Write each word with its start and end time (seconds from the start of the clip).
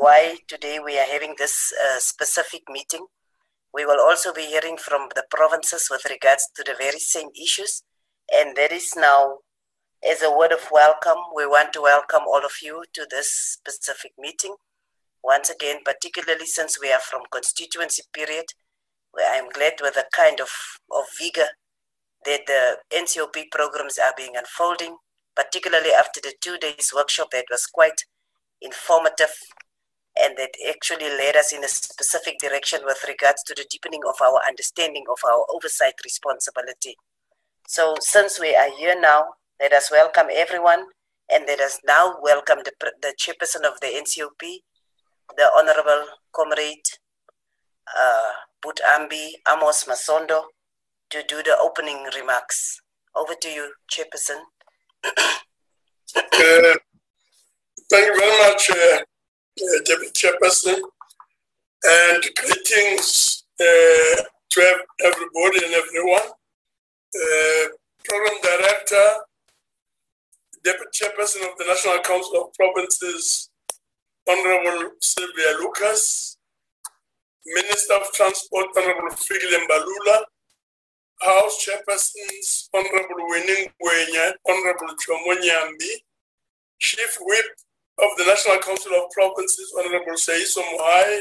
why 0.00 0.38
today 0.48 0.78
we 0.82 0.98
are 0.98 1.04
having 1.04 1.34
this 1.36 1.74
uh, 1.84 1.98
specific 1.98 2.62
meeting. 2.70 3.04
We 3.74 3.84
will 3.84 4.00
also 4.00 4.32
be 4.32 4.46
hearing 4.46 4.78
from 4.78 5.08
the 5.14 5.24
provinces 5.30 5.88
with 5.90 6.06
regards 6.08 6.48
to 6.56 6.64
the 6.64 6.74
very 6.78 6.98
same 6.98 7.28
issues. 7.36 7.82
And 8.34 8.56
that 8.56 8.72
is 8.72 8.94
now, 8.96 9.40
as 10.02 10.22
a 10.22 10.34
word 10.34 10.52
of 10.52 10.66
welcome, 10.72 11.18
we 11.36 11.44
want 11.44 11.74
to 11.74 11.82
welcome 11.82 12.22
all 12.26 12.42
of 12.46 12.52
you 12.62 12.82
to 12.94 13.06
this 13.10 13.58
specific 13.60 14.12
meeting. 14.18 14.54
Once 15.22 15.50
again, 15.50 15.80
particularly 15.84 16.46
since 16.46 16.80
we 16.80 16.90
are 16.90 17.00
from 17.00 17.20
constituency 17.30 18.02
period, 18.14 18.46
where 19.12 19.30
I'm 19.30 19.50
glad 19.50 19.74
with 19.82 19.94
the 19.96 20.06
kind 20.16 20.40
of, 20.40 20.48
of 20.90 21.04
vigor 21.20 21.50
that 22.24 22.46
the 22.46 22.78
NCOP 22.90 23.50
programs 23.52 23.98
are 23.98 24.14
being 24.16 24.32
unfolding, 24.34 24.96
particularly 25.36 25.90
after 25.90 26.22
the 26.22 26.32
two 26.40 26.56
days 26.56 26.90
workshop 26.96 27.32
that 27.32 27.44
was 27.50 27.66
quite 27.66 28.06
informative 28.62 29.34
and 30.22 30.36
that 30.36 30.50
actually 30.68 31.08
led 31.08 31.36
us 31.36 31.52
in 31.52 31.64
a 31.64 31.68
specific 31.68 32.38
direction 32.38 32.80
with 32.84 33.04
regards 33.08 33.42
to 33.44 33.54
the 33.54 33.66
deepening 33.70 34.02
of 34.08 34.16
our 34.20 34.40
understanding 34.46 35.04
of 35.10 35.18
our 35.24 35.44
oversight 35.52 35.94
responsibility. 36.04 36.96
So, 37.66 37.94
since 38.00 38.40
we 38.40 38.54
are 38.56 38.70
here 38.76 38.98
now, 39.00 39.34
let 39.60 39.72
us 39.72 39.90
welcome 39.90 40.26
everyone 40.32 40.86
and 41.32 41.44
let 41.46 41.60
us 41.60 41.78
now 41.86 42.16
welcome 42.22 42.58
the, 42.64 42.72
the 43.02 43.14
chairperson 43.18 43.64
of 43.64 43.78
the 43.80 43.86
NCOP, 43.86 44.60
the 45.36 45.50
Honorable 45.56 46.06
Comrade 46.32 46.88
uh, 47.96 48.30
Butambi 48.64 49.32
Amos 49.48 49.84
Masondo, 49.84 50.42
to 51.10 51.22
do 51.28 51.42
the 51.42 51.56
opening 51.60 52.06
remarks. 52.16 52.80
Over 53.14 53.34
to 53.34 53.48
you, 53.48 53.72
Chairperson. 53.92 54.40
uh, 55.04 56.76
thank 57.90 58.06
you 58.06 58.18
very 58.18 58.50
much, 58.50 58.70
uh, 58.70 58.98
uh, 59.58 59.82
Deputy 59.84 60.12
Chairperson, 60.12 60.80
and 61.82 62.22
greetings 62.36 63.44
uh, 63.60 64.22
to 64.50 64.60
everybody 65.04 65.64
and 65.64 65.74
everyone. 65.74 66.28
Uh, 67.14 67.68
Program 68.04 68.34
Director, 68.42 69.08
Deputy 70.64 70.90
Chairperson 70.94 71.42
of 71.50 71.58
the 71.58 71.64
National 71.66 71.98
Council 72.00 72.44
of 72.44 72.54
Provinces, 72.54 73.50
Honorable 74.28 74.90
Sylvia 75.00 75.56
Lucas, 75.60 76.36
Minister 77.46 77.94
of 77.94 78.12
Transport, 78.14 78.66
Honorable 78.76 79.16
Fikile 79.16 79.58
Mbalula, 79.66 80.22
House 81.22 81.66
Chairpersons, 81.66 82.68
Honorable 82.74 83.28
Winning 83.28 83.68
Honorable 84.48 84.94
Jomo 84.96 85.34
Nyambi, 85.40 85.92
Chief 86.78 87.18
Whip 87.20 87.44
of 88.02 88.16
the 88.16 88.24
National 88.24 88.58
Council 88.58 88.92
of 88.94 89.10
Provinces, 89.10 89.72
Honorable 89.78 90.16
Seiso 90.16 90.62
Mohai, 90.62 91.20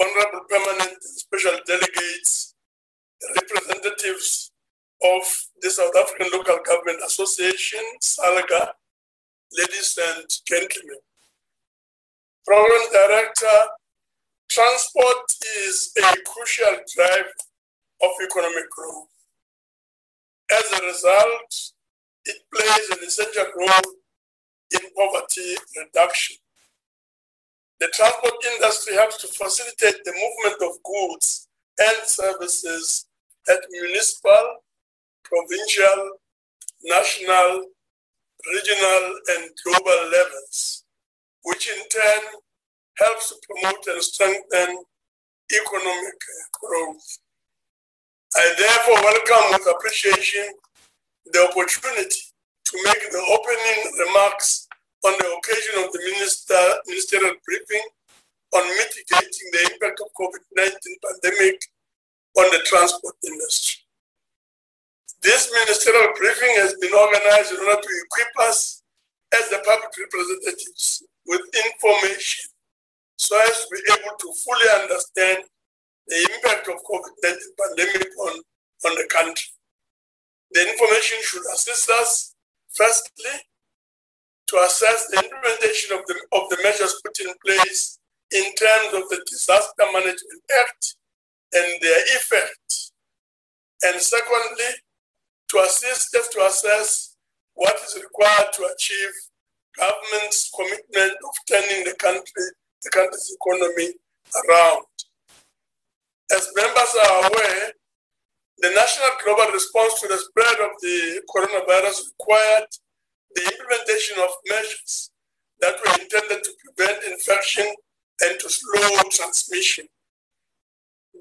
Honorable 0.00 0.46
Permanent 0.48 1.02
Special 1.02 1.58
Delegates, 1.66 2.54
representatives 3.36 4.52
of 5.02 5.22
the 5.62 5.70
South 5.70 5.94
African 5.96 6.28
Local 6.32 6.58
Government 6.66 7.00
Association, 7.04 7.80
SALGA, 8.02 8.68
ladies 9.56 9.98
and 10.14 10.24
gentlemen. 10.46 10.98
Program 12.46 12.92
Director, 12.92 13.58
transport 14.50 15.24
is 15.64 15.92
a 15.98 16.16
crucial 16.26 16.78
drive 16.94 17.32
of 18.02 18.10
economic 18.24 18.70
growth. 18.70 19.08
As 20.50 20.80
a 20.80 20.86
result, 20.86 21.72
it 22.24 22.36
plays 22.54 22.90
an 22.90 23.06
essential 23.06 23.46
role 23.58 23.97
in 24.72 24.80
poverty 24.96 25.56
reduction. 25.76 26.36
The 27.80 27.88
transport 27.94 28.34
industry 28.54 28.94
helps 28.94 29.20
to 29.22 29.28
facilitate 29.28 30.02
the 30.04 30.12
movement 30.12 30.62
of 30.62 30.82
goods 30.82 31.48
and 31.78 31.96
services 32.06 33.06
at 33.48 33.58
municipal, 33.70 34.56
provincial, 35.24 36.10
national, 36.84 37.66
regional, 38.52 39.14
and 39.28 39.50
global 39.64 40.10
levels, 40.10 40.84
which 41.44 41.68
in 41.68 41.88
turn 41.88 42.22
helps 42.98 43.28
to 43.28 43.36
promote 43.48 43.86
and 43.86 44.02
strengthen 44.02 44.82
economic 45.52 46.18
growth. 46.60 47.18
I 48.36 48.54
therefore 48.58 49.02
welcome 49.02 49.52
with 49.52 49.74
appreciation 49.76 50.48
the 51.32 51.48
opportunity 51.48 52.27
to 52.68 52.76
make 52.84 53.00
the 53.10 53.24
opening 53.32 53.80
remarks 54.04 54.68
on 55.04 55.12
the 55.16 55.28
occasion 55.40 55.84
of 55.84 55.92
the 55.92 56.00
minister, 56.04 56.60
ministerial 56.86 57.34
briefing 57.46 57.86
on 58.52 58.64
mitigating 58.76 59.48
the 59.52 59.70
impact 59.72 60.00
of 60.04 60.08
COVID-19 60.12 60.76
pandemic 61.00 61.56
on 62.36 62.44
the 62.52 62.60
transport 62.64 63.14
industry. 63.24 63.84
This 65.22 65.50
ministerial 65.52 66.12
briefing 66.16 66.54
has 66.60 66.74
been 66.80 66.92
organized 66.92 67.52
in 67.52 67.60
order 67.64 67.80
to 67.80 67.92
equip 68.04 68.48
us 68.48 68.82
as 69.32 69.48
the 69.48 69.60
public 69.64 69.92
representatives 69.98 71.02
with 71.26 71.40
information 71.52 72.44
so 73.16 73.36
as 73.40 73.64
to 73.64 73.66
be 73.72 73.82
able 73.92 74.16
to 74.16 74.28
fully 74.44 74.68
understand 74.82 75.38
the 76.06 76.28
impact 76.32 76.68
of 76.68 76.76
COVID-19 76.84 77.36
pandemic 77.58 78.08
on, 78.28 78.34
on 78.86 78.94
the 78.94 79.08
country. 79.10 79.50
The 80.52 80.68
information 80.68 81.18
should 81.22 81.44
assist 81.52 81.90
us 81.90 82.34
Firstly, 82.74 83.40
to 84.48 84.56
assess 84.64 85.06
the 85.08 85.22
implementation 85.24 85.96
of 85.96 86.04
the, 86.06 86.14
of 86.32 86.48
the 86.50 86.58
measures 86.62 87.00
put 87.04 87.18
in 87.20 87.32
place 87.44 87.98
in 88.32 88.44
terms 88.54 88.94
of 88.94 89.08
the 89.08 89.24
Disaster 89.28 89.84
Management 89.92 90.42
Act 90.60 90.96
and 91.52 91.80
their 91.80 92.02
effect. 92.16 92.92
And 93.82 94.00
secondly, 94.00 94.72
to 95.50 95.58
assist 95.58 96.14
us 96.14 96.28
to 96.28 96.46
assess 96.46 97.16
what 97.54 97.74
is 97.74 97.96
required 98.02 98.52
to 98.52 98.68
achieve 98.74 99.12
government's 99.76 100.50
commitment 100.54 101.12
of 101.12 101.34
turning 101.48 101.84
the 101.84 101.94
country, 101.98 102.44
the 102.82 102.90
country's 102.90 103.36
economy 103.40 103.92
around. 104.44 104.84
As 106.34 106.48
members 106.54 106.94
are 107.06 107.30
aware, 107.30 107.72
the 108.60 108.70
national 108.70 109.10
global 109.24 109.52
response 109.52 110.00
to 110.00 110.08
the 110.08 110.18
spread 110.18 110.58
of 110.60 110.70
the 110.80 111.22
coronavirus 111.30 112.10
required 112.10 112.66
the 113.34 113.42
implementation 113.52 114.18
of 114.18 114.30
measures 114.48 115.10
that 115.60 115.76
were 115.78 116.02
intended 116.02 116.42
to 116.42 116.50
prevent 116.64 117.04
infection 117.04 117.66
and 118.22 118.38
to 118.40 118.50
slow 118.50 119.00
transmission. 119.10 119.86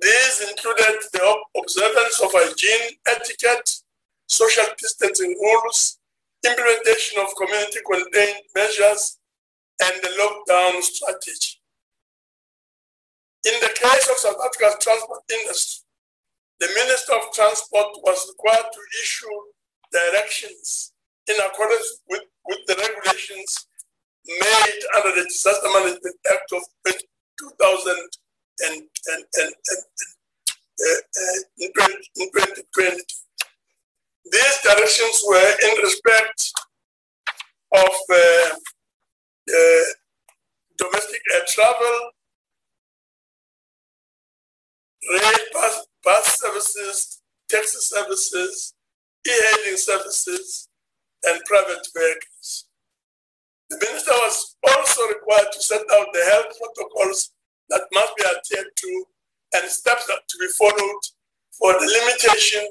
These 0.01 0.49
included 0.49 0.99
the 1.13 1.35
observance 1.57 2.19
of 2.21 2.31
hygiene 2.33 2.97
etiquette, 3.07 3.69
social 4.27 4.65
distancing 4.79 5.35
rules, 5.39 5.97
implementation 6.45 7.19
of 7.19 7.35
community 7.35 7.79
contained 7.85 8.41
measures, 8.55 9.17
and 9.83 9.93
the 10.01 10.09
lockdown 10.17 10.81
strategy. 10.81 11.61
In 13.45 13.53
the 13.61 13.69
case 13.75 14.09
of 14.09 14.17
South 14.17 14.37
Africa's 14.43 14.83
transport 14.83 15.21
industry, 15.31 15.86
the 16.59 16.67
Minister 16.73 17.13
of 17.13 17.33
Transport 17.33 17.87
was 18.03 18.33
required 18.33 18.71
to 18.71 18.81
issue 19.03 19.37
directions 19.91 20.93
in 21.27 21.35
accordance 21.45 22.01
with, 22.09 22.23
with 22.45 22.59
the 22.67 22.75
regulations 22.75 23.67
made 24.27 24.81
under 24.95 25.15
the 25.15 25.23
Disaster 25.23 25.67
Management 25.73 26.15
Act 26.31 26.51
of 26.53 26.63
2000 27.39 27.95
and, 28.59 28.73
and, 28.73 29.23
and, 29.35 29.53
and 29.53 29.83
uh, 30.79 31.01
uh, 31.17 31.67
2020. 31.75 32.97
These 34.31 34.57
directions 34.63 35.23
were 35.27 35.53
in 35.63 35.83
respect 35.83 36.53
of 37.73 37.93
uh, 38.11 38.49
uh 39.49 39.83
domestic 40.77 41.21
air 41.35 41.41
travel, 41.47 42.11
rail 45.11 45.39
pass, 45.53 45.85
bus 46.07 46.39
services, 46.39 47.21
taxi 47.49 47.79
services, 47.81 48.73
e-hailing 49.27 49.77
services, 49.77 50.69
and 51.23 51.41
private 51.43 51.85
vehicles. 51.93 52.67
The 53.69 53.75
minister 53.75 54.15
was 54.23 54.55
also 54.69 55.01
required 55.09 55.51
to 55.51 55.61
set 55.61 55.81
out 55.91 56.07
the 56.13 56.23
health 56.31 56.55
protocols 56.55 57.33
that 57.69 57.81
must 57.91 58.15
be 58.15 58.23
adhered 58.23 58.71
to 58.73 59.05
and 59.55 59.69
steps 59.69 60.07
to 60.07 60.37
be 60.39 60.47
followed 60.57 61.03
for 61.59 61.73
the 61.73 61.91
limitation 61.99 62.65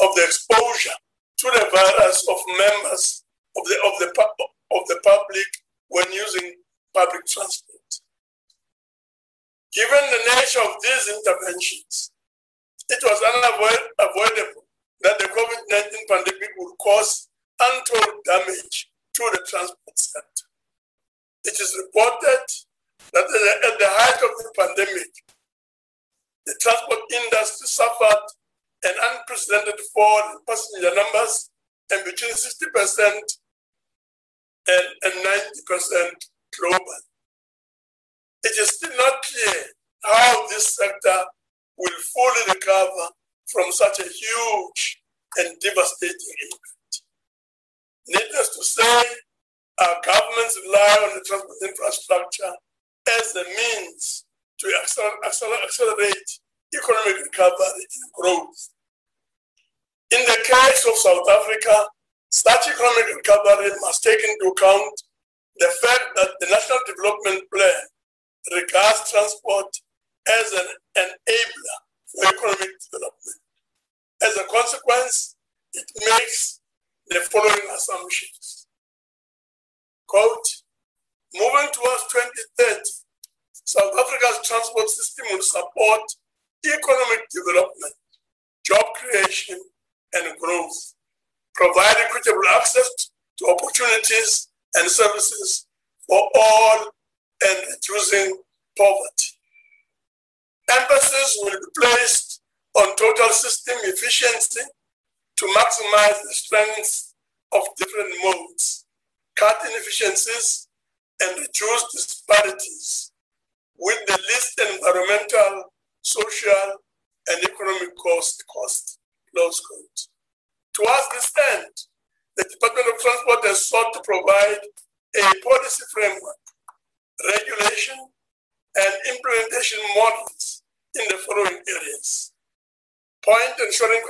of 0.00 0.14
the 0.14 0.24
exposure 0.24 0.98
to 1.38 1.46
the 1.48 1.68
virus 1.72 2.26
of 2.28 2.38
members 2.58 3.24
of 3.56 3.64
the, 3.64 3.76
of 3.88 3.92
the, 4.00 4.08
of 4.76 4.82
the 4.88 5.00
public 5.02 5.48
when 5.88 6.12
using 6.12 6.56
public 6.94 7.24
transport. 7.24 7.80
Given 9.72 10.04
the 10.10 10.36
nature 10.36 10.60
of 10.60 10.76
these 10.82 11.08
interventions, 11.16 12.11
it 12.88 13.00
was 13.02 13.18
unavoidable 13.34 14.66
that 15.02 15.18
the 15.18 15.26
COVID 15.26 15.60
19 15.70 16.06
pandemic 16.08 16.50
would 16.58 16.76
cause 16.78 17.28
untold 17.60 18.22
damage 18.24 18.90
to 19.14 19.22
the 19.32 19.44
transport 19.48 19.98
sector. 19.98 20.46
It 21.44 21.58
is 21.60 21.76
reported 21.86 22.46
that 23.12 23.26
at 23.66 23.78
the 23.78 23.90
height 23.90 24.20
of 24.22 24.32
the 24.38 24.52
pandemic, 24.56 25.10
the 26.46 26.54
transport 26.60 27.00
industry 27.12 27.66
suffered 27.66 28.24
an 28.84 28.94
unprecedented 29.10 29.78
fall 29.94 30.22
in 30.32 30.38
passenger 30.48 30.94
numbers 30.94 31.50
and 31.92 32.04
between 32.04 32.32
60% 32.32 33.38
and, 34.68 34.86
and 35.04 35.14
90% 35.14 36.10
global. 36.58 37.00
It 38.44 38.54
is 38.58 38.68
still 38.68 38.96
not 38.96 39.22
clear 39.22 39.62
how 40.04 40.46
this 40.48 40.74
sector 40.74 41.24
will 41.78 41.98
fully 42.14 42.54
recover 42.54 43.08
from 43.50 43.70
such 43.72 44.00
a 44.00 44.08
huge 44.08 45.02
and 45.38 45.58
devastating 45.60 46.34
impact. 46.42 47.02
Needless 48.08 48.56
to 48.56 48.64
say, 48.64 49.02
our 49.80 49.96
governments 50.04 50.58
rely 50.64 51.08
on 51.08 51.18
the 51.18 51.24
transport 51.26 51.58
infrastructure 51.62 52.52
as 53.18 53.34
a 53.36 53.44
means 53.44 54.24
to 54.58 54.66
accelerate 55.24 56.30
economic 56.74 57.24
recovery 57.24 57.84
and 57.84 58.12
growth. 58.14 58.68
In 60.10 60.20
the 60.26 60.38
case 60.44 60.84
of 60.86 60.94
South 60.96 61.28
Africa, 61.28 61.86
such 62.30 62.68
economic 62.68 63.16
recovery 63.16 63.70
must 63.80 64.02
take 64.02 64.20
into 64.22 64.52
account 64.52 64.92
the 65.56 65.70
fact 65.82 66.04
that 66.16 66.30
the 66.40 66.46
National 66.46 66.78
Development 66.86 67.44
Plan 67.52 67.82
regards 68.52 69.10
transport 69.10 69.66
as 70.28 70.52
an 70.52 70.66
enabler 70.96 71.78
for 72.06 72.26
economic 72.26 72.70
development. 72.80 73.40
As 74.22 74.36
a 74.36 74.44
consequence, 74.44 75.36
it 75.74 75.86
makes 75.98 76.60
the 77.08 77.20
following 77.30 77.68
assumptions. 77.74 78.66
Quote, 80.06 80.48
moving 81.34 81.68
towards 81.72 82.04
2030, 82.12 82.80
South 83.64 83.92
Africa's 83.98 84.46
transport 84.46 84.88
system 84.88 85.26
will 85.30 85.42
support 85.42 86.02
economic 86.66 87.26
development, 87.30 87.94
job 88.64 88.84
creation, 88.94 89.58
and 90.14 90.38
growth, 90.38 90.94
provide 91.54 91.96
equitable 91.98 92.42
access 92.54 92.88
to 93.38 93.46
opportunities 93.48 94.48
and 94.74 94.88
services 94.88 95.66
for 96.06 96.28
all, 96.34 96.86
and 97.44 97.58
reducing 97.70 98.36
poverty. 98.76 99.31
Emphasis 100.70 101.38
will 101.42 101.50
be 101.50 101.80
placed 101.80 102.40
on 102.74 102.96
total 102.96 103.28
system 103.30 103.76
efficiency 103.82 104.60
to 105.36 105.46
maximize 105.46 106.22
the 106.22 106.32
strengths 106.32 107.14
of 107.52 107.62
different 107.76 108.14
modes, 108.22 108.86
cut 109.36 109.56
inefficiencies, 109.66 110.68
and 111.20 111.38
reduce 111.38 111.84
disparities 111.92 113.12
with 113.78 113.98
the 114.06 114.18
least 114.28 114.60
environmental, 114.72 115.64
social, 116.02 116.78
and 117.28 117.44
economic 117.44 117.94
cost, 117.96 118.42
cost 118.52 118.98
close 119.34 119.60
quote. 119.60 120.06
Towards 120.74 121.08
this 121.12 121.30
end, 121.54 121.72
the 122.36 122.44
Department 122.44 122.86
of 122.94 123.00
Transport 123.00 123.44
has 123.46 123.66
sought 123.66 123.92
to 123.92 124.00
provide 124.04 124.60
a 125.16 125.22
policy 125.44 125.84
framework, 125.92 126.42
regulation, 127.24 127.98
and 128.74 128.94
implementation 129.14 129.78
models 129.96 130.51
in 130.94 131.04
the 131.08 131.18
following 131.26 131.60
areas. 131.68 132.32
Point 133.24 133.54
ensuring 133.60 134.00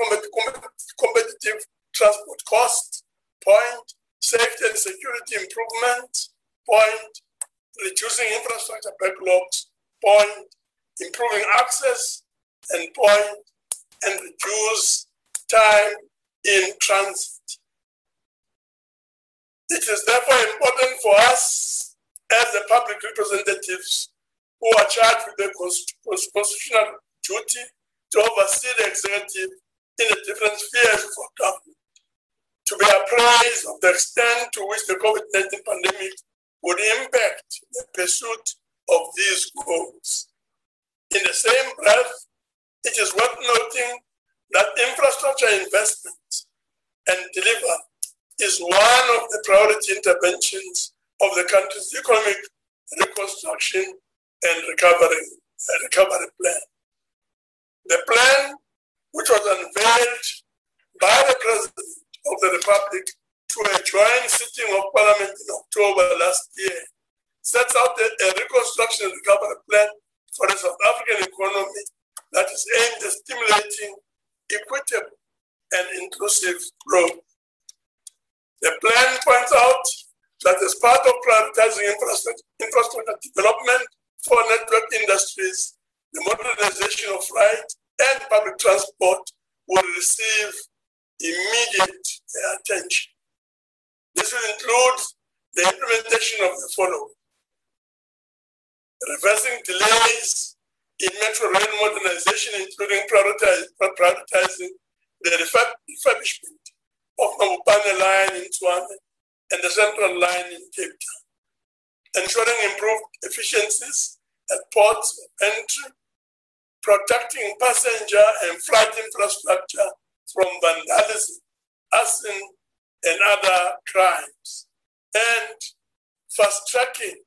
competitive 0.99 1.67
transport 1.94 2.43
cost. 2.49 3.05
Point 3.44 3.94
safety 4.20 4.64
and 4.67 4.76
security 4.76 5.37
improvement. 5.37 6.29
Point 6.69 7.20
reducing 7.84 8.26
infrastructure 8.34 8.93
backlogs. 9.02 9.67
Point 10.02 10.55
improving 11.00 11.44
access. 11.58 12.23
And 12.70 12.88
point 12.94 13.38
and 14.05 14.20
reduce 14.20 15.06
time 15.50 15.94
in 16.44 16.70
transit. 16.81 17.58
It 19.69 19.84
is 19.88 20.05
therefore 20.06 20.38
important 20.52 21.00
for 21.02 21.14
us 21.17 21.96
as 22.32 22.44
the 22.52 22.62
public 22.69 22.99
representatives 23.02 24.12
who 24.62 24.70
are 24.79 24.87
charged 24.87 25.26
with 25.26 25.37
the 25.43 25.50
constitutional 25.59 27.03
duty 27.26 27.67
to 28.12 28.19
oversee 28.23 28.70
the 28.79 28.87
executive 28.87 29.50
in 29.99 30.06
the 30.09 30.23
different 30.25 30.55
spheres 30.56 31.05
of 31.05 31.26
government, 31.37 31.76
to 32.67 32.76
be 32.79 32.87
apprised 32.87 33.67
of 33.67 33.81
the 33.82 33.91
extent 33.91 34.53
to 34.53 34.64
which 34.70 34.87
the 34.87 34.94
COVID 34.94 35.26
19 35.35 35.61
pandemic 35.67 36.12
would 36.62 36.79
impact 37.03 37.61
the 37.73 37.85
pursuit 37.93 38.55
of 38.88 39.00
these 39.17 39.50
goals. 39.67 40.29
In 41.11 41.23
the 41.26 41.35
same 41.35 41.70
breath, 41.82 42.26
it 42.85 42.97
is 42.99 43.15
worth 43.15 43.37
noting 43.43 43.99
that 44.53 44.67
infrastructure 44.88 45.49
investment 45.62 46.47
and 47.08 47.19
deliver 47.35 47.76
is 48.41 48.61
one 48.61 49.06
of 49.19 49.29
the 49.31 49.43
priority 49.44 49.97
interventions 49.97 50.93
of 51.20 51.35
the 51.35 51.44
country's 51.50 51.94
economic 51.99 52.37
reconstruction 53.00 53.94
and 54.43 54.59
recovery, 54.69 55.23
uh, 55.23 55.79
recovery 55.85 56.29
plan. 56.41 56.62
The 57.87 57.99
plan, 58.06 58.55
which 59.12 59.31
was 59.31 59.44
unveiled 59.47 60.27
by 61.00 61.17
the 61.29 61.37
President 61.41 61.91
of 62.27 62.37
the 62.41 62.50
Republic 62.59 63.05
to 63.06 63.59
a 63.75 63.79
joint 63.85 64.27
sitting 64.31 64.71
of 64.77 64.85
Parliament 64.94 65.35
in 65.35 65.49
October 65.55 66.06
last 66.19 66.49
year, 66.56 66.81
sets 67.43 67.75
out 67.77 67.94
a, 67.99 68.06
a 68.06 68.29
reconstruction 68.39 69.11
recovery 69.11 69.59
plan 69.69 69.89
for 70.37 70.47
the 70.49 70.56
South 70.56 70.79
African 70.89 71.27
economy 71.27 71.85
that 72.33 72.47
is 72.49 72.65
aimed 72.81 73.03
at 73.05 73.12
stimulating 73.12 73.93
equitable 74.50 75.19
and 75.73 75.87
inclusive 76.03 76.56
growth. 76.87 77.21
The 78.62 78.73
plan 78.81 79.19
points 79.27 79.53
out 79.53 79.85
that 80.44 80.62
as 80.62 80.75
part 80.81 81.00
of 81.06 81.15
prioritizing 81.27 81.87
infrastructure, 81.93 82.47
infrastructure 82.61 83.19
development 83.35 83.83
for 84.26 84.38
network 84.48 84.92
industries, 85.00 85.74
the 86.12 86.22
modernization 86.26 87.12
of 87.14 87.24
freight 87.24 87.69
and 88.10 88.20
public 88.30 88.58
transport 88.58 89.20
will 89.69 89.82
receive 89.96 90.52
immediate 91.20 92.06
attention. 92.58 93.12
This 94.14 94.32
will 94.32 94.46
include 94.52 95.00
the 95.54 95.62
implementation 95.72 96.44
of 96.44 96.52
the 96.56 96.72
following 96.76 97.14
reversing 99.08 99.58
delays 99.66 100.56
in 101.00 101.10
metro 101.20 101.48
rail 101.50 101.72
modernization, 101.82 102.55
including 102.62 103.02
prioritizing 103.10 104.69
the 105.22 105.31
refurbishment 105.31 106.62
of 107.19 107.31
Mabopane 107.38 107.98
line 107.98 108.43
in 108.43 108.48
Tshwane 108.50 108.96
and 109.52 109.60
the 109.62 109.70
central 109.70 110.20
line 110.20 110.46
in 110.52 110.62
Cape 110.74 110.91
Town, 110.91 111.21
ensuring 112.16 112.70
improved 112.70 113.04
efficiencies 113.22 114.19
at 114.50 114.58
ports 114.72 115.28
entry, 115.42 115.92
protecting 116.82 117.54
passenger 117.60 118.24
and 118.44 118.60
freight 118.62 118.92
infrastructure 118.98 119.90
from 120.32 120.46
vandalism, 120.62 121.36
arson, 121.92 122.40
and 123.04 123.19
other 123.31 123.72
crimes, 123.92 124.66
and 125.14 125.56
fast 126.31 126.69
tracking 126.69 127.22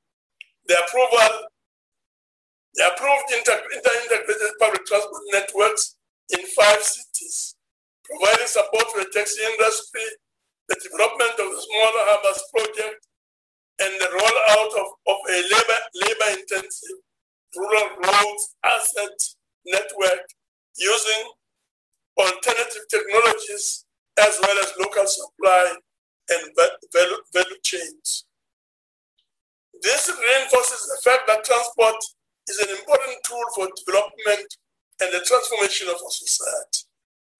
the 0.66 0.76
approval 0.84 1.48
the 2.76 2.92
approved 2.92 3.32
inter- 3.32 3.64
inter-integrated 3.72 4.52
public 4.60 4.84
transport 4.84 5.22
networks 5.32 5.96
in 6.36 6.44
five 6.52 6.82
cities, 6.82 7.56
providing 8.04 8.46
support 8.46 8.84
to 8.92 9.00
the 9.00 9.08
taxi 9.16 9.40
industry, 9.40 10.04
the 10.68 10.76
development 10.84 11.40
of 11.40 11.56
the 11.56 11.60
smaller 11.64 12.04
harbors 12.04 12.42
project, 12.52 13.00
and 13.78 13.92
the 14.00 14.06
rollout 14.06 14.72
of, 14.80 14.88
of 15.06 15.18
a 15.28 15.36
labor, 15.36 15.80
labor-intensive 15.94 16.98
rural 17.56 17.88
roads 18.04 18.54
asset 18.64 19.16
network 19.66 20.24
using 20.78 21.30
alternative 22.18 22.84
technologies 22.90 23.84
as 24.18 24.38
well 24.42 24.58
as 24.58 24.72
local 24.78 25.06
supply 25.06 25.76
and 26.30 26.42
value, 26.56 27.16
value 27.34 27.60
chains. 27.62 28.24
This 29.82 30.08
reinforces 30.08 30.88
the 30.88 31.10
fact 31.10 31.26
that 31.26 31.44
transport 31.44 31.96
is 32.48 32.58
an 32.58 32.70
important 32.70 33.16
tool 33.24 33.44
for 33.54 33.68
development 33.84 34.48
and 35.00 35.12
the 35.12 35.24
transformation 35.26 35.88
of 35.88 35.96
our 35.96 36.10
society. 36.10 36.88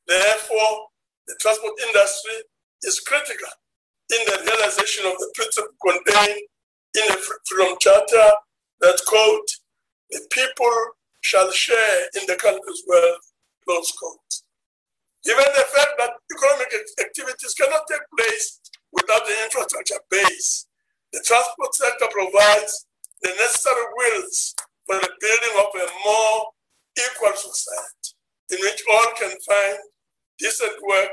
Therefore, 0.07 0.89
the 1.27 1.37
transport 1.41 1.73
industry 1.89 2.45
is 2.85 3.01
critical 3.01 3.49
in 4.13 4.23
the 4.27 4.39
realization 4.47 5.07
of 5.07 5.19
the 5.19 5.31
principle 5.35 5.75
contained 5.83 6.47
in 6.95 7.05
the 7.09 7.19
Freedom 7.47 7.77
Charter 7.81 8.31
that, 8.81 9.01
quote, 9.07 9.49
the 10.11 10.21
people 10.31 10.73
shall 11.21 11.51
share 11.51 12.07
in 12.15 12.27
the 12.27 12.37
country's 12.37 12.83
wealth, 12.87 13.33
close 13.67 13.93
quote. 13.93 14.43
Given 15.25 15.45
the 15.57 15.67
fact 15.75 15.99
that 15.99 16.15
economic 16.31 16.71
activities 17.01 17.55
cannot 17.59 17.83
take 17.91 18.07
place 18.17 18.61
without 18.93 19.27
the 19.27 19.35
infrastructure 19.45 19.99
base, 20.09 20.67
the 21.13 21.21
transport 21.27 21.75
sector 21.75 22.07
provides 22.13 22.87
the 23.23 23.31
necessary 23.31 23.87
wheels 23.97 24.55
for 24.87 24.97
the 24.97 25.11
building 25.21 25.55
of 25.59 25.67
a 25.75 25.87
more 26.07 26.51
equal 26.97 27.35
society 27.35 28.15
in 28.51 28.59
which 28.61 28.83
all 28.91 29.11
can 29.19 29.35
find 29.47 29.79
decent 30.39 30.79
work 30.87 31.11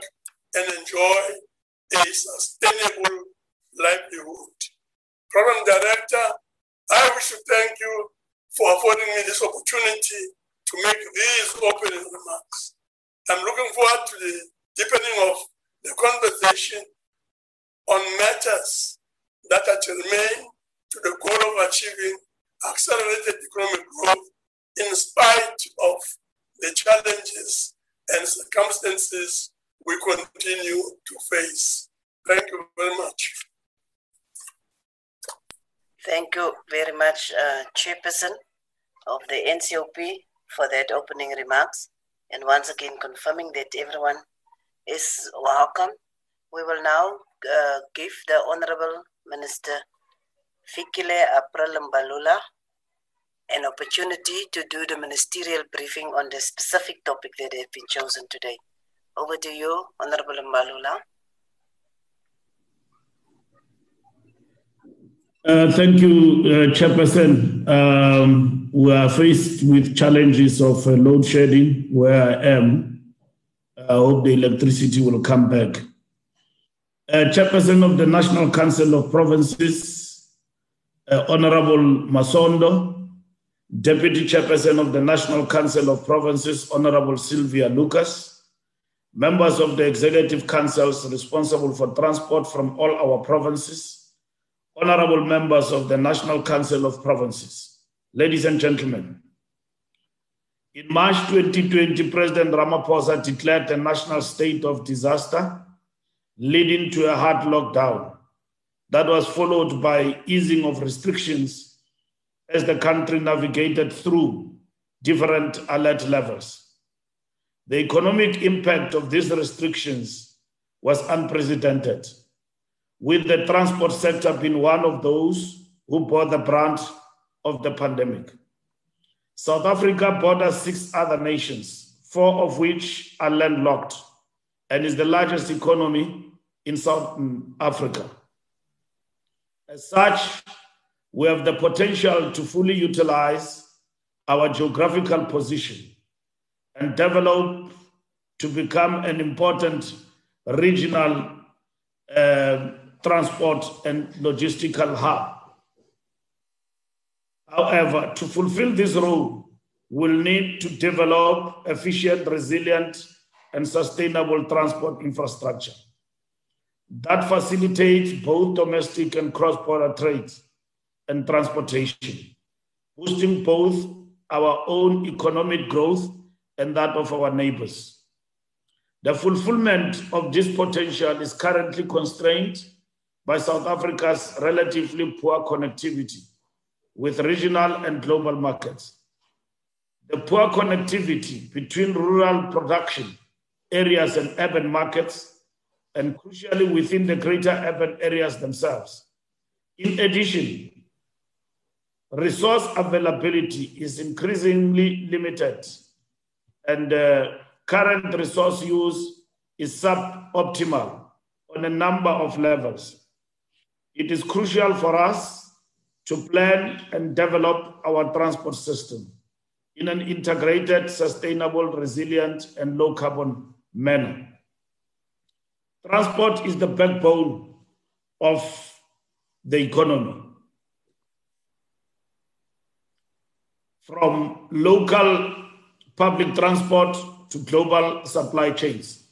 and 0.56 0.66
enjoy 0.78 1.22
a 1.94 2.14
sustainable 2.14 3.24
livelihood. 3.80 4.58
Program 5.30 5.64
Director, 5.66 6.26
I 6.92 7.12
wish 7.16 7.30
to 7.30 7.38
thank 7.50 7.72
you 7.80 8.10
for 8.56 8.76
affording 8.76 9.08
me 9.16 9.24
this 9.26 9.42
opportunity 9.42 10.24
to 10.68 10.78
make 10.84 10.98
these 11.16 11.56
opening 11.64 12.06
remarks. 12.06 12.76
I'm 13.30 13.44
looking 13.44 13.72
forward 13.74 14.06
to 14.08 14.16
the 14.20 14.34
deepening 14.76 15.30
of 15.30 15.38
the 15.84 15.94
conversation 15.98 16.82
on 17.88 18.00
matters 18.18 18.98
that 19.50 19.64
are 19.68 19.80
germane 19.86 20.48
to 20.92 21.00
the 21.04 21.16
goal 21.22 21.52
of 21.52 21.68
achieving 21.70 22.18
accelerated 22.70 23.36
economic 23.52 23.86
growth 23.90 24.28
in 24.78 24.96
spite 24.96 25.62
of 25.84 25.96
the 26.60 26.74
challenges 26.76 27.74
and 28.10 28.28
circumstances 28.28 29.52
we 29.86 29.98
continue 30.00 30.82
to 31.08 31.16
face. 31.32 31.90
Thank 32.28 32.44
you 32.52 32.66
very 32.78 32.98
much. 32.98 33.48
Thank 36.06 36.36
you 36.36 36.54
very 36.70 36.96
much, 36.98 37.32
uh, 37.32 37.64
Chairperson 37.76 38.32
of 39.08 39.20
the 39.30 39.36
NCOP, 39.48 40.26
for 40.56 40.68
that 40.70 40.92
opening 40.92 41.32
remarks. 41.32 41.90
And 42.32 42.44
once 42.46 42.70
again, 42.70 42.98
confirming 43.02 43.52
that 43.56 43.68
everyone 43.78 44.18
is 44.88 45.32
welcome. 45.42 45.92
We 46.52 46.64
will 46.64 46.84
now 46.84 47.18
uh, 47.50 47.80
give 47.96 48.12
the 48.28 48.42
Honorable 48.50 49.04
Minister 49.26 49.78
Fikile 50.68 51.26
April 51.40 51.90
Mbalula 51.90 52.40
an 53.54 53.66
opportunity 53.66 54.46
to 54.52 54.66
do 54.70 54.86
the 54.88 54.98
ministerial 54.98 55.64
briefing 55.72 56.08
on 56.08 56.30
the 56.30 56.40
specific 56.40 57.04
topic 57.04 57.32
that 57.40 57.54
has 57.54 57.66
been 57.74 57.84
chosen 57.90 58.24
today. 58.30 58.58
Over 59.16 59.38
to 59.38 59.50
you, 59.50 59.86
Honorable 60.00 60.36
Mbalula. 60.44 60.98
Uh, 65.46 65.72
thank 65.74 66.00
you, 66.02 66.42
uh, 66.46 66.74
Chairperson. 66.74 67.68
Um, 67.68 68.70
we 68.74 68.92
are 68.92 69.10
faced 69.10 69.62
with 69.64 69.96
challenges 69.96 70.62
of 70.62 70.88
uh, 70.88 70.92
load 70.92 71.26
shedding 71.26 71.90
where 71.92 72.40
I 72.40 72.44
am. 72.44 73.14
I 73.78 73.94
hope 73.94 74.24
the 74.24 74.34
electricity 74.34 75.02
will 75.02 75.20
come 75.20 75.50
back. 75.50 75.82
Uh, 77.12 77.26
Chairperson 77.30 77.84
of 77.84 77.98
the 77.98 78.06
National 78.06 78.50
Council 78.50 78.96
of 78.96 79.12
Provinces, 79.12 80.30
uh, 81.12 81.26
Honorable 81.28 81.78
Masondo, 81.78 83.10
Deputy 83.82 84.26
Chairperson 84.26 84.80
of 84.80 84.94
the 84.94 85.02
National 85.02 85.46
Council 85.46 85.90
of 85.90 86.06
Provinces, 86.06 86.72
Honorable 86.72 87.18
Sylvia 87.18 87.68
Lucas, 87.70 88.33
members 89.14 89.60
of 89.60 89.78
the 89.78 89.86
Executive 89.86 90.48
Councils 90.48 91.10
responsible 91.12 91.74
for 91.74 91.94
transport 91.94 92.52
from 92.52 92.80
all 92.80 92.96
our 92.96 93.24
provinces, 93.24 94.12
honorable 94.76 95.24
members 95.24 95.72
of 95.72 95.88
the 95.88 95.98
National 95.98 96.42
Council 96.42 96.86
of 96.86 97.04
Provinces, 97.04 97.80
ladies 98.14 98.46
and 98.46 98.60
gentlemen. 98.60 99.20
In 100.74 100.88
March 100.90 101.18
2020, 101.30 102.10
President 102.10 102.52
Ramaphosa 102.52 103.24
declared 103.24 103.70
a 103.70 103.78
national 103.78 104.24
state 104.24 104.66
of 104.66 104.84
disaster, 104.84 105.62
leading 106.40 106.90
to 106.90 107.14
a 107.14 107.16
hard 107.16 107.46
lockdown 107.46 108.18
that 108.90 109.08
was 109.08 109.28
followed 109.28 109.80
by 109.80 110.20
easing 110.26 110.66
of 110.66 110.82
restrictions 110.82 111.78
as 112.50 112.66
the 112.66 112.78
country 112.78 113.20
navigated 113.20 113.94
through 113.94 114.56
different 115.04 115.60
alert 115.70 116.08
levels. 116.08 116.63
The 117.68 117.78
economic 117.78 118.42
impact 118.42 118.94
of 118.94 119.10
these 119.10 119.32
restrictions 119.32 120.38
was 120.82 121.08
unprecedented 121.10 122.08
with 123.00 123.28
the 123.28 123.46
transport 123.46 123.92
sector 123.94 124.34
being 124.34 124.60
one 124.60 124.84
of 124.84 125.02
those 125.02 125.70
who 125.88 126.06
bore 126.06 126.26
the 126.26 126.38
brunt 126.38 126.82
of 127.46 127.64
the 127.64 127.72
pandemic. 127.72 128.32
South 129.36 129.66
Africa 129.66 130.18
borders 130.22 130.58
six 130.58 130.94
other 130.94 131.18
nations, 131.18 131.98
four 132.06 132.44
of 132.44 132.60
which 132.60 133.16
are 133.20 133.30
landlocked, 133.30 133.96
and 134.70 134.86
is 134.86 134.96
the 134.96 135.06
largest 135.06 135.50
economy 135.50 136.32
in 136.66 136.78
Southern 136.78 137.42
mm, 137.42 137.54
Africa. 137.60 138.10
As 139.68 139.90
such, 139.90 140.44
we 141.12 141.28
have 141.28 141.46
the 141.46 141.54
potential 141.54 142.32
to 142.32 142.44
fully 142.44 142.74
utilize 142.74 143.68
our 144.28 144.50
geographical 144.50 145.26
position 145.26 145.93
and 146.76 146.96
develop 146.96 147.72
to 148.40 148.50
become 148.50 149.06
an 149.06 149.20
important 149.20 149.94
regional 150.48 151.32
uh, 152.16 152.72
transport 153.04 153.66
and 153.86 154.14
logistical 154.16 154.96
hub. 154.96 155.40
However, 157.48 158.14
to 158.16 158.26
fulfill 158.26 158.74
this 158.74 158.96
role, 158.96 159.50
we'll 159.90 160.22
need 160.22 160.62
to 160.62 160.70
develop 160.70 161.68
efficient, 161.68 162.28
resilient, 162.28 163.08
and 163.54 163.68
sustainable 163.68 164.46
transport 164.46 165.04
infrastructure 165.04 165.74
that 167.02 167.28
facilitates 167.28 168.14
both 168.24 168.56
domestic 168.56 169.16
and 169.16 169.34
cross-border 169.34 169.94
trade 169.94 170.32
and 171.08 171.26
transportation, 171.26 172.36
boosting 172.96 173.44
both 173.44 173.86
our 174.30 174.64
own 174.68 175.06
economic 175.08 175.68
growth 175.70 176.10
and 176.58 176.76
that 176.76 176.96
of 176.96 177.12
our 177.14 177.32
neighbors. 177.32 178.00
The 179.04 179.14
fulfillment 179.14 180.02
of 180.14 180.32
this 180.32 180.56
potential 180.56 181.22
is 181.22 181.34
currently 181.34 181.84
constrained 181.84 182.64
by 183.26 183.38
South 183.38 183.68
Africa's 183.68 184.38
relatively 184.42 185.12
poor 185.20 185.44
connectivity 185.44 186.22
with 186.96 187.20
regional 187.20 187.86
and 187.86 188.02
global 188.02 188.34
markets. 188.34 188.98
The 190.10 190.20
poor 190.20 190.50
connectivity 190.50 191.52
between 191.54 191.94
rural 191.94 192.52
production 192.52 193.18
areas 193.74 194.16
and 194.16 194.34
urban 194.38 194.70
markets, 194.70 195.42
and 195.96 196.18
crucially 196.18 196.72
within 196.74 197.08
the 197.08 197.16
greater 197.16 197.50
urban 197.50 197.98
areas 198.02 198.38
themselves. 198.38 199.06
In 199.78 200.00
addition, 200.00 200.72
resource 202.12 202.68
availability 202.78 203.64
is 203.78 204.00
increasingly 204.00 205.08
limited, 205.08 205.66
and 206.68 206.94
uh, 206.94 207.32
current 207.66 208.16
resource 208.16 208.64
use 208.64 209.22
is 209.58 209.74
suboptimal 209.82 211.06
on 211.56 211.66
a 211.66 211.70
number 211.70 212.10
of 212.10 212.38
levels. 212.38 213.06
It 213.96 214.12
is 214.12 214.24
crucial 214.24 214.74
for 214.74 214.96
us 214.96 215.52
to 216.06 216.28
plan 216.28 216.82
and 216.92 217.16
develop 217.16 217.82
our 217.86 218.12
transport 218.12 218.56
system 218.56 219.12
in 219.76 219.88
an 219.88 220.02
integrated, 220.02 220.90
sustainable, 220.90 221.72
resilient, 221.72 222.48
and 222.60 222.78
low 222.78 222.94
carbon 222.94 223.54
manner. 223.74 224.28
Transport 225.88 226.46
is 226.46 226.58
the 226.58 226.68
backbone 226.68 227.56
of 228.22 228.42
the 229.44 229.58
economy. 229.58 230.22
From 233.82 234.48
local 234.52 235.43
public 235.96 236.34
transport 236.36 236.98
to 237.30 237.40
global 237.40 238.06
supply 238.06 238.52
chains. 238.52 239.04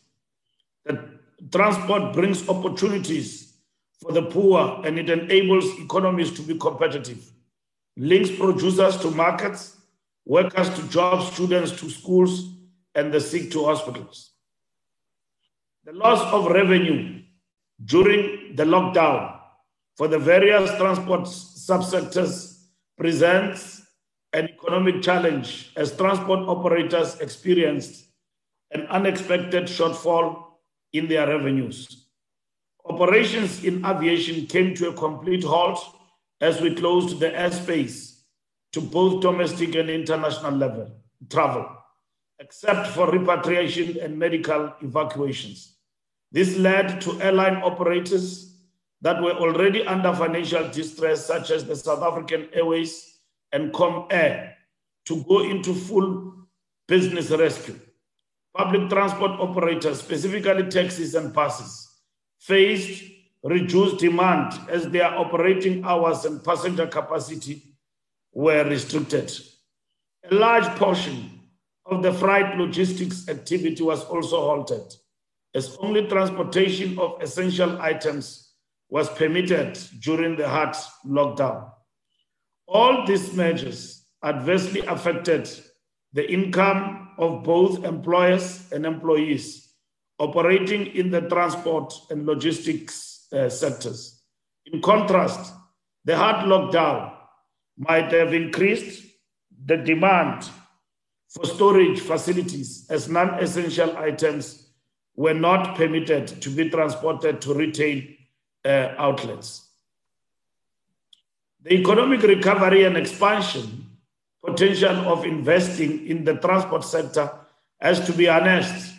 The 0.86 1.20
transport 1.52 2.14
brings 2.14 2.48
opportunities 2.48 3.54
for 4.00 4.12
the 4.12 4.24
poor 4.24 4.82
and 4.86 4.98
it 4.98 5.10
enables 5.10 5.66
economies 5.80 6.32
to 6.34 6.42
be 6.42 6.58
competitive, 6.58 7.32
links 7.98 8.32
producers 8.32 8.98
to 8.98 9.12
markets, 9.12 9.78
workers 10.26 10.70
to 10.70 10.88
jobs, 10.90 11.32
students 11.34 11.72
to 11.80 11.90
schools, 11.90 12.50
and 12.96 13.12
the 13.12 13.22
sick 13.22 13.52
to 13.52 13.66
hospitals. 13.66 14.32
The 15.84 15.94
loss 15.94 16.22
of 16.34 16.52
revenue 16.52 17.22
during 17.84 18.56
the 18.56 18.64
lockdown 18.64 19.40
for 19.96 20.08
the 20.08 20.20
various 20.20 20.70
transport 20.78 21.22
subsectors 21.22 22.66
presents 22.98 23.81
an 24.34 24.46
economic 24.46 25.02
challenge 25.02 25.72
as 25.76 25.96
transport 25.96 26.40
operators 26.48 27.20
experienced 27.20 28.06
an 28.72 28.88
unexpected 28.88 29.66
shortfall 29.66 30.44
in 30.94 31.08
their 31.08 31.28
revenues. 31.28 32.06
Operations 32.86 33.64
in 33.64 33.86
aviation 33.86 34.46
came 34.48 34.74
to 34.76 34.90
a 34.90 34.94
complete 34.94 35.44
halt 35.44 35.80
as 36.40 36.62
we 36.62 36.74
closed 36.74 37.20
the 37.20 37.30
airspace 37.30 38.22
to 38.72 38.82
both 38.82 39.22
domestic 39.22 39.76
and 39.76 39.90
international 39.90 40.54
level 40.54 40.92
travel, 41.30 41.68
except 42.40 42.88
for 42.88 43.12
repatriation 43.12 44.00
and 44.02 44.18
medical 44.18 44.74
evacuations. 44.82 45.76
This 46.32 46.58
led 46.58 47.02
to 47.02 47.22
airline 47.22 47.58
operators 47.58 48.56
that 49.02 49.22
were 49.22 49.34
already 49.34 49.86
under 49.86 50.14
financial 50.16 50.68
distress, 50.70 51.26
such 51.26 51.52
as 51.52 51.66
the 51.66 51.76
South 51.76 52.02
African 52.02 52.48
Airways 52.54 53.11
and 53.52 53.72
Comair, 53.74 54.54
to 55.06 55.24
go 55.24 55.42
into 55.42 55.74
full 55.74 56.48
business 56.88 57.30
rescue. 57.32 57.80
Public 58.56 58.90
transport 58.90 59.32
operators, 59.40 60.00
specifically 60.00 60.64
taxis 60.70 61.16
and 61.16 61.34
buses, 61.34 61.90
faced 62.40 63.04
reduced 63.44 63.98
demand 63.98 64.54
as 64.70 64.90
their 64.90 65.08
operating 65.18 65.84
hours 65.84 66.26
and 66.26 66.44
passenger 66.44 66.86
capacity 66.86 67.76
were 68.34 68.64
restricted. 68.66 69.32
A 70.30 70.36
large 70.36 70.66
portion 70.78 71.40
of 71.86 72.04
the 72.04 72.14
freight 72.14 72.58
logistics 72.58 73.28
activity 73.28 73.84
was 73.84 74.04
also 74.06 74.42
halted, 74.42 74.94
as 75.56 75.78
only 75.80 76.08
transportation 76.08 77.00
of 77.00 77.22
essential 77.22 77.82
items 77.82 78.54
was 78.90 79.10
permitted 79.10 79.80
during 80.00 80.36
the 80.36 80.48
hard 80.48 80.76
lockdown. 81.06 81.72
All 82.74 83.06
these 83.06 83.34
measures 83.34 84.06
adversely 84.24 84.80
affected 84.88 85.50
the 86.14 86.32
income 86.32 87.10
of 87.18 87.44
both 87.44 87.84
employers 87.84 88.72
and 88.72 88.86
employees 88.86 89.74
operating 90.20 90.86
in 90.88 91.12
the 91.12 91.20
transport 91.22 91.94
and 92.10 92.26
logistics 92.26 93.28
uh, 93.34 93.50
sectors. 93.50 94.24
In 94.68 94.82
contrast, 94.82 95.54
the 96.06 96.16
hard 96.16 96.46
lockdown 96.46 97.14
might 97.78 98.10
have 98.14 98.34
increased 98.34 99.04
the 99.66 99.76
demand 99.76 100.50
for 101.28 101.46
storage 101.46 102.00
facilities 102.00 102.88
as 102.90 103.10
non 103.10 103.34
essential 103.44 103.98
items 103.98 104.72
were 105.16 105.34
not 105.34 105.76
permitted 105.76 106.28
to 106.42 106.50
be 106.50 106.70
transported 106.70 107.42
to 107.42 107.54
retail 107.54 108.02
uh, 108.64 108.94
outlets. 108.98 109.71
The 111.64 111.74
economic 111.76 112.24
recovery 112.24 112.86
and 112.86 112.98
expansion 112.98 113.86
potential 114.44 114.96
of 115.12 115.26
investing 115.26 116.08
in 116.08 116.24
the 116.24 116.36
transport 116.36 116.84
sector 116.84 117.32
has 117.80 118.04
to 118.08 118.14
be 118.14 118.26
harnessed 118.26 118.96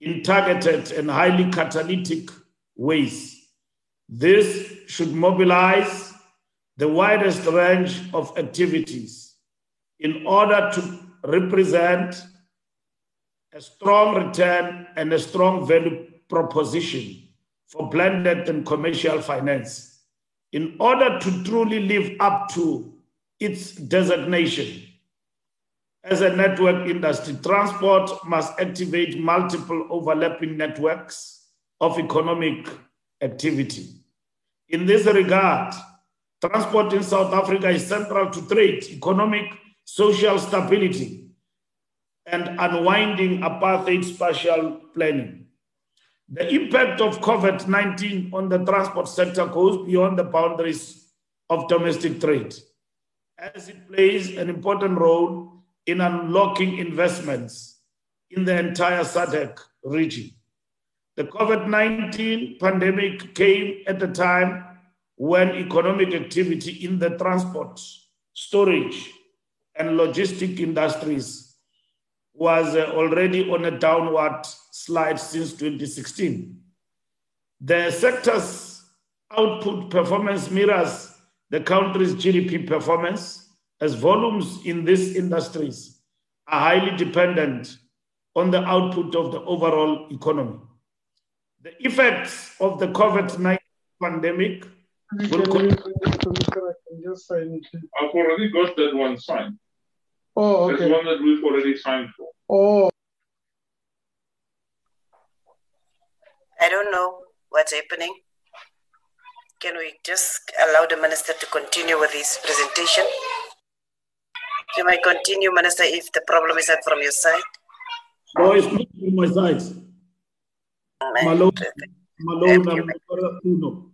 in 0.00 0.22
targeted 0.22 0.92
and 0.92 1.10
highly 1.10 1.50
catalytic 1.50 2.28
ways. 2.76 3.48
This 4.08 4.74
should 4.86 5.12
mobilize 5.12 6.12
the 6.76 6.88
widest 6.88 7.46
range 7.46 8.02
of 8.12 8.36
activities 8.38 9.34
in 9.98 10.26
order 10.26 10.70
to 10.74 10.98
represent 11.24 12.22
a 13.54 13.60
strong 13.60 14.14
return 14.14 14.86
and 14.96 15.12
a 15.12 15.18
strong 15.18 15.66
value 15.66 16.06
proposition 16.28 17.28
for 17.66 17.88
blended 17.88 18.48
and 18.48 18.64
commercial 18.66 19.20
finance. 19.20 19.87
In 20.52 20.76
order 20.80 21.18
to 21.18 21.44
truly 21.44 21.80
live 21.80 22.16
up 22.20 22.48
to 22.54 22.94
its 23.38 23.72
designation 23.72 24.82
as 26.04 26.22
a 26.22 26.34
network 26.34 26.88
industry, 26.88 27.36
transport 27.42 28.10
must 28.24 28.58
activate 28.58 29.20
multiple 29.20 29.86
overlapping 29.90 30.56
networks 30.56 31.48
of 31.80 31.98
economic 31.98 32.66
activity. 33.20 33.88
In 34.68 34.86
this 34.86 35.06
regard, 35.06 35.74
transport 36.40 36.92
in 36.92 37.02
South 37.02 37.34
Africa 37.34 37.68
is 37.68 37.86
central 37.86 38.30
to 38.30 38.48
trade, 38.48 38.84
economic, 38.84 39.52
social 39.84 40.38
stability, 40.38 41.30
and 42.26 42.48
unwinding 42.58 43.40
apartheid 43.40 44.04
spatial 44.04 44.80
planning. 44.94 45.47
The 46.30 46.46
impact 46.54 47.00
of 47.00 47.20
COVID 47.20 47.68
19 47.68 48.30
on 48.34 48.50
the 48.50 48.58
transport 48.58 49.08
sector 49.08 49.46
goes 49.46 49.86
beyond 49.86 50.18
the 50.18 50.24
boundaries 50.24 51.06
of 51.48 51.68
domestic 51.68 52.20
trade, 52.20 52.54
as 53.38 53.70
it 53.70 53.88
plays 53.88 54.36
an 54.36 54.50
important 54.50 54.98
role 54.98 55.64
in 55.86 56.02
unlocking 56.02 56.76
investments 56.76 57.80
in 58.30 58.44
the 58.44 58.58
entire 58.58 59.04
SADC 59.04 59.58
region. 59.84 60.30
The 61.16 61.24
COVID 61.24 61.66
19 61.66 62.58
pandemic 62.60 63.34
came 63.34 63.82
at 63.86 64.02
a 64.02 64.08
time 64.08 64.64
when 65.16 65.56
economic 65.56 66.12
activity 66.12 66.84
in 66.84 66.98
the 66.98 67.16
transport, 67.16 67.80
storage, 68.34 69.10
and 69.74 69.98
logistic 69.98 70.60
industries 70.60 71.54
was 72.34 72.76
uh, 72.76 72.92
already 72.94 73.50
on 73.50 73.64
a 73.64 73.78
downward 73.78 74.42
slide 74.84 75.18
since 75.18 75.52
2016. 75.54 76.60
The 77.60 77.90
sector's 77.90 78.84
output 79.36 79.90
performance 79.90 80.50
mirrors 80.50 81.12
the 81.50 81.60
country's 81.60 82.14
GDP 82.14 82.66
performance 82.66 83.48
as 83.80 83.94
volumes 83.94 84.64
in 84.64 84.84
these 84.84 85.16
industries 85.16 86.00
are 86.46 86.60
highly 86.60 86.96
dependent 86.96 87.76
on 88.36 88.50
the 88.50 88.62
output 88.62 89.14
of 89.16 89.32
the 89.32 89.40
overall 89.40 90.06
economy. 90.10 90.58
The 91.62 91.72
effects 91.84 92.54
of 92.60 92.78
the 92.78 92.88
COVID 92.88 93.38
19 93.38 93.58
pandemic 94.00 94.64
will 95.30 95.42
I've 98.00 98.10
already 98.10 98.50
got 98.50 98.76
that 98.76 98.94
one 98.94 99.18
signed. 99.18 99.58
Oh, 100.36 100.70
okay. 100.70 100.88
That's 100.88 100.92
one 100.92 101.04
that 101.06 101.20
we've 101.20 101.42
already 101.42 101.76
signed 101.76 102.10
for. 102.16 102.28
Oh, 102.48 102.90
I 106.60 106.68
don't 106.68 106.90
know 106.90 107.20
what's 107.50 107.72
happening. 107.72 108.14
Can 109.60 109.76
we 109.76 109.94
just 110.04 110.40
allow 110.64 110.86
the 110.86 110.96
minister 110.96 111.32
to 111.32 111.46
continue 111.46 111.98
with 111.98 112.12
his 112.12 112.38
presentation? 112.44 113.04
You 114.76 114.84
may 114.84 114.98
continue, 114.98 115.52
Minister, 115.52 115.82
if 115.84 116.12
the 116.12 116.22
problem 116.26 116.58
is 116.58 116.68
not 116.68 116.78
from 116.84 117.00
your 117.00 117.10
side. 117.10 117.42
No, 118.38 118.52
it's 118.52 118.66
not 118.66 118.86
from 118.98 119.14
my 119.16 119.26
side. 119.26 119.62
Malone, 121.24 121.52
Malone, 122.20 122.68
I'm 122.68 123.40
Uno. 123.44 123.90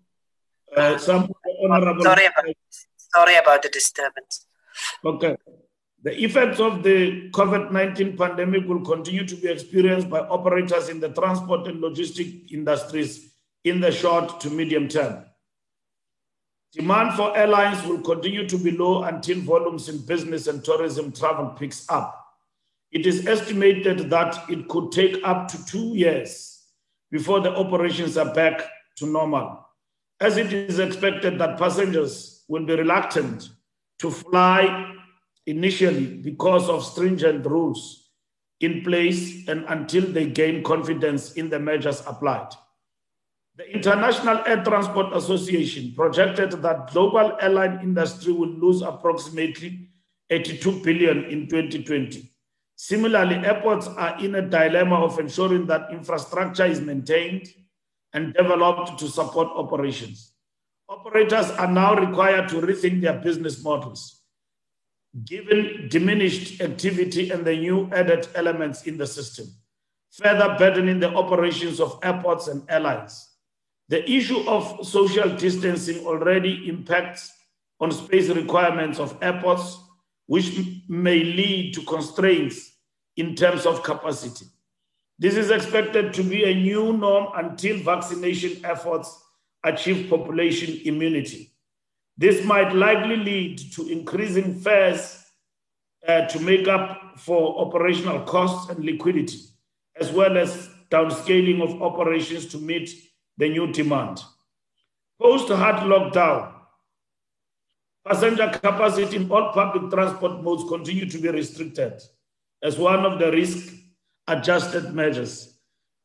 Uh, 0.77 0.99
some 0.99 1.31
honorable. 1.63 2.03
Sorry 2.03 2.27
about, 2.27 2.45
sorry 2.97 3.37
about 3.37 3.63
the 3.63 3.69
disturbance. 3.69 4.47
Okay. 5.05 5.37
The 6.05 6.23
effects 6.23 6.61
of 6.61 6.83
the 6.83 7.31
COVID 7.31 7.73
19 7.73 8.19
pandemic 8.19 8.69
will 8.69 8.83
continue 8.83 9.27
to 9.27 9.37
be 9.37 9.49
experienced 9.49 10.11
by 10.11 10.21
operators 10.21 10.91
in 10.91 11.01
the 11.01 11.09
transport 11.09 11.67
and 11.67 11.83
logistic 11.83 12.53
industries 12.53 13.33
in 13.65 13.81
the 13.81 13.91
short 13.91 14.39
to 14.41 14.51
medium 14.51 14.87
term. 14.87 15.25
Demand 16.75 17.15
for 17.15 17.35
airlines 17.35 17.87
will 17.87 18.03
continue 18.03 18.47
to 18.47 18.59
be 18.59 18.73
low 18.73 19.05
until 19.05 19.41
volumes 19.41 19.89
in 19.89 20.05
business 20.05 20.47
and 20.47 20.63
tourism 20.63 21.11
travel 21.11 21.47
picks 21.59 21.89
up. 21.89 22.23
It 22.93 23.07
is 23.07 23.27
estimated 23.27 24.11
that 24.11 24.51
it 24.51 24.69
could 24.69 24.93
take 24.93 25.23
up 25.25 25.49
to 25.49 25.65
two 25.65 25.97
years 25.97 26.65
before 27.11 27.41
the 27.41 27.57
operations 27.57 28.19
are 28.19 28.35
back 28.35 28.63
to 28.97 29.07
normal, 29.07 29.67
as 30.21 30.37
it 30.37 30.53
is 30.53 30.81
expected 30.81 31.39
that 31.39 31.59
passengers 31.59 32.45
will 32.47 32.67
be 32.67 32.75
reluctant 32.75 33.49
to 34.01 34.11
fly 34.11 34.94
initially 35.47 36.17
because 36.17 36.69
of 36.69 36.85
stringent 36.85 37.45
rules 37.47 38.11
in 38.61 38.83
place 38.83 39.47
and 39.49 39.65
until 39.69 40.03
they 40.03 40.27
gain 40.27 40.63
confidence 40.63 41.33
in 41.33 41.51
the 41.51 41.59
measures 41.59 42.03
applied. 42.07 42.49
The 43.57 43.71
International 43.73 44.43
Air 44.47 44.65
Transport 44.65 45.15
Association 45.15 45.93
projected 45.95 46.51
that 46.63 46.91
global 46.91 47.37
airline 47.41 47.81
industry 47.83 48.33
will 48.33 48.49
lose 48.49 48.83
approximately 48.83 49.91
82 50.31 50.83
billion 50.83 51.25
in 51.25 51.47
2020. 51.47 52.31
Similarly, 52.77 53.37
airports 53.37 53.87
are 53.87 54.19
in 54.19 54.35
a 54.35 54.43
dilemma 54.43 54.97
of 54.97 55.21
ensuring 55.21 55.67
that 55.67 55.93
infrastructure 55.93 56.67
is 56.67 56.81
maintained 56.81 57.49
and 58.13 58.35
developed 58.35 58.99
to 58.99 59.07
support 59.07 59.49
operations. 59.55 60.33
Operators 60.89 61.51
are 61.53 61.71
now 61.71 61.95
required 61.95 62.49
to 62.49 62.57
rethink 62.57 63.01
their 63.01 63.21
business 63.21 63.63
models, 63.63 64.24
given 65.23 65.89
diminished 65.89 66.61
activity 66.61 67.31
and 67.31 67.45
the 67.45 67.57
new 67.57 67.89
added 67.93 68.27
elements 68.35 68.83
in 68.87 68.99
the 68.99 69.07
system, 69.07 69.47
further 70.11 70.57
burdening 70.59 70.99
the 70.99 71.15
operations 71.15 71.79
of 71.81 71.99
airports 72.03 72.49
and 72.49 72.69
airlines. 72.69 73.31
The 73.89 74.09
issue 74.11 74.41
of 74.49 74.85
social 74.87 75.29
distancing 75.37 76.05
already 76.05 76.69
impacts 76.69 77.33
on 77.81 77.93
space 77.93 78.29
requirements 78.29 78.99
of 78.99 79.17
airports, 79.23 79.79
which 80.27 80.59
may 80.89 81.23
lead 81.23 81.75
to 81.75 81.83
constraints 81.83 82.73
in 83.17 83.37
terms 83.37 83.67
of 83.67 83.83
capacity. 83.83 84.47
This 85.19 85.37
is 85.37 85.51
expected 85.51 86.13
to 86.15 86.25
be 86.25 86.45
a 86.45 86.55
new 86.55 86.93
norm 86.93 87.29
until 87.37 87.79
vaccination 87.79 88.65
efforts 88.65 89.23
achieve 89.65 90.11
population 90.11 90.81
immunity. 90.85 91.54
This 92.17 92.45
might 92.45 92.75
likely 92.75 93.17
lead 93.17 93.59
to 93.75 93.89
increasing 93.89 94.55
fares 94.55 95.25
uh, 96.07 96.27
to 96.27 96.41
make 96.41 96.69
up 96.69 97.19
for 97.19 97.67
operational 97.67 98.21
costs 98.21 98.71
and 98.71 98.85
liquidity, 98.85 99.39
as 99.99 100.13
well 100.13 100.37
as 100.39 100.69
downscaling 100.91 101.63
of 101.63 101.83
operations 101.83 102.47
to 102.47 102.59
meet 102.59 102.91
the 103.37 103.49
new 103.49 103.73
demand. 103.73 104.23
Post 105.21 105.49
hard 105.49 105.77
lockdown, 105.77 106.53
passenger 108.07 108.49
capacity 108.51 109.17
in 109.17 109.31
all 109.31 109.53
public 109.53 109.91
transport 109.91 110.43
modes 110.43 110.69
continue 110.69 111.09
to 111.09 111.19
be 111.19 111.29
restricted 111.29 112.01
as 112.63 112.79
one 112.79 113.05
of 113.05 113.19
the 113.19 113.31
risk 113.33 113.75
adjusted 114.29 114.93
measures. 114.95 115.59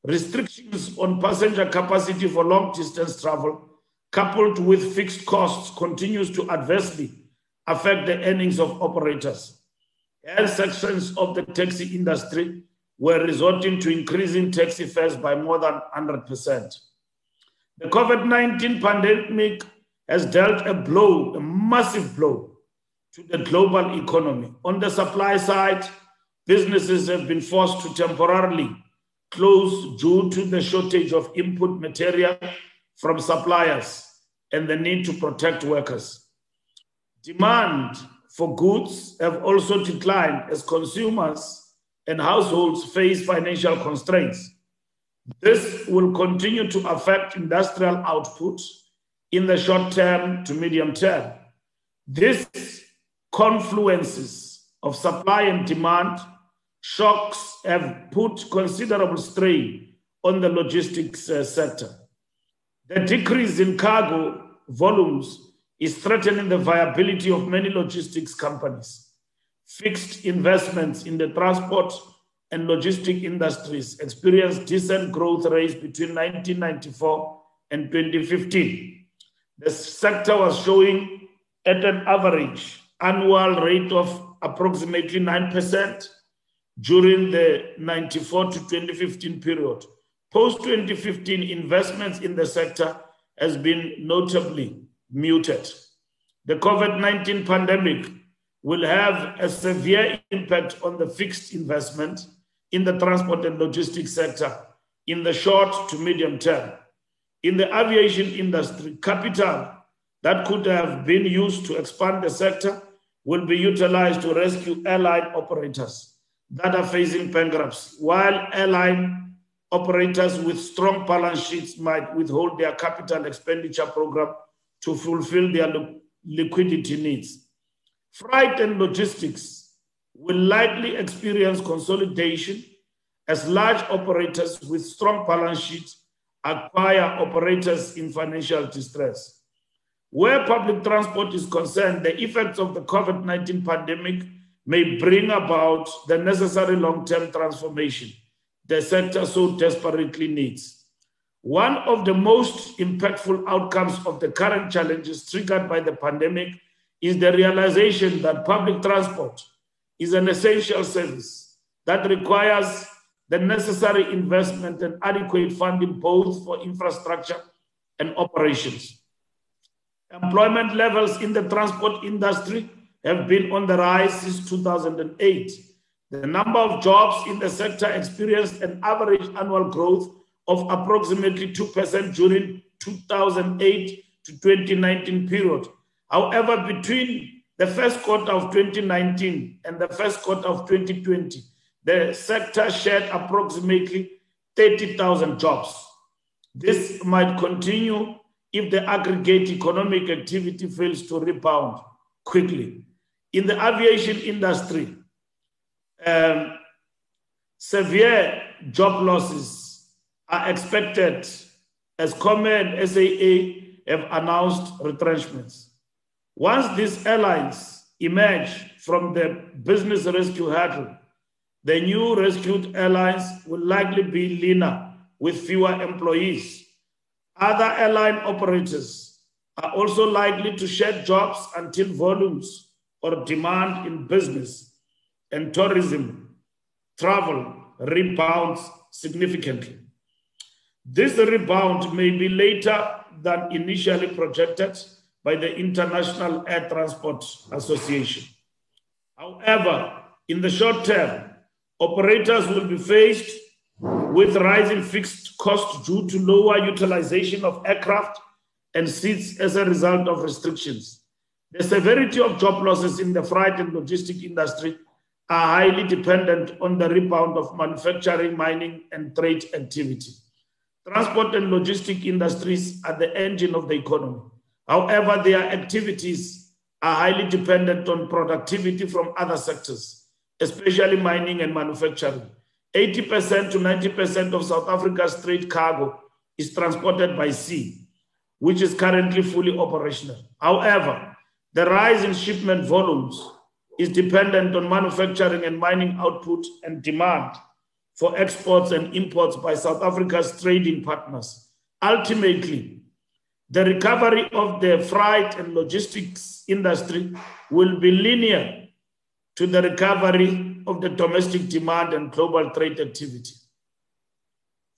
Restrictions 0.06 0.98
on 0.98 1.19
passenger 1.19 1.65
capacity 1.65 2.28
for 2.28 2.43
long 2.45 2.72
distance 2.72 3.22
travel, 3.22 3.68
coupled 4.12 4.60
with 4.60 4.95
fixed 4.95 5.26
costs, 5.26 5.78
continues 5.78 6.32
to 6.32 6.50
adversely 6.50 7.12
affect 7.67 8.08
the 8.08 8.24
earnings 8.26 8.60
of 8.60 8.82
operators. 8.82 9.62
And 10.24 10.50
sections 10.50 11.15
of 11.17 11.36
the 11.36 11.43
taxi 11.43 11.95
industry 11.95 12.63
were 12.98 13.24
resorting 13.24 13.80
to 13.80 13.89
increasing 13.89 14.52
taxi 14.52 14.86
fares 14.86 15.15
by 15.15 15.36
more 15.36 15.60
than 15.60 15.80
100%. 15.95 16.76
The 17.78 17.88
COVID 17.88 18.28
19 18.28 18.82
pandemic 18.82 19.63
has 20.10 20.26
dealt 20.26 20.67
a 20.67 20.74
blow, 20.74 21.36
a 21.36 21.39
massive 21.39 22.15
blow, 22.17 22.58
to 23.13 23.24
the 23.24 23.38
global 23.38 24.02
economy. 24.04 24.54
On 24.65 24.80
the 24.80 24.89
supply 24.89 25.38
side, 25.38 25.88
businesses 26.45 27.08
have 27.08 27.28
been 27.28 27.41
forced 27.41 27.82
to 27.82 27.93
temporarily 27.93 28.76
close 29.32 30.00
due 30.02 30.30
to 30.32 30.43
the 30.43 30.62
shortage 30.62 31.13
of 31.13 31.32
input 31.36 31.80
material 31.80 32.38
from 32.99 33.19
suppliers 33.19 34.05
and 34.51 34.67
the 34.67 34.75
need 34.75 35.05
to 35.05 35.13
protect 35.13 35.63
workers. 35.63 36.25
Demand 37.23 37.97
for 38.29 38.55
goods 38.55 39.17
have 39.19 39.43
also 39.43 39.83
declined 39.83 40.51
as 40.51 40.62
consumers 40.63 41.73
and 42.07 42.19
households 42.19 42.83
face 42.93 43.25
financial 43.25 43.77
constraints. 43.77 44.49
This 45.41 45.85
will 45.88 46.13
continue 46.13 46.69
to 46.71 46.88
affect 46.89 47.35
industrial 47.35 47.97
output 47.97 48.59
in 49.31 49.45
the 49.45 49.57
short 49.57 49.93
term 49.93 50.43
to 50.45 50.53
medium 50.53 50.93
term. 50.93 51.33
This 52.07 52.47
confluences 53.31 54.65
of 54.81 54.95
supply 54.95 55.43
and 55.43 55.65
demand 55.65 56.19
shocks 56.81 57.57
have 57.63 58.09
put 58.12 58.49
considerable 58.51 59.17
strain 59.17 59.95
on 60.23 60.41
the 60.41 60.49
logistics 60.49 61.29
uh, 61.29 61.43
sector. 61.43 61.89
The 62.89 63.02
decrease 63.02 63.60
in 63.60 63.78
cargo 63.78 64.49
volumes 64.67 65.52
is 65.80 65.99
threatening 65.99 66.49
the 66.49 66.58
viability 66.58 67.32
of 67.32 67.47
many 67.47 67.69
logistics 67.69 68.34
companies. 68.34 69.12
Fixed 69.67 70.25
investments 70.25 71.04
in 71.04 71.19
the 71.19 71.28
transport 71.28 71.93
and 72.49 72.67
logistic 72.67 73.23
industries 73.23 73.99
experienced 73.99 74.65
decent 74.65 75.12
growth 75.12 75.45
rates 75.45 75.75
between 75.75 76.15
1994 76.15 77.41
and 77.69 77.91
2015. 77.91 79.06
The 79.60 79.69
sector 79.69 80.36
was 80.36 80.60
showing 80.63 81.28
at 81.65 81.86
an 81.86 81.97
average 82.08 82.82
annual 83.02 83.62
rate 83.62 83.91
of 83.91 84.36
approximately 84.41 85.19
9% 85.19 86.10
during 86.82 87.30
the 87.30 87.73
94 87.78 88.52
to 88.52 88.60
2015 88.60 89.41
period. 89.41 89.86
Post 90.31 90.61
2015 90.63 91.41
investments 91.41 92.19
in 92.19 92.35
the 92.35 92.45
sector 92.45 92.95
has 93.39 93.57
been 93.57 93.95
notably 93.99 94.83
muted. 95.11 95.67
The 96.45 96.55
COVID 96.55 96.99
19 96.99 97.45
pandemic 97.45 98.11
will 98.61 98.85
have 98.85 99.39
a 99.39 99.49
severe 99.49 100.19
impact 100.29 100.77
on 100.83 100.97
the 100.97 101.09
fixed 101.09 101.53
investment 101.53 102.21
in 102.71 102.83
the 102.83 102.99
transport 102.99 103.45
and 103.45 103.57
logistics 103.57 104.13
sector 104.13 104.55
in 105.07 105.23
the 105.23 105.33
short 105.33 105.89
to 105.89 105.97
medium 105.97 106.37
term. 106.37 106.73
In 107.41 107.57
the 107.57 107.67
aviation 107.75 108.27
industry, 108.33 108.99
capital 109.01 109.71
that 110.21 110.45
could 110.45 110.65
have 110.67 111.05
been 111.05 111.25
used 111.25 111.65
to 111.65 111.77
expand 111.77 112.23
the 112.23 112.29
sector 112.29 112.81
will 113.23 113.47
be 113.47 113.57
utilized 113.57 114.21
to 114.21 114.33
rescue 114.33 114.83
airline 114.85 115.31
operators 115.33 116.15
that 116.51 116.75
are 116.75 116.85
facing 116.85 117.31
bankruptcy, 117.31 117.95
while 117.99 118.47
airline 118.53 119.28
operators 119.71 120.39
with 120.39 120.60
strong 120.60 121.05
balance 121.05 121.45
sheets 121.45 121.77
might 121.77 122.15
withhold 122.15 122.60
their 122.60 122.73
capital 122.73 123.25
expenditure 123.25 123.86
program 123.86 124.34
to 124.82 124.95
fulfill 124.95 125.51
their 125.51 125.71
liquidity 126.25 127.01
needs. 127.01 127.47
Freight 128.12 128.60
and 128.60 128.79
logistics 128.79 129.73
will 130.15 130.38
likely 130.38 130.95
experience 130.95 131.62
consolidation 131.62 132.63
as 133.27 133.47
large 133.47 133.82
operators 133.91 134.60
with 134.62 134.84
strong 134.84 135.25
balance 135.27 135.60
sheets 135.60 136.03
acquire 136.43 137.01
operators 137.01 137.95
in 137.95 138.12
financial 138.12 138.65
distress. 138.65 139.43
Where 140.10 140.45
public 140.45 140.84
transport 140.84 141.36
is 141.36 141.45
concerned, 141.45 142.03
the 142.03 142.19
effects 142.19 142.58
of 142.58 142.73
the 142.73 142.82
COVID 142.82 143.23
19 143.23 143.63
pandemic 143.63 144.23
may 144.65 144.97
bring 144.97 145.29
about 145.29 145.88
the 146.08 146.17
necessary 146.17 146.75
long 146.75 147.05
term 147.05 147.32
transformation 147.32 148.12
the 148.69 148.82
sector 148.82 149.25
so 149.25 149.58
desperately 149.58 150.27
needs. 150.27 150.86
One 151.41 151.77
of 151.77 152.05
the 152.05 152.13
most 152.13 152.77
impactful 152.77 153.45
outcomes 153.47 153.97
of 154.05 154.19
the 154.19 154.29
current 154.29 154.71
challenges 154.71 155.25
triggered 155.25 155.67
by 155.67 155.79
the 155.79 155.93
pandemic 155.93 156.53
is 157.01 157.17
the 157.17 157.32
realization 157.32 158.21
that 158.21 158.45
public 158.45 158.82
transport 158.82 159.41
is 159.97 160.13
an 160.13 160.29
essential 160.29 160.84
service 160.84 161.58
that 161.86 162.08
requires 162.08 162.86
the 163.29 163.39
necessary 163.39 164.12
investment 164.13 164.84
and 164.84 164.99
adequate 165.01 165.51
funding 165.53 165.99
both 165.99 166.43
for 166.45 166.62
infrastructure 166.62 167.41
and 167.97 168.15
operations. 168.17 169.01
Employment 170.13 170.75
levels 170.75 171.21
in 171.21 171.34
the 171.34 171.47
transport 171.49 172.03
industry 172.03 172.69
have 173.03 173.27
been 173.27 173.51
on 173.51 173.65
the 173.65 173.77
rise 173.77 174.13
since 174.21 174.47
2008 174.47 175.68
the 176.12 176.26
number 176.26 176.60
of 176.60 176.82
jobs 176.82 177.28
in 177.28 177.39
the 177.39 177.50
sector 177.50 177.88
experienced 177.88 178.62
an 178.62 178.80
average 178.84 179.28
annual 179.36 179.69
growth 179.69 180.10
of 180.48 180.69
approximately 180.69 181.54
2% 181.54 182.15
during 182.15 182.62
2008 182.80 184.04
to 184.26 184.39
2019 184.39 185.28
period. 185.28 185.67
However, 186.10 186.65
between 186.65 187.43
the 187.58 187.67
first 187.67 188.02
quarter 188.02 188.32
of 188.32 188.52
2019 188.52 189.60
and 189.65 189.80
the 189.80 189.88
first 189.89 190.22
quarter 190.22 190.48
of 190.48 190.67
2020, 190.67 191.41
the 191.84 192.13
sector 192.13 192.72
shared 192.72 193.04
approximately 193.12 194.12
30,000 194.56 195.39
jobs. 195.39 195.76
This 196.56 197.04
might 197.04 197.38
continue 197.38 198.15
if 198.52 198.72
the 198.72 198.84
aggregate 198.89 199.50
economic 199.50 200.10
activity 200.10 200.67
fails 200.67 201.04
to 201.08 201.19
rebound 201.19 201.80
quickly. 202.26 202.84
In 203.34 203.45
the 203.45 203.56
aviation 203.63 204.17
industry, 204.17 204.95
um, 206.05 206.57
severe 207.57 208.41
job 208.71 209.03
losses 209.03 209.88
are 210.27 210.49
expected 210.49 211.27
as 211.97 212.13
Comair 212.13 212.88
SAA 212.88 213.91
have 213.91 214.07
announced 214.12 214.73
retrenchments. 214.81 215.71
Once 216.35 216.75
these 216.77 217.05
airlines 217.05 217.85
emerge 217.99 218.49
from 218.79 219.13
the 219.13 219.43
business 219.63 220.05
rescue 220.05 220.47
hurdle, 220.47 220.95
the 221.63 221.81
new 221.81 222.15
rescued 222.15 222.75
airlines 222.75 223.23
will 223.45 223.65
likely 223.65 224.03
be 224.03 224.39
leaner 224.41 224.93
with 225.19 225.45
fewer 225.45 225.81
employees. 225.81 226.65
Other 227.35 227.65
airline 227.77 228.15
operators 228.19 229.19
are 229.57 229.71
also 229.73 230.09
likely 230.09 230.55
to 230.55 230.67
shed 230.67 231.05
jobs 231.05 231.45
until 231.57 231.88
volumes 231.88 232.71
or 233.01 233.25
demand 233.25 233.85
in 233.85 234.07
business 234.07 234.68
and 235.31 235.53
tourism 235.53 236.35
travel 236.97 237.55
rebounds 237.79 238.61
significantly. 238.91 239.79
This 240.85 241.17
rebound 241.17 241.93
may 241.95 242.09
be 242.09 242.29
later 242.29 242.95
than 243.21 243.51
initially 243.51 244.07
projected 244.07 244.77
by 245.23 245.35
the 245.35 245.55
International 245.55 246.43
Air 246.47 246.67
Transport 246.69 247.23
Association. 247.51 248.23
However, 249.15 250.03
in 250.27 250.41
the 250.41 250.49
short 250.49 250.85
term, 250.85 251.29
operators 251.79 252.47
will 252.47 252.67
be 252.67 252.77
faced 252.77 253.37
with 253.79 254.35
rising 254.37 254.81
fixed 254.81 255.37
costs 255.37 255.85
due 255.85 256.07
to 256.07 256.19
lower 256.19 256.65
utilization 256.65 257.43
of 257.45 257.61
aircraft 257.65 258.19
and 258.73 258.89
seats 258.89 259.39
as 259.39 259.55
a 259.55 259.65
result 259.65 260.07
of 260.07 260.23
restrictions. 260.23 261.01
The 261.51 261.63
severity 261.63 262.19
of 262.19 262.39
job 262.39 262.63
losses 262.63 262.99
in 262.99 263.13
the 263.13 263.23
freight 263.23 263.59
and 263.59 263.73
logistic 263.73 264.23
industry 264.23 264.77
are 265.29 265.47
highly 265.59 265.83
dependent 265.87 266.59
on 266.61 266.77
the 266.77 266.89
rebound 266.89 267.37
of 267.37 267.55
manufacturing, 267.57 268.35
mining, 268.35 268.83
and 268.91 269.15
trade 269.15 269.45
activity. 269.53 270.11
Transport 270.87 271.35
and 271.35 271.47
logistic 271.47 272.03
industries 272.05 272.81
are 272.83 272.97
the 272.97 273.15
engine 273.15 273.53
of 273.53 273.67
the 273.67 273.75
economy. 273.75 274.21
However, 274.67 275.21
their 275.23 275.43
activities 275.51 276.53
are 276.81 276.95
highly 276.95 277.29
dependent 277.29 277.87
on 277.89 278.07
productivity 278.07 278.87
from 278.87 279.13
other 279.17 279.37
sectors, 279.37 280.07
especially 280.39 280.97
mining 280.97 281.41
and 281.41 281.53
manufacturing. 281.53 282.21
80% 282.75 283.51
to 283.51 283.59
90% 283.59 284.33
of 284.33 284.45
South 284.45 284.69
Africa's 284.69 285.21
trade 285.21 285.49
cargo 285.49 285.99
is 286.37 286.53
transported 286.53 287.17
by 287.17 287.31
sea. 287.31 287.89
which 288.39 288.61
is 288.61 288.73
currently 288.73 289.21
fully 289.21 289.57
operational. 289.57 290.17
However, 290.37 291.15
the 291.53 291.65
rise 291.65 292.03
in 292.03 292.13
shipment 292.13 292.65
volumes 292.65 293.21
is 293.79 293.89
dependent 293.89 294.55
on 294.57 294.67
manufacturing 294.69 295.45
and 295.45 295.57
mining 295.57 295.95
output 295.97 296.45
and 296.63 296.81
demand 296.83 297.33
for 297.95 298.15
exports 298.17 298.71
and 298.71 298.93
imports 298.93 299.37
by 299.37 299.55
South 299.55 299.81
Africa's 299.81 300.39
trading 300.41 300.83
partners. 300.83 301.47
Ultimately, 301.81 302.81
the 303.49 303.63
recovery 303.63 304.29
of 304.33 304.59
the 304.59 304.79
freight 304.79 305.33
and 305.35 305.55
logistics 305.55 306.43
industry 306.49 307.13
will 307.49 307.79
be 307.79 307.91
linear 307.91 308.67
to 309.37 309.47
the 309.47 309.61
recovery 309.61 310.61
of 310.67 310.81
the 310.81 310.89
domestic 310.89 311.47
demand 311.47 311.93
and 311.93 312.11
global 312.11 312.49
trade 312.51 312.81
activity. 312.81 313.33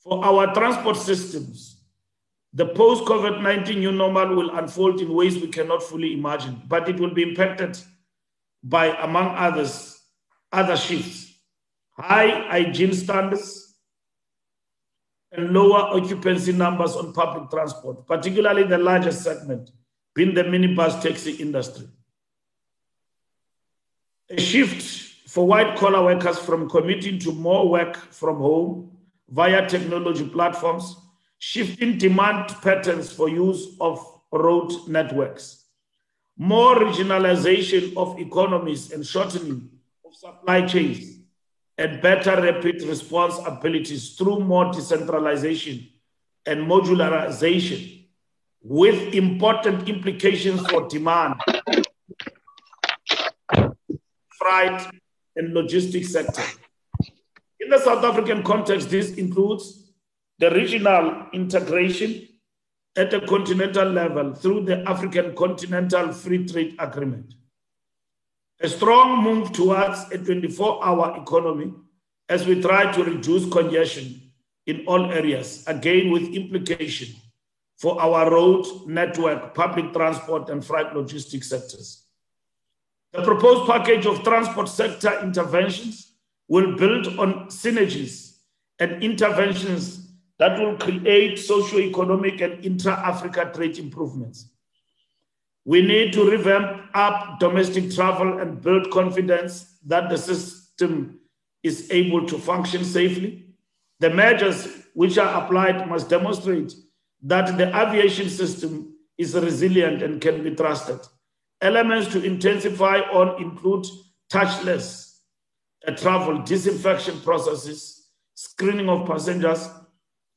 For 0.04 0.24
our 0.24 0.54
transport 0.54 0.98
systems, 0.98 1.82
the 2.54 2.68
post 2.68 3.06
COVID 3.06 3.42
19 3.42 3.80
new 3.80 3.92
normal 3.92 4.36
will 4.36 4.56
unfold 4.58 5.02
in 5.02 5.14
ways 5.14 5.40
we 5.40 5.48
cannot 5.48 5.82
fully 5.82 6.14
imagine, 6.14 6.62
but 6.68 6.88
it 6.88 7.00
will 7.00 7.14
be 7.14 7.24
impacted 7.24 7.78
by, 8.64 8.88
among 9.04 9.36
others, 9.36 10.00
other 10.52 10.78
shifts, 10.78 11.34
high 11.92 12.48
hygiene 12.50 12.94
standards, 12.94 13.76
and 15.32 15.52
lower 15.54 15.98
occupancy 15.98 16.52
numbers 16.52 16.96
on 16.96 17.14
public 17.14 17.50
transport, 17.50 18.06
particularly 18.06 18.64
the 18.64 18.78
largest 18.78 19.24
segment, 19.24 19.72
being 20.14 20.34
the 20.34 20.44
minibus 20.44 21.02
taxi 21.02 21.32
industry. 21.34 21.88
A 24.30 24.40
shift 24.40 25.30
for 25.30 25.48
white 25.48 25.78
collar 25.78 26.04
workers 26.04 26.38
from 26.38 26.70
commuting 26.70 27.18
to 27.20 27.32
more 27.32 27.70
work 27.70 27.96
from 27.96 28.38
home 28.38 28.98
via 29.30 29.68
technology 29.68 30.28
platforms, 30.28 30.98
shifting 31.40 31.98
demand 31.98 32.50
patterns 32.62 33.12
for 33.12 33.30
use 33.30 33.76
of 33.80 34.06
road 34.32 34.72
networks, 34.88 35.61
more 36.42 36.76
regionalization 36.76 37.96
of 37.96 38.18
economies 38.20 38.92
and 38.92 39.06
shortening 39.06 39.70
of 40.04 40.16
supply 40.16 40.66
chains, 40.66 41.20
and 41.78 42.02
better 42.02 42.42
rapid 42.42 42.82
response 42.82 43.36
abilities 43.46 44.16
through 44.16 44.40
more 44.40 44.74
decentralization 44.74 45.88
and 46.48 46.62
modularization, 46.68 48.08
with 48.64 49.14
important 49.14 49.88
implications 49.88 50.66
for 50.66 50.88
demand, 50.88 51.36
freight, 54.40 54.82
and 55.36 55.54
logistics 55.54 56.12
sector. 56.12 56.44
In 57.60 57.70
the 57.70 57.78
South 57.78 58.04
African 58.04 58.42
context, 58.42 58.90
this 58.90 59.14
includes 59.14 59.94
the 60.40 60.50
regional 60.50 61.28
integration 61.34 62.28
at 62.96 63.14
a 63.14 63.26
continental 63.26 63.88
level 63.90 64.34
through 64.34 64.66
the 64.66 64.80
African 64.90 65.36
Continental 65.36 66.12
Free 66.12 66.46
Trade 66.46 66.76
Agreement. 66.80 67.34
A 68.62 68.70
strong 68.70 69.24
move 69.24 69.52
towards 69.54 70.12
a 70.12 70.18
24 70.18 70.86
hour 70.86 71.22
economy 71.22 71.74
as 72.30 72.46
we 72.46 72.62
try 72.62 72.92
to 72.92 73.04
reduce 73.04 73.50
congestion 73.52 74.32
in 74.68 74.86
all 74.86 75.12
areas, 75.12 75.64
again 75.68 76.12
with 76.12 76.34
implication 76.34 77.16
for 77.78 78.00
our 78.00 78.30
road 78.30 78.66
network, 78.86 79.56
public 79.56 79.92
transport, 79.92 80.50
and 80.50 80.64
freight 80.64 80.94
logistics 80.94 81.50
sectors. 81.50 82.04
The 83.12 83.24
proposed 83.24 83.70
package 83.70 84.06
of 84.06 84.24
transport 84.24 84.70
sector 84.70 85.20
interventions 85.24 86.14
will 86.48 86.78
build 86.78 87.08
on 87.20 87.48
synergies 87.48 88.38
and 88.80 89.04
interventions 89.04 90.01
that 90.42 90.60
will 90.60 90.76
create 90.76 91.38
socio-economic 91.38 92.42
and 92.42 92.66
intra-Africa 92.66 93.52
trade 93.54 93.78
improvements. 93.78 94.50
We 95.66 95.84
need 95.84 96.14
to 96.14 96.28
revamp 96.28 96.90
up 96.96 97.40
domestic 97.40 97.92
travel 97.94 98.40
and 98.40 98.60
build 98.60 98.90
confidence 98.90 99.78
that 99.86 100.10
the 100.10 100.18
system 100.18 101.20
is 101.62 101.92
able 101.92 102.26
to 102.26 102.40
function 102.40 102.84
safely. 102.84 103.54
The 104.00 104.10
measures 104.10 104.68
which 104.96 105.20
are 105.20 105.44
applied 105.44 105.88
must 105.88 106.10
demonstrate 106.10 106.74
that 107.22 107.56
the 107.60 107.68
aviation 107.80 108.28
system 108.28 108.96
is 109.20 109.36
resilient 109.36 110.02
and 110.02 110.20
can 110.20 110.42
be 110.44 110.56
trusted. 110.56 111.02
Elements 111.62 112.12
to 112.14 112.24
intensify 112.24 113.02
on 113.14 113.40
include 113.40 113.86
touchless 114.34 115.20
uh, 115.88 115.92
travel, 115.92 116.40
disinfection 116.42 117.20
processes, 117.20 118.08
screening 118.34 118.90
of 118.90 119.08
passengers, 119.08 119.70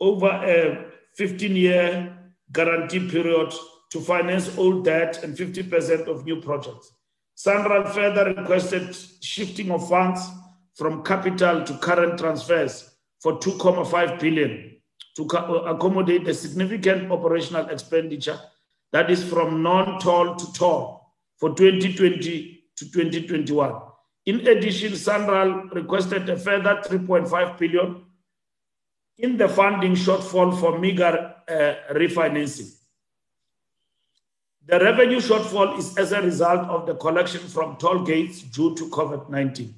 over 0.00 0.28
a 0.28 0.86
15-year 1.18 2.16
guarantee 2.52 3.08
period 3.08 3.52
to 3.90 4.00
finance 4.00 4.56
old 4.58 4.84
debt 4.84 5.22
and 5.22 5.36
50% 5.36 6.06
of 6.06 6.24
new 6.24 6.40
projects. 6.40 6.92
SANRAL 7.36 7.92
further 7.92 8.34
requested 8.34 8.96
shifting 9.22 9.70
of 9.70 9.88
funds 9.88 10.26
from 10.74 11.02
capital 11.04 11.64
to 11.64 11.74
current 11.78 12.18
transfers 12.18 12.96
for 13.22 13.38
2.5 13.38 14.20
billion 14.20 14.76
to 15.16 15.26
uh, 15.34 15.74
accommodate 15.74 16.24
the 16.24 16.34
significant 16.34 17.10
operational 17.10 17.68
expenditure 17.68 18.38
that 18.92 19.10
is 19.10 19.24
from 19.24 19.62
non-toll 19.62 20.36
to 20.36 20.52
toll 20.52 21.14
for 21.38 21.54
2020 21.54 22.64
to 22.76 22.84
2021. 22.92 23.85
In 24.26 24.46
addition, 24.46 24.92
SANRAL 24.92 25.72
requested 25.72 26.28
a 26.28 26.36
further 26.36 26.82
3.5 26.84 27.58
billion 27.58 28.04
in 29.18 29.36
the 29.36 29.48
funding 29.48 29.94
shortfall 29.94 30.58
for 30.58 30.72
MIGA 30.78 31.34
uh, 31.48 31.94
refinancing. 31.94 32.74
The 34.66 34.80
revenue 34.80 35.20
shortfall 35.20 35.78
is 35.78 35.96
as 35.96 36.10
a 36.10 36.20
result 36.20 36.68
of 36.68 36.86
the 36.86 36.96
collection 36.96 37.40
from 37.40 37.76
toll 37.76 38.04
gates 38.04 38.42
due 38.42 38.74
to 38.74 38.90
COVID 38.90 39.30
19. 39.30 39.72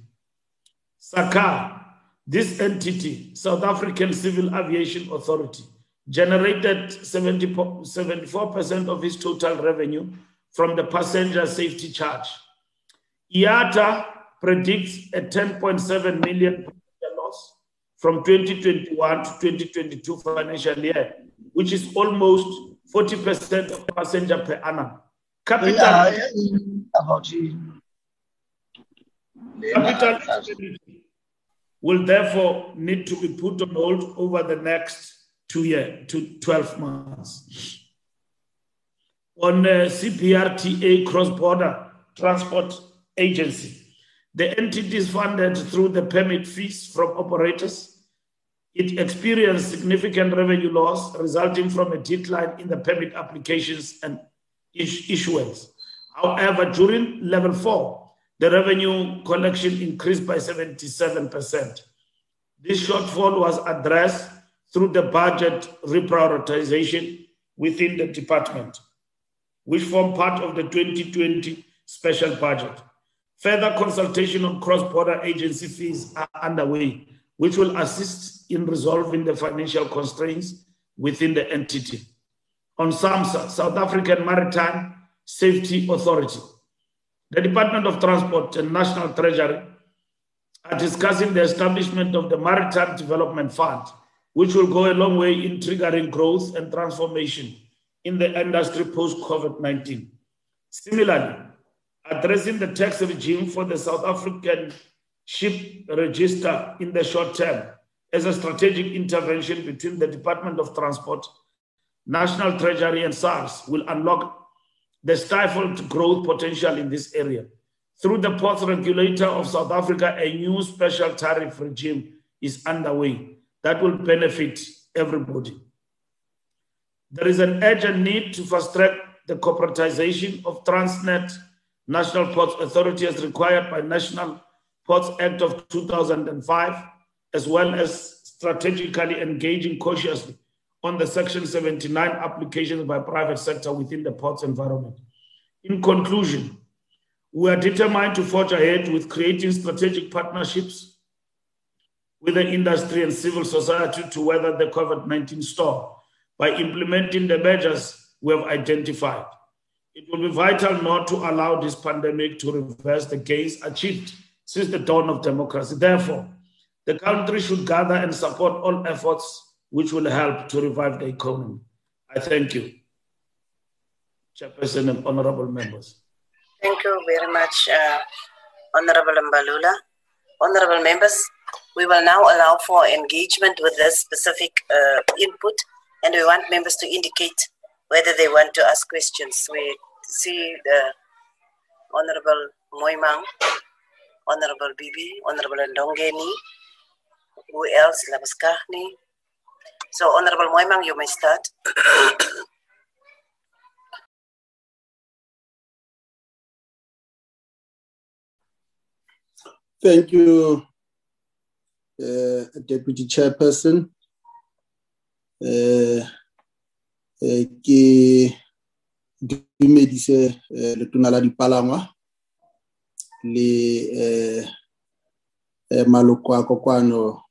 SACA, 0.99 1.85
this 2.27 2.59
entity, 2.59 3.35
South 3.35 3.63
African 3.63 4.15
Civil 4.15 4.55
Aviation 4.55 5.13
Authority, 5.13 5.63
generated 6.09 6.91
70, 6.91 7.55
74% 7.55 8.89
of 8.89 9.05
its 9.05 9.17
total 9.17 9.57
revenue 9.57 10.09
from 10.53 10.75
the 10.75 10.85
passenger 10.85 11.47
safety 11.47 11.91
charge. 11.91 12.29
IATA 13.35 14.18
predicts 14.41 15.09
a 15.15 15.21
10.7 15.21 16.25
million 16.25 16.67
loss 17.17 17.55
from 17.99 18.25
2021 18.25 19.25
to 19.25 19.31
2022 19.41 20.17
financial 20.19 20.79
year, 20.79 21.15
which 21.53 21.73
is 21.73 21.95
almost 21.95 22.47
40% 22.95 23.71
of 23.71 23.87
passenger 23.89 24.39
per 24.39 24.55
annum. 24.65 25.01
Capital, 25.45 26.13
capital 29.75 30.19
will 31.81 32.05
therefore 32.05 32.73
need 32.77 33.07
to 33.07 33.21
be 33.21 33.29
put 33.29 33.63
on 33.63 33.71
hold 33.71 34.15
over 34.17 34.43
the 34.43 34.57
next 34.57 35.15
two 35.49 35.65
years 35.65 36.07
to 36.09 36.39
12 36.41 36.79
months. 36.79 37.85
On 39.41 39.61
uh, 39.61 39.63
the 39.63 39.85
CBRTA 39.87 41.07
cross-border 41.07 41.93
transport 42.17 42.75
agency, 43.17 43.88
the 44.39 44.57
entities 44.57 45.11
funded 45.11 45.57
through 45.57 45.89
the 45.89 46.03
permit 46.03 46.47
fees 46.47 46.87
from 46.95 47.11
operators 47.23 47.99
it 48.79 48.97
experienced 48.97 49.71
significant 49.71 50.37
revenue 50.37 50.71
loss 50.71 51.17
resulting 51.19 51.69
from 51.69 51.93
a 51.93 51.99
decline 51.99 52.53
in 52.61 52.69
the 52.69 52.77
permit 52.77 53.13
applications 53.15 53.99
and 54.05 54.21
issuance. 54.73 55.73
However, 56.15 56.71
during 56.71 57.27
level 57.27 57.53
four, 57.53 58.13
the 58.39 58.51
revenue 58.53 59.25
collection 59.25 59.83
increased 59.83 60.25
by 60.25 60.37
77%. 60.37 61.81
This 62.61 62.89
shortfall 62.89 63.41
was 63.41 63.59
addressed 63.67 64.31
through 64.73 64.93
the 64.93 65.03
budget 65.03 65.69
reprioritization 65.85 67.27
within 67.57 67.97
the 67.97 68.07
department, 68.07 68.79
which 69.65 69.83
formed 69.83 70.15
part 70.15 70.41
of 70.41 70.55
the 70.55 70.63
2020 70.63 71.65
special 71.85 72.37
budget. 72.37 72.81
Further 73.41 73.75
consultation 73.79 74.45
on 74.45 74.61
cross-border 74.61 75.21
agency 75.23 75.69
fees 75.69 76.13
are 76.17 76.29
underway 76.43 77.07
which 77.39 77.57
will 77.57 77.77
assist 77.79 78.51
in 78.51 78.67
resolving 78.67 79.25
the 79.25 79.35
financial 79.35 79.87
constraints 79.87 80.65
within 80.99 81.35
the 81.35 81.51
entity. 81.51 82.01
On 82.79 82.91
SAMSA, 82.91 83.49
South 83.49 83.77
African 83.77 84.27
Maritime 84.27 84.95
Safety 85.25 85.89
Authority, 85.89 86.41
the 87.31 87.41
Department 87.41 87.87
of 87.87 88.01
Transport 88.01 88.57
and 88.57 88.73
National 88.73 89.13
Treasury 89.13 89.63
are 90.65 90.79
discussing 90.79 91.33
the 91.33 91.43
establishment 91.43 92.17
of 92.17 92.29
the 92.29 92.37
Maritime 92.37 92.97
Development 92.97 93.53
Fund, 93.53 93.87
which 94.33 94.55
will 94.55 94.67
go 94.67 94.91
a 94.91 94.95
long 94.95 95.17
way 95.17 95.33
in 95.33 95.59
triggering 95.59 96.11
growth 96.11 96.57
and 96.57 96.73
transformation 96.73 97.55
in 98.05 98.19
the 98.19 98.41
industry 98.41 98.85
post 98.85 99.19
COVID 99.19 99.61
19. 99.61 100.11
Similarly, 100.71 101.37
addressing 102.11 102.59
the 102.59 102.73
tax 102.73 103.01
regime 103.01 103.47
for 103.47 103.65
the 103.65 103.77
South 103.77 104.05
African 104.05 104.73
ship 105.25 105.85
register 105.89 106.75
in 106.81 106.93
the 106.93 107.05
short 107.05 107.35
term 107.35 107.69
as 108.13 108.25
a 108.25 108.33
strategic 108.33 108.87
intervention 108.87 109.67
between 109.67 109.99
the 109.99 110.07
Department 110.07 110.59
of 110.59 110.75
Transport, 110.75 111.27
National 112.07 112.59
Treasury, 112.59 113.05
and 113.05 113.15
SARS 113.15 113.63
will 113.69 113.87
unlock 113.89 114.49
the 115.05 115.17
stifled 115.17 115.89
growth 115.89 116.27
potential 116.27 116.79
in 116.79 116.89
this 116.89 117.15
area. 117.15 117.45
Through 118.01 118.19
the 118.19 118.37
ports 118.39 118.63
regulator 118.63 119.27
of 119.27 119.47
South 119.47 119.71
Africa, 119.71 120.17
a 120.19 120.35
new 120.35 120.63
special 120.63 121.15
tariff 121.15 121.61
regime 121.61 122.15
is 122.41 122.65
underway 122.65 123.37
that 123.63 123.83
will 123.83 123.99
benefit 123.99 124.61
everybody. 124.95 125.61
There 127.11 127.29
is 127.29 127.41
an 127.41 127.63
urgent 127.63 127.99
need 127.99 128.35
to 128.35 128.43
fast 128.45 128.73
track 128.73 128.93
the 129.27 129.37
corporatization 129.37 130.45
of 130.47 130.65
Transnet 130.65 131.37
National 131.89 132.33
Ports 132.35 132.55
Authority 132.61 133.07
as 133.07 133.25
required 133.25 133.71
by 133.71 133.81
national 133.81 134.41
Ports 134.87 135.09
Act 135.21 135.41
of 135.41 135.67
2005, 135.69 136.85
as 137.33 137.49
well 137.49 137.75
as 137.75 138.21
strategically 138.25 139.21
engaging 139.21 139.79
cautiously 139.79 140.39
on 140.85 140.99
the 140.99 141.07
Section 141.07 141.47
79 141.47 142.11
applications 142.11 142.85
by 142.85 142.99
private 142.99 143.39
sector 143.39 143.73
within 143.73 144.03
the 144.03 144.13
ports 144.13 144.43
environment. 144.43 144.99
In 145.65 145.83
conclusion, 145.83 146.59
we 147.33 147.51
are 147.51 147.57
determined 147.57 148.15
to 148.17 148.23
forge 148.23 148.53
ahead 148.53 148.93
with 148.93 149.09
creating 149.09 149.53
strategic 149.53 150.11
partnerships 150.11 150.99
with 152.21 152.35
the 152.35 152.47
industry 152.47 153.03
and 153.03 153.13
civil 153.13 153.45
society 153.45 154.03
to 154.11 154.21
weather 154.21 154.57
the 154.57 154.67
COVID 154.67 155.07
19 155.07 155.43
storm 155.43 155.91
by 156.37 156.51
implementing 156.51 157.27
the 157.27 157.39
measures 157.39 158.13
we 158.21 158.37
have 158.37 158.47
identified. 158.47 159.25
It 159.99 160.05
will 160.09 160.29
be 160.29 160.33
vital 160.33 160.81
not 160.81 161.09
to 161.09 161.17
allow 161.17 161.61
this 161.61 161.75
pandemic 161.75 162.39
to 162.39 162.53
reverse 162.53 163.07
the 163.07 163.17
gains 163.17 163.61
achieved 163.63 164.15
since 164.45 164.69
the 164.69 164.79
dawn 164.79 165.11
of 165.11 165.23
democracy. 165.23 165.75
Therefore, 165.75 166.29
the 166.87 166.97
country 167.01 167.41
should 167.41 167.67
gather 167.67 167.97
and 167.97 168.15
support 168.15 168.63
all 168.63 168.87
efforts 168.87 169.27
which 169.71 169.93
will 169.93 170.09
help 170.09 170.49
to 170.51 170.61
revive 170.61 171.01
the 171.01 171.07
economy. 171.07 171.59
I 172.15 172.21
thank 172.21 172.55
you, 172.55 172.75
Chairperson 174.41 174.89
and 174.89 175.05
honorable 175.05 175.51
members. 175.51 175.97
Thank 176.63 176.85
you 176.85 176.95
very 177.05 177.33
much, 177.33 177.69
uh, 177.69 177.99
Honorable 178.77 179.21
Mbalula. 179.21 179.75
Honorable 180.41 180.81
members, 180.85 181.29
we 181.75 181.87
will 181.87 182.05
now 182.05 182.23
allow 182.23 182.57
for 182.65 182.87
engagement 182.87 183.59
with 183.61 183.77
this 183.77 183.99
specific 183.99 184.53
uh, 184.71 185.01
input, 185.19 185.55
and 186.05 186.15
we 186.15 186.25
want 186.25 186.49
members 186.53 186.77
to 186.77 186.87
indicate 186.87 187.49
whether 187.89 188.13
they 188.17 188.29
want 188.29 188.55
to 188.55 188.65
ask 188.65 188.89
questions. 188.89 189.49
We 189.51 189.77
see 190.09 190.57
the 190.65 190.95
Honorable 191.95 192.49
Mmoiemang 192.73 193.23
Honorable 194.27 194.73
Bibi, 194.77 195.21
Honorable 195.27 195.57
Ndongeni, 195.57 196.33
who 197.53 197.67
else? 197.77 198.05
Labuschagne. 198.13 198.85
So, 199.93 200.11
Honorable 200.17 200.49
Mmoiemang, 200.49 200.85
you 200.85 200.97
may 200.97 201.07
start. 201.07 201.41
Thank 209.83 210.13
you, 210.13 210.63
uh, 212.03 212.45
Deputy 212.67 213.07
Chairperson. 213.07 213.89
Uh, 215.43 216.01
uh, 217.23 217.45
ke 219.59 219.67
dumedise 219.67 220.39
uh, 220.55 220.75
letona 220.79 221.11
la 221.11 221.21
dipalangwa 221.21 221.99
le 223.23 223.51
eh, 223.91 224.49
eh, 225.71 225.87
maloko 225.87 226.35
a 226.35 226.45
kokwano 226.45 227.23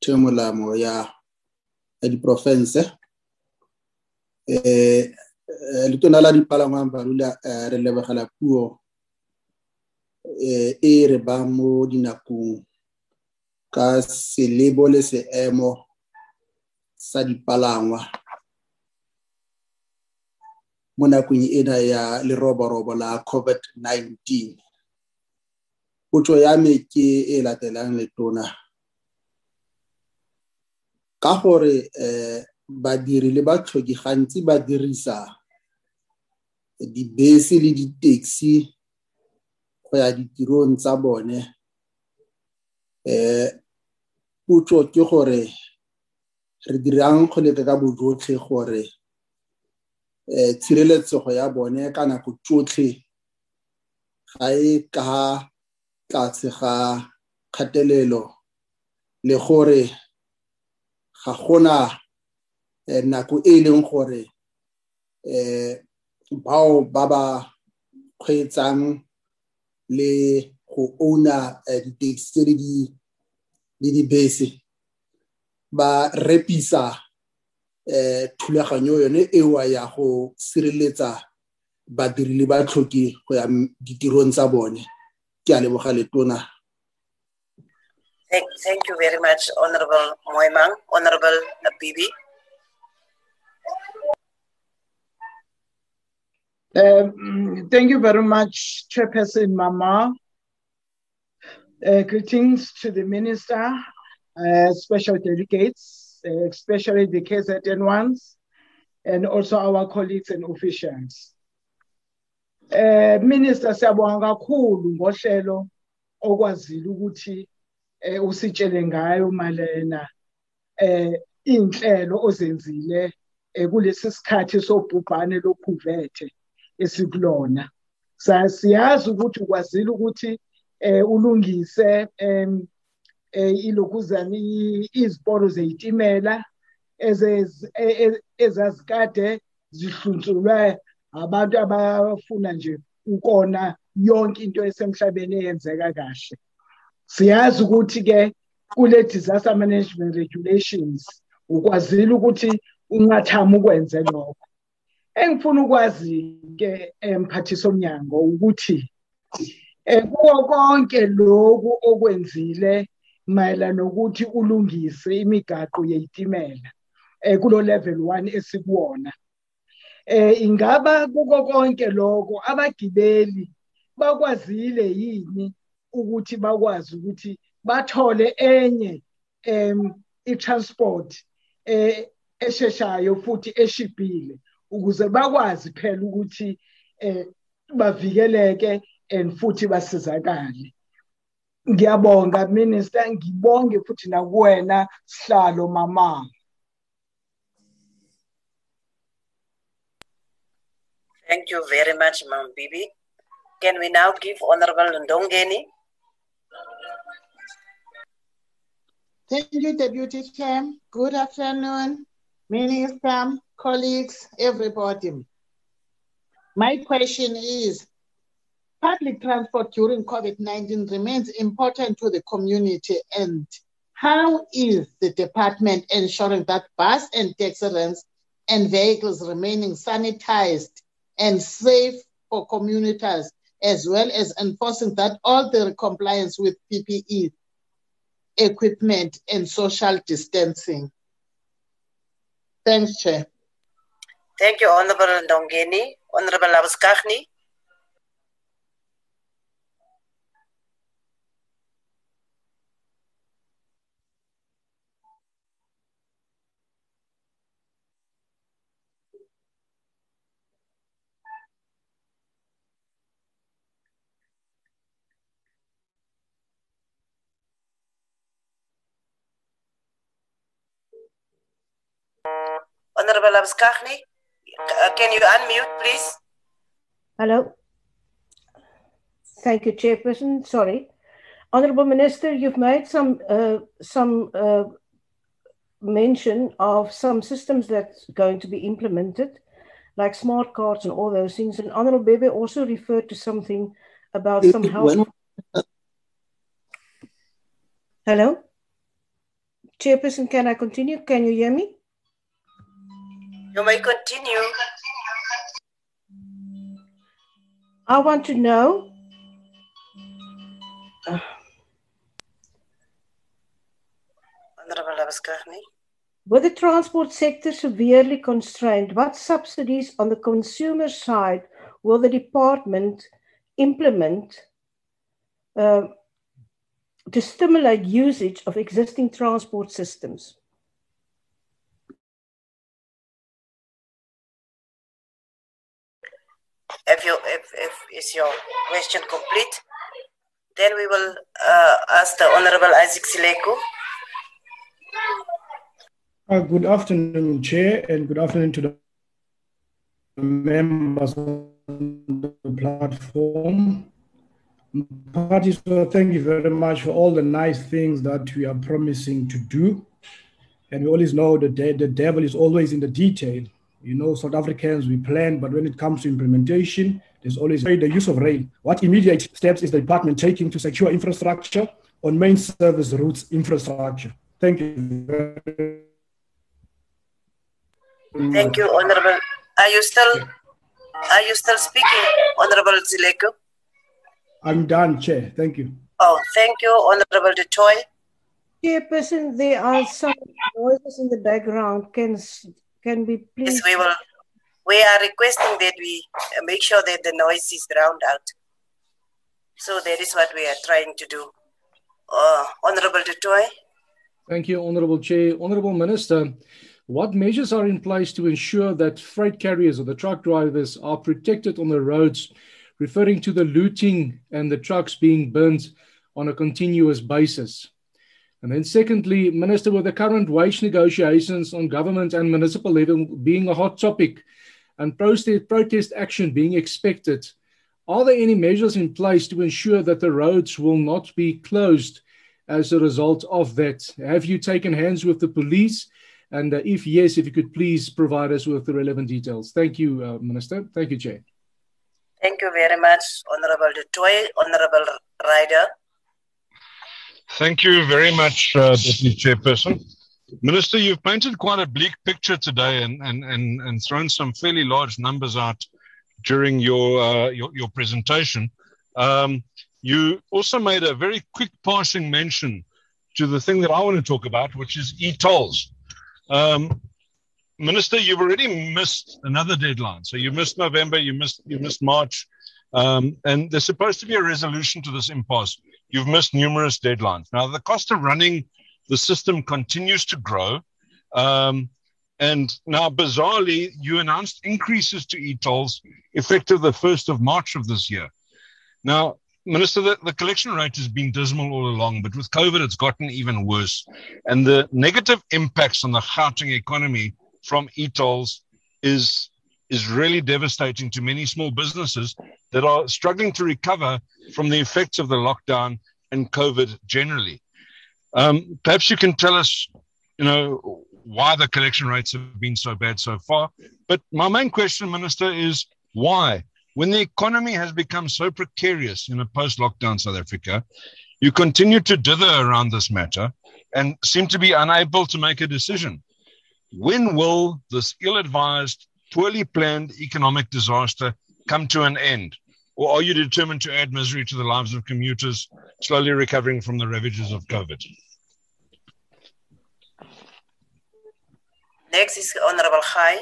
themolamo 0.00 0.74
ya 0.76 1.06
ya 2.02 2.08
diprofense 2.08 2.92
eh, 4.46 5.14
eh 5.46 5.88
letona 5.88 6.20
la 6.20 6.32
dipalangwang 6.32 6.90
barula 6.90 7.38
eh, 7.44 7.70
re 7.70 7.78
lebogela 7.78 8.26
puo 8.38 8.80
eh, 10.40 10.78
e 10.82 11.06
re 11.06 11.18
ba 11.18 11.46
mo 11.46 11.86
dinakong 11.86 12.66
ka 13.70 14.02
selebo 14.02 14.88
le 14.88 15.02
seemo 15.02 15.86
sa 16.96 17.22
dipalangwa 17.22 18.02
mo 20.96 21.04
nakong 21.04 21.44
ena 21.44 21.76
ya 21.76 22.22
leroborobo 22.24 22.94
la 22.96 23.20
COVID-19. 23.20 24.56
Potso 26.10 26.36
ya 26.40 26.56
me 26.56 26.88
ke 26.88 27.36
e 27.36 27.42
latelang 27.44 27.92
letona. 27.92 28.44
Ka 31.20 31.36
gore 31.42 31.90
um 31.92 32.44
badiri 32.68 33.30
le 33.30 33.42
batlhoki 33.42 33.94
gantsi 33.94 34.40
ba 34.42 34.58
dirisa 34.58 35.28
dibese 36.80 37.60
le 37.60 37.70
di-taxi 37.72 38.66
go 39.84 39.96
ya 39.96 40.12
ditirong 40.12 40.76
tsa 40.76 40.96
bone. 40.96 41.38
Um 43.04 43.48
potso 44.48 44.88
ke 44.88 45.02
gore 45.04 45.44
re 46.66 46.78
dirang 46.80 47.28
go 47.28 47.40
leka 47.40 47.64
ka 47.68 47.76
bojotlhe 47.76 48.36
gore 48.40 48.80
eh 48.80 49.05
tshireletsego 50.60 51.30
ya 51.38 51.48
bone 51.54 51.90
ka 51.94 52.02
nako 52.06 52.30
tsotlhe 52.44 52.88
ga 54.38 54.46
e 54.52 54.72
ka 54.94 55.06
tlase 56.10 56.48
ga 56.58 56.72
kgatelelo 57.54 58.22
le 59.26 59.36
gore 59.44 59.82
ga 61.24 61.32
gona 61.42 61.76
nako 63.10 63.34
e 63.44 63.54
leng 63.64 63.82
gore 63.88 64.22
eh 65.24 65.72
bao 66.44 66.74
ba 66.94 67.02
ba 67.12 67.22
kgweetsang 68.20 68.82
le 69.96 70.10
go 70.70 70.82
ouna 71.06 71.36
di-taxi 71.84 72.26
tse 72.30 72.40
le 73.80 73.88
dibese 73.96 74.46
ba 75.76 75.88
repisa 76.28 77.05
eh 77.86 78.28
thulaganyo 78.38 79.00
yone 79.02 79.28
eo 79.32 79.62
ya 79.62 79.86
go 79.86 80.34
sireletsa 80.36 81.22
badiri 81.86 82.34
le 82.38 82.46
batlhoki 82.46 83.14
go 83.26 83.34
ya 83.34 83.46
ditirong 83.80 84.32
tsa 84.32 84.48
bone 84.48 84.82
ke 85.44 85.54
a 85.54 85.60
leboga 85.60 85.92
letona 85.92 86.38
Thank, 88.28 88.44
thank 88.64 88.82
you 88.88 88.96
very 88.98 89.20
much, 89.20 89.48
Honorable 89.56 90.18
Mmoiemang. 90.26 90.72
Honorable 90.92 91.38
Bibi. 91.80 92.08
Um, 96.74 97.68
thank 97.70 97.88
you 97.88 98.00
very 98.00 98.22
much, 98.22 98.86
Chairperson 98.90 99.52
Mama. 99.54 100.12
Uh, 101.86 102.02
greetings 102.02 102.72
to 102.80 102.90
the 102.90 103.04
Minister, 103.04 103.78
uh, 104.36 104.72
special 104.72 105.16
delegates, 105.18 106.05
especially 106.26 107.06
the 107.06 107.20
KZN 107.20 107.84
ones, 107.84 108.36
and 109.04 109.26
also 109.26 109.58
our 109.58 109.88
colleagues 109.88 110.30
and 110.30 110.44
officials. 110.44 111.32
Uh, 112.72 113.18
Minister 113.22 113.68
siyabonga 113.68 114.20
kakhulu 114.20 114.96
ngohlelo 114.96 115.68
okwazile 116.22 116.88
ukuthi 116.88 117.48
eh 118.00 118.24
usitshele 118.24 118.86
ngayo 118.86 119.30
malena 119.30 120.08
eh 120.76 121.12
inhlelo 121.44 122.18
ozenzile 122.26 123.12
kulesi 123.70 124.10
sikhathi 124.10 124.60
sobhubhane 124.60 125.40
lokhuvethe 125.40 126.28
esikulona 126.78 127.70
siyazi 128.18 129.10
ukuthi 129.10 129.40
ukwazile 129.40 129.90
ukuthi 129.90 130.40
eh 130.80 131.10
ulungise 131.10 132.08
em 132.18 132.66
ilokuzani 133.68 134.40
iziporo 134.92 135.48
zeyitimela 135.48 136.44
ezazikade 138.38 139.40
zihlunsulwe 139.70 140.78
abantu 141.12 141.54
abafuna 141.58 142.52
nje 142.52 142.78
ukona 143.06 143.76
yonke 143.96 144.44
into 144.44 144.64
esemhlabeni 144.64 145.36
eyenzeka 145.36 145.92
kahle. 145.92 146.36
Siyazi 147.06 147.62
ukuthi 147.62 148.00
ke 148.08 148.32
kule 148.74 149.02
disaster 149.02 149.56
management 149.56 150.14
regulations 150.16 151.22
ukwazile 151.48 152.12
ukuthi 152.14 152.50
ungathama 152.90 153.56
ukwenze 153.58 154.02
lokho. 154.02 154.36
Engifuna 155.14 155.62
ukwazi 155.64 156.36
ke 156.58 156.94
emphathisa 157.00 157.68
omnyango 157.68 158.16
ukuthi 158.20 158.90
kuwo 160.10 160.44
konke 160.44 161.06
lokhu 161.06 161.78
okwenzile 161.82 162.88
mayelana 163.26 163.72
nokuthi 163.72 164.24
ulungise 164.24 165.20
imigaqo 165.22 165.84
yeyitimela 165.84 166.70
kulo 167.40 167.62
level 167.62 167.98
1 167.98 168.36
esikuwona. 168.36 169.12
Eh 170.06 170.42
ingaba 170.42 171.08
kuko 171.08 171.44
konke 171.44 171.86
lokho 171.90 172.40
abagibeli 172.50 173.50
bakwazile 173.96 174.86
yini 175.00 175.54
ukuthi 175.92 176.36
bakwazi 176.36 176.96
ukuthi 176.96 177.38
bathole 177.64 178.34
enye 178.36 179.02
em 179.42 179.94
i-transport 180.24 181.24
eh 181.64 182.06
esheshayo 182.38 183.16
futhi 183.16 183.52
eshibhile 183.56 184.38
ukuze 184.70 185.08
bakwazi 185.08 185.72
phela 185.72 186.02
ukuthi 186.02 186.58
eh 187.00 187.26
bavikeleke 187.74 188.80
and 189.10 189.32
futhi 189.38 189.66
basizakale? 189.66 190.75
Ngiyabonga 191.70 192.46
minister 192.48 193.10
ngibonge 193.12 193.80
futhi 193.86 194.08
nakuwena 194.10 194.88
sihlalo 195.04 195.68
mama 195.68 196.26
Thank 201.28 201.50
you 201.50 201.66
very 201.68 201.98
much, 201.98 202.22
Mam 202.30 202.52
Bibi. 202.54 202.88
Can 203.60 203.80
we 203.80 203.88
now 203.88 204.12
give 204.20 204.38
Honorable 204.48 205.00
Ndongeni? 205.00 205.64
Thank 209.28 209.48
you, 209.50 209.76
Deputy 209.76 210.22
Chair. 210.30 210.72
Good 210.92 211.14
afternoon, 211.14 212.06
Minister, 212.48 213.38
colleagues, 213.56 214.28
everybody. 214.38 215.24
My 216.54 216.76
question 216.86 217.34
is, 217.34 217.88
public 218.86 219.20
transport 219.20 219.72
during 219.72 220.04
COVID-19 220.04 220.88
remains 220.92 221.28
important 221.28 221.98
to 221.98 222.08
the 222.08 222.22
community 222.22 222.96
and 223.18 223.44
how 223.94 224.46
is 224.52 224.86
the 225.00 225.12
department 225.12 225.84
ensuring 225.90 226.44
that 226.44 226.62
bus 226.78 227.08
and 227.12 227.36
taxi 227.36 227.66
ranks 227.74 228.04
and 228.48 228.70
vehicles 228.70 229.26
remaining 229.26 229.72
sanitized 229.72 230.82
and 231.18 231.42
safe 231.42 231.94
for 232.30 232.46
commuters, 232.46 233.32
as 233.60 233.88
well 233.90 234.08
as 234.12 234.32
enforcing 234.40 234.94
that 234.94 235.18
all 235.24 235.50
the 235.50 235.74
compliance 235.76 236.38
with 236.38 236.56
PPE 236.72 237.32
equipment 238.36 239.18
and 239.32 239.48
social 239.48 239.98
distancing. 240.06 240.92
Thanks, 242.64 242.98
Chair. 242.98 243.26
Thank 244.38 244.60
you, 244.60 244.68
Honorable 244.68 245.06
Ndongeni. 245.26 245.94
Honorable 246.14 246.48
Labuschagne. 246.54 247.26
Honorable 273.06 273.28
Labuschagne, 273.38 274.00
uh, 274.58 274.90
can 274.96 275.12
you 275.12 275.20
unmute, 275.20 275.80
please? 275.80 276.18
Hello. 277.18 277.52
Thank 279.44 279.64
you, 279.64 279.72
Chairperson. 279.72 280.44
Sorry. 280.44 280.88
Honorable 281.52 281.84
Minister, 281.84 282.32
you've 282.32 282.56
made 282.56 282.88
some 282.88 283.20
uh, 283.28 283.58
some 283.80 284.30
uh, 284.34 284.64
mention 285.80 286.52
of 286.58 286.92
some 286.92 287.22
systems 287.22 287.68
that's 287.68 288.10
going 288.12 288.40
to 288.40 288.48
be 288.48 288.58
implemented, 288.58 289.38
like 289.96 290.16
smart 290.16 290.52
cards 290.52 290.84
and 290.84 290.92
all 290.92 291.12
those 291.12 291.36
things. 291.36 291.60
And 291.60 291.70
Honorable 291.70 292.04
Bibi 292.04 292.28
also 292.28 292.66
referred 292.66 293.08
to 293.10 293.14
something 293.14 293.72
about 294.14 294.44
some 294.44 294.64
help. 294.64 295.08
Hello? 298.04 298.38
Chairperson, 299.78 300.28
can 300.28 300.48
I 300.48 300.54
continue? 300.54 301.04
Can 301.04 301.24
you 301.24 301.32
hear 301.32 301.52
me? 301.52 301.75
You 303.56 303.64
may 303.64 303.78
continue. 303.78 304.44
I 307.86 307.98
want 308.00 308.26
to 308.26 308.34
know. 308.34 308.90
Labuschagne. 314.68 315.60
With 316.28 316.42
the 316.42 316.50
transport 316.50 317.12
sector 317.12 317.50
severely 317.50 318.18
constrained, 318.18 318.94
what 318.94 319.16
subsidies 319.16 319.94
on 319.98 320.10
the 320.10 320.16
consumer 320.16 320.90
side 320.90 321.44
will 321.82 321.98
the 321.98 322.10
department 322.10 323.02
implement 323.56 324.38
uh, 325.58 325.82
to 327.10 327.22
stimulate 327.22 327.84
usage 327.84 328.42
of 328.46 328.58
existing 328.58 329.08
transport 329.08 329.70
systems? 329.70 330.36
Is 337.96 338.14
your 338.14 338.30
question 338.68 339.00
complete, 339.08 339.62
then 340.56 340.76
we 340.76 340.86
will 340.86 341.14
uh, 341.48 341.76
ask 341.88 342.18
the 342.18 342.24
Honorable 342.24 342.74
Isaac 342.76 343.04
Sileku. 343.04 343.56
Uh, 346.28 346.40
good 346.40 346.66
afternoon, 346.66 347.42
Chair, 347.42 347.86
and 347.88 348.06
good 348.06 348.18
afternoon 348.18 348.52
to 348.52 348.60
the 348.60 348.76
members 350.22 351.14
of 351.14 351.46
the 351.66 352.32
platform. 352.58 353.90
Parties, 355.14 355.58
thank 355.64 356.12
you 356.12 356.22
very 356.22 356.50
much 356.50 356.82
for 356.82 356.90
all 356.90 357.14
the 357.14 357.22
nice 357.22 357.62
things 357.62 358.02
that 358.02 358.34
we 358.36 358.44
are 358.44 358.54
promising 358.54 359.26
to 359.28 359.38
do. 359.38 359.86
And 360.70 360.84
we 360.84 360.90
always 360.90 361.14
know 361.14 361.38
that 361.38 361.56
the 361.56 361.88
devil 361.88 362.22
is 362.22 362.34
always 362.34 362.74
in 362.74 362.80
the 362.80 362.88
detail. 362.88 363.44
You 363.86 363.94
know, 363.94 364.16
South 364.16 364.34
Africans, 364.34 364.88
we 364.88 364.96
plan, 364.96 365.38
but 365.38 365.52
when 365.52 365.64
it 365.64 365.78
comes 365.78 366.02
to 366.02 366.08
implementation, 366.08 367.00
there's 367.22 367.36
always 367.36 367.62
the 367.62 367.88
use 367.88 368.08
of 368.08 368.16
rail. 368.16 368.42
What 368.62 368.82
immediate 368.82 369.22
steps 369.32 369.62
is 369.62 369.70
the 369.70 369.80
department 369.80 370.18
taking 370.18 370.50
to 370.50 370.58
secure 370.58 370.90
infrastructure 370.90 371.68
on 372.02 372.18
main 372.18 372.36
service 372.36 372.92
routes 372.92 373.30
infrastructure? 373.30 374.12
Thank 374.40 374.58
you. 374.58 374.74
Thank 378.32 378.56
you, 378.56 378.66
Honorable. 378.74 379.20
Are 379.60 379.68
you 379.68 379.82
still 379.84 380.28
are 381.12 381.22
you 381.22 381.36
still 381.36 381.58
speaking, 381.58 382.06
Honorable 382.38 382.80
Sileku? 382.90 383.30
I'm 384.42 384.66
done, 384.66 385.00
Chair. 385.00 385.32
Thank 385.36 385.58
you. 385.58 385.70
Oh, 386.00 386.20
thank 386.34 386.56
you, 386.60 386.70
Honorable 386.70 387.34
Du 387.36 387.44
Toit. 387.44 387.84
Chairperson, 388.64 389.36
there 389.36 389.62
are 389.62 389.86
some 389.86 390.14
noises 390.56 390.98
in 390.98 391.08
the 391.08 391.18
background. 391.18 391.92
Can 391.92 392.16
can 392.86 393.04
we 393.04 393.16
please? 393.34 393.54
Yes, 393.54 393.62
we 393.64 393.74
will. 393.76 393.94
We 394.66 394.80
are 394.80 395.00
requesting 395.00 395.56
that 395.60 395.74
we 395.78 396.04
make 396.44 396.62
sure 396.62 396.82
that 396.86 397.02
the 397.02 397.12
noise 397.14 397.48
is 397.52 397.66
drowned 397.72 398.02
out. 398.08 398.26
So 399.58 399.80
that 399.84 400.00
is 400.00 400.12
what 400.14 400.30
we 400.34 400.46
are 400.46 400.60
trying 400.64 400.94
to 400.96 401.06
do. 401.06 401.30
Uh, 402.08 402.44
Honorable 402.64 403.02
Du 403.04 403.14
Toit. 403.22 403.48
Thank 404.28 404.48
you, 404.48 404.64
Honorable 404.64 404.98
Chair. 404.98 405.34
Honorable 405.40 405.72
Minister, 405.72 406.32
what 406.86 407.14
measures 407.14 407.52
are 407.52 407.66
in 407.66 407.80
place 407.80 408.12
to 408.14 408.26
ensure 408.26 408.74
that 408.74 409.00
freight 409.00 409.40
carriers 409.40 409.80
or 409.80 409.84
the 409.84 409.94
truck 409.94 410.22
drivers 410.22 410.76
are 410.76 410.96
protected 410.96 411.58
on 411.58 411.68
the 411.68 411.80
roads, 411.80 412.32
referring 412.78 413.20
to 413.22 413.32
the 413.32 413.44
looting 413.44 414.20
and 414.30 414.50
the 414.50 414.58
trucks 414.58 414.94
being 414.94 415.30
burnt 415.30 415.70
on 416.14 416.28
a 416.28 416.34
continuous 416.34 417.00
basis? 417.00 417.68
And 418.42 418.52
then, 418.52 418.64
secondly, 418.64 419.30
Minister, 419.30 419.72
with 419.72 419.84
the 419.84 419.92
current 419.92 420.28
wage 420.28 420.62
negotiations 420.62 421.54
on 421.54 421.68
government 421.68 422.14
and 422.14 422.30
municipal 422.30 422.72
level 422.72 423.04
being 423.04 423.48
a 423.48 423.54
hot 423.54 423.78
topic 423.78 424.22
and 424.78 424.96
protest, 424.96 425.92
action 425.96 426.32
being 426.32 426.54
expected, 426.54 427.26
are 427.88 428.04
there 428.04 428.16
any 428.16 428.34
measures 428.34 428.76
in 428.76 428.94
place 428.94 429.28
to 429.28 429.42
ensure 429.42 429.82
that 429.82 430.00
the 430.00 430.12
roads 430.12 430.58
will 430.58 430.76
not 430.76 431.14
be 431.16 431.34
closed 431.34 432.00
as 432.48 432.72
a 432.72 432.78
result 432.78 433.24
of 433.30 433.54
that? 433.56 433.88
Have 433.98 434.24
you 434.24 434.38
taken 434.38 434.72
hands 434.72 435.04
with 435.04 435.20
the 435.20 435.28
police? 435.28 435.88
And 436.30 436.52
uh, 436.52 436.60
if 436.64 436.86
yes, 436.86 437.18
if 437.18 437.26
you 437.26 437.32
could 437.32 437.54
please 437.54 437.88
provide 437.88 438.32
us 438.32 438.46
with 438.46 438.66
the 438.66 438.74
relevant 438.74 439.08
details. 439.08 439.52
Thank 439.52 439.78
you, 439.78 440.04
uh, 440.04 440.18
Minister. 440.20 440.68
Thank 440.74 440.90
you, 440.90 440.98
Chair. 440.98 441.20
Thank 442.20 442.42
you 442.42 442.50
very 442.52 442.80
much, 442.80 443.02
Honorable 443.30 443.72
Du 443.92 444.30
Honorable 444.36 444.86
Ryder. 445.24 445.66
Thank 447.30 447.64
you 447.64 447.84
very 447.86 448.14
much, 448.14 448.54
uh, 448.56 448.76
Deputy 448.76 449.14
Chairperson. 449.14 449.84
Minister, 450.42 450.78
you've 450.78 451.02
painted 451.02 451.38
quite 451.38 451.58
a 451.58 451.66
bleak 451.66 451.92
picture 452.04 452.36
today 452.36 452.82
and, 452.82 453.00
and, 453.02 453.24
and, 453.24 453.60
and 453.60 453.82
thrown 453.82 454.08
some 454.08 454.32
fairly 454.32 454.64
large 454.64 454.98
numbers 454.98 455.36
out 455.36 455.62
during 456.24 456.58
your, 456.58 457.00
uh, 457.00 457.28
your, 457.30 457.50
your, 457.54 457.68
presentation. 457.68 458.50
Um, 458.96 459.44
you 459.82 460.20
also 460.30 460.58
made 460.58 460.82
a 460.82 460.94
very 460.94 461.22
quick 461.32 461.50
passing 461.62 462.10
mention 462.10 462.64
to 463.16 463.26
the 463.26 463.40
thing 463.40 463.60
that 463.60 463.70
I 463.70 463.80
want 463.80 463.96
to 463.96 464.02
talk 464.02 464.26
about, 464.26 464.54
which 464.54 464.76
is 464.76 464.94
e-tolls. 464.98 465.72
Um, 466.30 466.80
Minister, 467.58 467.96
you've 467.96 468.20
already 468.20 468.74
missed 468.74 469.18
another 469.22 469.56
deadline. 469.56 470.04
So 470.04 470.16
you 470.16 470.30
missed 470.30 470.58
November, 470.58 470.98
you 470.98 471.14
missed 471.14 471.40
you 471.46 471.58
missed 471.58 471.82
March, 471.82 472.26
um, 472.74 473.16
and 473.24 473.50
there's 473.50 473.64
supposed 473.64 474.00
to 474.00 474.06
be 474.06 474.14
a 474.14 474.22
resolution 474.22 474.82
to 474.82 474.90
this 474.90 475.08
impasse. 475.08 475.58
You've 475.96 476.06
missed 476.06 476.34
numerous 476.34 476.78
deadlines. 476.78 477.28
Now 477.32 477.46
the 477.46 477.58
cost 477.60 477.90
of 477.90 478.02
running 478.02 478.44
the 478.90 478.98
system 478.98 479.42
continues 479.42 480.04
to 480.06 480.18
grow, 480.18 480.60
um, 481.14 481.70
and 482.18 482.52
now 482.66 482.90
bizarrely, 482.90 483.70
you 483.80 483.98
announced 483.98 484.44
increases 484.44 485.06
to 485.06 485.16
e-tolls 485.16 485.80
effective 486.12 486.60
the 486.60 486.74
first 486.74 487.08
of 487.08 487.22
March 487.22 487.56
of 487.56 487.66
this 487.66 487.90
year. 487.90 488.08
Now 488.84 489.16
Minister, 489.46 489.80
the, 489.80 489.96
the, 490.04 490.12
collection 490.12 490.52
rate 490.52 490.76
has 490.76 490.88
been 490.88 491.12
dismal 491.12 491.50
all 491.50 491.68
along, 491.70 492.02
but 492.02 492.14
with 492.14 492.30
COVID, 492.30 492.62
it's 492.62 492.76
gotten 492.76 493.08
even 493.08 493.46
worse. 493.46 493.86
And 494.26 494.46
the 494.46 494.68
negative 494.72 495.22
impacts 495.30 495.82
on 495.82 495.92
the 495.92 496.00
Gauteng 496.00 496.52
economy 496.52 497.14
from 497.42 497.70
e-tolls 497.76 498.42
is, 498.82 499.30
is 499.70 499.88
really 499.88 500.20
devastating 500.20 500.90
to 500.90 501.02
many 501.02 501.26
small 501.26 501.50
businesses 501.50 502.14
that 502.52 502.64
are 502.64 502.86
struggling 502.88 503.32
to 503.32 503.44
recover 503.44 503.98
from 504.34 504.48
the 504.48 504.58
effects 504.60 504.98
of 504.98 505.08
the 505.08 505.16
lockdown 505.16 505.78
and 506.12 506.30
COVID 506.30 506.78
generally. 506.86 507.40
Um, 508.14 508.58
perhaps 508.62 508.90
you 508.90 508.96
can 508.96 509.14
tell 509.14 509.34
us, 509.34 509.68
you 510.18 510.24
know, 510.24 510.84
why 511.04 511.36
the 511.36 511.48
collection 511.48 511.86
rates 511.86 512.12
have 512.12 512.40
been 512.40 512.56
so 512.56 512.74
bad 512.74 512.98
so 512.98 513.18
far. 513.18 513.50
But 513.88 514.00
my 514.12 514.28
main 514.28 514.50
question, 514.50 514.90
Minister, 514.90 515.30
is 515.32 515.66
why? 515.94 516.44
When 516.74 516.90
the 516.90 517.00
economy 517.00 517.52
has 517.52 517.72
become 517.72 518.08
so 518.08 518.30
precarious 518.30 519.08
in 519.08 519.20
a 519.20 519.26
post 519.26 519.58
lockdown 519.58 520.00
South 520.00 520.16
Africa, 520.16 520.64
you 521.20 521.32
continue 521.32 521.80
to 521.80 521.96
dither 521.96 522.46
around 522.46 522.70
this 522.70 522.90
matter 522.90 523.32
and 523.74 523.96
seem 524.04 524.26
to 524.28 524.38
be 524.38 524.52
unable 524.52 525.06
to 525.06 525.18
make 525.18 525.40
a 525.40 525.46
decision. 525.46 526.02
When 526.72 527.14
will 527.14 527.62
this 527.70 527.94
ill 528.02 528.18
advised, 528.18 528.86
poorly 529.12 529.44
planned 529.44 529.92
economic 530.00 530.50
disaster 530.50 531.14
come 531.48 531.66
to 531.68 531.82
an 531.82 531.96
end? 531.96 532.36
Or 532.76 532.92
are 532.92 533.02
you 533.02 533.14
determined 533.14 533.62
to 533.62 533.74
add 533.74 533.92
misery 533.92 534.24
to 534.26 534.36
the 534.36 534.44
lives 534.44 534.74
of 534.74 534.84
commuters 534.84 535.48
slowly 535.80 536.10
recovering 536.10 536.60
from 536.60 536.76
the 536.78 536.86
ravages 536.86 537.32
of 537.32 537.46
COVID? 537.46 537.82
Next 541.92 542.18
is 542.18 542.34
Honorable 542.46 542.82
Gai. 542.94 543.18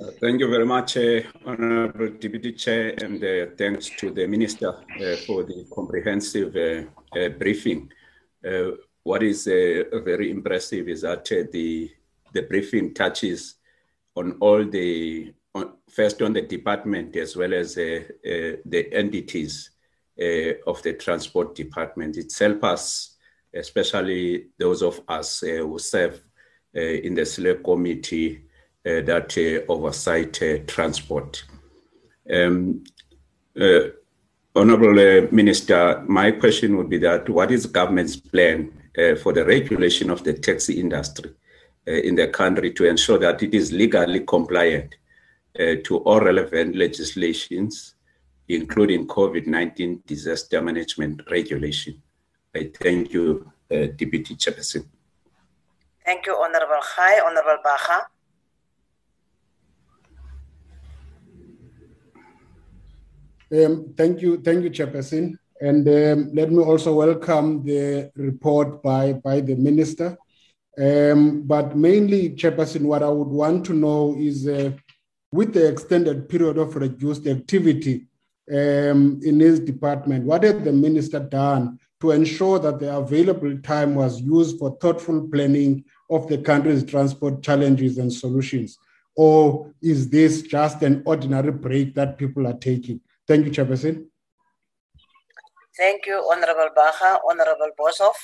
Uh, 0.00 0.10
thank 0.20 0.40
you 0.40 0.48
very 0.48 0.64
much, 0.64 0.96
uh, 0.96 1.20
Honorable 1.44 2.08
Deputy 2.08 2.52
Chair, 2.52 2.94
and 3.02 3.22
uh, 3.22 3.54
thanks 3.58 3.90
to 3.98 4.10
the 4.10 4.26
Minister 4.26 4.70
uh, 4.70 5.16
for 5.26 5.44
the 5.44 5.66
comprehensive 5.72 6.56
uh, 6.56 7.18
uh, 7.18 7.28
briefing. 7.28 7.90
what 9.04 9.22
is 9.22 9.44
very 9.44 10.30
impressive 10.30 10.88
is 10.88 11.02
that 11.02 11.24
the, 11.52 11.90
the 12.32 12.42
briefing 12.42 12.94
touches 12.94 13.56
on 14.16 14.32
all 14.40 14.64
the, 14.64 15.32
on, 15.54 15.72
first 15.88 16.20
on 16.22 16.32
the 16.32 16.42
department 16.42 17.16
as 17.16 17.36
well 17.36 17.54
as 17.54 17.74
the 17.74 18.88
entities 18.92 19.70
of 20.66 20.82
the 20.82 20.96
transport 20.98 21.54
department. 21.54 22.16
It 22.16 22.32
helps 22.38 22.64
us, 22.64 23.16
especially 23.54 24.48
those 24.58 24.82
of 24.82 25.00
us 25.08 25.40
who 25.40 25.78
serve 25.78 26.22
in 26.74 27.14
the 27.14 27.26
select 27.26 27.64
committee, 27.64 28.44
uh, 28.84 29.00
that 29.02 29.38
uh, 29.38 29.72
oversight 29.72 30.42
uh, 30.42 30.58
transport. 30.66 31.44
Um, 32.28 32.82
Honorable 34.56 35.28
Minister, 35.30 36.02
my 36.08 36.32
question 36.32 36.76
would 36.76 36.90
be 36.90 36.98
that 36.98 37.28
what 37.28 37.52
is 37.52 37.62
the 37.62 37.68
government's 37.68 38.16
plan 38.16 38.72
for 39.22 39.32
the 39.32 39.44
regulation 39.46 40.10
of 40.10 40.24
the 40.24 40.34
taxi 40.34 40.80
industry 40.80 41.30
in 41.86 42.14
the 42.14 42.28
country 42.28 42.72
to 42.72 42.84
ensure 42.84 43.18
that 43.18 43.42
it 43.42 43.54
is 43.54 43.72
legally 43.72 44.20
compliant 44.20 44.94
to 45.56 45.98
all 46.04 46.20
relevant 46.20 46.76
legislations, 46.76 47.94
including 48.48 49.06
COVID-19 49.06 50.06
disaster 50.06 50.62
management 50.62 51.22
regulation? 51.30 52.00
I 52.54 52.70
thank 52.80 53.12
you, 53.12 53.50
uh, 53.70 53.86
Deputy 53.96 54.36
Chairperson. 54.36 54.86
Thank 56.04 56.26
you, 56.26 56.34
Honorable 56.34 56.82
Gai, 56.96 57.20
Honorable 57.20 57.62
Baga. 57.64 58.06
Um, 63.52 63.94
thank 63.96 64.20
you, 64.20 64.40
thank 64.40 64.64
you, 64.64 64.70
Chairperson. 64.70 65.36
And 65.60 65.86
um, 65.86 66.30
let 66.34 66.50
me 66.50 66.62
also 66.62 66.94
welcome 66.94 67.64
the 67.64 68.10
report 68.16 68.82
by, 68.82 69.12
by 69.12 69.40
the 69.40 69.54
minister. 69.54 70.18
Um, 70.78 71.42
but 71.42 71.76
mainly, 71.76 72.30
Chairperson, 72.30 72.82
what 72.82 73.02
I 73.02 73.08
would 73.08 73.28
want 73.28 73.66
to 73.66 73.74
know 73.74 74.16
is 74.18 74.48
uh, 74.48 74.72
with 75.30 75.52
the 75.52 75.68
extended 75.68 76.28
period 76.28 76.58
of 76.58 76.76
reduced 76.76 77.26
activity 77.26 78.06
um, 78.50 79.20
in 79.22 79.40
his 79.40 79.60
department, 79.60 80.24
what 80.24 80.44
has 80.44 80.62
the 80.62 80.72
minister 80.72 81.20
done 81.20 81.78
to 82.00 82.10
ensure 82.10 82.58
that 82.58 82.80
the 82.80 82.96
available 82.96 83.56
time 83.58 83.94
was 83.94 84.20
used 84.20 84.58
for 84.58 84.76
thoughtful 84.80 85.28
planning 85.28 85.84
of 86.10 86.26
the 86.28 86.38
country's 86.38 86.84
transport 86.84 87.42
challenges 87.42 87.98
and 87.98 88.12
solutions? 88.12 88.78
Or 89.14 89.72
is 89.82 90.08
this 90.08 90.42
just 90.42 90.82
an 90.82 91.02
ordinary 91.04 91.52
break 91.52 91.94
that 91.94 92.18
people 92.18 92.46
are 92.46 92.56
taking? 92.56 93.00
Thank 93.28 93.44
you, 93.44 93.52
Chairperson. 93.52 94.06
Thank 95.76 96.06
you, 96.06 96.16
Honorable 96.30 96.70
Baha. 96.74 97.20
Honorable 97.28 97.70
Boshoff. 97.78 98.16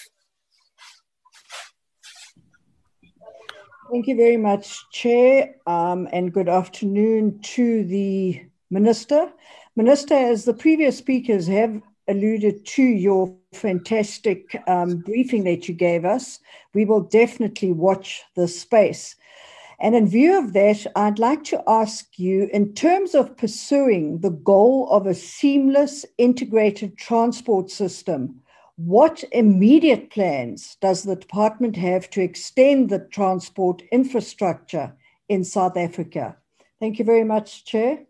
Thank 3.91 4.07
you 4.07 4.17
very 4.17 4.37
much, 4.37 4.85
Chair, 4.91 5.55
um, 5.67 6.11
and 6.13 6.31
good 6.31 6.49
afternoon 6.49 7.41
to 7.41 7.85
the 7.85 8.45
Minister. 8.69 9.33
Minister, 9.77 10.13
as 10.13 10.45
the 10.45 10.53
previous 10.53 10.99
speakers 10.99 11.47
have 11.47 11.81
alluded 12.07 12.67
to 12.67 12.83
your 12.83 13.35
fantastic 13.55 14.63
um, 14.67 14.99
briefing 14.99 15.45
that 15.45 15.69
you 15.69 15.75
gave 15.75 16.05
us, 16.05 16.39
we 16.75 16.85
will 16.85 17.01
definitely 17.01 17.73
watch 17.73 18.23
this 18.37 18.61
space. 18.61 19.17
And 19.81 19.95
in 19.95 20.07
view 20.07 20.37
of 20.37 20.53
that, 20.53 20.87
I'd 20.95 21.19
like 21.19 21.45
to 21.45 21.63
ask 21.67 22.19
you 22.19 22.51
in 22.53 22.75
terms 22.75 23.15
of 23.15 23.39
pursuing 23.39 24.19
the 24.19 24.31
goal 24.31 24.87
of 24.91 25.07
a 25.07 25.15
seamless 25.15 26.05
integrated 26.19 26.99
transport 26.99 27.71
system, 27.71 28.43
what 28.79 29.25
immediate 29.33 30.09
plans 30.09 30.77
does 30.81 31.03
the 31.03 31.17
department 31.17 31.77
have 31.77 32.09
to 32.11 32.23
extend 32.23 32.89
the 32.89 33.01
transport 33.11 33.83
infrastructure 33.91 34.95
in 35.29 35.43
South 35.43 35.77
Africa? 35.77 36.37
Thank 36.79 37.01
you 37.01 37.05
very 37.05 37.25
much, 37.25 37.65
Chair. 37.65 38.05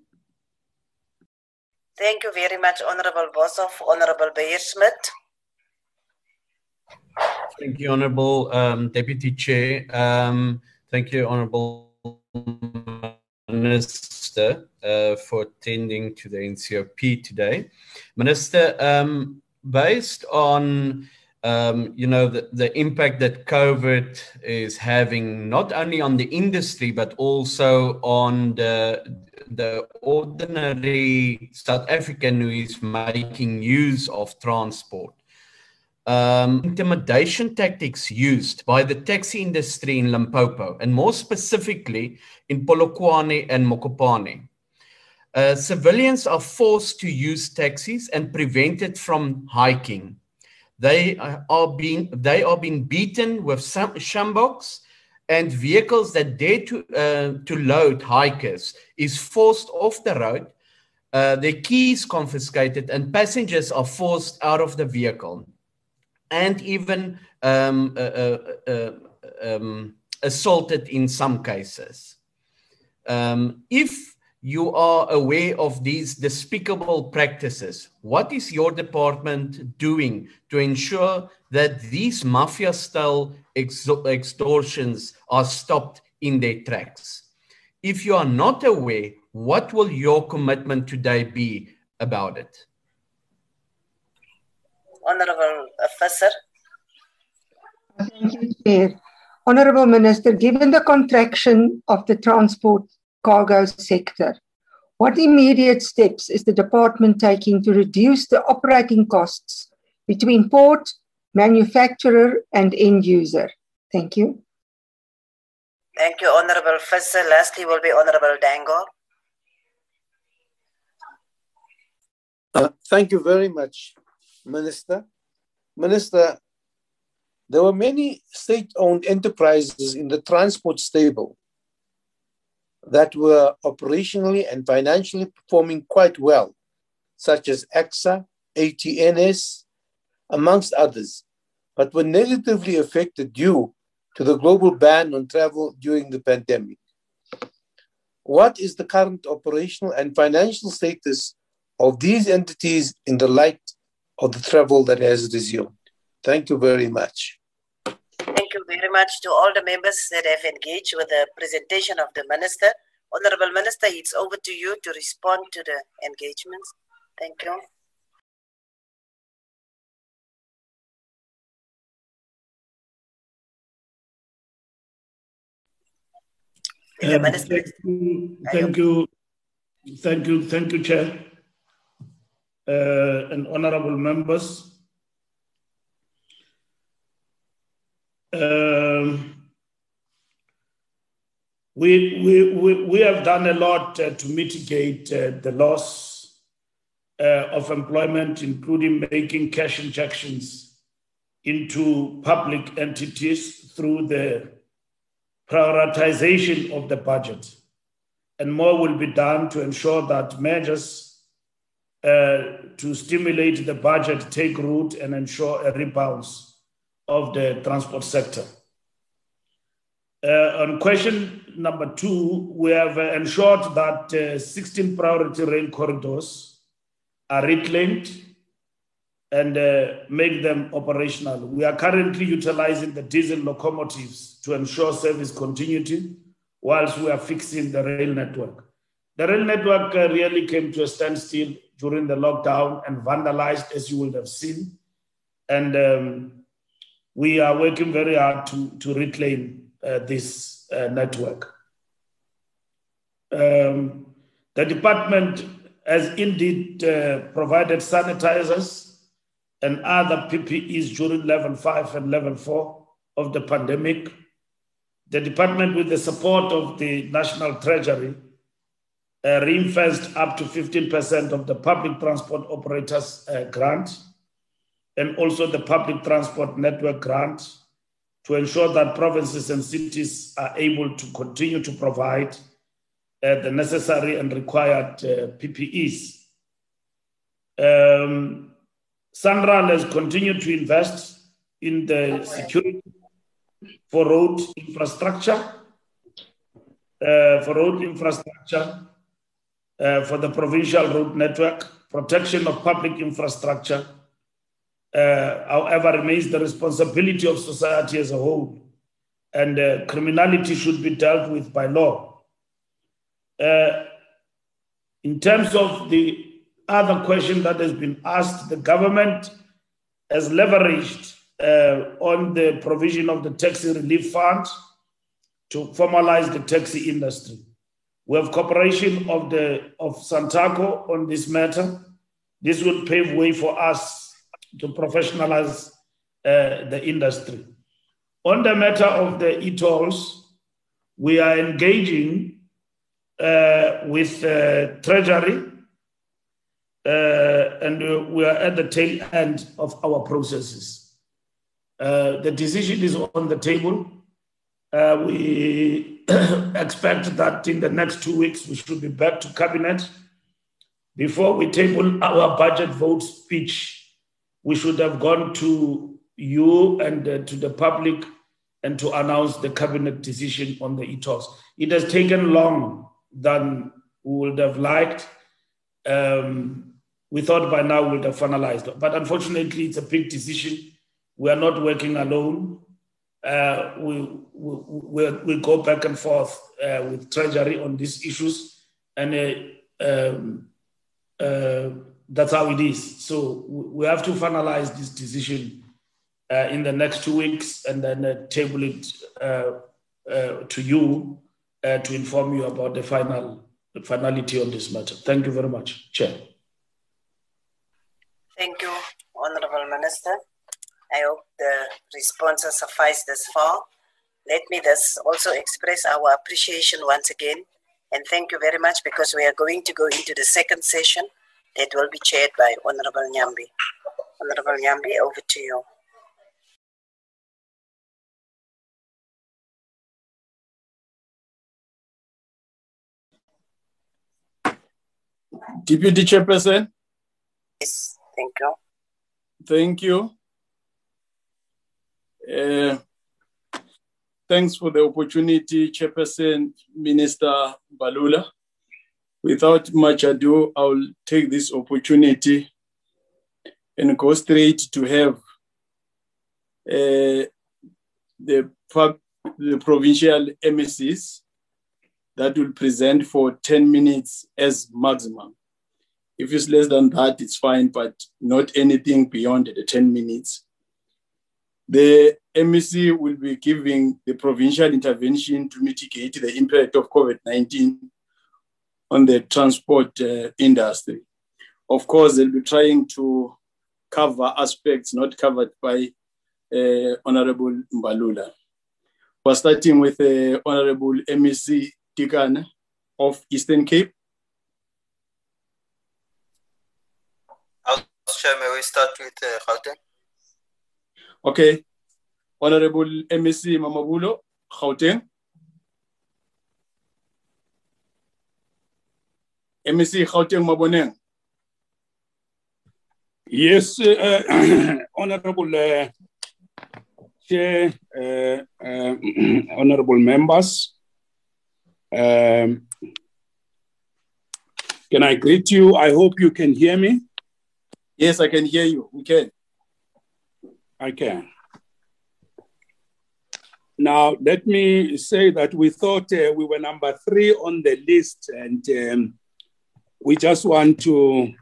Thank 1.96 2.22
you 2.22 2.32
very 2.32 2.60
much, 2.60 2.82
Honorable 2.86 3.28
Boshoff. 3.34 3.80
Honorable 3.88 4.30
Beyer 4.36 4.58
Schmidt. 4.58 5.10
Thank 7.58 7.80
you, 7.80 7.90
Honorable 7.90 8.54
um, 8.54 8.90
Deputy 8.90 9.32
Chair. 9.32 9.86
Um, 9.90 10.60
Thank 10.90 11.12
you, 11.12 11.28
Honorable 11.28 11.92
Minister, 13.48 14.68
uh, 14.82 15.16
for 15.16 15.42
attending 15.42 16.14
to 16.14 16.30
the 16.30 16.38
NCOP 16.38 17.22
today. 17.22 17.70
Minister, 18.16 18.74
um, 18.80 19.42
based 19.68 20.24
on 20.32 21.08
um, 21.44 21.92
you 21.94 22.06
know 22.06 22.28
the, 22.28 22.48
the 22.52 22.76
impact 22.78 23.20
that 23.20 23.46
COVID 23.46 24.20
is 24.42 24.76
having 24.76 25.48
not 25.48 25.72
only 25.72 26.00
on 26.00 26.16
the 26.16 26.24
industry 26.24 26.90
but 26.90 27.14
also 27.16 28.00
on 28.02 28.54
the 28.56 29.02
the 29.50 29.86
ordinary 30.02 31.50
South 31.52 31.88
African 31.88 32.40
who 32.40 32.48
is 32.48 32.82
making 32.82 33.62
use 33.62 34.08
of 34.08 34.38
transport 34.40 35.14
um, 36.08 36.62
intimidation 36.64 37.54
tactics 37.54 38.10
used 38.10 38.64
by 38.64 38.82
the 38.82 38.94
taxi 38.94 39.42
industry 39.42 39.98
in 39.98 40.10
Limpopo, 40.10 40.78
and 40.80 40.92
more 40.92 41.12
specifically 41.12 42.18
in 42.48 42.64
Polokwane 42.64 43.46
and 43.50 43.66
Mokopane. 43.66 44.47
Uh, 45.34 45.54
civilians 45.54 46.26
are 46.26 46.40
forced 46.40 47.00
to 47.00 47.08
use 47.08 47.50
taxis 47.50 48.08
and 48.08 48.32
prevented 48.32 48.98
from 48.98 49.46
hiking. 49.46 50.16
They 50.78 51.16
are 51.18 51.76
being 51.76 52.08
they 52.12 52.42
are 52.42 52.56
being 52.56 52.84
beaten 52.84 53.42
with 53.42 53.60
shamboks 53.60 54.80
and 55.28 55.52
vehicles 55.52 56.12
that 56.12 56.38
dare 56.38 56.64
to 56.66 56.84
uh, 56.94 57.44
to 57.44 57.56
load 57.56 58.02
hikers 58.02 58.74
is 58.96 59.18
forced 59.18 59.68
off 59.70 60.02
the 60.04 60.14
road. 60.14 60.46
Uh, 61.12 61.36
their 61.36 61.60
keys 61.60 62.04
confiscated 62.04 62.90
and 62.90 63.12
passengers 63.12 63.72
are 63.72 63.84
forced 63.84 64.42
out 64.44 64.60
of 64.60 64.76
the 64.76 64.84
vehicle 64.84 65.48
and 66.30 66.60
even 66.62 67.18
um, 67.42 67.94
uh, 67.96 68.00
uh, 68.00 68.38
uh, 68.68 68.90
um, 69.42 69.94
assaulted 70.22 70.88
in 70.88 71.08
some 71.08 71.42
cases. 71.42 72.16
Um, 73.06 73.62
if 73.70 74.14
you 74.40 74.72
are 74.72 75.10
aware 75.10 75.58
of 75.58 75.82
these 75.82 76.14
despicable 76.14 77.04
practices, 77.04 77.88
what 78.02 78.32
is 78.32 78.52
your 78.52 78.70
department 78.70 79.76
doing 79.78 80.28
to 80.50 80.58
ensure 80.58 81.28
that 81.50 81.80
these 81.82 82.24
mafia 82.24 82.72
style 82.72 83.34
extortions 83.56 85.14
are 85.28 85.44
stopped 85.44 86.02
in 86.20 86.38
their 86.38 86.60
tracks? 86.60 87.24
If 87.82 88.04
you 88.04 88.14
are 88.14 88.24
not 88.24 88.64
aware, 88.64 89.10
what 89.32 89.72
will 89.72 89.90
your 89.90 90.26
commitment 90.26 90.86
today 90.86 91.24
be 91.24 91.70
about 92.00 92.38
it? 92.38 92.56
Honorable 95.06 95.66
uh, 95.80 95.84
Officer. 95.84 96.30
Thank 97.98 98.34
you, 98.34 98.52
Chair. 98.64 99.00
Honorable 99.46 99.86
Minister, 99.86 100.32
given 100.32 100.70
the 100.70 100.82
contraction 100.82 101.82
of 101.88 102.04
the 102.06 102.16
transport 102.16 102.84
cargo 103.22 103.64
sector, 103.64 104.36
what 104.98 105.16
immediate 105.16 105.82
steps 105.82 106.28
is 106.28 106.42
the 106.42 106.52
department 106.52 107.20
taking 107.20 107.62
to 107.62 107.72
reduce 107.72 108.26
the 108.26 108.44
operating 108.46 109.06
costs 109.06 109.70
between 110.08 110.50
port, 110.50 110.90
manufacturer, 111.34 112.44
and 112.52 112.74
end 112.74 113.06
user? 113.06 113.48
Thank 113.92 114.16
you. 114.16 114.42
Thank 115.96 116.20
you, 116.20 116.28
Honorable 116.28 116.76
Officer. 116.76 117.22
Lastly 117.30 117.64
will 117.64 117.80
be 117.80 117.92
Honorable 117.92 118.36
Dango. 118.40 118.84
Uh, 122.54 122.70
thank 122.90 123.12
you 123.12 123.20
very 123.20 123.48
much, 123.48 123.94
Minister. 124.44 125.04
Minister, 125.76 126.38
there 127.48 127.62
were 127.62 127.72
many 127.72 128.22
state 128.26 128.72
owned 128.76 129.06
enterprises 129.06 129.94
in 129.94 130.08
the 130.08 130.20
transport 130.20 130.80
stable 130.80 131.37
that 132.90 133.14
were 133.14 133.54
operationally 133.64 134.50
and 134.50 134.66
financially 134.66 135.26
performing 135.26 135.84
quite 135.88 136.18
well, 136.18 136.54
such 137.16 137.48
as 137.48 137.66
ACSA, 137.74 138.26
ATNS, 138.56 139.64
amongst 140.30 140.72
others, 140.74 141.24
but 141.76 141.94
were 141.94 142.04
negatively 142.04 142.76
affected 142.76 143.32
due 143.32 143.74
to 144.16 144.24
the 144.24 144.36
global 144.36 144.72
ban 144.72 145.14
on 145.14 145.26
travel 145.26 145.74
during 145.78 146.10
the 146.10 146.20
pandemic. 146.20 146.78
What 148.24 148.60
is 148.60 148.76
the 148.76 148.84
current 148.84 149.26
operational 149.26 149.92
and 149.92 150.14
financial 150.14 150.70
status 150.70 151.34
of 151.80 152.00
these 152.00 152.28
entities 152.28 152.94
in 153.06 153.18
the 153.18 153.28
light 153.28 153.60
of 154.18 154.32
the 154.32 154.40
travel 154.40 154.84
that 154.84 155.00
has 155.00 155.32
resumed. 155.32 155.76
Thank 156.24 156.50
you 156.50 156.58
very 156.58 156.88
much. 156.88 157.37
Very 158.68 158.90
much 158.90 159.20
to 159.22 159.30
all 159.30 159.50
the 159.54 159.64
members 159.64 160.08
that 160.10 160.26
have 160.26 160.44
engaged 160.44 160.92
with 160.94 161.08
the 161.08 161.26
presentation 161.36 161.98
of 161.98 162.08
the 162.14 162.24
Minister. 162.28 162.70
Honorable 163.12 163.50
Minister, 163.52 163.86
it's 163.88 164.12
over 164.12 164.36
to 164.36 164.52
you 164.52 164.76
to 164.82 164.90
respond 164.94 165.40
to 165.52 165.64
the 165.64 165.82
engagements. 166.06 166.74
Thank 167.18 167.42
you. 167.42 167.60
Um, 177.00 177.22
thank, 177.22 177.66
you, 177.84 178.36
thank 178.52 178.76
you, 178.76 179.08
thank 180.02 180.26
you, 180.26 180.42
thank 180.42 180.72
you, 180.72 180.82
Chair 180.82 181.28
uh, 182.68 183.28
and 183.32 183.48
honorable 183.48 183.96
members. 183.96 184.77
Um, 188.32 189.34
we, 191.74 192.20
we, 192.24 192.54
we, 192.54 192.84
we 192.84 193.00
have 193.00 193.24
done 193.24 193.46
a 193.46 193.54
lot 193.54 193.98
uh, 194.00 194.10
to 194.10 194.28
mitigate 194.28 195.12
uh, 195.12 195.30
the 195.40 195.52
loss 195.52 196.40
uh, 197.20 197.46
of 197.52 197.70
employment, 197.70 198.42
including 198.42 199.06
making 199.10 199.50
cash 199.50 199.78
injections 199.78 200.76
into 201.44 202.20
public 202.24 202.76
entities 202.76 203.72
through 203.74 204.08
the 204.08 204.50
prioritization 205.48 206.72
of 206.72 206.88
the 206.88 206.96
budget. 206.96 207.54
And 208.38 208.52
more 208.52 208.78
will 208.78 208.98
be 208.98 209.12
done 209.12 209.48
to 209.50 209.62
ensure 209.62 210.06
that 210.08 210.40
measures 210.40 211.22
uh, 212.04 212.42
to 212.76 212.94
stimulate 212.94 213.66
the 213.66 213.74
budget 213.74 214.30
take 214.30 214.58
root 214.58 214.94
and 214.94 215.14
ensure 215.14 215.66
a 215.66 215.76
rebound 215.76 216.26
of 217.08 217.34
the 217.34 217.60
transport 217.64 218.04
sector. 218.04 218.44
Uh, 220.22 220.62
on 220.62 220.80
question 220.80 221.44
number 221.56 221.94
two, 221.94 222.52
we 222.54 222.72
have 222.72 222.98
uh, 222.98 223.12
ensured 223.12 223.74
that 223.74 224.12
uh, 224.12 224.38
16 224.38 224.96
priority 224.96 225.44
rail 225.44 225.68
corridors 225.70 226.60
are 227.30 227.46
reclaimed 227.46 228.10
and 229.30 229.56
uh, 229.56 229.88
make 230.08 230.42
them 230.42 230.70
operational. 230.72 231.46
We 231.46 231.64
are 231.64 231.76
currently 231.76 232.24
utilizing 232.24 232.94
the 232.94 233.02
diesel 233.02 233.38
locomotives 233.38 234.40
to 234.40 234.54
ensure 234.54 234.92
service 234.92 235.30
continuity 235.30 236.16
whilst 236.62 236.98
we 236.98 237.10
are 237.10 237.18
fixing 237.18 237.70
the 237.70 237.84
rail 237.84 238.12
network. 238.12 238.64
The 239.16 239.28
rail 239.28 239.44
network 239.44 239.94
uh, 239.94 240.08
really 240.12 240.46
came 240.46 240.72
to 240.72 240.84
a 240.84 240.88
standstill 240.88 241.54
during 241.78 242.06
the 242.06 242.16
lockdown 242.16 242.82
and 242.86 242.98
vandalized, 242.98 243.72
as 243.72 243.90
you 243.90 243.98
would 243.98 244.14
have 244.14 244.28
seen. 244.28 244.78
And 245.48 245.76
um, 245.76 246.37
we 247.18 247.40
are 247.40 247.58
working 247.58 247.92
very 247.92 248.14
hard 248.14 248.46
to, 248.46 248.70
to 248.78 248.94
reclaim 248.94 249.72
uh, 249.82 249.98
this 249.98 250.68
uh, 250.70 250.86
network. 250.86 251.52
Um, 253.32 254.14
the 254.54 254.64
department 254.64 255.44
has 255.84 256.16
indeed 256.16 256.84
uh, 256.84 257.22
provided 257.34 257.80
sanitizers 257.80 258.98
and 259.62 259.80
other 259.80 260.28
PPEs 260.30 260.96
during 260.96 261.26
level 261.26 261.56
five 261.56 261.92
and 261.96 262.08
level 262.08 262.36
four 262.36 262.86
of 263.16 263.32
the 263.32 263.40
pandemic. 263.40 264.12
The 265.08 265.20
department, 265.20 265.74
with 265.74 265.88
the 265.88 265.98
support 265.98 266.52
of 266.52 266.78
the 266.78 267.10
National 267.10 267.56
Treasury, 267.56 268.14
uh, 269.24 269.40
reinvest 269.42 270.16
up 270.16 270.36
to 270.36 270.44
15% 270.44 271.32
of 271.32 271.48
the 271.48 271.56
public 271.56 271.98
transport 271.98 272.46
operators 272.48 273.26
uh, 273.28 273.50
grant 273.50 273.98
and 274.98 275.16
also 275.16 275.46
the 275.46 275.60
public 275.60 276.02
transport 276.02 276.58
network 276.58 277.00
grant 277.00 277.56
to 278.24 278.34
ensure 278.34 278.72
that 278.74 278.96
provinces 278.96 279.48
and 279.48 279.64
cities 279.64 280.34
are 280.36 280.52
able 280.56 280.96
to 280.96 281.06
continue 281.12 281.62
to 281.62 281.72
provide 281.72 282.36
uh, 283.22 283.36
the 283.36 283.50
necessary 283.50 284.18
and 284.18 284.32
required 284.32 285.02
uh, 285.04 285.28
PPEs. 285.38 286.16
Um, 287.60 288.52
has 289.22 289.84
continued 289.86 290.40
to 290.42 290.52
invest 290.52 291.20
in 291.62 291.86
the 291.86 292.22
security 292.24 292.82
for 293.90 294.04
road 294.04 294.40
infrastructure, 294.56 295.54
uh, 297.00 297.40
for 297.42 297.54
road 297.54 297.82
infrastructure, 297.82 298.80
uh, 299.80 300.04
for 300.04 300.18
the 300.18 300.30
provincial 300.30 300.86
road 300.88 301.16
network, 301.16 301.66
protection 301.90 302.46
of 302.46 302.62
public 302.62 303.00
infrastructure, 303.00 303.86
uh, 304.94 305.44
however, 305.48 305.98
remains 305.98 306.30
the 306.30 306.40
responsibility 306.40 307.26
of 307.28 307.38
society 307.38 307.98
as 307.98 308.10
a 308.10 308.16
whole, 308.16 308.58
and 309.34 309.58
uh, 309.58 309.84
criminality 309.86 310.54
should 310.54 310.82
be 310.82 310.94
dealt 310.94 311.30
with 311.30 311.52
by 311.52 311.66
law. 311.66 312.22
Uh, 313.40 313.84
in 315.04 315.20
terms 315.20 315.54
of 315.54 315.90
the 315.90 316.24
other 316.68 317.04
question 317.04 317.42
that 317.42 317.60
has 317.60 317.72
been 317.72 318.00
asked, 318.04 318.48
the 318.48 318.56
government 318.56 319.30
has 320.10 320.28
leveraged 320.30 321.16
uh, 321.40 321.94
on 322.00 322.34
the 322.34 322.58
provision 322.62 323.08
of 323.08 323.22
the 323.22 323.30
taxi 323.30 323.72
relief 323.72 324.10
fund 324.10 324.46
to 325.50 325.66
formalize 325.68 326.32
the 326.32 326.40
taxi 326.40 326.90
industry. 326.90 327.38
We 328.06 328.18
have 328.18 328.32
cooperation 328.32 329.08
of 329.08 329.30
the 329.30 329.72
of 329.78 329.96
Santaco 329.96 330.88
on 330.88 331.06
this 331.08 331.28
matter. 331.28 331.78
This 332.40 332.62
will 332.62 332.86
pave 332.86 333.12
way 333.14 333.32
for 333.32 333.58
us 333.60 334.07
to 334.60 334.68
professionalize 334.68 335.70
uh, 336.24 336.68
the 336.68 336.80
industry. 336.84 337.44
On 338.24 338.42
the 338.42 338.54
matter 338.54 338.84
of 338.84 339.18
the 339.20 339.38
e-tolls, 339.40 340.24
we 340.96 341.20
are 341.20 341.38
engaging 341.38 342.40
uh, 343.20 343.80
with 343.86 344.24
uh, 344.24 344.80
Treasury 344.82 345.44
uh, 346.84 347.58
and 347.60 348.14
we 348.14 348.24
are 348.24 348.36
at 348.36 348.56
the 348.56 348.66
tail 348.68 349.04
end 349.12 349.46
of 349.58 349.82
our 349.84 350.00
processes. 350.00 350.94
Uh, 351.78 352.20
the 352.22 352.30
decision 352.30 352.82
is 352.82 352.96
on 352.96 353.28
the 353.28 353.36
table. 353.36 353.86
Uh, 354.72 355.04
we 355.06 356.04
expect 356.54 357.16
that 357.16 357.46
in 357.46 357.60
the 357.60 357.68
next 357.68 358.02
two 358.02 358.16
weeks 358.16 358.48
we 358.48 358.54
should 358.54 358.80
be 358.80 358.88
back 358.88 359.20
to 359.20 359.28
cabinet. 359.34 359.88
Before 360.96 361.34
we 361.34 361.50
table 361.50 362.02
our 362.02 362.36
budget 362.36 362.70
vote 362.70 363.00
speech, 363.00 363.77
we 364.42 364.54
should 364.54 364.78
have 364.78 365.00
gone 365.00 365.34
to 365.34 365.98
you 366.16 366.80
and 366.80 367.06
uh, 367.08 367.18
to 367.24 367.36
the 367.36 367.50
public 367.50 368.04
and 368.62 368.78
to 368.78 368.92
announce 368.92 369.36
the 369.36 369.50
cabinet 369.50 370.02
decision 370.02 370.56
on 370.60 370.76
the 370.76 370.82
e-tolls. 370.82 371.40
It 371.56 371.70
has 371.72 371.90
taken 371.90 372.32
long 372.32 372.88
than 373.12 373.72
we 374.02 374.30
would 374.30 374.38
have 374.38 374.58
liked. 374.58 375.08
Um, 375.86 376.74
we 377.10 377.22
thought 377.22 377.50
by 377.50 377.62
now 377.62 377.88
we'd 377.88 378.04
have 378.04 378.18
finalized. 378.18 378.78
But 378.78 378.94
unfortunately, 378.94 379.66
it's 379.66 379.76
a 379.76 379.82
big 379.82 380.10
decision. 380.10 380.72
We 381.16 381.30
are 381.30 381.36
not 381.36 381.62
working 381.62 381.96
alone. 381.96 382.60
Uh, 383.24 383.74
we, 383.80 384.08
we, 384.32 385.10
we, 385.10 385.40
go 385.40 385.62
back 385.62 385.84
and 385.84 385.98
forth 385.98 386.40
uh, 386.62 386.84
with 386.88 387.10
Treasury 387.10 387.60
on 387.60 387.76
these 387.76 388.06
issues, 388.06 388.64
and 388.96 389.12
uh, 389.12 389.84
um, 389.84 390.48
uh, 391.18 391.70
that's 392.08 392.32
how 392.32 392.50
it 392.50 392.60
is. 392.60 393.04
So 393.04 393.44
we 393.48 393.86
have 393.86 394.02
to 394.04 394.12
finalize 394.12 394.76
this 394.76 394.90
decision 394.90 395.64
uh, 396.32 396.48
in 396.50 396.62
the 396.62 396.72
next 396.72 397.04
two 397.04 397.16
weeks 397.16 397.64
and 397.64 397.82
then 397.82 398.04
uh, 398.04 398.26
table 398.28 398.62
it 398.62 398.86
to 399.20 400.62
you 400.62 401.18
to 401.62 401.94
inform 401.94 402.36
you 402.36 402.44
about 402.44 402.74
the 402.74 402.82
final 402.82 403.44
the 403.74 403.82
finality 403.82 404.40
on 404.40 404.50
this 404.50 404.72
matter. 404.72 404.94
Thank 404.94 405.26
you 405.26 405.32
very 405.32 405.48
much, 405.48 405.92
Chair. 405.92 406.16
Thank 408.38 408.62
you, 408.62 408.72
Honorable 409.14 409.68
Minister. 409.68 410.16
I 410.92 411.02
hope 411.06 411.20
the 411.38 411.52
responses 411.94 412.58
suffice 412.58 413.04
this 413.04 413.26
far. 413.26 413.60
Let 414.26 414.42
me 414.50 414.60
thus 414.64 414.98
also 415.04 415.32
express 415.32 415.84
our 415.84 416.12
appreciation 416.14 416.80
once 416.82 417.10
again 417.10 417.44
and 417.92 418.04
thank 418.10 418.32
you 418.32 418.38
very 418.38 418.58
much 418.58 418.78
because 418.84 419.14
we 419.16 419.24
are 419.24 419.32
going 419.32 419.62
to 419.62 419.72
go 419.72 419.86
into 419.86 420.14
the 420.14 420.24
second 420.24 420.62
session 420.62 421.04
that 421.58 421.68
will 421.74 421.88
be 421.90 421.98
chaired 422.04 422.30
by 422.38 422.54
Honorable 422.64 423.10
Nyambi. 423.14 423.46
Honorable 424.20 424.64
Nyambi, 424.64 424.98
over 425.02 425.20
to 425.26 425.40
you. 425.40 425.62
Deputy 435.64 436.04
Chairperson. 436.04 436.68
Yes. 437.60 437.98
Thank 438.16 438.32
you. 438.40 438.54
Thank 439.46 439.82
you. 439.82 440.10
Uh, 442.28 442.78
thanks 444.28 444.56
for 444.56 444.70
the 444.70 444.84
opportunity, 444.84 445.70
Chairperson 445.70 446.52
Minister 446.74 447.54
Mbalula. 447.76 448.26
Without 449.22 449.72
much 449.74 450.04
ado, 450.04 450.52
I'll 450.56 450.88
take 451.04 451.30
this 451.30 451.52
opportunity 451.52 452.50
and 453.76 453.98
go 453.98 454.14
straight 454.14 454.62
to 454.72 454.84
have 454.84 455.16
uh, 456.70 457.26
the, 458.18 458.50
the 459.38 459.58
provincial 459.58 460.28
MECs 460.44 461.20
that 462.16 462.36
will 462.36 462.52
present 462.52 463.06
for 463.06 463.32
10 463.42 463.70
minutes 463.70 464.26
as 464.36 464.68
maximum. 464.72 465.34
If 466.18 466.32
it's 466.32 466.48
less 466.48 466.66
than 466.68 466.90
that, 466.90 467.20
it's 467.20 467.36
fine, 467.36 467.68
but 467.68 467.94
not 468.20 468.50
anything 468.56 469.08
beyond 469.08 469.50
the 469.54 469.64
10 469.64 469.92
minutes. 469.92 470.44
The 471.68 472.16
MEC 472.36 472.98
will 472.98 473.16
be 473.16 473.36
giving 473.36 474.00
the 474.04 474.14
provincial 474.14 474.72
intervention 474.72 475.48
to 475.50 475.62
mitigate 475.62 476.20
the 476.20 476.34
impact 476.36 476.74
of 476.76 476.90
COVID 476.90 477.18
19 477.24 477.78
on 478.90 479.06
the 479.06 479.20
transport 479.20 480.00
uh, 480.00 480.30
industry. 480.38 481.00
Of 481.68 481.86
course, 481.86 482.16
they'll 482.16 482.32
be 482.32 482.40
trying 482.42 482.86
to 482.96 483.36
cover 483.90 484.32
aspects 484.36 484.94
not 484.94 485.16
covered 485.16 485.50
by 485.60 485.90
uh, 486.54 486.96
Honorable 487.04 487.62
Mbalula. 487.74 488.30
We're 489.24 489.34
starting 489.34 489.80
with 489.80 490.00
uh, 490.00 490.40
Honorable 490.46 490.94
MEC 491.08 491.70
Tikan 491.98 492.44
of 492.98 493.22
Eastern 493.30 493.64
Cape. 493.64 493.92
Chair, 498.16 498.34
may 498.40 498.50
we 498.56 498.62
start 498.62 498.90
with 498.98 499.12
uh, 499.22 499.38
Gauteng? 499.46 499.76
Okay. 501.24 501.64
Honorable 502.40 503.04
MEC 503.10 503.58
Mamabolo, 503.58 504.18
Gauteng. 504.50 505.07
MEC 509.72 510.06
Gauteng 510.06 510.44
Maboneng. 510.44 510.92
Yes, 513.30 513.78
uh, 513.80 514.22
Honorable 514.96 515.54
uh, 515.54 515.88
Chair, 517.28 517.74
uh, 517.94 518.38
Honorable 519.56 519.98
members. 519.98 520.74
Um, 521.92 522.66
can 524.90 525.02
I 525.02 525.14
greet 525.14 525.50
you? 525.50 525.74
I 525.74 525.90
hope 525.92 526.14
you 526.18 526.30
can 526.30 526.54
hear 526.54 526.76
me. 526.78 527.02
Yes, 527.96 528.20
I 528.20 528.28
can 528.28 528.46
hear 528.46 528.64
you. 528.64 528.88
We 528.92 529.02
can. 529.02 529.30
I 530.80 530.92
can. 530.92 531.28
Now, 533.76 534.16
let 534.20 534.46
me 534.46 534.96
say 534.96 535.30
that 535.30 535.54
we 535.54 535.70
thought 535.70 536.12
uh, 536.12 536.32
we 536.34 536.44
were 536.44 536.58
number 536.58 536.96
three 537.08 537.32
on 537.32 537.62
the 537.62 537.76
list, 537.86 538.30
and 538.34 538.64
um, 538.70 539.14
we 540.00 540.16
just 540.16 540.44
want 540.44 540.80
to. 540.80 541.32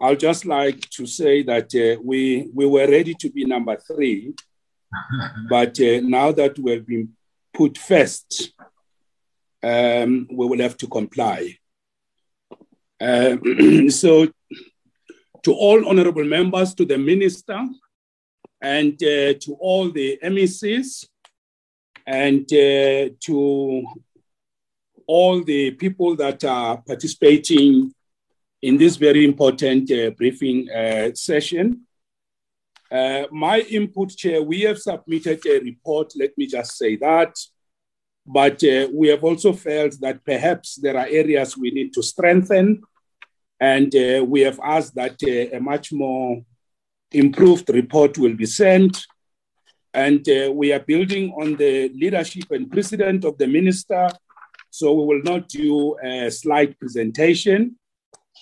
I'll 0.00 0.16
just 0.16 0.46
like 0.46 0.88
to 0.90 1.06
say 1.06 1.42
that 1.42 1.74
uh, 1.74 2.00
we 2.02 2.48
we 2.54 2.66
were 2.66 2.88
ready 2.88 3.14
to 3.14 3.30
be 3.30 3.44
number 3.44 3.76
three, 3.76 4.34
but 5.50 5.78
uh, 5.80 6.00
now 6.02 6.32
that 6.32 6.58
we've 6.58 6.86
been 6.86 7.10
put 7.52 7.76
first, 7.76 8.52
um, 9.62 10.26
we 10.30 10.46
will 10.46 10.60
have 10.60 10.76
to 10.78 10.86
comply. 10.86 11.56
Uh, 13.00 13.36
so, 13.88 14.28
to 15.42 15.52
all 15.52 15.88
honorable 15.88 16.24
members, 16.24 16.74
to 16.74 16.84
the 16.84 16.96
minister, 16.96 17.60
and 18.60 18.94
uh, 19.02 19.34
to 19.34 19.56
all 19.60 19.90
the 19.90 20.18
MECs, 20.22 21.06
and 22.06 22.42
uh, 22.52 23.14
to 23.20 23.84
all 25.16 25.42
the 25.42 25.72
people 25.72 26.14
that 26.14 26.44
are 26.44 26.76
participating 26.86 27.92
in 28.62 28.76
this 28.76 28.94
very 28.94 29.24
important 29.24 29.90
uh, 29.90 30.10
briefing 30.10 30.70
uh, 30.70 31.10
session. 31.14 31.80
Uh, 32.92 33.24
my 33.32 33.58
input, 33.78 34.10
Chair, 34.10 34.40
we 34.40 34.60
have 34.60 34.78
submitted 34.78 35.44
a 35.46 35.58
report, 35.58 36.12
let 36.14 36.38
me 36.38 36.46
just 36.46 36.78
say 36.78 36.94
that. 36.94 37.34
But 38.24 38.62
uh, 38.62 38.86
we 38.94 39.08
have 39.08 39.24
also 39.24 39.52
felt 39.52 39.98
that 40.00 40.24
perhaps 40.24 40.76
there 40.76 40.96
are 40.96 41.08
areas 41.08 41.58
we 41.58 41.72
need 41.72 41.92
to 41.94 42.02
strengthen. 42.04 42.80
And 43.58 43.92
uh, 43.96 44.24
we 44.24 44.42
have 44.42 44.60
asked 44.62 44.94
that 44.94 45.16
uh, 45.24 45.56
a 45.56 45.60
much 45.60 45.92
more 45.92 46.40
improved 47.10 47.68
report 47.70 48.16
will 48.16 48.36
be 48.36 48.46
sent. 48.46 49.06
And 49.92 50.24
we 50.54 50.72
are 50.72 50.78
building 50.92 51.32
on 51.32 51.56
the 51.56 51.88
leadership 51.88 52.48
and 52.52 52.70
precedent 52.70 53.24
of 53.24 53.36
the 53.38 53.48
minister. 53.48 54.08
So 54.70 54.92
we 54.94 55.04
will 55.04 55.22
not 55.22 55.48
do 55.48 55.96
a 56.02 56.30
slide 56.30 56.78
presentation. 56.78 57.76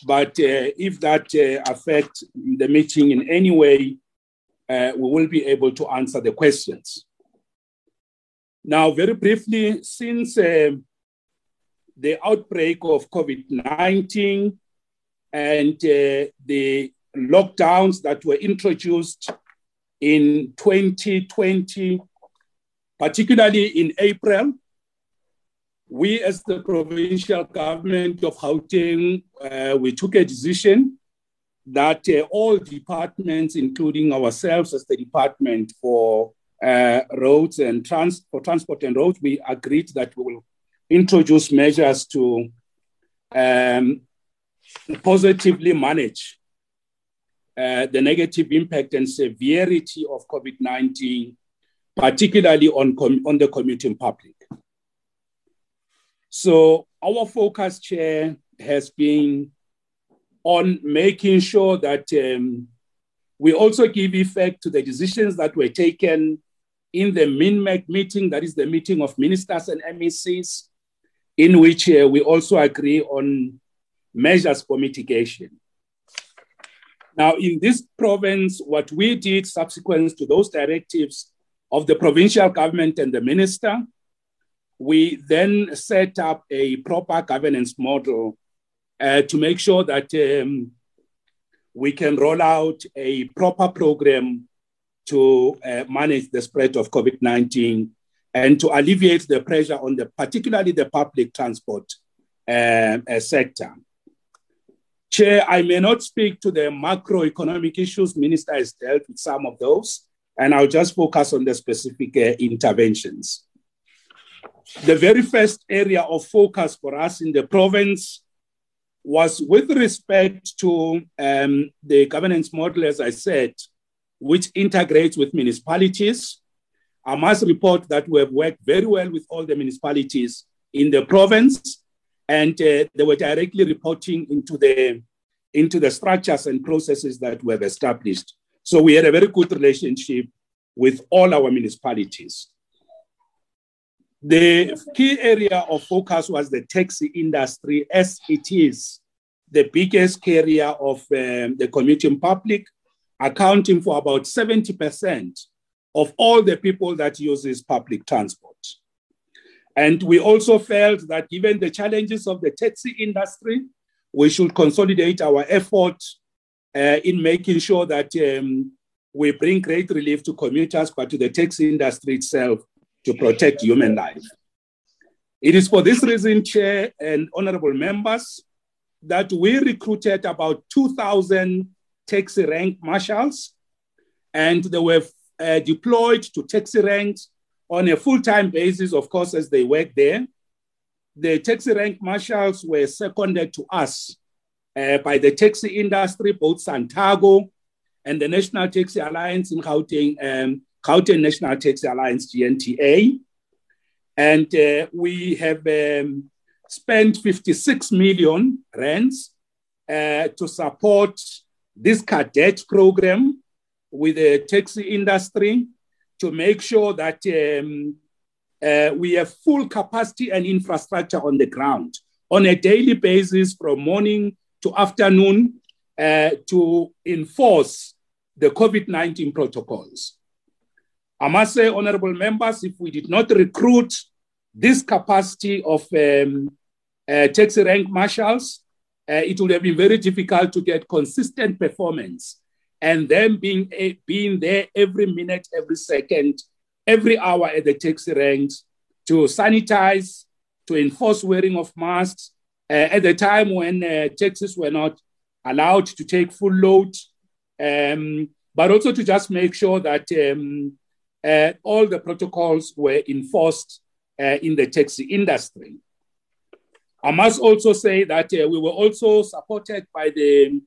But 0.07 0.39
uh, 0.39 0.71
if 0.79 1.01
that 1.01 1.35
uh, 1.35 1.71
affects 1.71 2.23
the 2.35 2.69
meeting 2.69 3.11
in 3.11 3.29
any 3.29 3.51
way, 3.51 3.97
uh, 4.69 4.93
we 4.97 5.11
will 5.11 5.27
be 5.27 5.45
able 5.47 5.73
to 5.73 5.89
answer 5.89 6.21
the 6.21 6.33
questions. 6.33 7.05
Now, 8.63 8.91
very 8.93 9.15
briefly, 9.15 9.83
since 9.83 10.35
the 11.99 12.19
outbreak 12.25 12.79
of 12.83 13.11
COVID 13.11 13.45
19 13.51 14.59
and 15.33 15.75
uh, 15.75 16.31
the 16.45 16.93
lockdowns 17.17 18.03
that 18.03 18.25
were 18.25 18.37
introduced 18.37 19.31
in 20.01 20.53
2020, 20.57 22.01
particularly 22.99 23.67
in 23.67 23.93
April, 23.99 24.53
we 25.89 26.23
as 26.23 26.43
the 26.43 26.61
provincial 26.61 27.45
government 27.45 28.23
of 28.23 28.37
Gauteng, 28.37 29.23
uh, 29.41 29.77
we 29.77 29.93
took 29.93 30.15
a 30.15 30.25
decision 30.25 30.99
that 31.67 32.09
uh, 32.09 32.27
all 32.31 32.59
departments, 32.59 33.57
including 33.57 34.13
ourselves 34.13 34.75
as 34.75 34.85
the 34.87 34.97
department 34.97 35.73
for 35.81 36.33
uh, 36.63 37.01
roads 37.17 37.59
and 37.59 37.85
trans- 37.85 38.27
for 38.31 38.41
transport 38.41 38.83
and 38.83 38.97
roads, 38.97 39.19
we 39.23 39.41
agreed 39.47 39.89
that 39.95 40.17
we 40.17 40.25
will 40.25 40.45
introduce 40.91 41.53
measures 41.53 42.07
to 42.07 42.49
um, 43.35 44.01
positively 45.03 45.73
manage 45.73 46.39
uh, 47.57 47.87
the 47.87 48.01
negative 48.01 48.49
impact 48.51 48.95
and 48.95 49.09
severity 49.09 50.05
of 50.09 50.27
COVID 50.29 50.57
19, 50.61 51.37
particularly 51.97 52.69
on, 52.69 52.95
com- 52.97 53.23
on 53.27 53.39
the 53.39 53.49
commuting 53.49 53.97
public. 53.97 54.38
So, 56.31 56.87
our 57.03 57.27
focus, 57.27 57.79
Chair, 57.79 58.37
has 58.59 58.91
been 58.91 59.51
on 60.45 60.81
making 60.83 61.41
sure 61.41 61.79
that 61.79 62.07
um, 62.13 62.69
we 63.39 63.53
also 63.53 63.87
give 63.87 64.15
effect 64.15 64.63
to 64.63 64.71
the 64.71 64.83
decisions 64.83 65.37
that 65.37 65.57
were 65.57 65.69
taken 65.69 66.39
in 66.93 67.15
the 67.15 67.27
MINMEC 67.27 67.89
meeting, 67.89 68.31
that 68.31 68.43
is 68.43 68.55
the 68.55 68.67
meeting 68.67 69.03
of 69.03 69.19
ministers 69.19 69.69
and 69.69 69.83
MECs, 69.83 70.69
in 71.37 71.61
which 71.61 71.89
uh, 71.89 72.09
we 72.09 72.21
also 72.21 72.59
agree 72.59 73.01
on 73.03 73.61
measures 74.15 74.63
for 74.63 74.79
mitigation. 74.79 75.51
Now, 77.17 77.35
in 77.35 77.59
this 77.61 77.83
province, 77.97 78.61
what 78.65 78.91
we 78.93 79.17
did 79.17 79.47
subsequent 79.47 80.17
to 80.19 80.27
those 80.27 80.51
directives 80.51 81.33
of 81.71 81.87
the 81.87 81.95
provincial 81.95 82.49
government 82.49 82.99
and 82.99 83.13
the 83.13 83.21
minister, 83.21 83.83
we 84.79 85.17
then 85.29 85.75
set 85.75 86.19
up 86.19 86.45
a 86.51 86.77
proper 86.77 87.23
governance 87.23 87.75
model 87.79 88.39
uh, 89.01 89.23
to 89.23 89.37
make 89.37 89.59
sure 89.59 89.85
that 89.85 90.13
um, 90.15 90.71
we 91.75 91.93
can 91.93 92.17
roll 92.17 92.41
out 92.43 92.83
a 92.97 93.25
proper 93.25 93.69
program 93.69 94.49
to 95.07 95.59
uh, 95.65 95.85
manage 95.89 96.31
the 96.31 96.43
spread 96.43 96.77
of 96.77 96.91
COVID 96.91 97.19
19 97.21 97.91
and 98.35 98.61
to 98.61 98.69
alleviate 98.69 99.27
the 99.27 99.41
pressure 99.41 99.79
on 99.79 99.97
the 99.97 100.07
particularly 100.07 100.73
the 100.73 100.87
public 100.87 101.33
transport 101.33 101.93
uh, 102.47 102.99
uh, 103.09 103.21
sector. 103.21 103.75
Chair, 105.11 105.45
I 105.49 105.63
may 105.63 105.81
not 105.81 106.03
speak 106.03 106.41
to 106.41 106.51
the 106.51 106.71
macroeconomic 106.71 107.79
issues. 107.79 108.17
Minister 108.17 108.55
has 108.55 108.73
dealt 108.75 109.03
with 109.09 109.19
some 109.19 109.47
of 109.47 109.59
those, 109.59 110.03
and 110.39 110.55
I'll 110.55 110.67
just 110.67 110.95
focus 110.95 111.33
on 111.33 111.45
the 111.45 111.55
specific 111.55 112.17
uh, 112.17 112.37
interventions. 112.39 113.45
The 114.85 114.97
very 114.97 115.23
first 115.23 115.65
area 115.69 116.03
of 116.03 116.27
focus 116.27 116.77
for 116.77 116.95
us 116.95 117.21
in 117.21 117.33
the 117.33 117.47
province 117.47 118.23
was 119.03 119.41
with 119.41 119.71
respect 119.71 120.59
to 120.59 121.01
um, 121.19 121.71
the 121.83 122.07
governance 122.07 122.53
model, 122.53 122.85
as 122.85 123.01
I 123.01 123.11
said, 123.11 123.55
which 124.19 124.51
integrates 124.55 125.17
with 125.17 125.33
municipalities. 125.33 126.41
I 127.05 127.17
must 127.17 127.47
report 127.47 127.89
that 127.89 128.09
we 128.09 128.21
have 128.21 128.31
worked 128.31 128.59
very 128.63 128.85
well 128.85 129.11
with 129.11 129.25
all 129.31 129.47
the 129.47 129.57
municipalities 129.57 130.45
in 130.75 130.91
the 130.91 131.07
province, 131.07 131.83
and 132.29 132.53
uh, 132.61 132.85
they 132.95 133.05
were 133.05 133.17
directly 133.17 133.65
reporting 133.65 134.27
into 134.29 134.59
the 134.59 135.03
into 135.55 135.81
the 135.81 135.91
structures 135.91 136.47
and 136.47 136.63
processes 136.63 137.19
that 137.19 137.43
we 137.43 137.55
have 137.55 137.63
established. 137.63 138.35
So 138.63 138.83
we 138.83 138.95
had 138.95 139.07
a 139.07 139.11
very 139.11 139.29
good 139.29 139.51
relationship 139.51 140.27
with 140.77 141.01
all 141.09 141.33
our 141.33 141.51
municipalities. 141.51 142.49
The 144.23 144.77
key 144.95 145.21
area 145.21 145.65
of 145.71 145.85
focus 145.85 146.29
was 146.29 146.51
the 146.51 146.63
taxi 146.63 147.07
industry, 147.15 147.87
as 147.93 148.19
it 148.29 148.51
is 148.51 149.01
the 149.51 149.71
biggest 149.73 150.21
carrier 150.21 150.75
of 150.81 150.99
um, 151.13 151.57
the 151.57 151.69
commuting 151.73 152.19
public, 152.19 152.67
accounting 153.21 153.81
for 153.81 153.97
about 153.97 154.23
70% 154.23 155.39
of 155.95 156.13
all 156.19 156.43
the 156.43 156.57
people 156.57 156.97
that 156.97 157.21
uses 157.21 157.63
public 157.63 158.05
transport. 158.07 158.57
And 159.77 160.03
we 160.03 160.19
also 160.19 160.59
felt 160.59 161.07
that 161.09 161.29
given 161.29 161.61
the 161.61 161.71
challenges 161.71 162.27
of 162.27 162.41
the 162.41 162.51
taxi 162.51 162.91
industry, 162.99 163.63
we 164.13 164.29
should 164.29 164.53
consolidate 164.53 165.21
our 165.21 165.45
effort 165.49 166.03
uh, 166.75 166.99
in 167.05 167.23
making 167.23 167.61
sure 167.61 167.87
that 167.87 168.11
um, 168.17 168.73
we 169.15 169.31
bring 169.31 169.61
great 169.61 169.89
relief 169.91 170.25
to 170.25 170.35
commuters, 170.35 170.91
but 170.91 171.09
to 171.11 171.19
the 171.19 171.29
taxi 171.29 171.69
industry 171.69 172.17
itself 172.17 172.61
to 173.05 173.15
protect 173.15 173.63
human 173.63 173.95
life. 173.95 174.23
It 175.41 175.55
is 175.55 175.69
for 175.69 175.83
this 175.83 176.03
reason, 176.03 176.45
Chair 176.45 176.93
and 177.01 177.29
honorable 177.35 177.73
members, 177.73 178.43
that 179.03 179.33
we 179.33 179.59
recruited 179.59 180.25
about 180.25 180.65
2,000 180.71 181.69
taxi 182.07 182.45
rank 182.45 182.79
marshals, 182.83 183.53
and 184.35 184.65
they 184.65 184.79
were 184.79 185.03
uh, 185.39 185.61
deployed 185.61 186.23
to 186.35 186.43
taxi 186.43 186.81
ranks 186.81 187.29
on 187.69 187.89
a 187.89 187.97
full 187.97 188.21
time 188.21 188.51
basis, 188.51 188.93
of 188.93 189.09
course, 189.09 189.35
as 189.35 189.49
they 189.49 189.63
work 189.63 189.95
there. 189.95 190.27
The 191.15 191.39
taxi 191.39 191.73
rank 191.73 191.99
marshals 192.01 192.65
were 192.65 192.87
seconded 192.87 193.53
to 193.55 193.67
us 193.71 194.17
uh, 194.75 194.99
by 194.99 195.19
the 195.19 195.33
taxi 195.33 195.81
industry, 195.81 196.33
both 196.33 196.65
Santaco 196.65 197.49
and 198.05 198.21
the 198.21 198.29
National 198.29 198.69
Taxi 198.69 199.01
Alliance 199.01 199.53
in 199.53 199.61
Gauteng, 199.61 200.17
um, 200.23 200.63
Gauteng 200.83 201.21
National 201.21 201.57
Taxi 201.57 201.87
Alliance, 201.87 202.35
GNTA. 202.35 203.19
And 204.17 204.55
uh, 204.55 204.87
we 204.93 205.37
have 205.37 205.67
um, 205.67 206.31
spent 206.69 207.19
56 207.19 207.93
million 207.93 208.59
rands 208.77 209.33
uh, 209.89 210.29
to 210.37 210.49
support 210.49 211.21
this 211.77 212.03
cadet 212.03 212.63
program 212.69 213.43
with 213.91 214.17
the 214.17 214.41
taxi 214.41 214.83
industry 214.83 215.67
to 216.19 216.31
make 216.33 216.61
sure 216.61 216.93
that 216.95 217.21
um, 217.27 217.95
uh, 218.61 218.93
we 218.97 219.13
have 219.13 219.33
full 219.33 219.69
capacity 219.69 220.31
and 220.31 220.45
infrastructure 220.45 221.25
on 221.25 221.39
the 221.39 221.47
ground 221.47 221.97
on 222.29 222.45
a 222.45 222.57
daily 222.57 222.95
basis 222.95 223.55
from 223.55 223.81
morning 223.81 224.37
to 224.61 224.75
afternoon. 224.77 225.61
uh, 225.99 226.31
to 226.47 226.93
enforce 227.05 227.95
the 228.37 228.51
COVID 228.51 228.89
19 228.89 229.33
protocols. 229.33 230.18
I 231.21 231.29
must 231.29 231.55
say, 231.55 231.69
honorable 231.69 232.13
members, 232.15 232.63
if 232.63 232.75
we 232.79 232.91
did 232.91 233.09
not 233.09 233.31
recruit 233.31 233.93
this 234.55 234.83
capacity 234.83 235.63
of 235.63 235.87
um, 235.93 236.57
uh, 237.09 237.29
taxi 237.29 237.63
rank 237.63 237.89
marshals, 237.89 238.61
uh, 239.11 239.15
it 239.15 239.41
would 239.41 239.51
have 239.51 239.63
been 239.63 239.77
very 239.77 239.99
difficult 239.99 240.53
to 240.53 240.61
get 240.61 240.89
consistent 240.89 241.59
performance. 241.59 242.41
And 242.81 243.09
then 243.09 243.37
being, 243.37 243.69
a, 243.73 243.99
being 244.07 244.39
there 244.39 244.67
every 244.75 245.07
minute, 245.07 245.49
every 245.57 245.77
second, 245.77 246.41
every 246.87 247.19
hour 247.19 247.49
at 247.49 247.65
the 247.65 247.75
taxi 247.75 248.13
ranks 248.13 248.65
to 249.07 249.25
sanitize, 249.25 250.25
to 250.67 250.77
enforce 250.77 251.25
wearing 251.25 251.57
of 251.57 251.73
masks. 251.77 252.33
Uh, 252.71 252.75
at 252.75 253.03
the 253.03 253.15
time 253.15 253.55
when 253.55 253.83
uh, 253.83 254.09
taxis 254.17 254.57
were 254.57 254.71
not 254.71 255.01
allowed 255.45 255.87
to 255.87 256.05
take 256.05 256.31
full 256.31 256.53
load, 256.53 256.95
um, 257.59 258.29
but 258.55 258.71
also 258.71 258.93
to 258.93 259.03
just 259.03 259.31
make 259.31 259.55
sure 259.55 259.81
that 259.81 260.07
um, 260.13 260.73
uh, 261.25 261.53
all 261.63 261.87
the 261.87 261.99
protocols 261.99 262.73
were 262.77 263.03
enforced 263.09 263.81
uh, 264.21 264.37
in 264.43 264.57
the 264.57 264.67
taxi 264.67 265.05
industry. 265.05 265.77
I 267.03 267.11
must 267.13 267.41
also 267.41 267.73
say 267.73 268.05
that 268.05 268.33
uh, 268.33 268.49
we 268.49 268.59
were 268.59 268.71
also 268.71 269.23
supported 269.23 269.87
by 269.95 270.11
the, 270.11 270.61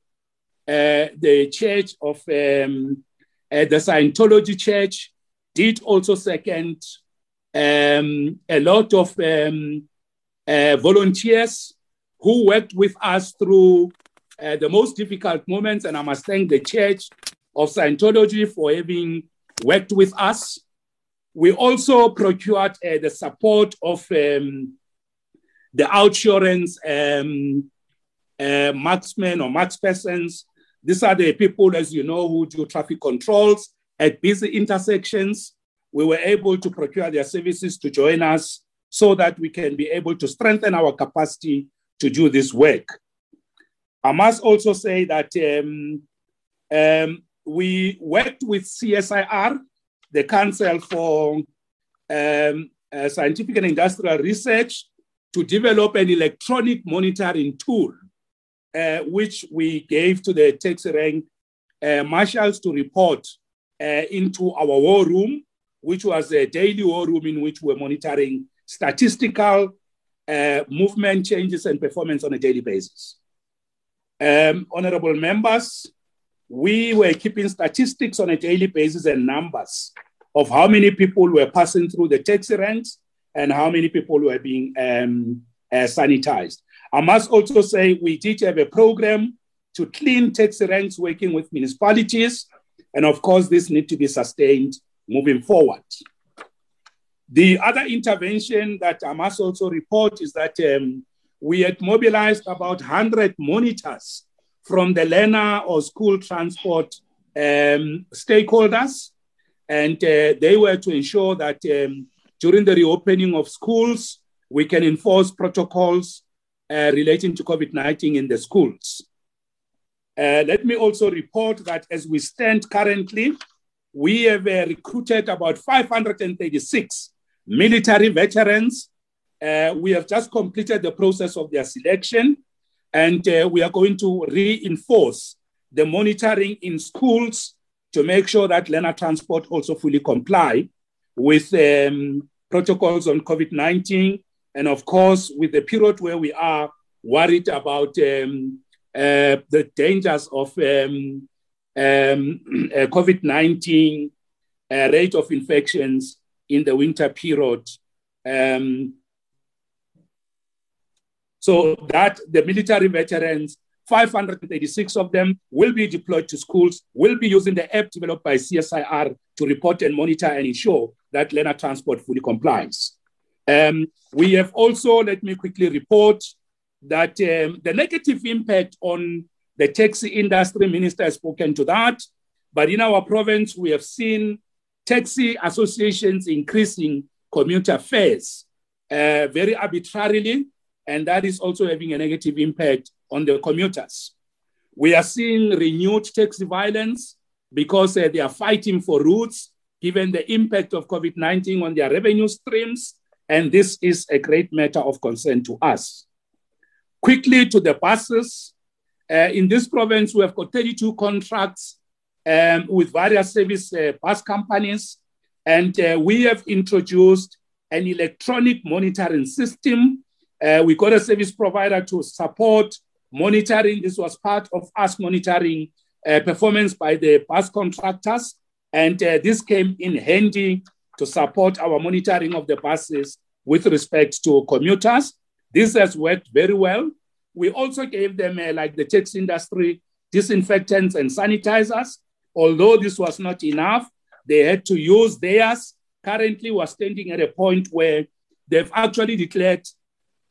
uh, 0.68 1.12
the 1.18 1.50
Church 1.52 1.96
of 2.02 2.18
um, 2.30 3.04
uh, 3.52 3.66
the 3.66 3.78
Scientology 3.78 4.58
Church, 4.58 5.14
did 5.54 5.82
also 5.84 6.16
second 6.16 6.82
um, 7.54 8.40
a 8.48 8.60
lot 8.62 8.94
of 8.94 9.14
um, 9.20 9.84
uh, 10.48 10.78
volunteers 10.78 11.74
who 12.22 12.48
worked 12.48 12.74
with 12.74 12.96
us 13.02 13.34
through 13.34 13.92
the 14.40 14.70
most 14.70 14.96
difficult 14.96 15.48
moments. 15.48 15.86
And 15.86 15.96
I 15.98 16.02
must 16.02 16.26
thank 16.26 16.50
the 16.50 16.60
Church 16.60 17.10
of 17.56 17.70
Scientology 17.70 18.52
for 18.52 18.74
having 18.74 19.24
worked 19.64 19.92
with 19.92 20.14
us. 20.20 20.60
We 21.34 21.52
also 21.54 22.10
procured 22.10 22.72
uh, 22.84 22.98
the 23.02 23.10
support 23.10 23.76
of 23.82 24.00
um, 24.12 24.78
the 25.74 25.86
OUTsurance 25.86 26.78
um, 26.86 27.72
uh, 28.40 28.74
marksmen 28.74 29.42
or 29.42 29.50
markspersons. 29.50 30.44
These 30.84 31.04
are 31.04 31.16
the 31.16 31.32
people, 31.34 31.76
as 31.76 31.94
you 31.94 32.04
know, 32.04 32.28
who 32.28 32.46
do 32.46 32.66
traffic 32.66 33.00
controls 33.00 33.70
at 34.00 34.22
busy 34.22 34.50
intersections. 34.50 35.54
We 35.92 36.06
were 36.06 36.18
able 36.18 36.58
to 36.58 36.70
procure 36.70 37.12
their 37.12 37.24
services 37.24 37.78
to 37.80 37.90
join 37.90 38.22
us 38.22 38.62
so 38.90 39.16
that 39.16 39.40
we 39.40 39.50
can 39.50 39.76
be 39.76 39.88
able 39.88 40.16
to 40.18 40.28
strengthen 40.28 40.74
our 40.74 40.92
capacity 40.92 41.68
to 42.00 42.10
do 42.10 42.30
this 42.30 42.54
work. 42.54 43.00
I 44.04 44.12
must 44.12 44.42
also 44.42 44.74
say 44.74 45.06
that 45.06 45.30
um, 45.38 46.02
um, 46.72 47.24
we 47.46 47.98
worked 48.02 48.44
with 48.44 48.64
CSIR, 48.64 49.60
the 50.12 50.24
Council 50.24 50.80
for 50.80 51.42
um, 52.10 52.70
uh, 52.92 53.10
Scientific 53.10 53.58
and 53.58 53.66
Industrial 53.68 54.18
Research, 54.18 54.86
to 55.34 55.44
develop 55.44 55.96
an 55.96 56.10
electronic 56.10 56.86
monitoring 56.86 57.58
tool, 57.58 57.94
uh, 58.76 59.00
which 59.00 59.46
we 59.52 59.82
gave 59.82 60.22
to 60.22 60.34
the 60.34 60.54
taxi 60.54 60.92
rank 60.92 61.26
uh, 61.82 62.04
marshals 62.04 62.60
to 62.60 62.72
report 62.72 63.26
uh, 63.82 64.04
into 64.12 64.54
our 64.54 64.66
war 64.66 65.06
room, 65.06 65.44
which 65.80 66.06
was 66.06 66.32
a 66.34 66.46
daily 66.46 66.84
war 66.84 67.08
room 67.08 67.26
in 67.26 67.42
which 67.42 67.62
we're 67.62 67.76
monitoring 67.76 68.46
statistical 68.66 69.70
uh, 70.28 70.64
movement 70.70 71.26
changes 71.26 71.66
and 71.66 71.80
performance 71.80 72.24
on 72.24 72.34
a 72.34 72.40
daily 72.40 72.62
basis. 72.62 73.18
Um, 74.20 74.68
honorable 74.72 75.16
members, 75.16 75.88
we 76.52 76.94
were 76.94 77.14
keeping 77.14 77.48
statistics 77.48 78.20
on 78.20 78.30
a 78.30 78.36
daily 78.36 78.68
basis 78.68 79.06
and 79.06 79.26
numbers 79.26 79.94
of 80.36 80.50
how 80.50 80.68
many 80.68 80.92
people 80.92 81.30
were 81.30 81.50
passing 81.50 81.90
through 81.90 82.10
the 82.10 82.20
taxi 82.20 82.56
ranks 82.56 82.98
and 83.34 83.54
how 83.54 83.70
many 83.70 83.88
people 83.88 84.20
were 84.20 84.38
being 84.38 84.74
um, 84.78 85.42
uh, 85.72 85.88
sanitized. 85.88 86.62
I 86.92 87.00
must 87.00 87.30
also 87.30 87.62
say 87.62 87.94
we 87.94 88.18
did 88.18 88.42
have 88.42 88.58
a 88.58 88.66
program 88.66 89.38
to 89.76 89.86
clean 89.86 90.34
taxi 90.34 90.66
ranks 90.66 91.00
working 91.00 91.32
with 91.32 91.52
municipalities. 91.54 92.48
And 92.94 93.06
of 93.06 93.22
course, 93.22 93.48
this 93.48 93.70
need 93.70 93.88
to 93.88 93.96
be 93.96 94.08
sustained 94.08 94.74
moving 95.08 95.42
forward. 95.42 95.84
The 97.30 97.60
other 97.60 97.86
intervention 97.86 98.78
that 98.82 99.00
I 99.06 99.14
must 99.14 99.40
also 99.40 99.70
report 99.70 100.22
is 100.22 100.34
that 100.34 100.60
um, 100.60 101.06
we 101.40 101.62
had 101.62 101.82
mobilized 101.82 102.44
about 102.46 102.82
100 102.82 103.36
monitors 103.40 104.26
from 104.64 104.94
the 104.94 105.06
learner 105.06 105.62
or 105.68 105.82
school 105.82 106.20
transport 106.20 106.96
um, 107.36 108.06
stakeholders. 108.14 109.12
And 109.68 109.96
uh, 110.04 110.36
they 110.40 110.58
were 110.58 110.78
to 110.78 110.92
ensure 110.92 111.36
that 111.36 111.60
um, 111.66 112.08
during 112.40 112.66
the 112.66 112.76
reopening 112.76 113.34
of 113.36 113.48
schools, 113.48 114.20
we 114.50 114.66
can 114.66 114.84
enforce 114.84 115.32
protocols 115.32 116.24
uh, 116.70 116.92
relating 116.94 117.36
to 117.36 117.44
COVID 117.44 117.74
19 117.74 118.16
in 118.16 118.28
the 118.28 118.38
schools. 118.38 119.06
Uh, 120.18 120.44
let 120.46 120.66
me 120.66 120.76
also 120.76 121.10
report 121.10 121.64
that 121.66 121.86
as 121.90 122.06
we 122.08 122.20
stand 122.20 122.70
currently, 122.70 123.34
we 123.94 124.24
have 124.24 124.46
uh, 124.48 124.66
recruited 124.68 125.30
about 125.30 125.58
536 125.58 127.12
military 127.48 128.10
veterans. 128.10 128.90
Uh, 129.42 129.74
we 129.78 129.92
have 129.92 130.08
just 130.08 130.32
completed 130.32 130.82
the 130.82 130.92
process 130.92 131.36
of 131.38 131.50
their 131.52 131.64
selection, 131.64 132.38
and 132.94 133.26
uh, 133.28 133.50
we 133.52 133.62
are 133.62 133.70
going 133.70 133.98
to 133.98 134.26
reinforce 134.30 135.36
the 135.72 135.86
monitoring 135.86 136.58
in 136.62 136.78
schools 136.78 137.56
to 137.94 138.04
make 138.04 138.28
sure 138.28 138.48
that 138.48 138.70
learner 138.70 138.94
transport 138.94 139.48
also 139.50 139.76
fully 139.76 140.00
comply 140.00 140.68
with 141.16 141.54
um, 141.54 142.28
protocols 142.50 143.08
on 143.08 143.22
COVID 143.22 143.52
19. 143.52 144.20
And 144.54 144.68
of 144.68 144.86
course, 144.86 145.32
with 145.36 145.54
the 145.54 145.62
period 145.62 146.00
where 146.02 146.18
we 146.18 146.34
are 146.34 146.70
worried 147.04 147.48
about 147.48 147.98
um, 148.00 148.60
uh, 148.94 149.38
the 149.50 149.70
dangers 149.76 150.28
of 150.32 150.58
um, 150.58 151.28
um, 151.78 152.70
uh, 152.76 152.88
COVID 152.88 153.24
19 153.24 154.12
uh, 154.70 154.90
rate 154.92 155.16
of 155.16 155.32
infections 155.32 156.18
in 156.50 156.64
the 156.64 156.76
winter 156.76 157.10
period. 157.10 157.68
Um, 158.26 158.96
so 161.42 161.76
that 161.90 162.20
the 162.30 162.46
military 162.46 162.88
veterans, 162.88 163.58
586 163.90 164.96
of 164.96 165.12
them, 165.12 165.40
will 165.50 165.74
be 165.74 165.88
deployed 165.88 166.28
to 166.30 166.38
schools, 166.38 166.84
will 166.94 167.18
be 167.18 167.28
using 167.28 167.56
the 167.56 167.76
app 167.76 167.90
developed 167.90 168.24
by 168.24 168.36
CSIR 168.36 169.16
to 169.38 169.46
report 169.46 169.82
and 169.82 169.96
monitor 169.96 170.28
and 170.28 170.46
ensure 170.46 170.94
that 171.12 171.34
learner 171.34 171.54
transport 171.54 172.00
fully 172.00 172.22
complies. 172.22 172.96
Um, 173.48 173.88
we 174.14 174.34
have 174.34 174.54
also, 174.54 175.04
let 175.04 175.24
me 175.24 175.34
quickly 175.34 175.68
report 175.68 176.24
that 176.84 177.20
um, 177.22 177.60
the 177.64 177.74
negative 177.74 178.24
impact 178.24 178.78
on 178.80 179.26
the 179.58 179.68
taxi 179.68 180.10
industry 180.10 180.68
minister 180.68 181.04
has 181.04 181.16
spoken 181.16 181.56
to 181.56 181.66
that. 181.66 182.02
But 182.54 182.70
in 182.70 182.82
our 182.82 183.02
province, 183.02 183.58
we 183.58 183.72
have 183.72 183.84
seen 183.84 184.40
taxi 184.86 185.38
associations 185.42 186.28
increasing 186.28 187.06
commuter 187.32 187.80
fares 187.80 188.46
uh, 188.92 189.26
very 189.28 189.56
arbitrarily, 189.56 190.46
and 190.88 191.08
that 191.08 191.26
is 191.26 191.40
also 191.40 191.68
having 191.68 191.94
a 191.94 191.98
negative 191.98 192.38
impact 192.38 192.92
on 193.12 193.26
the 193.26 193.40
commuters. 193.40 194.14
We 194.76 194.96
are 194.96 195.04
seeing 195.04 195.58
renewed 195.58 196.06
taxi 196.06 196.46
violence 196.46 197.18
because 197.54 197.98
uh, 197.98 198.10
they 198.12 198.20
are 198.20 198.30
fighting 198.30 198.82
for 198.82 199.04
routes, 199.04 199.52
given 199.82 200.12
the 200.12 200.32
impact 200.32 200.74
of 200.74 200.88
COVID 200.88 201.18
19 201.18 201.64
on 201.64 201.76
their 201.76 201.92
revenue 201.92 202.28
streams, 202.28 202.96
and 203.28 203.52
this 203.52 203.78
is 203.82 204.06
a 204.10 204.20
great 204.20 204.52
matter 204.54 204.80
of 204.80 205.02
concern 205.02 205.44
to 205.44 205.58
us. 205.62 206.06
Quickly 207.02 207.48
to 207.48 207.60
the 207.60 207.74
buses. 207.74 208.54
Uh, 209.10 209.30
in 209.34 209.48
this 209.50 209.68
province, 209.68 210.16
we 210.16 210.22
have 210.22 210.36
got 210.36 210.54
32 210.54 210.96
contracts 210.96 211.80
um, 212.26 212.66
with 212.70 212.94
various 212.94 213.34
service 213.34 213.74
uh, 213.74 213.92
bus 214.02 214.22
companies, 214.22 214.98
and 215.46 215.78
uh, 215.80 216.00
we 216.00 216.24
have 216.24 216.44
introduced 216.48 217.38
an 217.72 217.88
electronic 217.88 218.64
monitoring 218.64 219.26
system. 219.26 220.04
Uh, 220.42 220.64
we 220.66 220.76
got 220.76 220.94
a 220.94 221.00
service 221.00 221.32
provider 221.32 221.82
to 221.82 222.02
support 222.02 222.76
monitoring. 223.12 223.82
This 223.82 223.98
was 223.98 224.18
part 224.18 224.50
of 224.52 224.70
us 224.76 225.00
monitoring 225.00 225.70
uh, 226.08 226.20
performance 226.22 226.74
by 226.74 226.96
the 226.96 227.24
bus 227.30 227.50
contractors, 227.50 228.36
and 228.74 229.02
uh, 229.04 229.20
this 229.24 229.42
came 229.42 229.76
in 229.80 229.98
handy 229.98 230.64
to 230.98 231.06
support 231.06 231.60
our 231.60 231.80
monitoring 231.80 232.34
of 232.34 232.48
the 232.48 232.56
buses 232.56 233.18
with 233.46 233.66
respect 233.68 234.24
to 234.24 234.46
commuters. 234.48 235.14
This 235.54 235.76
has 235.76 235.96
worked 235.96 236.30
very 236.34 236.54
well. 236.54 236.90
We 237.34 237.52
also 237.52 237.86
gave 237.86 238.18
them, 238.18 238.40
uh, 238.40 238.54
like 238.54 238.76
the 238.76 238.86
taxi 238.86 239.20
industry, 239.20 239.82
disinfectants 240.12 240.96
and 240.96 241.10
sanitizers. 241.10 241.98
Although 242.36 242.78
this 242.78 242.98
was 242.98 243.20
not 243.20 243.44
enough, 243.44 243.90
they 244.28 244.40
had 244.40 244.66
to 244.66 244.80
use 244.80 245.18
theirs. 245.18 245.74
Currently, 246.04 246.52
we're 246.52 246.66
standing 246.66 247.12
at 247.12 247.20
a 247.20 247.28
point 247.28 247.68
where 247.72 248.06
they've 248.48 248.72
actually 248.74 249.16
declared 249.16 249.68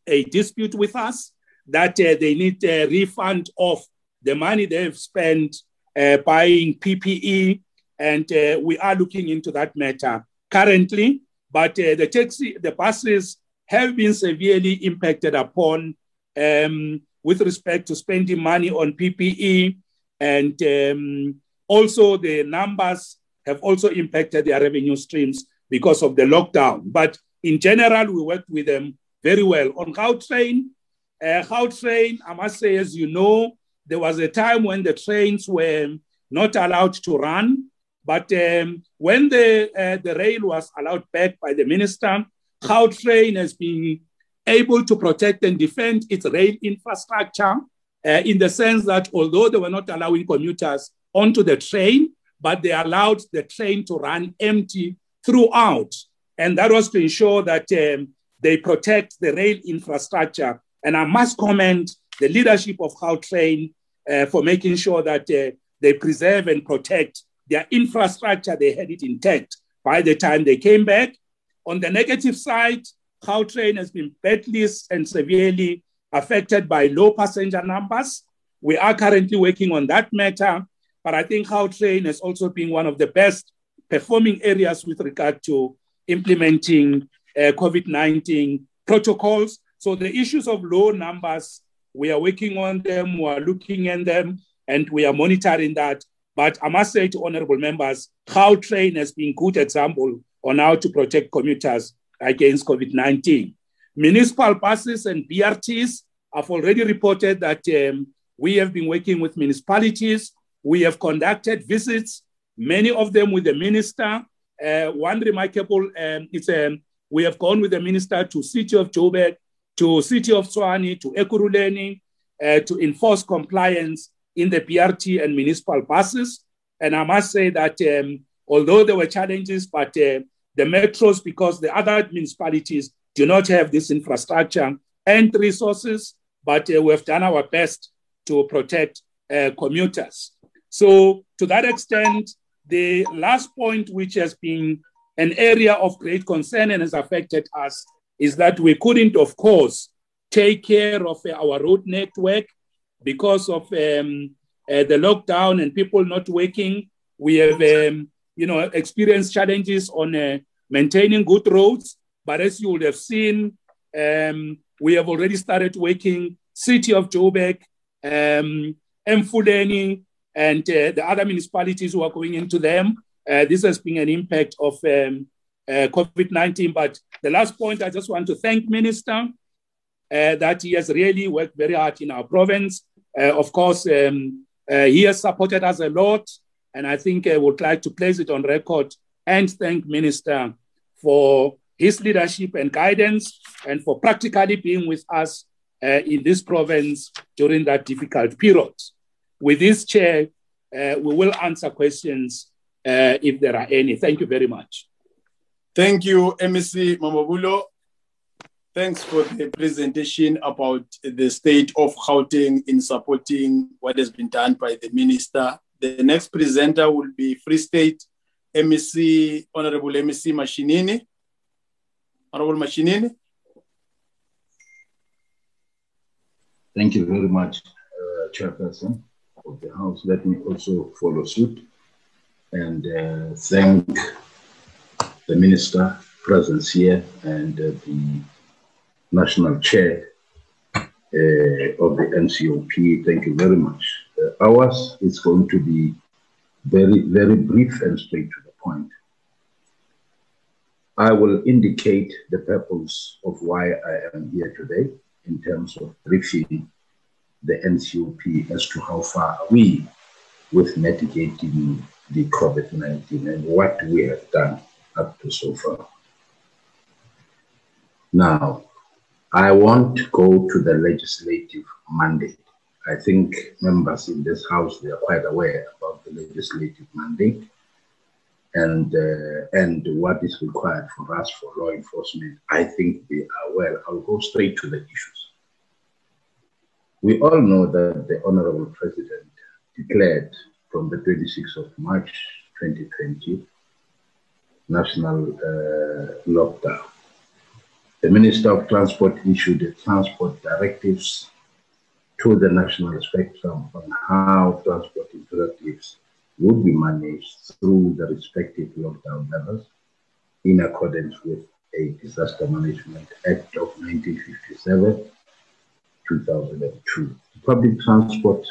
a 0.06 0.24
dispute 0.24 0.74
with 0.74 0.94
us 0.96 1.32
that 1.66 1.92
uh, 2.00 2.16
they 2.20 2.34
need 2.34 2.62
a 2.64 2.86
refund 2.86 3.50
of 3.58 3.82
the 4.22 4.34
money 4.34 4.66
they've 4.66 4.96
spent 4.96 5.56
uh, 5.98 6.18
buying 6.18 6.74
PPE, 6.74 7.60
and 7.98 8.30
uh, 8.32 8.58
we 8.62 8.78
are 8.78 8.94
looking 8.94 9.28
into 9.28 9.50
that 9.52 9.74
matter 9.76 10.24
currently. 10.50 11.22
But 11.50 11.72
uh, 11.72 11.94
the 11.96 12.06
taxi, 12.06 12.56
the 12.60 12.72
buses 12.72 13.36
have 13.66 13.96
been 13.96 14.14
severely 14.14 14.74
impacted 14.84 15.34
upon 15.34 15.96
um, 16.36 17.02
with 17.22 17.40
respect 17.40 17.88
to 17.88 17.96
spending 17.96 18.40
money 18.40 18.70
on 18.70 18.92
PPE, 18.92 19.76
and 20.18 20.62
um, 20.62 21.34
also 21.66 22.16
the 22.16 22.42
numbers 22.44 23.16
have 23.46 23.60
also 23.62 23.88
impacted 23.88 24.44
their 24.44 24.60
revenue 24.60 24.96
streams 24.96 25.44
because 25.68 26.02
of 26.02 26.16
the 26.16 26.22
lockdown. 26.22 26.82
But 26.84 27.16
in 27.42 27.58
general, 27.58 28.12
we 28.12 28.22
worked 28.22 28.50
with 28.50 28.66
them 28.66 28.98
very 29.22 29.42
well. 29.42 29.72
On 29.76 29.92
Gautrain, 29.92 30.66
uh, 31.22 31.42
Gautrain, 31.42 32.18
I 32.26 32.34
must 32.34 32.58
say, 32.58 32.76
as 32.76 32.96
you 32.96 33.06
know, 33.06 33.52
there 33.86 33.98
was 33.98 34.18
a 34.18 34.28
time 34.28 34.64
when 34.64 34.82
the 34.82 34.94
trains 34.94 35.48
were 35.48 35.96
not 36.30 36.56
allowed 36.56 36.94
to 36.94 37.16
run. 37.16 37.66
But 38.04 38.32
um, 38.32 38.82
when 38.96 39.28
the, 39.28 39.70
uh, 39.76 39.98
the 40.02 40.14
rail 40.14 40.40
was 40.42 40.70
allowed 40.78 41.04
back 41.12 41.38
by 41.40 41.52
the 41.52 41.64
minister, 41.64 42.24
Gautrain 42.62 43.36
has 43.36 43.52
been 43.52 44.00
able 44.46 44.84
to 44.84 44.96
protect 44.96 45.44
and 45.44 45.58
defend 45.58 46.04
its 46.08 46.24
rail 46.26 46.54
infrastructure 46.62 47.56
uh, 48.06 48.22
in 48.24 48.38
the 48.38 48.48
sense 48.48 48.84
that 48.86 49.08
although 49.12 49.48
they 49.48 49.58
were 49.58 49.70
not 49.70 49.88
allowing 49.90 50.26
commuters 50.26 50.90
onto 51.12 51.42
the 51.42 51.56
train, 51.56 52.10
but 52.40 52.62
they 52.62 52.72
allowed 52.72 53.20
the 53.32 53.42
train 53.42 53.84
to 53.84 53.94
run 53.96 54.34
empty 54.40 54.96
throughout. 55.24 55.94
And 56.38 56.56
that 56.56 56.70
was 56.70 56.88
to 56.90 56.98
ensure 56.98 57.42
that 57.42 57.70
um, 57.72 58.08
they 58.40 58.56
protect 58.56 59.20
the 59.20 59.32
rail 59.34 59.58
infrastructure. 59.64 60.60
And 60.84 60.96
I 60.96 61.04
must 61.04 61.38
commend 61.38 61.90
the 62.18 62.28
leadership 62.28 62.76
of 62.80 62.94
Gautrain 62.94 63.72
uh, 64.10 64.26
for 64.26 64.42
making 64.42 64.76
sure 64.76 65.02
that 65.02 65.30
uh, 65.30 65.56
they 65.80 65.92
preserve 65.94 66.48
and 66.48 66.64
protect 66.64 67.22
their 67.48 67.66
infrastructure. 67.70 68.56
They 68.56 68.72
had 68.72 68.90
it 68.90 69.02
intact 69.02 69.56
by 69.84 70.02
the 70.02 70.14
time 70.14 70.44
they 70.44 70.56
came 70.56 70.84
back. 70.84 71.14
On 71.66 71.80
the 71.80 71.90
negative 71.90 72.36
side, 72.36 72.82
Gautrain 73.22 73.76
has 73.76 73.90
been 73.90 74.12
badly 74.22 74.66
and 74.90 75.06
severely 75.06 75.82
affected 76.12 76.68
by 76.68 76.86
low 76.86 77.12
passenger 77.12 77.62
numbers. 77.62 78.22
We 78.60 78.76
are 78.76 78.94
currently 78.94 79.36
working 79.36 79.72
on 79.72 79.86
that 79.88 80.12
matter, 80.12 80.66
but 81.04 81.14
I 81.14 81.22
think 81.22 81.48
Gautrain 81.48 82.06
has 82.06 82.20
also 82.20 82.48
been 82.48 82.70
one 82.70 82.86
of 82.86 82.98
the 82.98 83.06
best 83.06 83.52
performing 83.88 84.42
areas 84.42 84.84
with 84.84 85.00
regard 85.00 85.42
to 85.44 85.76
implementing 86.06 87.08
uh, 87.36 87.52
COVID 87.52 87.86
19 87.86 88.66
protocols. 88.86 89.58
So 89.78 89.94
the 89.94 90.14
issues 90.14 90.46
of 90.46 90.62
low 90.64 90.90
numbers, 90.90 91.62
we 91.94 92.10
are 92.10 92.20
working 92.20 92.58
on 92.58 92.82
them, 92.82 93.18
we 93.18 93.28
are 93.28 93.40
looking 93.40 93.88
at 93.88 94.04
them, 94.04 94.40
and 94.68 94.88
we 94.90 95.04
are 95.06 95.12
monitoring 95.12 95.74
that. 95.74 96.04
But 96.36 96.58
I 96.62 96.68
must 96.68 96.92
say 96.92 97.08
to 97.08 97.26
honorable 97.26 97.58
members, 97.58 98.08
Gautrain 98.28 98.96
has 98.96 99.12
been 99.12 99.34
good 99.34 99.56
example 99.56 100.20
on 100.42 100.58
how 100.58 100.76
to 100.76 100.88
protect 100.88 101.32
commuters 101.32 101.94
against 102.20 102.66
COVID 102.66 102.94
19. 102.94 103.54
Municipal 103.96 104.54
buses 104.54 105.06
and 105.06 105.28
BRTs 105.28 106.02
have 106.34 106.50
already 106.50 106.84
reported 106.84 107.40
that 107.40 107.62
um, 107.68 108.06
we 108.38 108.56
have 108.56 108.72
been 108.72 108.86
working 108.86 109.20
with 109.20 109.36
municipalities. 109.36 110.32
We 110.62 110.82
have 110.82 110.98
conducted 110.98 111.66
visits, 111.66 112.22
many 112.56 112.90
of 112.90 113.12
them 113.12 113.32
with 113.32 113.44
the 113.44 113.54
minister. 113.54 114.24
Uh, 114.64 114.86
one 114.92 115.20
remarkable 115.20 115.90
um, 115.98 116.28
is 116.32 116.48
um, 116.48 116.80
we 117.10 117.24
have 117.24 117.38
gone 117.38 117.60
with 117.60 117.72
the 117.72 117.80
minister 117.80 118.24
to 118.24 118.42
city 118.42 118.76
of 118.76 118.90
Joburg, 118.90 119.36
to 119.76 120.00
city 120.02 120.32
of 120.32 120.46
Tshwane, 120.48 121.00
to 121.00 121.12
Ekurhuleni, 121.12 122.00
uh, 122.42 122.60
to 122.60 122.78
enforce 122.78 123.22
compliance 123.22 124.10
in 124.36 124.48
the 124.48 124.60
BRT 124.60 125.22
and 125.22 125.34
municipal 125.34 125.82
buses. 125.82 126.44
And 126.80 126.94
I 126.94 127.04
must 127.04 127.32
say 127.32 127.50
that 127.50 127.80
um, 127.82 128.20
although 128.46 128.84
there 128.84 128.96
were 128.96 129.06
challenges, 129.06 129.66
but 129.66 129.88
uh, 129.88 130.20
the 130.54 130.64
metros, 130.64 131.22
because 131.22 131.60
the 131.60 131.74
other 131.76 132.08
municipalities 132.12 132.92
do 133.14 133.26
not 133.26 133.48
have 133.48 133.70
this 133.70 133.90
infrastructure 133.90 134.76
and 135.06 135.34
resources, 135.34 136.14
but 136.44 136.68
uh, 136.74 136.80
we've 136.80 137.04
done 137.04 137.22
our 137.22 137.42
best 137.42 137.90
to 138.26 138.44
protect 138.44 139.02
uh, 139.30 139.50
commuters. 139.58 140.32
So, 140.68 141.24
to 141.38 141.46
that 141.46 141.64
extent, 141.64 142.30
the 142.66 143.06
last 143.12 143.54
point, 143.56 143.90
which 143.90 144.14
has 144.14 144.34
been 144.34 144.80
an 145.22 145.30
area 145.50 145.74
of 145.86 145.98
great 146.04 146.24
concern 146.32 146.70
and 146.72 146.80
has 146.82 146.94
affected 147.02 147.44
us, 147.64 147.74
is 148.26 148.32
that 148.42 148.56
we 148.66 148.74
couldn't, 148.84 149.16
of 149.24 149.30
course, 149.46 149.76
take 150.30 150.60
care 150.74 151.02
of 151.12 151.18
our 151.40 151.56
road 151.66 151.82
network 151.96 152.46
because 153.10 153.44
of 153.48 153.62
um, 153.72 154.10
uh, 154.72 154.84
the 154.90 154.98
lockdown 155.06 155.54
and 155.62 155.78
people 155.80 156.04
not 156.14 156.26
working. 156.28 156.74
We 157.26 157.32
have, 157.44 157.60
um, 157.74 157.96
you 158.40 158.46
know, 158.50 158.60
experienced 158.82 159.32
challenges 159.32 159.90
on 159.90 160.08
uh, 160.14 160.38
maintaining 160.68 161.24
good 161.32 161.46
roads. 161.58 161.86
But 162.28 162.40
as 162.40 162.60
you 162.60 162.68
would 162.70 162.82
have 162.82 162.96
seen, 162.96 163.36
um, 164.04 164.38
we 164.80 164.92
have 164.98 165.08
already 165.08 165.36
started 165.36 165.74
working 165.76 166.36
City 166.68 166.92
of 166.98 167.08
Joburg, 167.14 167.56
um, 168.04 168.76
Emfuleni, 169.14 170.02
and 170.34 170.62
uh, 170.70 170.92
the 170.96 171.04
other 171.10 171.24
municipalities 171.24 171.92
who 171.92 172.02
are 172.02 172.14
going 172.18 172.34
into 172.34 172.58
them. 172.58 172.86
Uh, 173.30 173.44
this 173.44 173.62
has 173.62 173.78
been 173.78 173.98
an 173.98 174.08
impact 174.08 174.56
of 174.58 174.74
um, 174.84 175.26
uh, 175.68 175.86
COVID-19. 175.88 176.74
But 176.74 176.98
the 177.22 177.30
last 177.30 177.56
point, 177.56 177.82
I 177.82 177.90
just 177.90 178.10
want 178.10 178.26
to 178.26 178.34
thank 178.34 178.68
Minister 178.68 179.28
uh, 180.10 180.34
that 180.36 180.62
he 180.62 180.72
has 180.72 180.88
really 180.88 181.28
worked 181.28 181.56
very 181.56 181.74
hard 181.74 182.00
in 182.00 182.10
our 182.10 182.24
province. 182.24 182.84
Uh, 183.16 183.38
of 183.38 183.52
course, 183.52 183.86
um, 183.86 184.46
uh, 184.70 184.84
he 184.84 185.02
has 185.02 185.20
supported 185.20 185.62
us 185.62 185.80
a 185.80 185.88
lot, 185.88 186.28
and 186.74 186.86
I 186.86 186.96
think 186.96 187.26
I 187.26 187.36
would 187.36 187.60
like 187.60 187.82
to 187.82 187.90
place 187.90 188.18
it 188.18 188.30
on 188.30 188.42
record 188.42 188.94
and 189.26 189.48
thank 189.48 189.86
Minister 189.86 190.54
for 191.00 191.56
his 191.78 192.00
leadership 192.00 192.54
and 192.54 192.72
guidance 192.72 193.40
and 193.66 193.82
for 193.82 194.00
practically 194.00 194.56
being 194.56 194.86
with 194.88 195.04
us 195.12 195.44
uh, 195.82 196.00
in 196.04 196.22
this 196.22 196.42
province 196.42 197.12
during 197.36 197.64
that 197.64 197.86
difficult 197.86 198.38
period. 198.38 198.74
With 199.40 199.60
this 199.60 199.84
chair, 199.84 200.28
uh, 200.76 200.96
we 201.00 201.14
will 201.14 201.34
answer 201.40 201.70
questions 201.70 202.49
uh, 202.49 202.49
if 202.84 203.40
there 203.40 203.56
are 203.56 203.66
any. 203.70 203.96
Thank 203.96 204.20
you 204.20 204.26
very 204.26 204.46
much. 204.46 204.88
Thank 205.74 206.04
you, 206.04 206.34
MEC 206.40 206.98
Mamabolo. 206.98 207.62
Thanks 208.74 209.02
for 209.02 209.22
the 209.24 209.48
presentation 209.48 210.38
about 210.42 210.84
the 211.02 211.28
state 211.28 211.72
of 211.76 211.94
Gauteng 211.96 212.62
in 212.68 212.80
supporting 212.80 213.70
what 213.80 213.98
has 213.98 214.10
been 214.10 214.28
done 214.28 214.54
by 214.54 214.76
the 214.80 214.90
minister. 214.92 215.58
The 215.80 216.02
next 216.02 216.28
presenter 216.28 216.90
will 216.90 217.10
be 217.16 217.34
Free 217.34 217.58
State 217.58 218.04
MEC, 218.54 219.46
Honorable 219.54 219.90
MEC 219.90 220.32
Mashinini. 220.32 221.06
Honorable 222.32 222.60
Mashinini. 222.60 223.10
Thank 226.76 226.94
you 226.94 227.06
very 227.06 227.28
much, 227.28 227.62
uh, 227.66 228.28
Chairperson 228.32 229.02
of 229.44 229.60
the 229.60 229.74
House. 229.76 230.02
Let 230.04 230.24
me 230.24 230.38
also 230.38 230.92
follow 231.00 231.24
suit 231.24 231.66
and 232.52 232.86
uh, 232.86 233.34
thank 233.36 233.86
the 235.28 235.36
Minister 235.36 235.96
presence 236.24 236.70
here 236.70 237.04
and 237.22 237.58
uh, 237.58 237.70
the 237.86 238.20
National 239.12 239.58
Chair 239.60 240.08
uh, 240.74 241.84
of 241.84 241.96
the 241.96 242.10
NCOP. 242.16 243.04
Thank 243.04 243.26
you 243.26 243.34
very 243.36 243.56
much. 243.56 243.84
Uh, 244.18 244.44
ours 244.44 244.96
is 245.00 245.20
going 245.20 245.48
to 245.48 245.60
be 245.60 245.94
very, 246.64 247.00
very 247.00 247.36
brief 247.36 247.80
and 247.82 247.98
straight 247.98 248.28
to 248.30 248.40
the 248.44 248.52
point. 248.62 248.90
I 250.98 251.12
will 251.12 251.42
indicate 251.46 252.12
the 252.30 252.40
purpose 252.40 253.18
of 253.24 253.40
why 253.40 253.70
I 253.70 254.00
am 254.12 254.30
here 254.32 254.54
today 254.56 254.90
in 255.26 255.40
terms 255.40 255.76
of 255.76 255.94
briefing 256.04 256.68
the 257.44 257.54
NCOP 257.54 258.50
as 258.50 258.68
to 258.68 258.80
how 258.80 259.00
far 259.00 259.38
are 259.40 259.46
we 259.50 259.86
with 260.52 260.76
mitigating 260.76 261.82
the 262.10 262.24
COVID-19 262.26 263.32
and 263.32 263.44
what 263.44 263.82
we 263.84 264.02
have 264.08 264.30
done 264.30 264.60
up 264.96 265.18
to 265.20 265.30
so 265.30 265.54
far. 265.54 265.86
Now, 268.12 268.64
I 269.32 269.52
want 269.52 269.96
to 269.98 270.06
go 270.10 270.48
to 270.48 270.58
the 270.58 270.74
legislative 270.74 271.64
mandate. 271.88 272.38
I 272.88 272.96
think 272.96 273.36
members 273.60 274.08
in 274.08 274.24
this 274.24 274.44
House, 274.50 274.80
they 274.80 274.90
are 274.90 274.96
quite 274.96 275.24
aware 275.24 275.66
about 275.78 276.04
the 276.04 276.10
legislative 276.10 276.86
mandate 276.94 277.44
and, 278.54 278.92
uh, 278.92 279.46
and 279.52 279.86
what 280.00 280.24
is 280.24 280.38
required 280.42 280.88
for 280.96 281.16
us 281.16 281.30
for 281.30 281.52
law 281.56 281.70
enforcement. 281.70 282.38
I 282.50 282.64
think 282.64 283.06
they 283.08 283.22
are 283.22 283.54
well. 283.54 283.76
I'll 283.86 284.00
go 284.00 284.18
straight 284.18 284.56
to 284.58 284.68
the 284.68 284.78
issues. 284.78 285.20
We 287.02 287.20
all 287.20 287.40
know 287.40 287.66
that 287.66 288.08
the 288.08 288.20
Honorable 288.26 288.66
President 288.74 289.30
declared 289.76 290.34
from 290.70 290.88
the 290.90 290.96
26th 290.98 291.56
of 291.56 291.78
March 291.78 292.12
2020 292.60 293.46
national 294.68 295.34
uh, 295.34 296.14
lockdown. 296.28 296.84
The 298.02 298.10
Minister 298.10 298.52
of 298.52 298.68
Transport 298.68 299.18
issued 299.26 299.60
the 299.60 299.72
transport 299.72 300.40
directives 300.42 301.30
to 302.22 302.36
the 302.36 302.48
national 302.48 303.00
spectrum 303.02 303.68
on 303.74 303.90
how 304.08 304.62
transport 304.64 305.08
imperatives 305.12 305.96
would 306.38 306.64
be 306.64 306.72
managed 306.72 307.36
through 307.60 307.94
the 307.98 308.06
respective 308.06 308.68
lockdown 308.78 309.30
levels 309.30 309.66
in 310.44 310.60
accordance 310.60 311.14
with 311.24 311.40
a 311.78 311.88
Disaster 312.02 312.46
Management 312.46 313.08
Act 313.26 313.56
of 313.56 313.68
1957, 313.78 315.04
2002. 316.08 317.16
Public 317.44 317.80
transport 317.80 318.46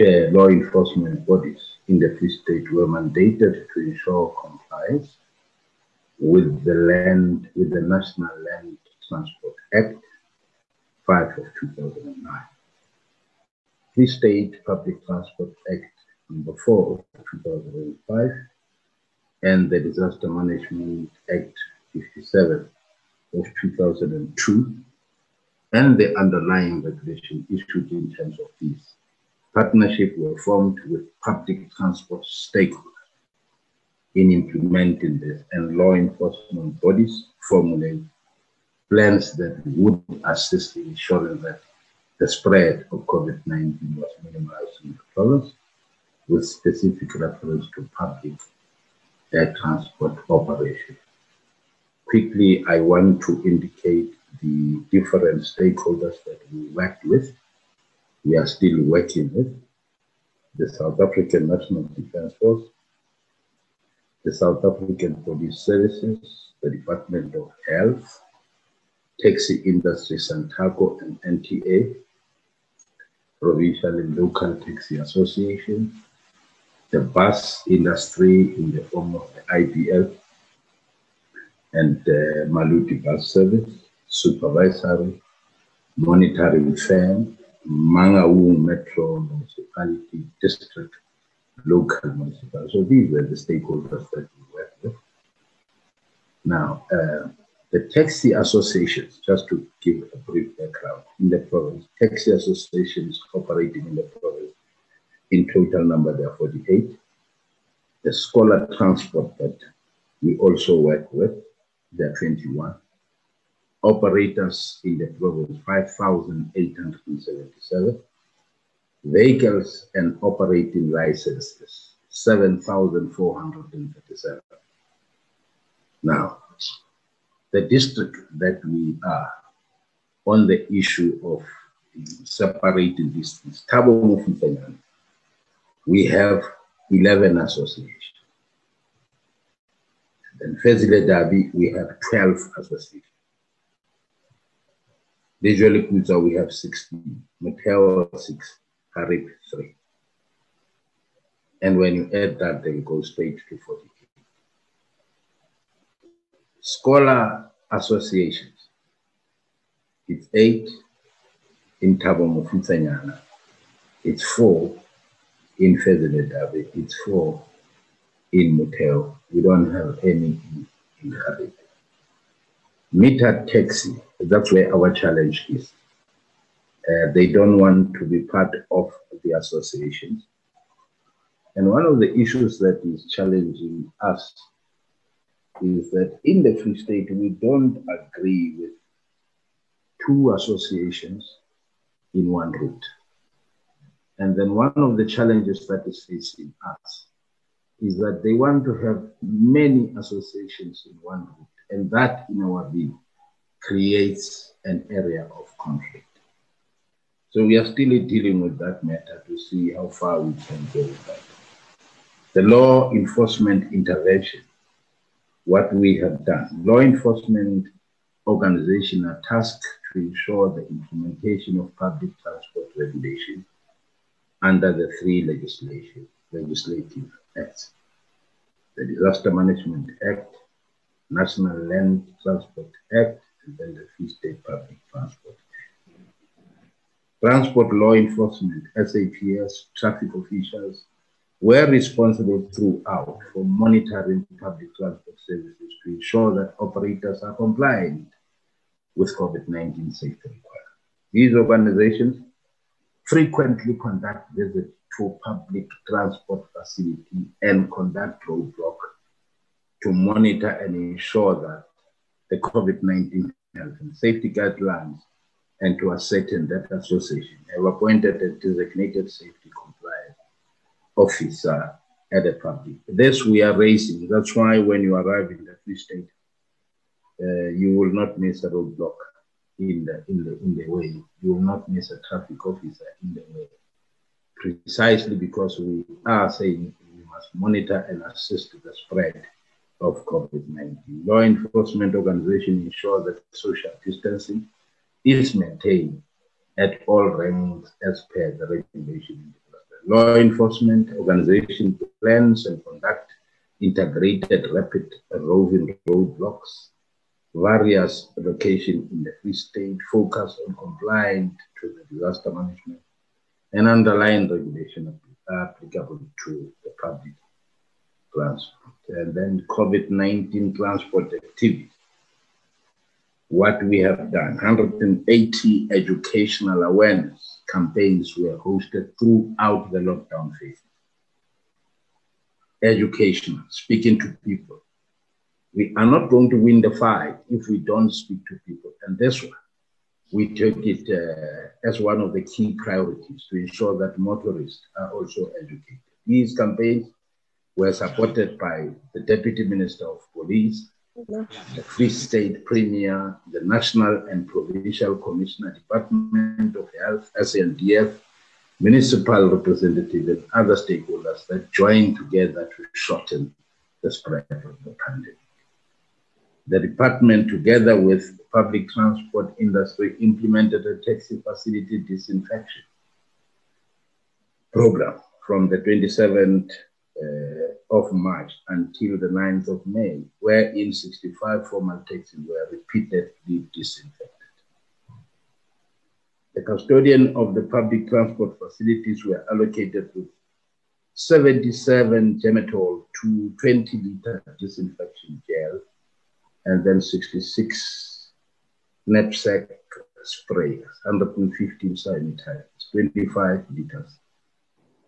law 0.00 0.48
enforcement 0.48 1.26
bodies 1.26 1.78
in 1.88 1.98
the 1.98 2.16
Free 2.18 2.30
State 2.30 2.72
were 2.72 2.86
mandated 2.86 3.66
to 3.72 3.80
ensure 3.80 4.34
compliance 4.40 5.18
with 6.18 6.64
the 6.64 6.74
land 6.74 7.48
with 7.54 7.70
the 7.70 7.80
National 7.80 8.36
Land 8.38 8.76
Transport 9.08 9.54
Act 9.74 10.04
5 11.06 11.38
of 11.38 11.44
2009. 11.60 12.40
Free 13.94 14.06
State 14.06 14.64
Public 14.64 15.04
Transport 15.06 15.54
Act 15.72 15.92
number 16.28 16.54
4 16.64 17.04
of 17.14 17.24
2005 17.30 18.30
and 19.42 19.70
the 19.70 19.78
Disaster 19.78 20.28
Management 20.28 21.10
Act 21.32 21.54
57 21.92 22.68
of 23.34 23.46
2002 23.60 24.76
and 25.72 25.98
the 25.98 26.16
underlying 26.16 26.82
regulation 26.82 27.46
issued 27.50 27.90
in 27.92 28.12
terms 28.14 28.38
of 28.40 28.46
these. 28.60 28.94
Partnership 29.54 30.18
were 30.18 30.36
formed 30.38 30.80
with 30.88 31.04
public 31.20 31.72
transport 31.76 32.24
stakeholders 32.24 32.94
in 34.14 34.32
implementing 34.32 35.18
this 35.18 35.42
and 35.52 35.76
law 35.76 35.94
enforcement 35.94 36.80
bodies 36.80 37.26
formulate 37.48 38.02
plans 38.88 39.32
that 39.36 39.62
would 39.64 40.02
assist 40.24 40.76
in 40.76 40.88
ensuring 40.88 41.40
that 41.42 41.60
the 42.18 42.28
spread 42.28 42.84
of 42.92 43.00
COVID-19 43.06 43.96
was 43.96 44.10
minimized 44.22 44.84
in 44.84 44.92
the 44.92 45.00
province 45.14 45.52
with 46.28 46.46
specific 46.46 47.14
reference 47.14 47.66
to 47.74 47.88
public 47.96 48.34
air 49.32 49.54
transport 49.60 50.18
operation. 50.30 50.96
Quickly, 52.06 52.64
I 52.68 52.80
want 52.80 53.22
to 53.22 53.42
indicate 53.44 54.14
the 54.42 54.82
different 54.90 55.42
stakeholders 55.42 56.22
that 56.24 56.40
we 56.52 56.68
worked 56.68 57.04
with, 57.04 57.34
we 58.24 58.36
are 58.36 58.46
still 58.46 58.80
working 58.82 59.30
with, 59.34 59.60
the 60.56 60.68
South 60.68 61.00
African 61.00 61.48
National 61.48 61.82
Defence 61.96 62.34
Force, 62.40 62.62
the 64.24 64.32
South 64.32 64.64
African 64.64 65.16
Police 65.16 65.58
Services, 65.58 66.52
the 66.62 66.70
Department 66.70 67.34
of 67.34 67.50
Health, 67.68 68.22
Taxi 69.20 69.62
Industry 69.66 70.16
Santaco 70.16 71.00
and 71.02 71.20
NTA, 71.22 71.96
Provincial 73.40 73.98
and 73.98 74.16
Local 74.16 74.56
Taxi 74.56 74.96
Association, 74.96 75.92
the 76.90 77.00
bus 77.00 77.66
industry 77.68 78.56
in 78.56 78.72
the 78.72 78.82
form 78.84 79.16
of 79.16 79.28
the 79.34 79.40
IBL, 79.52 80.14
and 81.74 82.02
the 82.04 82.46
Maluti 82.48 83.04
Bus 83.04 83.26
Service, 83.26 83.68
Supervisory, 84.06 85.20
Monitoring 85.96 86.76
Firm, 86.76 87.36
Mangaung 87.68 88.58
Metro 88.58 89.20
Municipality 89.20 90.26
District, 90.40 90.94
Local 91.64 92.12
Municipality. 92.12 92.72
So 92.72 92.84
these 92.84 93.10
were 93.10 93.22
the 93.22 93.36
stakeholders 93.36 94.08
that 94.10 94.28
we 94.36 94.54
worked 94.54 94.82
with. 94.82 94.94
Now, 96.44 96.86
uh, 96.92 97.28
the 97.72 97.90
taxi 97.92 98.32
associations, 98.32 99.20
just 99.26 99.48
to 99.48 99.66
give 99.80 100.04
a 100.12 100.16
brief 100.18 100.56
background, 100.58 101.02
in 101.18 101.30
the 101.30 101.38
province, 101.38 101.86
taxi 102.00 102.30
associations 102.32 103.20
operating 103.34 103.86
in 103.86 103.96
the 103.96 104.02
province, 104.02 104.52
in 105.30 105.46
total 105.52 105.84
number 105.84 106.16
there 106.16 106.30
are 106.30 106.36
48. 106.36 106.96
The 108.04 108.12
scholar 108.12 108.68
transport 108.76 109.36
that 109.38 109.58
we 110.22 110.36
also 110.36 110.78
work 110.78 111.12
with, 111.12 111.32
there 111.92 112.10
are 112.10 112.16
21. 112.16 112.74
Operators 113.84 114.80
in 114.84 114.96
the 114.96 115.08
province, 115.18 115.58
5,877. 115.66 118.00
Vehicles 119.04 119.88
and 119.94 120.16
operating 120.22 120.90
licenses, 120.90 121.90
7,437. 122.08 124.40
Now, 126.02 126.38
the 127.52 127.60
district 127.60 128.16
that 128.38 128.64
we 128.64 128.96
are 129.06 129.30
on 130.24 130.46
the 130.46 130.66
issue 130.72 131.20
of 131.22 131.44
separating 132.24 133.12
Thabo 133.12 134.02
Mofokeng, 134.02 134.78
we 135.86 136.06
have 136.06 136.42
11 136.90 137.36
associations. 137.38 138.00
Then 140.40 140.56
Fezile 140.64 141.06
Dabi, 141.06 141.52
we 141.54 141.70
have 141.72 142.00
12 142.10 142.50
associations. 142.58 143.13
Visually 145.44 145.82
Kuza, 145.82 146.16
we 146.24 146.32
have 146.36 146.50
16. 146.50 147.22
Motheo, 147.42 148.08
6. 148.18 148.58
Xhariep, 148.96 149.28
3. 149.54 149.74
And 151.60 151.78
when 151.78 151.94
you 151.94 152.04
add 152.14 152.38
that, 152.38 152.62
then 152.64 152.82
go 152.82 153.02
straight 153.02 153.38
to 153.50 153.58
48. 153.58 153.90
Scholar 156.62 157.50
associations, 157.70 158.58
it's 160.08 160.28
8 160.32 160.66
in 161.82 161.98
Thabo 161.98 162.24
Mofokeng. 162.26 163.18
It's 164.02 164.24
4 164.36 164.74
in 165.58 165.76
Fezile 165.76 166.26
Dabi, 166.32 166.68
it's 166.74 166.96
4 167.04 167.42
in 168.32 168.56
Motheo. 168.58 169.16
We 169.30 169.42
don't 169.42 169.70
have 169.74 169.98
any 170.02 170.40
in 171.02 171.10
Xhariep. 171.10 171.52
Meter 172.92 173.44
taxi, 173.46 173.94
that's 174.28 174.52
where 174.52 174.74
our 174.74 174.92
challenge 174.92 175.46
is. 175.48 175.72
Uh, 176.88 177.12
they 177.14 177.28
don't 177.28 177.58
want 177.58 177.94
to 177.94 178.04
be 178.04 178.20
part 178.20 178.54
of 178.70 178.92
the 179.22 179.32
associations. 179.32 180.26
And 181.56 181.70
one 181.70 181.86
of 181.86 181.98
the 181.98 182.14
issues 182.14 182.58
that 182.58 182.80
is 182.84 183.06
challenging 183.10 183.90
us 184.00 184.34
is 185.62 185.90
that 185.92 186.18
in 186.24 186.42
the 186.42 186.56
Free 186.56 186.76
State, 186.76 187.08
we 187.10 187.30
don't 187.30 187.84
agree 187.88 188.56
with 188.58 188.70
two 190.04 190.34
associations 190.34 191.38
in 192.12 192.30
one 192.30 192.52
route. 192.52 192.84
And 194.18 194.38
then 194.38 194.54
one 194.54 194.72
of 194.76 194.96
the 194.96 195.06
challenges 195.06 195.66
that 195.68 195.84
is 195.86 196.04
facing 196.08 196.52
us 196.68 197.06
is 197.80 197.98
that 197.98 198.20
they 198.22 198.32
want 198.32 198.64
to 198.64 198.74
have 198.86 199.02
many 199.22 199.94
associations 199.98 200.86
in 200.86 200.96
one 201.02 201.20
route. 201.20 201.48
And 201.70 201.90
that, 201.90 202.26
in 202.30 202.42
our 202.42 202.70
view, 202.70 203.00
creates 203.66 204.52
an 204.64 204.84
area 204.90 205.24
of 205.24 205.56
conflict. 205.58 206.06
So 207.30 207.44
we 207.44 207.56
are 207.56 207.66
still 207.66 207.90
dealing 208.06 208.40
with 208.40 208.58
that 208.58 208.84
matter 208.84 209.24
to 209.26 209.38
see 209.38 209.72
how 209.72 209.88
far 209.88 210.20
we 210.20 210.34
can 210.44 210.66
go 210.72 210.80
with 210.80 211.06
that. 211.06 211.20
The 212.34 212.42
law 212.42 212.92
enforcement 212.92 213.72
intervention, 213.72 214.42
what 215.44 215.72
we 215.74 215.96
have 215.98 216.24
done, 216.24 216.62
law 216.64 216.80
enforcement 216.80 217.66
organizations 218.26 219.04
are 219.06 219.20
tasked 219.28 219.66
to 219.92 219.98
ensure 220.00 220.54
the 220.54 220.66
implementation 220.68 221.58
of 221.58 221.74
public 221.76 222.10
transport 222.22 222.66
regulation 222.76 223.44
under 224.42 224.72
the 224.72 224.92
three 225.00 225.24
legislation, 225.24 226.06
legislative 226.32 227.10
acts. 227.36 227.72
The 228.76 228.86
Disaster 228.86 229.30
Management 229.30 229.90
Act, 230.10 230.34
National 231.10 231.56
Land 231.56 232.06
Transport 232.22 232.70
Act, 233.00 233.20
and 233.46 233.58
then 233.58 233.74
the 233.74 233.86
Free 233.96 234.08
State 234.08 234.42
Public 234.44 234.78
Transport 234.92 235.36
Transport 237.24 237.72
law 237.72 237.94
enforcement, 237.94 238.64
SAPS, 238.76 239.68
traffic 239.74 240.10
officials 240.14 240.84
were 241.40 241.66
responsible 241.66 242.50
throughout 242.54 243.18
for 243.32 243.44
monitoring 243.44 244.26
public 244.38 244.68
transport 244.76 245.16
services 245.26 245.72
to 245.82 245.90
ensure 245.94 246.34
that 246.34 246.54
operators 246.58 247.22
are 247.22 247.34
compliant 247.34 248.08
with 248.94 249.16
COVID-19 249.16 249.94
safety 249.94 250.20
requirements. 250.24 250.80
These 251.12 251.34
organizations 251.34 252.22
frequently 253.04 253.74
conduct 253.74 254.30
visits 254.36 254.72
to 254.98 255.18
public 255.24 255.66
transport 255.88 256.46
facility 256.52 257.26
and 257.42 257.70
conduct 257.72 258.22
roadblock 258.28 258.76
to 259.82 259.92
monitor 259.92 260.50
and 260.50 260.74
ensure 260.74 261.34
that 261.36 261.64
the 262.30 262.38
COVID-19 262.38 263.12
health 263.12 263.22
and 263.22 263.33
safety 263.92 264.30
guidelines 264.30 265.00
and 265.60 265.78
to 265.78 265.92
ascertain 265.92 266.46
that 266.48 266.66
association 266.70 267.38
have 267.54 267.64
appointed 267.64 268.20
a 268.20 268.30
designated 268.30 269.10
safety 269.10 269.50
compliance 269.56 270.18
officer 270.96 271.74
at 272.12 272.24
the 272.24 272.32
public. 272.34 272.76
This 272.88 273.24
we 273.24 273.42
are 273.42 273.56
raising. 273.56 274.08
That's 274.08 274.34
why 274.36 274.58
when 274.58 274.82
you 274.82 274.94
arrive 274.94 275.30
in 275.30 275.44
the 275.44 275.56
Free 275.64 275.76
State, 275.76 276.08
uh, 277.22 277.48
you 277.48 277.76
will 277.76 277.92
not 277.92 278.18
miss 278.18 278.44
a 278.44 278.50
roadblock 278.50 278.96
in 279.58 279.84
the 279.84 280.04
in 280.08 280.24
the 280.24 280.38
in 280.42 280.56
the 280.56 280.68
way. 280.68 281.02
You 281.22 281.34
will 281.34 281.40
not 281.40 281.68
miss 281.68 281.90
a 281.90 281.98
traffic 282.08 282.44
officer 282.44 282.86
in 283.02 283.14
the 283.14 283.24
way. 283.34 283.46
Precisely 284.36 285.16
because 285.16 285.58
we 285.58 285.84
are 286.06 286.30
saying 286.30 286.74
we 286.94 287.04
must 287.04 287.28
monitor 287.34 287.86
and 287.88 288.02
assist 288.12 288.52
the 288.52 288.74
spread 288.84 289.24
of 289.80 290.04
COVID-19. 290.06 291.06
Law 291.06 291.20
enforcement 291.20 291.94
organizations 291.94 292.66
ensure 292.66 293.02
that 293.04 293.22
social 293.32 293.72
distancing 293.84 294.48
is 295.04 295.34
maintained 295.34 296.02
at 296.58 296.80
all 296.86 297.08
ranks 297.08 297.72
as 297.88 298.06
per 298.14 298.32
the 298.32 298.46
regulation. 298.46 299.34
Law 299.86 300.14
enforcement 300.16 300.90
organization 300.96 301.78
plans 302.00 302.46
and 302.46 302.64
conduct 302.64 303.10
integrated 303.60 304.46
rapid 304.52 304.94
roving 305.10 305.76
roadblocks, 305.88 306.68
various 307.34 308.08
locations 308.16 308.90
in 308.92 309.02
the 309.02 309.12
Free 309.20 309.32
State 309.32 309.78
focus 309.92 310.38
on 310.46 310.54
compliance 310.54 311.34
to 311.60 311.74
the 311.74 311.94
disaster 311.94 312.32
management 312.32 312.80
and 313.52 313.68
underlying 313.68 314.30
regulation 314.30 314.98
applicable 315.30 316.00
to 316.24 316.52
the 316.64 316.72
public 316.82 317.14
transport. 318.14 318.74
And 318.88 319.14
then 319.14 319.46
COVID-19 319.48 320.56
transport 320.56 321.12
activity. 321.14 321.70
What 323.28 323.62
we 323.64 323.78
have 323.80 324.12
done, 324.12 324.34
180 324.34 325.68
educational 325.72 326.62
awareness 326.62 327.40
campaigns 327.50 328.14
were 328.16 328.38
hosted 328.38 328.90
throughout 328.98 329.72
the 329.72 329.78
lockdown 329.78 330.36
phase 330.38 330.58
educational, 332.64 333.44
speaking 333.50 333.98
to 334.00 334.16
people. 334.24 334.60
We 335.54 335.72
are 335.76 335.86
not 335.86 336.10
going 336.10 336.30
to 336.30 336.36
win 336.36 336.60
the 336.60 336.70
fight 336.70 337.16
if 337.28 337.46
we 337.48 337.58
don't 337.58 337.92
speak 337.92 338.26
to 338.28 338.40
people. 338.46 338.72
And 338.86 338.98
this 338.98 339.22
one, 339.22 339.32
we 340.12 340.34
take 340.34 340.58
it 340.64 340.84
uh, 340.90 341.68
as 341.68 341.80
one 341.80 342.00
of 342.00 342.12
the 342.12 342.22
key 342.22 342.56
priorities 342.58 343.26
to 343.30 343.36
ensure 343.36 343.78
that 343.78 343.98
motorists 343.98 344.62
are 344.76 344.92
also 344.92 345.30
educated. 345.40 345.78
These 346.06 346.36
campaigns 346.36 346.86
were 347.56 347.72
supported 347.72 348.38
by 348.38 348.68
the 348.92 349.00
Deputy 349.00 349.44
Minister 349.44 349.86
of 349.86 350.00
Police, 350.12 350.68
the 350.96 351.62
Free 351.62 351.88
State 351.88 352.44
Premier, 352.44 353.16
the 353.32 353.40
National 353.40 354.06
and 354.08 354.28
Provincial 354.28 354.96
Commissioner, 354.96 355.52
Department 355.52 356.56
of 356.56 356.68
Health, 356.80 357.10
SNDF, 357.20 357.98
municipal 358.60 359.28
representatives 359.30 360.08
and 360.08 360.24
other 360.32 360.54
stakeholders 360.54 361.26
that 361.26 361.50
joined 361.52 361.96
together 361.96 362.48
to 362.56 362.64
shorten 362.72 363.34
the 363.82 363.90
spread 363.90 364.24
of 364.30 364.56
the 364.64 364.74
pandemic. 364.86 365.18
The 366.46 366.60
department, 366.60 367.28
together 367.28 367.80
with 367.80 368.18
public 368.32 368.68
transport 368.68 369.34
industry, 369.40 369.96
implemented 370.00 370.64
a 370.66 370.76
taxi 370.76 371.20
facility 371.22 371.78
disinfection 371.78 372.62
program 374.52 375.00
from 375.26 375.48
the 375.48 375.58
27th 375.58 376.50
uh, 377.02 377.43
of 377.74 377.92
March 377.92 378.32
until 378.48 378.96
the 378.98 379.08
9th 379.08 379.48
of 379.48 379.66
May, 379.66 380.02
wherein 380.20 380.72
65 380.72 381.48
formal 381.48 381.82
taxis 381.88 382.20
were 382.26 382.48
repeatedly 382.50 383.46
disinfected. 383.52 384.10
The 386.34 386.42
custodian 386.42 387.16
of 387.16 387.34
the 387.34 387.42
public 387.42 387.88
transport 387.88 388.38
facilities 388.38 389.04
were 389.04 389.24
allocated 389.30 389.90
with 389.94 390.08
77 390.94 392.20
Gemitol 392.24 392.84
to 393.02 393.32
20 393.40 393.76
liter 393.82 394.22
disinfection 394.38 395.22
gel 395.28 395.60
and 396.46 396.64
then 396.64 396.80
66 396.80 398.12
knapsack 398.86 399.48
sprays, 400.04 400.64
115 400.84 401.74
sanitizers, 401.74 402.70
25 402.72 403.46
liters, 403.50 403.98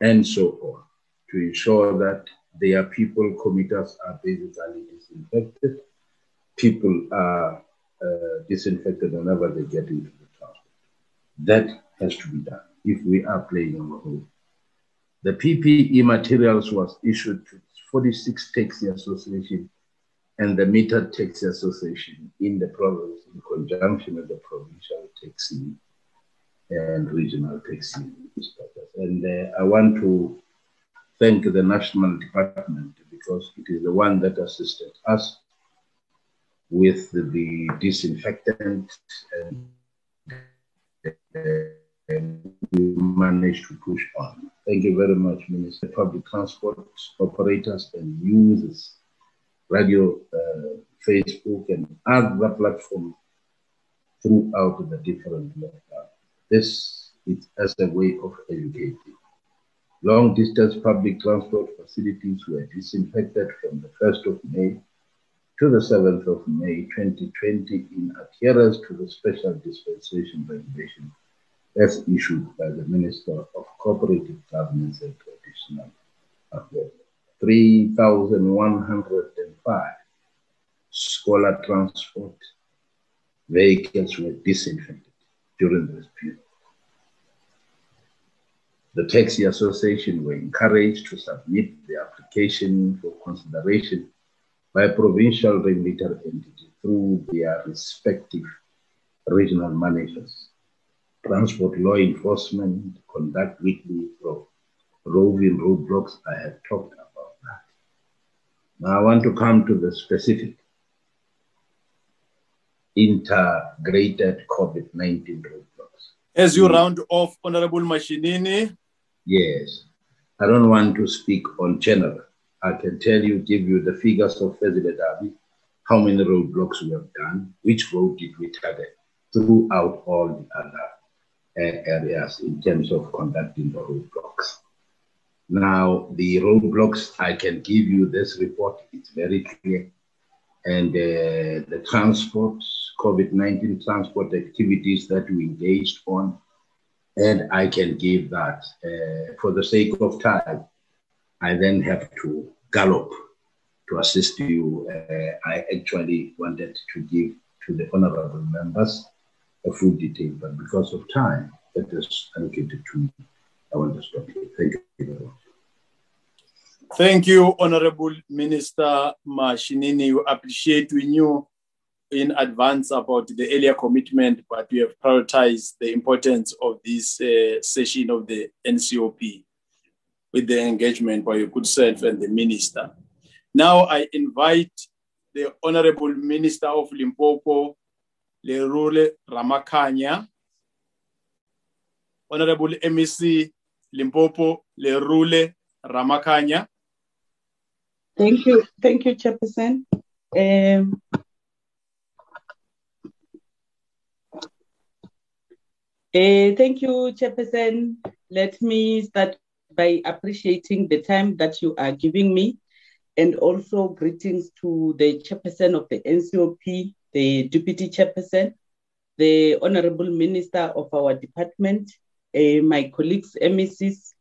and 0.01 0.27
so 0.27 0.59
on, 0.63 0.83
to 1.31 1.39
ensure 1.39 1.99
that 1.99 2.27
their 2.61 2.85
people, 2.85 3.37
commuters 3.43 3.97
are 4.07 4.21
basically 4.23 4.85
disinfected. 4.93 5.81
People 6.57 7.09
are 7.13 7.63
uh, 8.03 8.43
disinfected 8.49 9.13
whenever 9.13 9.49
they 9.49 9.63
get 9.63 9.89
into 9.89 10.11
the 10.21 10.29
town. 10.39 10.55
that 11.39 11.67
has 12.01 12.17
to 12.17 12.29
be 12.29 12.39
done 12.39 12.61
if 12.85 13.05
we 13.05 13.25
are 13.25 13.41
playing 13.43 13.77
our 13.81 13.87
role. 13.87 14.27
The 15.23 15.33
PPE 15.33 16.05
materials 16.05 16.73
was 16.73 16.99
issued 17.03 17.47
to 17.49 17.61
46 17.91 18.53
taxi 18.53 18.89
association 18.89 19.71
and 20.39 20.57
the 20.57 20.67
Meter 20.67 21.07
Taxi 21.07 21.47
Association 21.47 22.31
in 22.41 22.59
the 22.59 22.69
province 22.69 23.21
in 23.33 23.41
conjunction 23.41 24.17
with 24.17 24.29
the 24.29 24.41
provincial 24.49 25.09
taxi 25.23 25.73
and 26.71 27.11
regional 27.11 27.61
taxi 27.69 28.03
inspectors. 28.37 28.89
And 28.97 29.25
uh, 29.25 29.51
I 29.59 29.63
want 29.63 29.97
to 29.97 30.43
thank 31.19 31.45
the 31.45 31.63
national 31.63 32.19
department 32.19 32.95
because 33.11 33.53
it 33.57 33.73
is 33.73 33.83
the 33.83 33.93
one 33.93 34.21
that 34.21 34.39
assisted 34.39 34.93
us 35.07 35.39
with 36.71 37.11
the 37.13 37.69
disinfectant 37.81 38.91
and 39.41 39.69
and 42.09 42.55
we 42.73 42.81
managed 42.97 43.69
to 43.69 43.75
push 43.85 44.03
on. 44.19 44.51
Thank 44.67 44.85
you 44.85 44.97
very 44.97 45.15
much, 45.15 45.41
Minister. 45.49 45.89
Public 45.89 46.27
transport 46.27 46.79
operators 47.19 47.91
and 47.95 48.21
users, 48.23 48.97
radio, 49.69 50.17
uh, 50.33 50.77
Facebook, 51.07 51.65
and 51.69 51.97
other 52.07 52.51
platforms 52.51 53.15
throughout 54.23 54.89
the 54.91 54.99
different 54.99 55.59
lockdowns. 55.61 56.15
This 56.51 57.11
is 57.27 57.49
as 57.59 57.75
a 57.81 57.87
way 57.87 58.19
of 58.23 58.35
educating. 58.51 59.16
Long 60.03 60.35
distance 60.35 60.77
public 60.77 61.21
transport 61.21 61.71
facilities 61.77 62.47
were 62.47 62.67
disinfected 62.67 63.49
from 63.61 63.81
the 63.81 63.89
1st 64.01 64.27
of 64.27 64.45
May 64.45 64.79
to 65.59 65.71
the 65.71 65.79
7th 65.79 66.27
of 66.27 66.47
May 66.47 66.87
2020 66.95 67.75
in 67.75 68.15
adherence 68.21 68.79
to 68.87 68.93
the 68.95 69.09
special 69.09 69.55
dispensation 69.55 70.47
regulation 70.47 71.11
as 71.77 72.07
issued 72.09 72.47
by 72.59 72.69
the 72.69 72.85
Minister 72.87 73.47
of 73.57 73.65
Cooperative 73.79 74.37
Governance 74.51 75.01
and 75.03 75.15
Traditional 75.19 75.91
Affairs. 76.53 76.93
3,105 77.41 79.93
scholar 80.91 81.59
transport 81.65 82.37
vehicles 83.49 84.19
were 84.19 84.33
disinfected 84.33 85.13
during 85.59 85.87
this 85.87 86.07
period. 86.21 86.41
The 88.97 89.05
Taxi 89.05 89.45
Association 89.45 90.25
were 90.25 90.33
encouraged 90.33 91.09
to 91.09 91.19
submit 91.19 91.87
the 91.87 91.97
application 92.01 92.99
for 93.03 93.13
consideration 93.23 94.09
by 94.73 94.89
provincial 94.89 95.63
regulatory 95.63 96.19
entity 96.25 96.73
through 96.81 97.27
their 97.31 97.63
respective 97.67 98.45
regional 99.27 99.69
managers. 99.69 100.49
Transport 101.27 101.79
law 101.79 101.97
enforcement 101.97 102.97
conduct 103.15 103.63
weekly 103.63 104.09
roving 105.05 105.59
roadblocks. 105.59 106.13
I 106.27 106.41
have 106.45 106.57
talked 106.67 106.95
about 106.95 107.35
that. 107.43 107.65
Now 108.81 108.99
I 108.99 109.03
want 109.03 109.23
to 109.25 109.35
come 109.35 109.67
to 109.67 109.75
the 109.75 109.95
specific 109.95 110.57
integrated 112.95 114.47
COVID-19 114.49 115.43
roadblocks. 115.43 116.05
As 116.35 116.57
you 116.57 116.67
round 116.67 116.99
off, 117.11 117.37
Honorable 117.45 117.81
Mashinini. 117.81 118.75
Yes. 119.27 119.85
I 120.41 120.47
don't 120.47 120.71
want 120.71 120.95
to 120.97 121.07
speak 121.09 121.59
on 121.59 121.81
general. 121.81 122.21
I 122.63 122.73
can 122.75 122.99
tell 123.01 123.23
you, 123.23 123.41
give 123.41 123.63
you 123.63 123.83
the 123.83 123.95
figures 123.95 124.41
of 124.41 124.59
Fezile 124.61 124.97
Dabi, 124.97 125.33
how 125.89 125.99
many 125.99 126.25
roadblocks 126.25 126.83
we 126.83 126.91
have 126.93 127.13
done, 127.15 127.55
which 127.63 127.93
road 127.93 128.19
did 128.19 128.39
we 128.39 128.51
target 128.51 128.97
throughout 129.33 130.03
all 130.07 130.29
the 130.29 130.59
other 130.59 130.87
uh, 131.59 131.83
areas 131.87 132.41
in 132.41 132.63
terms 132.63 132.93
of 132.93 133.13
conducting 133.13 133.73
the 133.73 133.79
roadblocks. 133.79 134.59
Now, 135.49 136.09
the 136.13 136.37
roadblocks, 136.37 137.13
I 137.19 137.35
can 137.35 137.63
give 137.63 137.87
you 137.87 138.09
this 138.09 138.39
report, 138.39 138.81
it's 138.93 139.11
very 139.11 139.43
clear. 139.43 139.91
And 140.65 140.91
uh, 140.91 141.67
the 141.69 141.85
transport, 141.89 142.63
COVID 143.01 143.33
19 143.33 143.83
transport 143.85 144.35
activities 144.35 145.09
that 145.09 145.31
we 145.31 145.45
engaged 145.45 146.01
on, 146.07 146.39
and 147.17 147.49
I 147.53 147.67
can 147.69 147.97
give 147.97 148.31
that. 148.31 148.65
Uh, 148.85 149.35
for 149.41 149.53
the 149.53 149.65
sake 149.65 150.01
of 150.01 150.23
time, 150.23 150.65
I 151.41 151.55
then 151.55 151.83
have 151.83 152.11
to 152.23 152.51
gallop 152.73 153.11
to 153.89 153.99
assist 153.99 154.39
you. 154.39 154.89
Uh, 154.93 155.49
I 155.49 155.65
actually 155.75 156.35
wanted 156.39 156.77
to 156.95 157.01
give 157.01 157.33
to 157.67 157.77
the 157.77 157.89
honorable 157.93 158.45
members 158.51 159.07
a 159.67 159.73
full 159.73 159.93
detail, 159.93 160.33
but 160.41 160.57
because 160.57 160.93
of 160.93 161.05
time 161.13 161.53
that 161.75 161.93
is 161.93 162.31
allocated 162.37 162.83
to 162.93 162.99
me, 162.99 163.11
I 163.73 163.79
want 163.79 163.95
to 163.97 164.03
stop 164.03 164.29
here. 164.31 164.45
Thank 164.57 164.75
you 164.75 165.07
very 165.07 165.19
much. 165.21 165.35
Thank 166.97 167.27
you, 167.27 167.55
Honorable 167.59 168.15
Minister 168.31 169.13
Mashinini. 169.27 170.15
We 170.15 170.23
appreciate 170.27 170.93
we 170.93 171.05
you 171.05 171.49
in 172.11 172.31
advance 172.33 172.91
about 172.91 173.29
the 173.29 173.55
earlier 173.55 173.75
commitment, 173.75 174.45
but 174.49 174.71
we 174.71 174.79
have 174.79 174.95
prioritized 175.05 175.75
the 175.81 175.93
importance 175.93 176.55
of 176.63 176.79
this 176.85 177.21
uh, 177.21 177.61
session 177.63 178.11
of 178.11 178.27
the 178.27 178.49
NCOP 178.67 179.45
with 180.33 180.47
the 180.47 180.61
engagement 180.61 181.25
by 181.25 181.37
your 181.37 181.49
good 181.49 181.67
self 181.67 182.03
and 182.03 182.23
the 182.23 182.29
minister. 182.29 182.91
Now 183.55 183.87
I 183.87 184.07
invite 184.13 184.73
the 185.35 185.55
Honorable 185.63 186.15
Minister 186.15 186.69
of 186.69 186.93
Limpopo, 186.93 187.77
Lerule 188.47 189.11
Ramakhanya, 189.29 190.29
Honorable 192.31 192.75
MEC 192.83 193.51
Limpopo, 193.93 194.65
Lerule 194.79 195.55
Ramakhanya. 195.85 196.67
Thank 198.17 198.47
you, 198.47 198.65
thank 198.81 199.05
you, 199.05 199.15
Chairperson. 199.15 199.85
Um, 200.37 201.01
uh, 206.17 206.57
thank 206.57 206.81
you, 206.83 207.13
Chairperson. 207.15 207.97
Let 208.31 208.61
me 208.63 209.03
start 209.03 209.37
by 209.75 210.01
appreciating 210.05 210.89
the 210.89 211.03
time 211.03 211.37
that 211.37 211.61
you 211.63 211.75
are 211.77 211.93
giving 211.93 212.35
me 212.35 212.59
and 213.17 213.35
also 213.37 213.89
greetings 213.89 214.51
to 214.63 214.95
the 214.99 215.21
chairperson 215.21 215.75
of 215.75 215.87
the 215.91 216.01
NCOP, 216.07 216.95
the 217.13 217.49
deputy 217.49 217.89
chairperson, 217.89 218.55
the 219.19 219.59
honorable 219.61 220.11
minister 220.11 220.73
of 220.75 220.93
our 220.95 221.15
department, 221.15 221.91
uh, 222.35 222.63
my 222.63 222.91
colleagues, 222.95 223.37
MECs, 223.41 224.15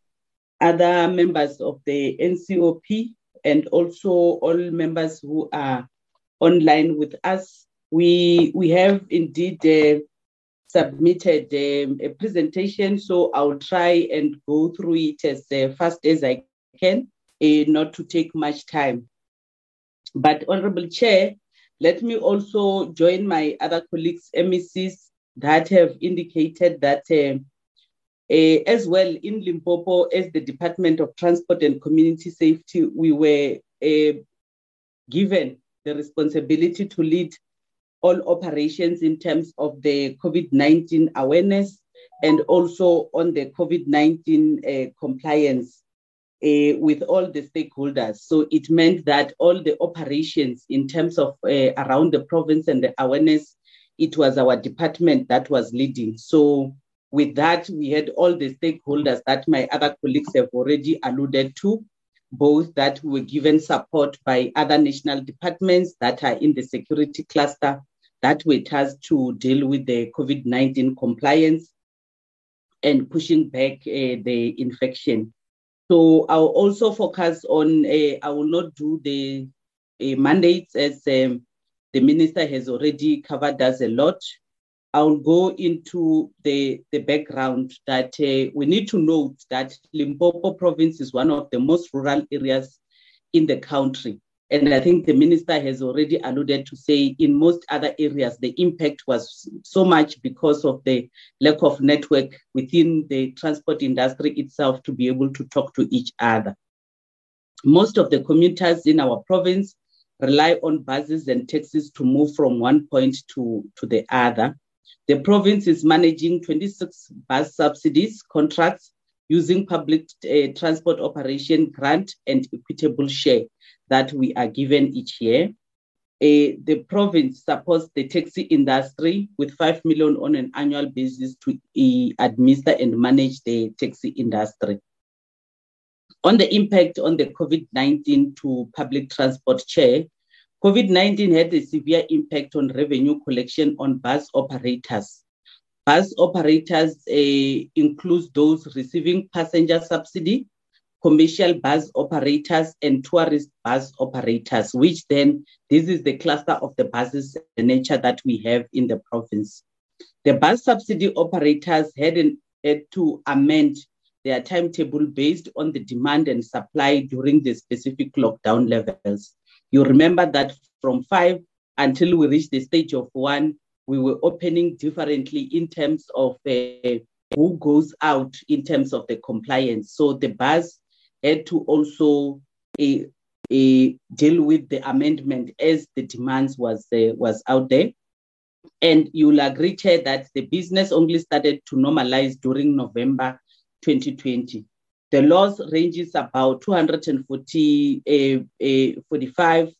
other 0.61 1.07
members 1.07 1.61
of 1.61 1.81
the 1.85 2.17
NCOP, 2.19 3.13
and 3.43 3.67
also 3.67 4.09
all 4.09 4.57
members 4.71 5.19
who 5.19 5.49
are 5.53 5.87
online 6.39 6.97
with 6.97 7.15
us. 7.23 7.67
We, 7.91 8.51
we 8.55 8.69
have 8.71 9.05
indeed 9.09 9.65
uh, 9.65 9.99
submitted 10.75 11.45
um, 11.53 11.97
a 12.01 12.09
presentation, 12.09 12.99
so 12.99 13.31
I'll 13.33 13.57
try 13.57 14.09
and 14.11 14.35
go 14.45 14.69
through 14.69 14.95
it 14.95 15.23
as 15.23 15.45
uh, 15.51 15.73
fast 15.77 16.05
as 16.05 16.21
I 16.21 16.43
can, 16.77 17.07
uh, 17.41 17.63
not 17.67 17.93
to 17.93 18.03
take 18.03 18.35
much 18.35 18.65
time. 18.65 19.07
But 20.13 20.43
Honorable 20.49 20.87
Chair, 20.87 21.35
let 21.79 22.01
me 22.03 22.17
also 22.17 22.91
join 22.91 23.25
my 23.25 23.55
other 23.61 23.83
colleagues, 23.89 24.29
MECs, 24.35 25.11
that 25.37 25.69
have 25.69 25.95
indicated 26.01 26.81
that 26.81 27.03
uh, 27.09 27.39
uh, 28.33 28.59
as 28.67 28.85
well 28.87 29.15
in 29.23 29.45
Limpopo, 29.45 30.03
as 30.05 30.29
the 30.33 30.41
Department 30.41 30.99
of 30.99 31.15
Transport 31.15 31.63
and 31.63 31.81
Community 31.81 32.31
Safety, 32.31 32.85
we 32.85 33.11
were 33.13 33.59
uh, 33.81 34.13
given 35.09 35.57
the 35.85 35.95
responsibility 35.95 36.85
to 36.85 37.01
lead 37.01 37.33
all 38.05 38.21
operations 38.29 39.01
in 39.01 39.17
terms 39.17 39.51
of 39.57 39.81
the 39.81 40.15
COVID 40.23 40.49
19 40.51 41.09
awareness 41.15 41.79
and 42.21 42.39
also 42.41 43.09
on 43.15 43.33
the 43.33 43.47
COVID 43.57 43.87
19 43.87 44.61
uh, 44.63 44.99
compliance 44.99 45.81
uh, 46.43 46.77
with 46.77 47.01
all 47.01 47.31
the 47.31 47.41
stakeholders. 47.49 48.17
So 48.17 48.45
it 48.51 48.69
meant 48.69 49.05
that 49.05 49.33
all 49.39 49.63
the 49.63 49.75
operations 49.81 50.65
in 50.69 50.87
terms 50.87 51.17
of 51.17 51.35
uh, 51.43 51.73
around 51.83 52.13
the 52.13 52.25
province 52.29 52.67
and 52.67 52.83
the 52.83 52.93
awareness, 52.99 53.55
it 53.97 54.15
was 54.17 54.37
our 54.37 54.55
department 54.55 55.27
that 55.29 55.49
was 55.49 55.73
leading. 55.73 56.19
So 56.19 56.75
with 57.09 57.33
that, 57.35 57.67
we 57.71 57.89
had 57.89 58.09
all 58.09 58.37
the 58.37 58.53
stakeholders 58.53 59.21
that 59.25 59.47
my 59.47 59.67
other 59.71 59.95
colleagues 59.99 60.35
have 60.35 60.49
already 60.53 60.99
alluded 61.01 61.55
to, 61.61 61.83
both 62.31 62.75
that 62.75 63.03
were 63.03 63.21
given 63.21 63.59
support 63.59 64.19
by 64.23 64.51
other 64.55 64.77
national 64.77 65.21
departments 65.23 65.95
that 66.01 66.23
are 66.23 66.33
in 66.33 66.53
the 66.53 66.61
security 66.61 67.23
cluster 67.23 67.81
that 68.25 68.43
were 68.43 68.59
tasked 68.59 69.03
to 69.03 69.35
deal 69.35 69.67
with 69.67 69.85
the 69.85 70.11
COVID 70.17 70.47
19 70.47 70.95
compliance 70.95 71.71
and 72.81 73.07
pushing 73.07 73.49
back 73.49 73.73
uh, 73.81 74.17
the 74.27 74.55
infection. 74.57 75.31
So 75.91 76.25
I'll 76.27 76.55
also 76.61 76.91
focus 76.91 77.45
on, 77.47 77.85
uh, 77.85 78.17
I 78.23 78.29
will 78.29 78.47
not 78.47 78.73
do 78.73 78.99
the 79.03 79.47
uh, 80.01 80.15
mandates 80.17 80.75
as 80.75 81.03
um, 81.05 81.43
the 81.93 81.99
minister 81.99 82.47
has 82.47 82.67
already 82.67 83.21
covered 83.21 83.61
us 83.61 83.81
a 83.81 83.89
lot. 83.89 84.19
I'll 84.95 85.17
go 85.17 85.51
into 85.51 86.31
the, 86.43 86.81
the 86.91 87.03
background 87.03 87.73
that 87.85 88.15
uh, 88.19 88.49
we 88.55 88.65
need 88.65 88.87
to 88.87 88.97
note 88.97 89.35
that 89.51 89.77
Limpopo 89.93 90.53
province 90.53 90.99
is 90.99 91.13
one 91.13 91.29
of 91.29 91.47
the 91.51 91.59
most 91.59 91.91
rural 91.93 92.25
areas 92.31 92.79
in 93.33 93.45
the 93.45 93.57
country. 93.57 94.19
And 94.51 94.71
I 94.73 94.79
think 94.79 95.05
the 95.05 95.13
minister 95.13 95.59
has 95.59 95.81
already 95.81 96.17
alluded 96.23 96.67
to 96.67 96.75
say 96.75 97.15
in 97.17 97.33
most 97.33 97.65
other 97.69 97.95
areas, 97.97 98.37
the 98.37 98.53
impact 98.61 99.03
was 99.07 99.49
so 99.63 99.83
much 99.83 100.21
because 100.21 100.63
of 100.63 100.83
the 100.83 101.09
lack 101.41 101.63
of 101.63 101.81
network 101.81 102.39
within 102.53 103.07
the 103.09 103.31
transport 103.31 103.81
industry 103.81 104.33
itself 104.33 104.83
to 104.83 104.91
be 104.91 105.07
able 105.07 105.33
to 105.33 105.45
talk 105.45 105.73
to 105.75 105.87
each 105.89 106.11
other. 106.19 106.55
Most 107.63 107.97
of 107.97 108.11
the 108.11 108.21
commuters 108.21 108.85
in 108.85 108.99
our 108.99 109.23
province 109.25 109.75
rely 110.19 110.53
on 110.61 110.83
buses 110.83 111.27
and 111.27 111.49
taxis 111.49 111.89
to 111.91 112.03
move 112.03 112.35
from 112.35 112.59
one 112.59 112.87
point 112.87 113.17
to, 113.33 113.63
to 113.77 113.87
the 113.87 114.05
other. 114.09 114.55
The 115.07 115.19
province 115.21 115.65
is 115.65 115.83
managing 115.83 116.43
26 116.43 117.11
bus 117.27 117.55
subsidies 117.55 118.21
contracts 118.21 118.91
using 119.27 119.65
public 119.65 120.07
uh, 120.23 120.53
transport 120.55 120.99
operation 120.99 121.71
grant 121.71 122.13
and 122.27 122.47
equitable 122.53 123.07
share 123.07 123.41
that 123.89 124.11
we 124.13 124.33
are 124.35 124.47
given 124.47 124.87
each 124.87 125.19
year. 125.21 125.49
Uh, 126.21 126.55
the 126.63 126.85
province 126.87 127.43
supports 127.43 127.89
the 127.93 128.07
taxi 128.07 128.43
industry 128.43 129.29
with 129.37 129.51
5 129.55 129.81
million 129.83 130.15
on 130.17 130.35
an 130.35 130.49
annual 130.55 130.89
basis 130.89 131.35
to 131.43 131.51
uh, 131.51 132.23
administer 132.23 132.71
and 132.71 132.97
manage 132.97 133.41
the 133.43 133.69
taxi 133.77 134.09
industry. 134.09 134.79
On 136.23 136.37
the 136.37 136.53
impact 136.55 136.99
on 136.99 137.17
the 137.17 137.27
COVID 137.27 137.67
19 137.73 138.35
to 138.41 138.69
public 138.75 139.09
transport 139.09 139.65
chair, 139.67 140.05
COVID 140.63 140.89
19 140.89 141.31
had 141.31 141.53
a 141.53 141.61
severe 141.61 142.03
impact 142.09 142.55
on 142.55 142.69
revenue 142.69 143.19
collection 143.23 143.75
on 143.77 143.99
bus 143.99 144.27
operators. 144.33 145.21
Bus 145.85 146.15
operators 146.17 146.95
uh, 147.07 147.67
include 147.75 148.33
those 148.33 148.75
receiving 148.75 149.29
passenger 149.33 149.79
subsidy, 149.79 150.47
commercial 151.05 151.53
bus 151.53 151.91
operators 151.93 152.73
and 152.81 153.05
tourist 153.05 153.51
bus 153.63 153.93
operators, 153.99 154.73
which 154.73 155.05
then 155.07 155.45
this 155.69 155.87
is 155.87 156.01
the 156.01 156.17
cluster 156.17 156.53
of 156.53 156.75
the 156.77 156.85
buses, 156.85 157.37
the 157.57 157.61
nature 157.61 157.97
that 157.97 158.19
we 158.25 158.37
have 158.37 158.65
in 158.73 158.87
the 158.87 158.99
province. 159.11 159.61
The 160.23 160.33
bus 160.33 160.63
subsidy 160.63 161.13
operators 161.13 161.91
had, 161.95 162.17
an, 162.17 162.39
had 162.63 162.81
to 162.93 163.21
amend 163.27 163.77
their 164.23 164.41
timetable 164.41 165.05
based 165.05 165.47
on 165.55 165.71
the 165.73 165.81
demand 165.81 166.27
and 166.27 166.43
supply 166.43 167.01
during 167.01 167.43
the 167.43 167.53
specific 167.53 168.13
lockdown 168.13 168.67
levels. 168.67 169.35
You 169.69 169.83
remember 169.83 170.25
that 170.31 170.53
from 170.81 171.03
five 171.03 171.39
until 171.77 172.17
we 172.17 172.25
reached 172.25 172.49
the 172.49 172.61
stage 172.61 172.95
of 172.95 173.09
one, 173.13 173.57
we 173.85 173.99
were 173.99 174.17
opening 174.23 174.75
differently 174.77 175.41
in 175.51 175.67
terms 175.67 176.07
of 176.15 176.37
uh, 176.47 176.97
who 177.35 177.57
goes 177.59 177.93
out 178.01 178.35
in 178.47 178.63
terms 178.63 178.91
of 178.91 179.05
the 179.05 179.17
compliance. 179.17 179.93
So 179.93 180.13
the 180.13 180.29
bus 180.29 180.79
had 181.23 181.45
to 181.47 181.59
also 181.61 182.41
uh, 182.79 182.99
uh, 183.51 183.87
deal 184.15 184.41
with 184.43 184.69
the 184.69 184.81
amendment 184.89 185.51
as 185.59 185.87
the 185.95 186.03
demands 186.03 186.57
was 186.57 186.85
uh, 186.93 187.13
was 187.15 187.43
out 187.47 187.69
there. 187.69 187.91
And 188.81 189.09
you'll 189.13 189.39
agree, 189.39 189.75
Chair, 189.75 190.01
that 190.03 190.27
the 190.33 190.41
business 190.41 190.91
only 190.91 191.19
started 191.19 191.61
to 191.67 191.75
normalize 191.75 192.39
during 192.39 192.75
November 192.75 193.39
2020. 193.83 194.65
The 195.11 195.21
loss 195.21 195.59
ranges 195.71 196.15
about 196.15 196.61
240, 196.61 198.43
45 199.09 199.73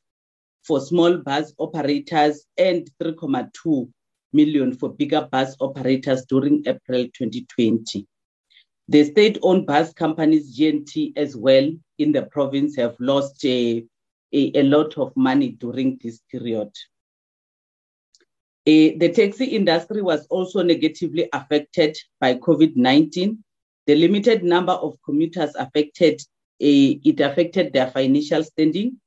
for 0.64 0.80
small 0.80 1.18
bus 1.18 1.54
operators 1.60 2.46
and 2.58 2.90
3.2 3.02 3.90
million 4.34 4.74
for 4.74 4.90
bigger 4.94 5.28
bus 5.32 5.56
operators 5.60 6.26
during 6.26 6.64
April 6.68 7.06
2020. 7.06 8.08
The 8.88 9.04
state-owned 9.04 9.66
bus 9.66 9.94
companies, 9.94 10.58
GNT, 10.58 11.14
as 11.18 11.36
well 11.36 11.72
in 11.98 12.12
the 12.12 12.24
province, 12.24 12.76
have 12.76 12.96
lost 13.00 13.44
a, 13.44 13.84
a, 14.32 14.60
a 14.60 14.64
lot 14.64 14.98
of 14.98 15.16
money 15.16 15.52
during 15.52 16.00
this 16.04 16.22
period. 16.32 16.70
Uh, 18.68 18.98
the 18.98 19.12
taxi 19.16 19.46
industry 19.46 20.02
was 20.02 20.26
also 20.28 20.64
negatively 20.64 21.30
affected 21.34 21.96
by 22.20 22.34
COVID-19. 22.34 23.38
The 23.86 23.96
limited 23.96 24.44
number 24.44 24.74
of 24.74 24.98
commuters 25.06 25.54
affected, 25.56 26.20
uh, 26.62 26.98
it 27.04 27.20
affected 27.20 27.74
their 27.74 27.92
financial 27.92 28.44
standing. 28.44 29.00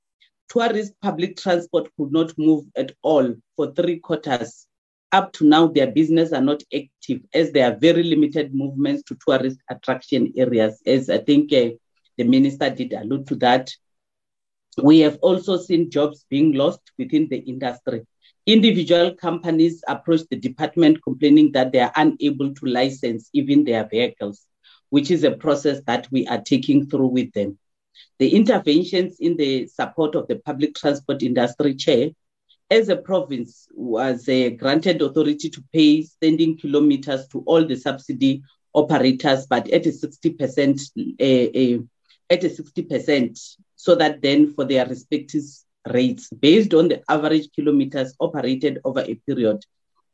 Tourist 0.48 0.92
public 1.02 1.36
transport 1.36 1.88
could 1.96 2.12
not 2.12 2.36
move 2.38 2.66
at 2.76 2.92
all 3.02 3.34
for 3.56 3.72
three 3.72 3.98
quarters 3.98 4.67
up 5.12 5.32
to 5.34 5.46
now, 5.46 5.66
their 5.66 5.90
business 5.90 6.32
are 6.32 6.42
not 6.42 6.62
active 6.74 7.22
as 7.32 7.52
there 7.52 7.70
are 7.70 7.78
very 7.78 8.02
limited 8.02 8.54
movements 8.54 9.02
to 9.04 9.16
tourist 9.26 9.58
attraction 9.70 10.32
areas, 10.36 10.82
as 10.86 11.08
I 11.08 11.18
think 11.18 11.52
uh, 11.52 11.70
the 12.16 12.24
minister 12.24 12.70
did 12.70 12.92
allude 12.92 13.26
to 13.28 13.36
that. 13.36 13.70
We 14.82 15.00
have 15.00 15.18
also 15.22 15.56
seen 15.56 15.90
jobs 15.90 16.26
being 16.28 16.52
lost 16.52 16.80
within 16.98 17.28
the 17.28 17.38
industry. 17.38 18.06
Individual 18.46 19.14
companies 19.14 19.82
approach 19.88 20.22
the 20.30 20.36
department 20.36 21.02
complaining 21.02 21.52
that 21.52 21.72
they 21.72 21.80
are 21.80 21.92
unable 21.96 22.54
to 22.54 22.66
license 22.66 23.28
even 23.32 23.64
their 23.64 23.86
vehicles, 23.88 24.46
which 24.90 25.10
is 25.10 25.24
a 25.24 25.32
process 25.32 25.80
that 25.86 26.08
we 26.10 26.26
are 26.28 26.40
taking 26.40 26.86
through 26.86 27.08
with 27.08 27.32
them. 27.32 27.58
The 28.18 28.34
interventions 28.34 29.16
in 29.20 29.36
the 29.36 29.66
support 29.66 30.14
of 30.14 30.28
the 30.28 30.36
public 30.36 30.74
transport 30.74 31.22
industry 31.22 31.74
chair, 31.74 32.10
as 32.70 32.88
a 32.88 32.96
province, 32.96 33.66
was 33.74 34.28
uh, 34.28 34.50
granted 34.56 35.00
authority 35.00 35.48
to 35.50 35.64
pay 35.72 36.02
standing 36.02 36.58
kilometers 36.58 37.26
to 37.28 37.42
all 37.46 37.64
the 37.64 37.76
subsidy 37.76 38.42
operators, 38.74 39.46
but 39.46 39.68
at 39.70 39.86
a 39.86 39.90
60%, 39.90 40.80
uh, 40.98 41.78
uh, 41.78 41.82
at 42.30 42.44
a 42.44 42.48
60%, 42.48 43.56
so 43.76 43.94
that 43.94 44.20
then 44.20 44.52
for 44.52 44.64
their 44.64 44.86
respective 44.86 45.44
rates 45.88 46.28
based 46.30 46.74
on 46.74 46.88
the 46.88 47.02
average 47.08 47.48
kilometers 47.54 48.14
operated 48.20 48.80
over 48.84 49.00
a 49.00 49.14
period 49.14 49.64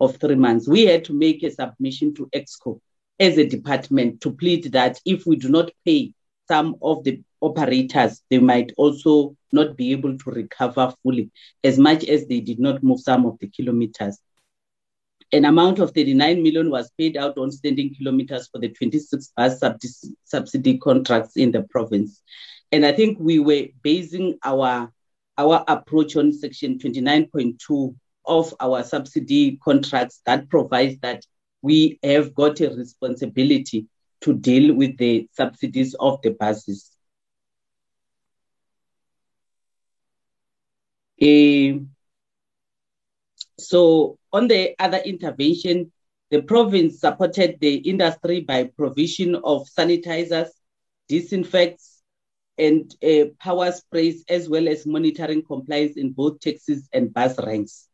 of 0.01 0.17
three 0.17 0.37
months. 0.37 0.69
We 0.69 0.87
had 0.87 1.05
to 1.07 1.13
make 1.13 1.43
a 1.43 1.51
submission 1.51 2.15
to 2.15 2.29
EXCO 2.35 2.81
as 3.19 3.39
a 3.39 3.47
department 3.47 4.21
to 4.21 4.33
plead 4.33 4.73
that 4.73 5.01
if 5.05 5.27
we 5.27 5.37
do 5.37 5.49
not 5.49 5.71
pay 5.85 6.13
some 6.49 6.77
of 6.83 7.05
the 7.05 7.21
operators, 7.45 8.23
they 8.31 8.39
might 8.39 8.73
also 8.77 9.37
not 9.53 9.77
be 9.77 9.93
able 9.93 10.17
to 10.19 10.31
recover 10.31 10.93
fully 11.03 11.31
as 11.63 11.79
much 11.79 12.05
as 12.05 12.27
they 12.27 12.41
did 12.41 12.59
not 12.59 12.83
move 12.83 13.01
some 13.01 13.27
of 13.27 13.39
the 13.41 13.49
kilometers. 13.49 14.19
An 15.33 15.45
amount 15.45 15.79
of 15.79 15.93
39 15.93 16.43
million 16.43 16.71
was 16.71 16.91
paid 16.99 17.17
out 17.17 17.39
on 17.39 17.51
standing 17.51 17.95
kilometers 17.95 18.49
for 18.49 18.61
the 18.61 18.69
26 18.69 19.33
bus 19.37 19.61
subsidy 20.25 20.79
contracts 20.79 21.37
in 21.37 21.51
the 21.51 21.63
province. 21.63 22.23
And 22.71 22.87
I 22.87 22.93
think 22.93 23.19
we 23.21 23.39
were 23.39 23.67
basing 23.83 24.39
our 24.45 24.91
our 25.37 25.65
approach 25.67 26.17
on 26.17 26.33
section 26.33 26.79
29.2 26.79 27.95
of 28.27 28.55
our 28.61 28.85
subsidy 28.85 29.59
contracts 29.63 30.21
that 30.27 30.49
provides 30.49 30.99
that 31.01 31.25
we 31.63 31.99
have 32.03 32.35
got 32.35 32.61
a 32.61 32.69
responsibility 32.75 33.87
to 34.21 34.35
deal 34.35 34.75
with 34.75 34.97
the 34.99 35.29
subsidies 35.33 35.95
of 36.01 36.21
the 36.23 36.31
buses. 36.31 36.91
Uh, 41.14 41.14
so 43.59 44.19
on 44.33 44.49
the 44.49 44.75
other 44.79 44.99
intervention, 44.99 45.93
the 46.31 46.43
province 46.43 47.01
supported 47.01 47.59
the 47.61 47.77
industry 47.77 48.41
by 48.41 48.65
provision 48.65 49.37
of 49.37 49.69
sanitizers, 49.69 50.49
disinfects, 51.09 52.03
and 52.59 52.95
uh, 53.03 53.27
power 53.41 53.73
sprays, 53.73 54.25
as 54.29 54.49
well 54.49 54.69
as 54.69 54.87
monitoring 54.87 55.43
compliance 55.43 55.97
in 55.97 56.13
both 56.13 56.41
taxis 56.41 56.89
and 56.93 57.13
bus 57.13 57.39
ranks. 57.45 57.89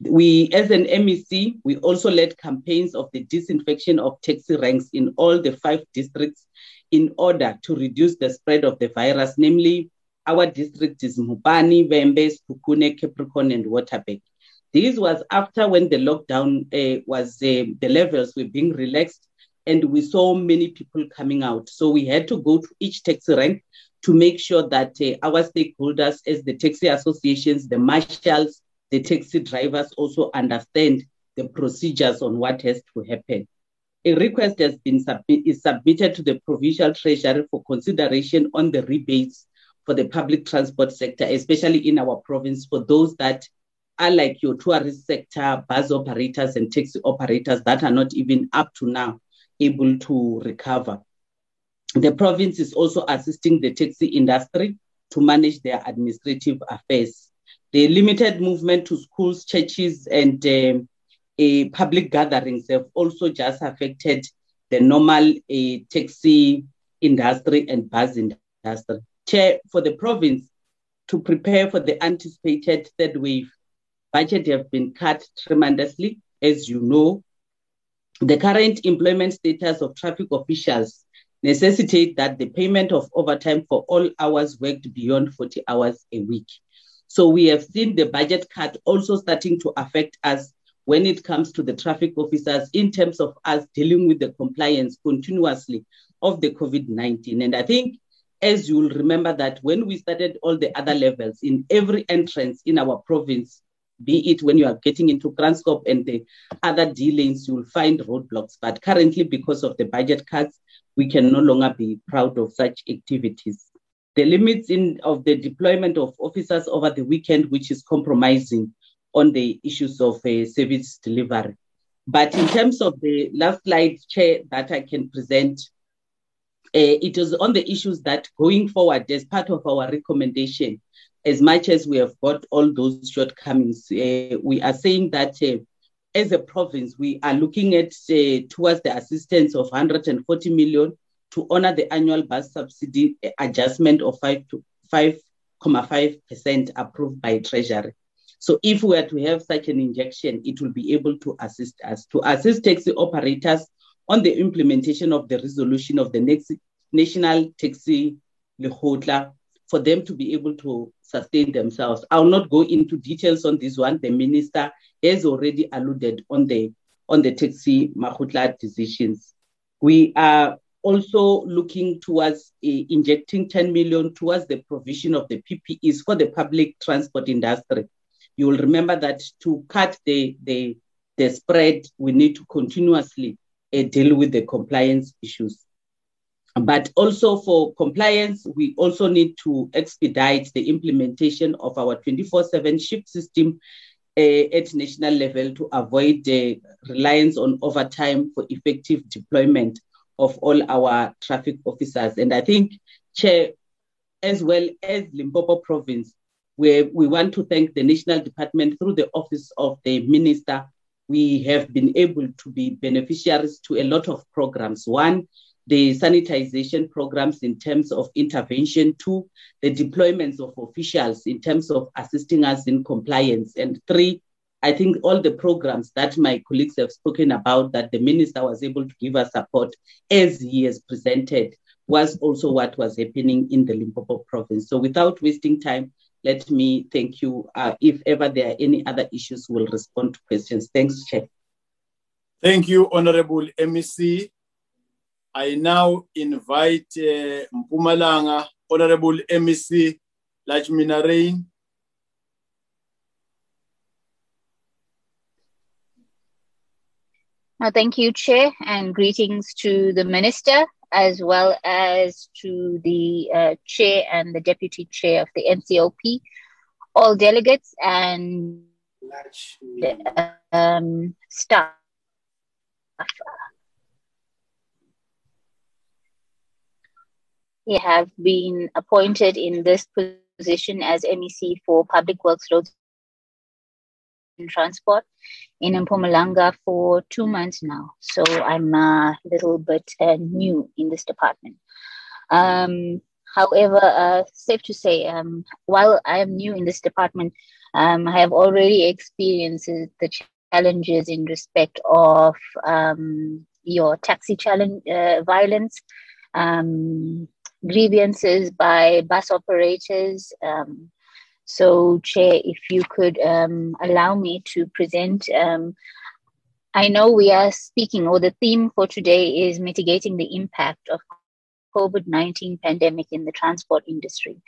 We, 0.00 0.50
as 0.52 0.70
an 0.70 0.84
MEC, 0.84 1.60
we 1.64 1.76
also 1.78 2.10
led 2.10 2.36
campaigns 2.38 2.94
of 2.94 3.08
the 3.12 3.24
disinfection 3.24 3.98
of 3.98 4.20
taxi 4.20 4.56
ranks 4.56 4.90
in 4.92 5.14
all 5.16 5.40
the 5.40 5.52
five 5.56 5.80
districts 5.94 6.46
in 6.90 7.14
order 7.18 7.58
to 7.62 7.74
reduce 7.74 8.16
the 8.16 8.30
spread 8.30 8.64
of 8.64 8.78
the 8.78 8.88
virus, 8.88 9.34
namely 9.38 9.90
our 10.26 10.46
district 10.46 11.02
is 11.04 11.18
Mopani, 11.18 11.88
Vhembe, 11.88 12.30
Sekhukhune, 12.30 12.98
Capricorn, 13.00 13.52
and 13.52 13.66
Waterberg. 13.66 14.20
This 14.72 14.98
was 14.98 15.22
after 15.30 15.68
when 15.68 15.88
the 15.88 15.96
lockdown 15.96 16.66
uh, 16.74 17.00
was, 17.06 17.34
uh, 17.42 17.64
the 17.80 17.88
levels 17.88 18.34
were 18.36 18.44
being 18.44 18.72
relaxed 18.72 19.26
and 19.66 19.84
we 19.84 20.00
saw 20.00 20.34
many 20.34 20.68
people 20.68 21.06
coming 21.16 21.42
out. 21.42 21.68
So 21.68 21.90
we 21.90 22.06
had 22.06 22.28
to 22.28 22.42
go 22.42 22.58
to 22.58 22.68
each 22.78 23.02
taxi 23.02 23.34
rank 23.34 23.64
to 24.02 24.12
make 24.14 24.38
sure 24.38 24.68
that 24.68 24.96
uh, 25.00 25.26
our 25.26 25.42
stakeholders, 25.42 26.18
as 26.26 26.42
the 26.44 26.56
taxi 26.56 26.88
associations, 26.88 27.68
the 27.68 27.78
marshals, 27.78 28.60
the 28.90 29.02
taxi 29.02 29.40
drivers 29.40 29.92
also 29.96 30.30
understand 30.34 31.04
the 31.36 31.48
procedures 31.48 32.22
on 32.22 32.38
what 32.38 32.62
has 32.62 32.82
to 32.94 33.02
happen. 33.08 33.46
A 34.04 34.14
request 34.14 34.60
has 34.60 34.76
been 34.76 35.04
is 35.28 35.62
submitted 35.62 36.14
to 36.14 36.22
the 36.22 36.40
provincial 36.46 36.94
treasury 36.94 37.44
for 37.50 37.64
consideration 37.64 38.48
on 38.54 38.70
the 38.70 38.82
rebates 38.82 39.46
for 39.86 39.94
the 39.94 40.08
public 40.08 40.44
transport 40.44 40.92
sector, 40.92 41.24
especially 41.24 41.88
in 41.88 41.98
our 41.98 42.16
province, 42.16 42.66
for 42.66 42.84
those 42.84 43.14
that 43.16 43.48
are 43.98 44.10
like 44.10 44.42
your 44.42 44.56
tourist 44.56 45.06
sector, 45.06 45.64
bus 45.68 45.90
operators, 45.90 46.56
and 46.56 46.70
taxi 46.70 47.00
operators 47.04 47.62
that 47.62 47.82
are 47.82 47.90
not 47.90 48.12
even 48.12 48.48
up 48.52 48.74
to 48.74 48.86
now 48.86 49.20
able 49.60 49.98
to 49.98 50.40
recover. 50.44 51.00
The 51.94 52.12
province 52.12 52.58
is 52.58 52.74
also 52.74 53.04
assisting 53.08 53.60
the 53.60 53.72
taxi 53.72 54.06
industry 54.06 54.76
to 55.12 55.20
manage 55.20 55.62
their 55.62 55.82
administrative 55.86 56.62
affairs. 56.68 57.30
The 57.72 57.88
limited 57.88 58.40
movement 58.40 58.86
to 58.88 58.98
schools, 58.98 59.44
churches, 59.44 60.06
and 60.06 60.44
um, 60.46 60.88
uh, 61.38 61.68
public 61.72 62.10
gatherings 62.10 62.66
have 62.68 62.86
also 62.92 63.28
just 63.28 63.62
affected 63.62 64.26
the 64.70 64.80
normal 64.80 65.30
uh, 65.30 65.76
taxi 65.90 66.64
industry 67.00 67.66
and 67.68 67.88
bus 67.88 68.16
industry. 68.16 69.00
Chair, 69.26 69.58
for 69.70 69.80
the 69.80 69.92
province 69.92 70.48
to 71.08 71.20
prepare 71.20 71.70
for 71.70 71.80
the 71.80 72.02
anticipated 72.02 72.88
third 72.98 73.16
wave, 73.16 73.50
budget 74.12 74.46
have 74.46 74.70
been 74.70 74.92
cut 74.92 75.24
tremendously, 75.38 76.20
as 76.42 76.68
you 76.68 76.80
know. 76.80 77.22
The 78.20 78.36
current 78.38 78.80
employment 78.84 79.34
status 79.34 79.82
of 79.82 79.94
traffic 79.94 80.28
officials 80.30 81.04
necessitate 81.42 82.16
that 82.16 82.38
the 82.38 82.46
payment 82.46 82.92
of 82.92 83.10
overtime 83.14 83.64
for 83.68 83.84
all 83.88 84.10
hours 84.18 84.58
worked 84.58 84.92
beyond 84.94 85.34
40 85.34 85.62
hours 85.68 86.06
a 86.12 86.22
week. 86.22 86.48
So 87.08 87.28
we 87.28 87.46
have 87.46 87.64
seen 87.64 87.94
the 87.94 88.06
budget 88.06 88.46
cut 88.52 88.76
also 88.84 89.16
starting 89.16 89.60
to 89.60 89.72
affect 89.76 90.18
us 90.24 90.52
when 90.86 91.04
it 91.04 91.24
comes 91.24 91.52
to 91.52 91.62
the 91.62 91.74
traffic 91.74 92.14
officers 92.16 92.70
in 92.72 92.90
terms 92.90 93.20
of 93.20 93.36
us 93.44 93.66
dealing 93.74 94.08
with 94.08 94.20
the 94.20 94.30
compliance 94.30 94.96
continuously 95.04 95.84
of 96.22 96.40
the 96.40 96.50
COVID 96.50 96.88
19. 96.88 97.42
And 97.42 97.54
I 97.54 97.62
think, 97.62 97.96
as 98.42 98.68
you'll 98.68 98.90
remember, 98.90 99.32
that 99.34 99.58
when 99.62 99.86
we 99.86 99.98
started 99.98 100.38
all 100.42 100.56
the 100.58 100.76
other 100.76 100.94
levels 100.94 101.40
in 101.42 101.64
every 101.70 102.04
entrance 102.08 102.62
in 102.66 102.78
our 102.78 102.98
province, 103.06 103.62
be 104.02 104.30
it 104.30 104.42
when 104.42 104.58
you 104.58 104.66
are 104.66 104.78
getting 104.82 105.08
into 105.08 105.32
Transcorp 105.32 105.82
and 105.86 106.04
the 106.04 106.24
other 106.62 106.92
D 106.92 107.12
lanes, 107.12 107.48
you'll 107.48 107.64
find 107.64 108.00
roadblocks. 108.00 108.58
But 108.60 108.82
currently, 108.82 109.24
because 109.24 109.64
of 109.64 109.76
the 109.78 109.84
budget 109.84 110.26
cuts, 110.26 110.60
we 110.96 111.08
can 111.08 111.32
no 111.32 111.40
longer 111.40 111.74
be 111.76 111.98
proud 112.06 112.38
of 112.38 112.52
such 112.52 112.82
activities. 112.88 113.64
The 114.14 114.24
limits 114.24 114.70
in, 114.70 115.00
of 115.02 115.24
the 115.24 115.36
deployment 115.36 115.98
of 115.98 116.14
officers 116.18 116.68
over 116.68 116.90
the 116.90 117.04
weekend, 117.04 117.50
which 117.50 117.70
is 117.70 117.82
compromising 117.82 118.74
on 119.14 119.32
the 119.32 119.60
issues 119.62 120.00
of 120.00 120.16
uh, 120.24 120.46
service 120.46 120.98
delivery. 121.02 121.56
But 122.06 122.34
in 122.34 122.46
terms 122.48 122.80
of 122.80 123.00
the 123.00 123.30
last 123.34 123.64
slide, 123.64 123.98
Chair, 124.08 124.40
that 124.50 124.70
I 124.70 124.82
can 124.82 125.10
present, 125.10 125.60
it 126.78 127.18
is 127.18 127.34
on 127.34 127.52
the 127.52 127.70
issues 127.70 128.02
that 128.02 128.28
going 128.36 128.68
forward, 128.68 129.10
as 129.10 129.24
part 129.24 129.50
of 129.50 129.66
our 129.66 129.90
recommendation, 129.90 130.80
as 131.24 131.42
much 131.42 131.68
as 131.68 131.86
we 131.86 131.96
have 131.96 132.12
got 132.22 132.44
all 132.50 132.72
those 132.72 133.10
shortcomings, 133.10 133.90
uh, 133.90 134.36
we 134.42 134.62
are 134.62 134.72
saying 134.72 135.10
that 135.10 135.36
uh, 135.42 135.58
as 136.14 136.32
a 136.32 136.38
province, 136.38 136.96
we 136.98 137.18
are 137.22 137.34
looking 137.34 137.74
at 137.74 137.92
uh, 138.10 138.46
towards 138.48 138.80
the 138.82 138.96
assistance 138.96 139.54
of 139.54 139.66
140 139.70 140.54
million 140.54 140.96
to 141.32 141.46
honor 141.50 141.74
the 141.74 141.92
annual 141.92 142.22
bus 142.22 142.52
subsidy 142.52 143.16
adjustment 143.38 144.00
of 144.02 144.18
5 144.20 144.44
to 144.48 144.64
5.5% 144.92 146.70
approved 146.76 147.20
by 147.20 147.38
Treasury. 147.38 147.92
So 148.38 148.58
if 148.62 148.82
we 148.82 148.90
were 148.90 149.08
to 149.08 149.16
have 149.24 149.42
such 149.42 149.68
an 149.68 149.80
injection, 149.80 150.42
it 150.44 150.60
will 150.60 150.72
be 150.72 150.92
able 150.92 151.18
to 151.18 151.36
assist 151.40 151.80
us 151.84 152.06
to 152.06 152.20
assist 152.24 152.64
taxi 152.64 152.92
operators 152.92 153.66
on 154.08 154.22
the 154.22 154.32
implementation 154.32 155.12
of 155.12 155.28
the 155.28 155.38
resolution 155.38 155.98
of 155.98 156.12
the 156.12 156.20
next 156.20 156.52
national 156.92 157.52
taxi 157.58 158.16
Lekgotla 158.60 159.32
for 159.68 159.78
them 159.80 160.04
to 160.04 160.14
be 160.14 160.32
able 160.32 160.54
to 160.56 160.92
sustain 161.02 161.52
themselves. 161.52 162.04
I'll 162.10 162.24
not 162.24 162.50
go 162.50 162.62
into 162.62 162.96
details 162.96 163.44
on 163.44 163.58
this 163.58 163.76
one. 163.76 163.98
The 164.00 164.10
minister 164.10 164.70
has 165.02 165.24
already 165.24 165.68
alluded 165.72 166.24
on 166.30 166.46
the 166.46 166.72
on 167.08 167.22
the 167.22 167.34
taxi 167.34 167.88
Makgotla 167.96 168.58
decisions. 168.58 169.34
We 169.80 170.12
are 170.16 170.58
also 170.82 171.44
looking 171.46 172.00
towards 172.00 172.52
uh, 172.64 172.82
injecting 172.88 173.48
10 173.48 173.72
million 173.72 174.14
towards 174.14 174.46
the 174.46 174.58
provision 174.62 175.14
of 175.14 175.28
the 175.28 175.42
PPEs 175.42 176.04
for 176.04 176.14
the 176.14 176.28
public 176.28 176.78
transport 176.80 177.28
industry. 177.28 177.88
You 178.36 178.48
will 178.48 178.58
remember 178.58 178.96
that 178.96 179.22
to 179.40 179.64
cut 179.68 179.98
the, 180.04 180.36
the, 180.42 180.78
the 181.16 181.30
spread, 181.30 181.82
we 181.98 182.12
need 182.12 182.36
to 182.36 182.44
continuously 182.46 183.38
uh, 183.74 183.82
deal 183.82 184.14
with 184.14 184.32
the 184.32 184.42
compliance 184.42 185.12
issues. 185.22 185.65
But 186.60 186.90
also 186.96 187.36
for 187.38 187.74
compliance, 187.74 188.46
we 188.54 188.74
also 188.78 189.08
need 189.08 189.36
to 189.44 189.68
expedite 189.74 190.50
the 190.54 190.68
implementation 190.68 191.54
of 191.60 191.76
our 191.76 191.96
24 191.96 192.44
7 192.44 192.78
shift 192.78 193.08
system 193.08 193.60
uh, 194.16 194.20
at 194.20 194.72
national 194.74 195.14
level 195.14 195.54
to 195.54 195.68
avoid 195.72 196.24
the 196.24 196.60
reliance 196.88 197.36
on 197.36 197.58
overtime 197.60 198.32
for 198.34 198.46
effective 198.48 199.06
deployment 199.10 199.80
of 200.18 200.38
all 200.38 200.62
our 200.70 201.14
traffic 201.20 201.56
officers. 201.66 202.16
And 202.16 202.32
I 202.32 202.40
think, 202.40 202.72
Chair, 203.14 203.50
as 204.22 204.42
well 204.42 204.66
as 204.82 205.04
Limpopo 205.12 205.56
province, 205.56 206.14
where 206.56 206.86
we 206.92 207.06
want 207.06 207.34
to 207.34 207.44
thank 207.44 207.74
the 207.74 207.82
National 207.82 208.20
Department 208.20 208.78
through 208.78 208.94
the 208.94 209.10
Office 209.12 209.52
of 209.58 209.78
the 209.84 210.06
Minister. 210.06 210.64
We 211.08 211.42
have 211.44 211.72
been 211.72 211.92
able 211.96 212.28
to 212.28 212.50
be 212.50 212.70
beneficiaries 212.70 213.60
to 213.66 213.76
a 213.76 213.84
lot 213.84 214.08
of 214.08 214.24
programs. 214.32 214.88
One, 214.88 215.28
the 215.66 215.98
sanitization 215.98 216.90
programs 216.90 217.42
in 217.42 217.58
terms 217.58 217.90
of 217.92 218.08
intervention. 218.14 218.94
Two, 218.98 219.28
the 219.62 219.74
deployments 219.74 220.40
of 220.40 220.54
officials 220.56 221.26
in 221.26 221.40
terms 221.40 221.70
of 221.70 221.88
assisting 221.96 222.44
us 222.44 222.66
in 222.66 222.84
compliance. 222.84 223.56
And 223.56 223.80
three, 223.88 224.22
I 224.62 224.72
think 224.72 224.98
all 225.02 225.20
the 225.20 225.32
programs 225.32 225.92
that 225.96 226.16
my 226.16 226.42
colleagues 226.46 226.76
have 226.78 226.92
spoken 226.92 227.32
about 227.32 227.72
that 227.72 227.90
the 227.90 227.98
minister 227.98 228.42
was 228.42 228.62
able 228.62 228.88
to 228.88 228.94
give 229.00 229.16
us 229.16 229.32
support 229.32 229.74
as 230.10 230.40
he 230.40 230.64
has 230.64 230.80
presented 230.80 231.54
was 231.86 232.16
also 232.18 232.50
what 232.50 232.76
was 232.78 232.96
happening 232.96 233.48
in 233.50 233.64
the 233.64 233.74
Limpopo 233.74 234.18
province. 234.26 234.68
So 234.68 234.78
without 234.78 235.22
wasting 235.22 235.60
time, 235.60 235.92
let 236.24 236.50
me 236.50 236.86
thank 236.92 237.22
you. 237.22 237.48
Uh, 237.54 237.74
if 237.80 238.02
ever 238.06 238.28
there 238.28 238.50
are 238.50 238.56
any 238.58 238.84
other 238.86 239.08
issues, 239.12 239.46
we'll 239.48 239.66
respond 239.66 240.14
to 240.14 240.20
questions. 240.26 240.68
Thanks, 240.74 241.04
Chair. 241.04 241.28
Thank 242.42 242.68
you, 242.68 242.88
Honorable 242.90 243.46
MEC. 243.58 244.30
I 245.36 245.54
now 245.54 246.06
invite 246.14 246.86
uh, 246.96 247.44
Mpumalanga, 247.52 248.46
Honorable 248.70 249.18
MEC 249.30 250.00
Lachmina 250.48 251.04
Rain. 251.04 251.44
Uh, 257.62 257.70
thank 257.70 257.98
you, 257.98 258.14
Chair, 258.14 258.50
and 258.64 258.94
greetings 258.94 259.52
to 259.58 259.92
the 259.92 260.04
Minister 260.04 260.64
as 260.90 261.20
well 261.22 261.54
as 261.64 262.30
to 262.40 262.80
the 262.82 263.28
uh, 263.34 263.54
Chair 263.66 264.04
and 264.10 264.34
the 264.34 264.40
Deputy 264.40 264.88
Chair 264.90 265.20
of 265.20 265.28
the 265.34 265.44
NCOP, 265.50 266.20
all 266.94 267.14
delegates 267.14 267.74
and 267.82 268.64
um, 270.50 271.14
staff. 271.28 271.72
He 277.66 277.76
have 277.78 278.10
been 278.22 278.70
appointed 278.74 279.36
in 279.36 279.64
this 279.64 279.86
position 280.38 280.82
as 280.82 281.02
MEC 281.02 281.60
for 281.66 281.84
Public 281.84 282.22
Works, 282.24 282.46
Roads 282.50 282.72
and 284.38 284.48
Transport 284.48 285.04
in 285.60 285.74
Mpumalanga 285.74 286.54
for 286.64 287.02
two 287.10 287.26
months 287.26 287.62
now. 287.62 287.90
So 288.00 288.22
I'm 288.24 288.72
a 288.74 289.18
little 289.24 289.58
bit 289.58 289.90
uh, 290.00 290.16
new 290.18 290.70
in 290.76 290.90
this 290.90 291.04
department. 291.04 291.56
Um, 292.30 293.00
however, 293.34 293.80
uh, 293.82 294.22
safe 294.32 294.62
to 294.62 294.74
say, 294.74 295.06
um, 295.06 295.44
while 295.66 296.00
I 296.04 296.18
am 296.18 296.36
new 296.36 296.54
in 296.54 296.64
this 296.64 296.80
department, 296.80 297.32
um, 297.74 298.06
I 298.08 298.20
have 298.20 298.32
already 298.32 298.86
experienced 298.88 299.66
the 299.66 300.10
challenges 300.52 301.08
in 301.08 301.24
respect 301.24 301.80
of 301.84 302.36
um, 302.64 303.46
your 303.64 303.96
taxi 303.96 304.36
challenge 304.36 304.82
uh, 304.88 305.22
violence, 305.22 305.80
um, 306.34 307.28
grievances 307.66 308.50
by 308.50 309.02
bus 309.02 309.30
operators. 309.30 310.32
Um, 310.42 310.90
so, 311.44 312.00
Chair, 312.02 312.40
if 312.44 312.58
you 312.70 312.82
could 312.88 313.18
um, 313.20 313.76
allow 313.82 314.14
me 314.14 314.42
to 314.54 314.66
present. 314.74 315.28
Um, 315.28 315.74
I 316.74 316.88
know 316.88 317.10
we 317.10 317.30
are 317.30 317.52
speaking, 317.52 318.06
or 318.06 318.20
the 318.20 318.34
theme 318.38 318.70
for 318.74 318.86
today 318.86 319.48
is 319.48 319.58
mitigating 319.58 320.16
the 320.16 320.34
impact 320.36 320.88
of 320.90 321.00
COVID-19 321.74 322.60
pandemic 322.60 323.06
in 323.12 323.24
the 323.24 323.32
transport 323.32 323.84
industry. 323.88 324.42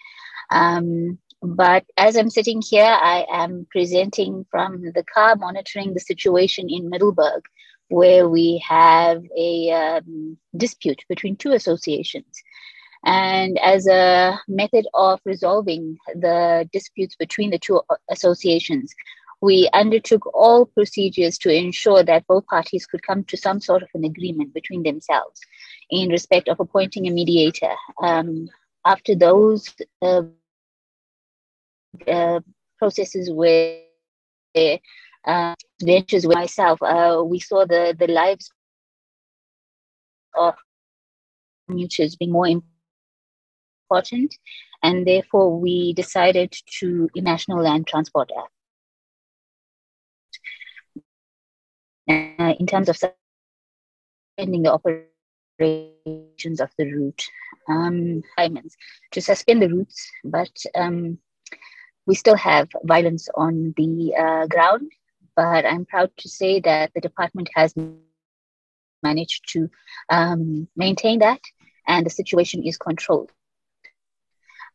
Um, 0.50 1.18
but 1.40 1.84
as 1.96 2.16
I'm 2.16 2.30
sitting 2.30 2.60
here, 2.60 2.84
I 2.84 3.24
am 3.30 3.66
presenting 3.70 4.44
from 4.50 4.82
the 4.94 5.04
car 5.04 5.36
monitoring 5.36 5.94
the 5.94 6.00
situation 6.00 6.68
in 6.68 6.90
Middelburg, 6.90 7.42
where 7.88 8.28
we 8.28 8.62
have 8.66 9.22
a 9.36 9.70
um, 9.70 10.36
dispute 10.56 11.02
between 11.08 11.36
two 11.36 11.52
associations. 11.52 12.42
And 13.04 13.58
as 13.58 13.86
a 13.86 14.38
method 14.48 14.86
of 14.94 15.20
resolving 15.24 15.98
the 16.14 16.68
disputes 16.72 17.16
between 17.16 17.50
the 17.50 17.58
two 17.58 17.80
associations, 18.10 18.94
we 19.40 19.68
undertook 19.72 20.26
all 20.34 20.66
procedures 20.66 21.38
to 21.38 21.54
ensure 21.54 22.02
that 22.02 22.26
both 22.26 22.44
parties 22.46 22.86
could 22.86 23.02
come 23.02 23.22
to 23.24 23.36
some 23.36 23.60
sort 23.60 23.82
of 23.82 23.88
an 23.94 24.04
agreement 24.04 24.52
between 24.52 24.82
themselves 24.82 25.40
in 25.90 26.08
respect 26.08 26.48
of 26.48 26.58
appointing 26.58 27.06
a 27.06 27.10
mediator. 27.10 27.74
Um, 28.02 28.48
after 28.84 29.14
those 29.14 29.72
uh, 30.02 30.22
uh, 32.06 32.40
processes 32.78 33.30
were 33.30 33.78
uh, 34.56 35.54
ventures 35.80 36.26
with 36.26 36.36
myself, 36.36 36.82
uh, 36.82 37.22
we 37.24 37.38
saw 37.38 37.64
the, 37.64 37.94
the 37.96 38.08
lives 38.08 38.50
of 40.34 40.54
commuters 41.68 42.16
being 42.16 42.32
more 42.32 42.48
important 42.48 42.77
important, 43.88 44.36
and 44.82 45.06
therefore 45.06 45.58
we 45.58 45.92
decided 45.94 46.52
to 46.78 47.08
National 47.16 47.62
Land 47.62 47.86
Transport 47.86 48.30
Act. 48.38 48.52
Uh, 52.10 52.54
in 52.58 52.66
terms 52.66 52.88
of 52.88 52.96
suspending 52.96 54.62
the 54.62 54.72
operations 54.72 56.60
of 56.60 56.70
the 56.78 56.86
route, 56.86 57.22
um, 57.68 58.22
to 59.10 59.20
suspend 59.20 59.62
the 59.62 59.68
routes, 59.68 60.10
but 60.24 60.50
um, 60.74 61.18
we 62.06 62.14
still 62.14 62.36
have 62.36 62.68
violence 62.84 63.28
on 63.34 63.74
the 63.76 64.14
uh, 64.18 64.46
ground. 64.46 64.90
But 65.36 65.64
I'm 65.66 65.84
proud 65.84 66.10
to 66.18 66.28
say 66.28 66.60
that 66.60 66.92
the 66.94 67.00
department 67.00 67.48
has 67.54 67.74
managed 69.02 69.48
to 69.52 69.68
um, 70.08 70.68
maintain 70.76 71.18
that, 71.20 71.40
and 71.86 72.06
the 72.06 72.10
situation 72.10 72.62
is 72.64 72.76
controlled. 72.78 73.30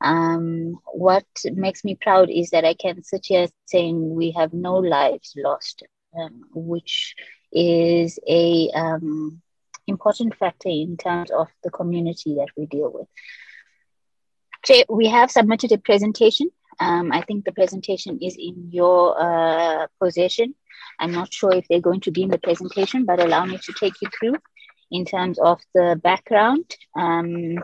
Um, 0.03 0.79
what 0.91 1.25
makes 1.45 1.83
me 1.85 1.95
proud 1.95 2.29
is 2.29 2.49
that 2.49 2.65
I 2.65 2.73
can 2.73 3.03
sit 3.03 3.25
here 3.25 3.47
saying 3.65 4.13
we 4.13 4.31
have 4.31 4.53
no 4.53 4.75
lives 4.75 5.33
lost, 5.37 5.83
um, 6.19 6.43
which 6.53 7.15
is 7.53 8.19
a 8.27 8.69
um, 8.75 9.41
important 9.87 10.35
factor 10.35 10.69
in 10.69 10.97
terms 10.97 11.31
of 11.31 11.47
the 11.63 11.71
community 11.71 12.35
that 12.35 12.49
we 12.57 12.65
deal 12.65 12.91
with. 12.91 13.07
Okay, 14.65 14.83
we 14.89 15.07
have 15.07 15.31
submitted 15.31 15.71
a 15.71 15.77
presentation. 15.77 16.49
Um, 16.79 17.11
I 17.11 17.21
think 17.21 17.45
the 17.45 17.51
presentation 17.51 18.19
is 18.21 18.35
in 18.37 18.69
your 18.71 19.15
uh, 19.19 19.87
possession. 20.01 20.53
I'm 20.99 21.11
not 21.11 21.33
sure 21.33 21.53
if 21.53 21.65
they're 21.69 21.79
going 21.79 22.01
to 22.01 22.11
be 22.11 22.23
in 22.23 22.29
the 22.29 22.37
presentation, 22.37 23.05
but 23.05 23.19
allow 23.21 23.45
me 23.45 23.57
to 23.57 23.73
take 23.73 23.93
you 24.01 24.09
through 24.17 24.35
in 24.91 25.05
terms 25.05 25.39
of 25.39 25.61
the 25.73 25.99
background. 26.03 26.75
Um, 26.95 27.63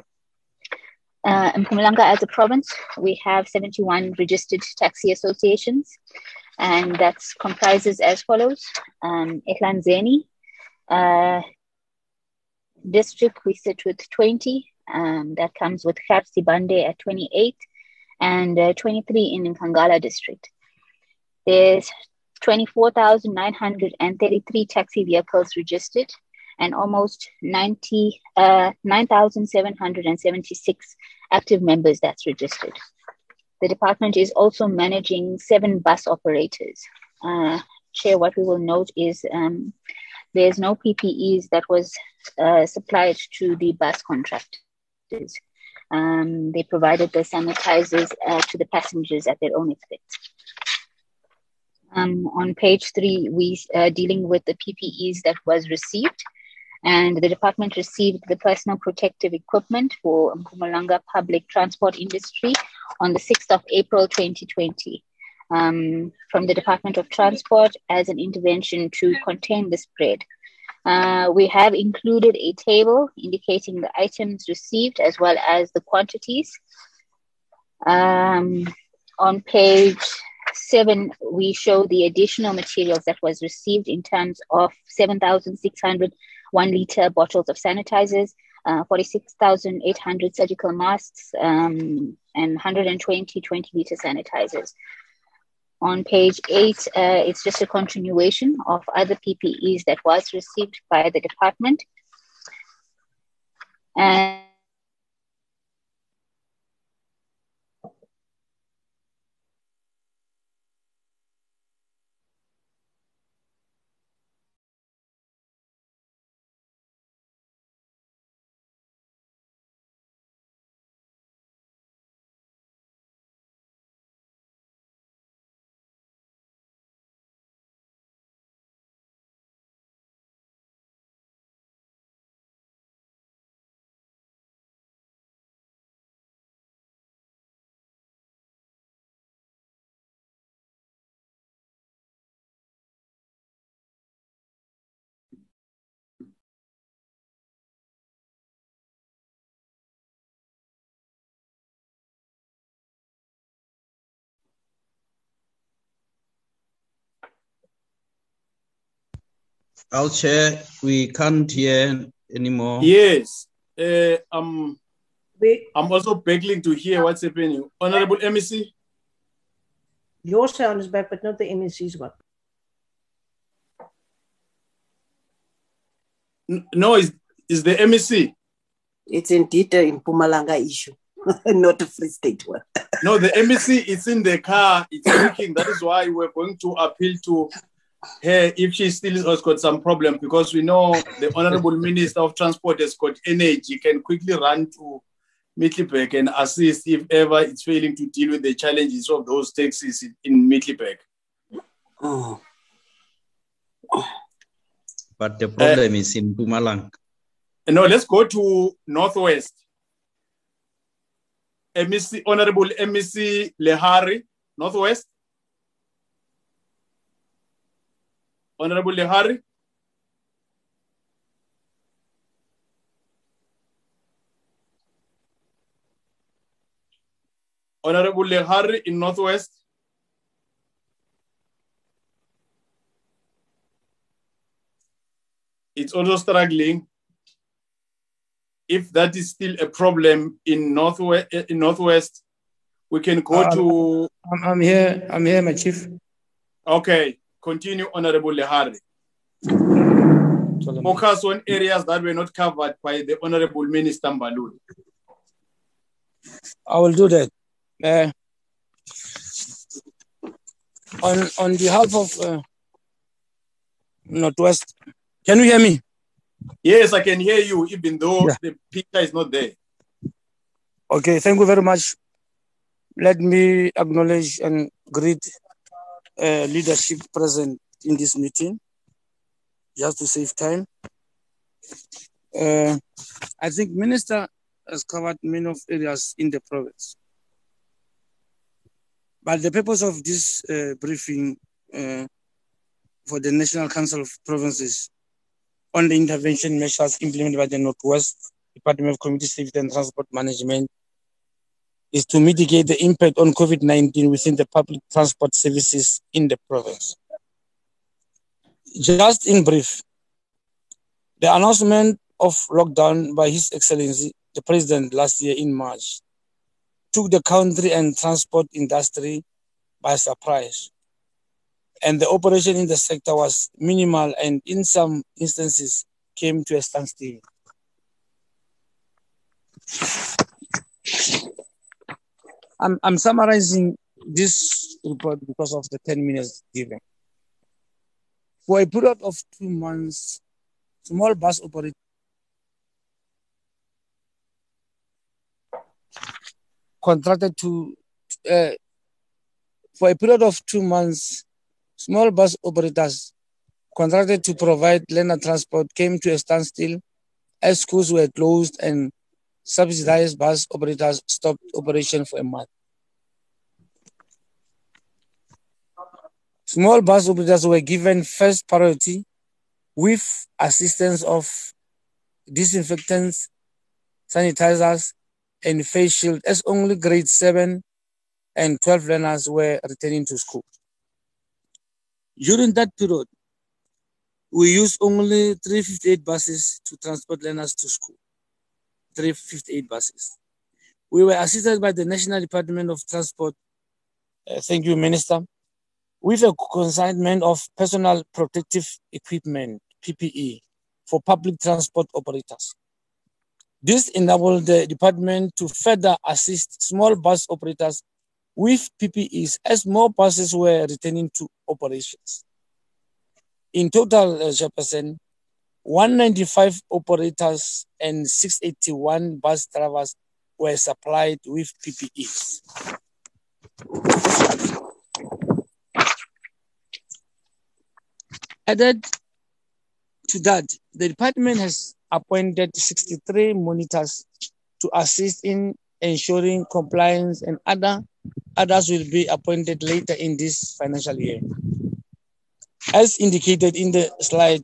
uh, 1.25 1.51
in 1.55 1.65
Mpumalanga 1.65 1.99
as 1.99 2.23
a 2.23 2.27
province, 2.27 2.73
we 2.97 3.19
have 3.23 3.47
71 3.47 4.13
registered 4.17 4.61
taxi 4.77 5.11
associations, 5.11 5.97
and 6.57 6.95
that 6.95 7.17
comprises 7.39 7.99
as 7.99 8.21
follows. 8.21 8.65
Um, 9.01 9.41
uh, 10.89 11.41
district, 12.89 13.39
we 13.45 13.53
sit 13.53 13.83
with 13.85 14.09
20. 14.09 14.65
Um, 14.91 15.35
that 15.35 15.53
comes 15.53 15.85
with 15.85 15.97
Gert 16.07 16.23
Sibande 16.25 16.83
at 16.87 16.97
28 16.99 17.55
and 18.19 18.57
uh, 18.57 18.73
23 18.73 19.35
in 19.35 19.43
Nkangala 19.53 20.01
district. 20.01 20.49
There's 21.45 21.91
24,933 22.41 24.65
taxi 24.65 25.03
vehicles 25.03 25.51
registered 25.55 26.11
and 26.59 26.75
almost 26.75 27.29
90, 27.41 28.21
uh, 28.35 28.71
9,776 28.83 30.95
active 31.31 31.61
members 31.61 31.99
that's 32.01 32.27
registered. 32.27 32.73
The 33.61 33.67
department 33.67 34.17
is 34.17 34.31
also 34.31 34.67
managing 34.67 35.37
seven 35.37 35.79
bus 35.79 36.07
operators. 36.07 36.81
Uh, 37.23 37.59
Chair, 37.93 38.17
what 38.17 38.35
we 38.37 38.43
will 38.43 38.59
note 38.59 38.89
is 38.95 39.25
um, 39.33 39.73
there's 40.33 40.59
no 40.59 40.75
PPEs 40.75 41.49
that 41.49 41.63
was 41.67 41.93
uh, 42.37 42.65
supplied 42.65 43.17
to 43.37 43.55
the 43.55 43.73
bus 43.73 44.01
contractors. 44.01 45.35
Um, 45.91 46.51
they 46.51 46.63
provided 46.63 47.11
the 47.11 47.19
sanitizers 47.19 48.11
uh, 48.27 48.41
to 48.41 48.57
the 48.57 48.65
passengers 48.65 49.27
at 49.27 49.39
their 49.41 49.57
own 49.57 49.71
expense. 49.71 50.01
Um, 51.95 52.27
on 52.27 52.53
page 52.53 52.91
three, 52.93 53.29
we 53.31 53.59
uh, 53.73 53.89
dealing 53.89 54.27
with 54.27 54.45
the 54.45 54.53
PPEs 54.53 55.23
that 55.23 55.35
was 55.45 55.69
received 55.69 56.23
and 56.83 57.17
the 57.17 57.29
department 57.29 57.75
received 57.75 58.23
the 58.27 58.37
personal 58.37 58.77
protective 58.77 59.33
equipment 59.33 59.95
for 60.01 60.33
Mpumalanga 60.35 61.01
public 61.13 61.47
transport 61.47 61.99
industry 61.99 62.53
on 62.99 63.13
the 63.13 63.19
6th 63.19 63.51
of 63.51 63.63
April 63.69 64.07
2020 64.07 65.03
um, 65.51 66.13
from 66.31 66.47
the 66.47 66.53
Department 66.53 66.97
of 66.97 67.09
Transport 67.09 67.71
as 67.89 68.09
an 68.09 68.19
intervention 68.19 68.89
to 68.99 69.15
contain 69.25 69.69
the 69.69 69.77
spread. 69.77 70.23
Uh, 70.85 71.29
we 71.33 71.47
have 71.47 71.73
included 71.73 72.35
a 72.37 72.53
table 72.53 73.09
indicating 73.21 73.81
the 73.81 73.91
items 73.97 74.45
received 74.47 74.99
as 74.99 75.19
well 75.19 75.35
as 75.47 75.71
the 75.73 75.81
quantities. 75.81 76.57
Um, 77.85 78.73
on 79.17 79.41
page 79.41 79.99
seven, 80.53 81.11
we 81.31 81.53
show 81.53 81.85
the 81.85 82.05
additional 82.05 82.53
materials 82.53 83.03
that 83.05 83.17
was 83.21 83.41
received 83.41 83.87
in 83.87 84.03
terms 84.03 84.39
of 84.49 84.71
7,600 84.87 86.13
one 86.51 86.71
liter 86.71 87.09
bottles 87.09 87.49
of 87.49 87.57
sanitizers, 87.57 88.33
uh, 88.65 88.83
46,800 88.85 90.35
surgical 90.35 90.71
masks, 90.71 91.31
um, 91.39 92.17
and 92.35 92.53
120 92.53 93.41
20 93.41 93.69
liter 93.73 93.95
sanitizers. 93.95 94.73
On 95.81 96.03
page 96.03 96.41
eight, 96.49 96.87
uh, 96.95 97.23
it's 97.25 97.43
just 97.43 97.61
a 97.61 97.67
continuation 97.67 98.57
of 98.67 98.83
other 98.93 99.15
PPEs 99.15 99.85
that 99.85 99.99
was 100.03 100.33
received 100.33 100.81
by 100.89 101.09
the 101.09 101.21
department. 101.21 101.83
And 103.97 104.41
Al 159.91 160.09
Chair, 160.09 160.61
we 160.83 161.07
can't 161.07 161.49
hear 161.51 162.05
anymore. 162.33 162.81
Yes. 162.83 163.47
Uh, 163.77 164.17
I'm, 164.31 164.79
I'm 165.75 165.91
also 165.91 166.15
begging 166.15 166.61
to 166.61 166.71
hear 166.71 167.03
what's 167.03 167.21
happening. 167.21 167.69
Honorable 167.79 168.17
MEC? 168.17 168.65
Your 170.23 170.47
sound 170.47 170.81
is 170.81 170.87
back, 170.87 171.09
but 171.09 171.23
not 171.23 171.37
the 171.37 171.45
MEC's 171.45 171.97
one. 171.97 172.11
No, 176.73 176.95
is 176.95 177.13
is 177.47 177.63
the 177.63 177.75
MEC? 177.75 178.33
It's 179.05 179.31
indeed 179.31 179.73
in 179.73 180.01
Pumalanga 180.01 180.59
issue, 180.59 180.93
not 181.45 181.81
a 181.81 181.85
Free 181.85 182.09
State 182.09 182.43
one. 182.45 182.61
No, 183.03 183.17
the 183.17 183.29
MEC 183.29 183.85
is 183.87 184.07
in 184.07 184.23
the 184.23 184.39
car. 184.39 184.85
It's 184.91 185.07
working. 185.07 185.53
That 185.53 185.67
is 185.67 185.81
why 185.81 186.09
we're 186.09 186.31
going 186.31 186.57
to 186.57 186.71
appeal 186.71 187.15
to 187.25 187.49
her 188.23 188.51
if 188.55 188.73
she 188.73 188.89
still 188.91 189.29
has 189.29 189.41
got 189.41 189.59
some 189.59 189.81
problem 189.81 190.17
because 190.21 190.53
we 190.53 190.61
know 190.61 190.93
the 191.19 191.31
Honorable 191.35 191.71
Minister 191.87 192.21
of 192.21 192.35
Transport 192.35 192.79
has 192.79 192.95
got 192.95 193.17
energy, 193.25 193.77
can 193.77 194.01
quickly 194.01 194.33
run 194.33 194.69
to 194.71 195.01
Middelburg 195.57 196.13
and 196.13 196.29
assist 196.37 196.87
if 196.87 197.05
ever 197.09 197.41
it's 197.41 197.63
failing 197.63 197.95
to 197.95 198.05
deal 198.07 198.31
with 198.31 198.43
the 198.43 198.53
challenges 198.53 199.09
of 199.09 199.25
those 199.25 199.51
taxis 199.51 200.03
in, 200.03 200.15
in 200.23 200.47
Middelburg. 200.47 200.97
Oh. 202.01 202.39
But 205.17 205.37
the 205.37 205.49
problem 205.49 205.95
is 205.95 206.15
in 206.15 206.33
Pumalang. 206.33 206.89
Uh, 207.67 207.71
no, 207.71 207.85
let's 207.85 208.05
go 208.05 208.23
to 208.23 208.71
Northwest. 208.87 209.53
MEC, 211.75 212.23
Honorable 212.25 212.69
MEC 212.79 213.53
Lehari, 213.61 214.23
Northwest. 214.57 215.05
Honorable 218.59 218.91
Lehari. 218.91 219.39
Honorable 227.83 228.25
Lehari 228.25 228.81
in 228.85 228.99
Northwest. 228.99 229.51
It's 235.75 235.93
also 235.93 236.17
struggling. 236.17 236.87
If 238.67 238.91
that 238.91 239.15
is 239.15 239.29
still 239.31 239.55
a 239.61 239.67
problem 239.67 240.39
in 240.45 240.73
Northwest, 240.73 241.27
in 241.33 241.59
Northwest, 241.59 242.23
we 242.91 242.99
can 242.99 243.21
go 243.21 243.35
Uh, 243.35 243.49
to. 243.51 244.09
I'm, 244.31 244.43
I'm 244.43 244.61
here. 244.61 245.07
I'm 245.09 245.25
here, 245.25 245.41
my 245.41 245.53
chief. 245.53 245.87
Okay, 246.67 247.18
continue, 247.41 247.87
Honorable 247.93 248.31
Lehari. 248.31 248.77
Focus 250.83 251.23
on 251.23 251.41
areas 251.47 251.85
that 251.85 252.01
were 252.01 252.13
not 252.13 252.33
covered 252.33 252.75
by 252.83 253.01
the 253.01 253.17
Honorable 253.21 253.63
Minister 253.63 254.09
Mbalula. 254.09 254.51
I 256.67 256.77
will 256.77 256.91
do 256.91 257.07
that. 257.07 257.29
Uh, 257.83 258.11
on 261.01 261.17
on 261.39 261.55
behalf 261.55 261.95
of 261.95 262.19
uh, 262.19 262.41
Northwest, 264.05 264.75
can 265.25 265.37
you 265.37 265.45
hear 265.45 265.59
me? 265.59 265.81
Yes, 266.63 266.93
I 266.93 267.01
can 267.01 267.19
hear 267.19 267.39
you, 267.39 267.65
even 267.67 267.97
though 267.97 268.27
the 268.41 268.55
picture 268.71 268.99
is 268.99 269.13
not 269.13 269.31
there. 269.31 269.51
Okay, 270.91 271.19
thank 271.19 271.39
you 271.39 271.45
very 271.45 271.61
much. 271.61 271.95
Let 272.97 273.19
me 273.19 273.71
acknowledge 273.75 274.39
and 274.39 274.69
greet 274.91 275.23
uh, 276.21 276.45
leadership 276.45 276.99
present 277.13 277.59
in 277.85 277.97
this 277.97 278.17
meeting, 278.17 278.59
just 279.77 279.97
to 279.99 280.07
save 280.07 280.35
time. 280.35 280.65
Uh, 282.35 282.77
I 283.41 283.49
think 283.49 283.71
Minister 283.71 284.27
has 284.67 284.83
covered 284.83 285.17
many 285.23 285.47
of 285.47 285.59
areas 285.69 286.13
in 286.17 286.29
the 286.29 286.41
province. 286.41 286.95
But 289.23 289.41
the 289.41 289.51
purpose 289.51 289.81
of 289.81 290.03
this 290.03 290.43
uh, 290.49 290.75
briefing 290.79 291.37
uh, 291.73 292.05
for 293.07 293.19
the 293.19 293.31
National 293.31 293.69
Council 293.69 294.01
of 294.01 294.09
Provinces 294.25 294.89
on 295.73 295.87
the 295.87 295.95
intervention 295.95 296.59
measures 296.59 296.97
implemented 297.01 297.37
by 297.37 297.45
the 297.45 297.57
Northwest 297.57 298.31
Department 298.55 298.91
of 298.91 298.99
Community 298.99 299.27
Safety 299.27 299.59
and 299.59 299.71
Transport 299.71 300.07
Management 300.11 300.69
is 301.91 302.05
to 302.05 302.19
mitigate 302.19 302.67
the 302.67 302.83
impact 302.83 303.17
on 303.17 303.33
COVID 303.33 303.63
19 303.63 304.09
within 304.09 304.35
the 304.35 304.45
public 304.45 304.79
transport 304.91 305.33
services 305.33 306.01
in 306.13 306.27
the 306.27 306.37
province. 306.47 306.95
Just 308.79 309.27
in 309.27 309.43
brief, 309.43 309.81
the 311.19 311.33
announcement 311.33 311.99
of 312.19 312.35
lockdown 312.51 313.15
by 313.15 313.29
His 313.29 313.49
Excellency 313.53 314.11
the 314.35 314.41
President 314.43 314.93
last 314.93 315.21
year 315.21 315.35
in 315.37 315.53
March 315.53 316.01
took 316.93 317.11
the 317.11 317.21
country 317.21 317.71
and 317.73 317.97
transport 317.97 318.47
industry 318.53 319.23
by 319.81 319.95
surprise. 319.95 320.71
And 321.81 321.99
the 321.99 322.09
operation 322.09 322.55
in 322.55 322.67
the 322.67 322.77
sector 322.77 323.15
was 323.15 323.49
minimal 323.57 324.13
and 324.21 324.41
in 324.45 324.63
some 324.63 325.03
instances 325.19 325.85
came 326.15 326.43
to 326.45 326.57
a 326.57 326.61
standstill. 326.61 327.19
I'm, 332.59 332.77
I'm 332.83 332.97
summarizing 332.97 333.77
this 334.05 334.77
report 334.83 335.19
because 335.25 335.53
of 335.53 335.69
the 335.69 335.79
10 335.85 336.05
minutes 336.05 336.43
given. 336.53 336.79
For 338.45 338.61
a 338.61 338.65
period 338.65 339.01
of 339.01 339.15
two 339.37 339.49
months, 339.49 340.21
small 340.83 341.15
bus 341.15 341.41
operators 341.41 341.73
contracted 346.83 347.37
to, 347.37 347.75
uh, 348.29 348.51
for 349.77 349.89
a 349.89 349.95
period 349.95 350.23
of 350.23 350.43
two 350.45 350.63
months, 350.63 351.23
small 351.75 352.11
bus 352.11 352.35
operators 352.43 353.13
contracted 353.77 354.23
to 354.23 354.33
provide 354.33 354.83
learner 354.89 355.17
transport 355.17 355.73
came 355.73 355.99
to 355.99 356.11
a 356.11 356.17
standstill 356.17 356.79
as 357.41 357.61
schools 357.61 357.93
were 357.93 358.07
closed 358.07 358.57
and 358.61 358.91
subsidized 359.49 360.17
bus 360.17 360.45
operators 360.53 361.01
stopped 361.07 361.43
operation 361.55 362.05
for 362.05 362.19
a 362.19 362.23
month. 362.23 362.49
Small 366.45 366.81
bus 366.81 367.09
operators 367.09 367.47
were 367.47 367.59
given 367.59 368.03
first 368.03 368.47
priority 368.47 369.05
with 369.75 370.27
assistance 370.39 371.03
of 371.03 371.25
disinfectants, 372.31 373.29
sanitizers, 374.07 374.93
and 375.43 375.65
face 375.65 375.93
shield 375.93 376.21
as 376.25 376.43
only 376.45 376.75
grade 376.75 377.07
7 377.07 377.63
and 378.35 378.61
12 378.61 378.87
learners 378.87 379.29
were 379.29 379.59
returning 379.67 380.05
to 380.05 380.17
school. 380.17 380.43
During 382.17 382.53
that 382.53 382.75
period, 382.77 383.07
we 384.31 384.53
used 384.53 384.77
only 384.81 385.35
358 385.35 386.03
buses 386.03 386.61
to 386.65 386.77
transport 386.77 387.23
learners 387.23 387.55
to 387.55 387.69
school. 387.69 387.95
358 388.95 389.69
buses. 389.69 390.17
We 390.91 391.03
were 391.03 391.13
assisted 391.13 391.61
by 391.61 391.71
the 391.71 391.85
National 391.85 392.19
Department 392.19 392.71
of 392.71 392.81
Transport, 392.87 393.35
uh, 394.29 394.41
thank 394.41 394.65
you, 394.65 394.75
Minister, 394.75 395.21
with 396.01 396.23
a 396.23 396.33
consignment 396.51 397.23
of 397.23 397.41
personal 397.57 398.03
protective 398.13 398.67
equipment, 398.91 399.61
PPE, 399.83 400.39
for 400.87 401.01
public 401.01 401.39
transport 401.39 401.87
operators. 401.93 402.53
This 403.61 403.89
enabled 403.89 404.45
the 404.45 404.65
department 404.65 405.35
to 405.35 405.47
further 405.49 405.95
assist 406.07 406.61
small 406.63 406.95
bus 406.95 407.27
operators 407.29 407.83
with 408.35 408.69
PPEs 408.81 409.37
as 409.45 409.65
more 409.65 409.89
buses 409.89 410.33
were 410.33 410.65
returning 410.69 411.11
to 411.15 411.27
operations. 411.47 412.23
In 413.51 413.69
total, 413.69 414.15
uh, 414.21 414.31
Chairperson, 414.31 414.97
195 415.63 416.61
operators 416.69 417.65
and 417.79 418.07
681 418.07 419.17
bus 419.17 419.47
drivers 419.53 419.95
were 420.37 420.55
supplied 420.55 421.19
with 421.25 421.51
PPEs. 421.65 422.41
Added 428.47 428.83
to 430.07 430.19
that, 430.21 430.45
the 430.73 430.89
department 430.89 431.39
has 431.39 431.75
appointed 431.91 432.55
63 432.55 433.33
monitors 433.33 434.05
to 434.61 434.69
assist 434.73 435.23
in 435.23 435.55
ensuring 435.81 436.45
compliance 436.51 437.21
and 437.21 437.37
other 437.45 437.83
others 438.37 438.69
will 438.69 438.85
be 438.91 439.05
appointed 439.07 439.61
later 439.63 439.93
in 439.93 440.17
this 440.17 440.55
financial 440.57 440.99
year. 440.99 441.19
As 442.73 442.99
indicated 442.99 443.55
in 443.55 443.71
the 443.71 443.91
slide 444.01 444.43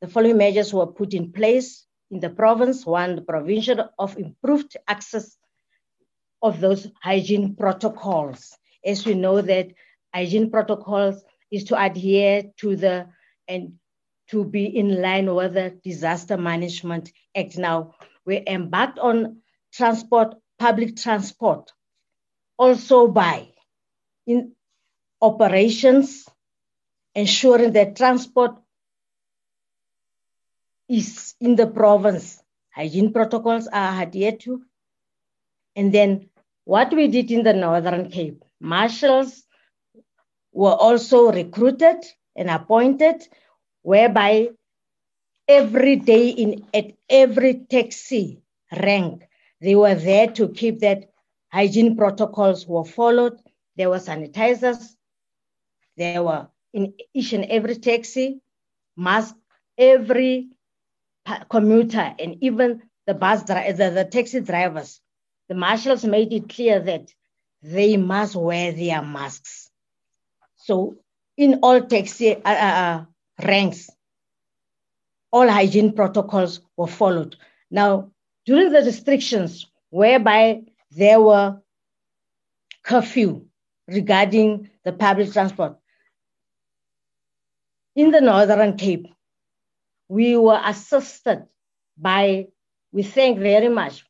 the 0.00 0.08
following 0.08 0.38
measures 0.38 0.72
were 0.72 0.86
put 0.86 1.12
in 1.14 1.30
place 1.30 1.86
in 2.10 2.20
the 2.20 2.30
province. 2.30 2.86
One, 2.86 3.16
the 3.16 3.22
provision 3.22 3.82
of 3.98 4.16
improved 4.16 4.76
access 4.88 5.36
of 6.42 6.60
those 6.60 6.88
hygiene 7.02 7.54
protocols. 7.54 8.56
As 8.84 9.06
we 9.06 9.14
know 9.14 9.40
that 9.42 9.68
hygiene 10.14 10.50
protocols 10.50 11.22
is 11.50 11.64
to 11.64 11.80
adhere 11.80 12.44
to 12.56 12.74
the 12.74 13.06
and 13.46 13.74
to 14.32 14.44
be 14.44 14.64
in 14.64 15.00
line 15.02 15.32
with 15.34 15.52
the 15.52 15.78
Disaster 15.84 16.38
Management 16.38 17.12
Act. 17.36 17.58
Now, 17.58 17.94
we 18.24 18.42
embarked 18.46 18.98
on 18.98 19.42
transport, 19.72 20.34
public 20.58 20.96
transport, 20.96 21.70
also 22.56 23.08
by 23.08 23.48
in 24.26 24.52
operations, 25.20 26.26
ensuring 27.14 27.72
that 27.72 27.94
transport 27.96 28.56
is 30.88 31.34
in 31.38 31.54
the 31.54 31.66
province. 31.66 32.42
Hygiene 32.70 33.12
protocols 33.12 33.68
are 33.68 34.00
adhered 34.00 34.40
to. 34.40 34.62
And 35.76 35.92
then 35.92 36.30
what 36.64 36.90
we 36.94 37.08
did 37.08 37.30
in 37.30 37.42
the 37.42 37.52
Northern 37.52 38.10
Cape, 38.10 38.42
marshals 38.58 39.42
were 40.52 40.74
also 40.74 41.30
recruited 41.30 42.02
and 42.34 42.48
appointed, 42.48 43.22
whereby 43.82 44.48
every 45.48 45.96
day 45.96 46.28
in 46.28 46.64
at 46.72 46.92
every 47.08 47.54
taxi 47.54 48.42
rank, 48.72 49.22
they 49.60 49.74
were 49.74 49.94
there 49.94 50.28
to 50.28 50.48
keep 50.48 50.80
that 50.80 51.10
hygiene 51.52 51.96
protocols 51.96 52.66
were 52.66 52.84
followed. 52.84 53.38
There 53.76 53.90
were 53.90 53.98
sanitizers. 53.98 54.94
There 55.96 56.22
were 56.22 56.48
in 56.72 56.94
each 57.12 57.32
and 57.32 57.44
every 57.44 57.76
taxi, 57.76 58.40
mask 58.96 59.36
every 59.76 60.48
commuter 61.48 62.14
and 62.18 62.36
even 62.40 62.82
the 63.06 63.14
bus 63.14 63.42
the, 63.44 63.92
the 63.94 64.08
taxi 64.10 64.40
drivers. 64.40 65.00
The 65.48 65.54
marshals 65.54 66.04
made 66.04 66.32
it 66.32 66.48
clear 66.48 66.80
that 66.80 67.12
they 67.62 67.96
must 67.96 68.34
wear 68.34 68.72
their 68.72 69.02
masks. 69.02 69.70
So 70.56 70.96
in 71.36 71.60
all 71.62 71.80
taxi 71.82 72.36
uh, 72.36 72.40
uh, 72.44 72.52
uh, 72.52 73.04
ranks, 73.44 73.90
all 75.30 75.48
hygiene 75.48 75.92
protocols 75.92 76.60
were 76.76 76.86
followed. 76.86 77.36
Now, 77.70 78.10
during 78.44 78.72
the 78.72 78.82
restrictions, 78.82 79.66
whereby 79.90 80.62
there 80.90 81.20
were 81.20 81.60
curfew 82.82 83.46
regarding 83.88 84.70
the 84.84 84.92
public 84.92 85.32
transport, 85.32 85.76
in 87.94 88.10
the 88.10 88.20
Northern 88.20 88.76
Cape, 88.76 89.06
we 90.08 90.36
were 90.36 90.60
assisted 90.64 91.46
by, 91.96 92.48
we 92.92 93.02
thank 93.02 93.38
very 93.38 93.68
much 93.68 94.04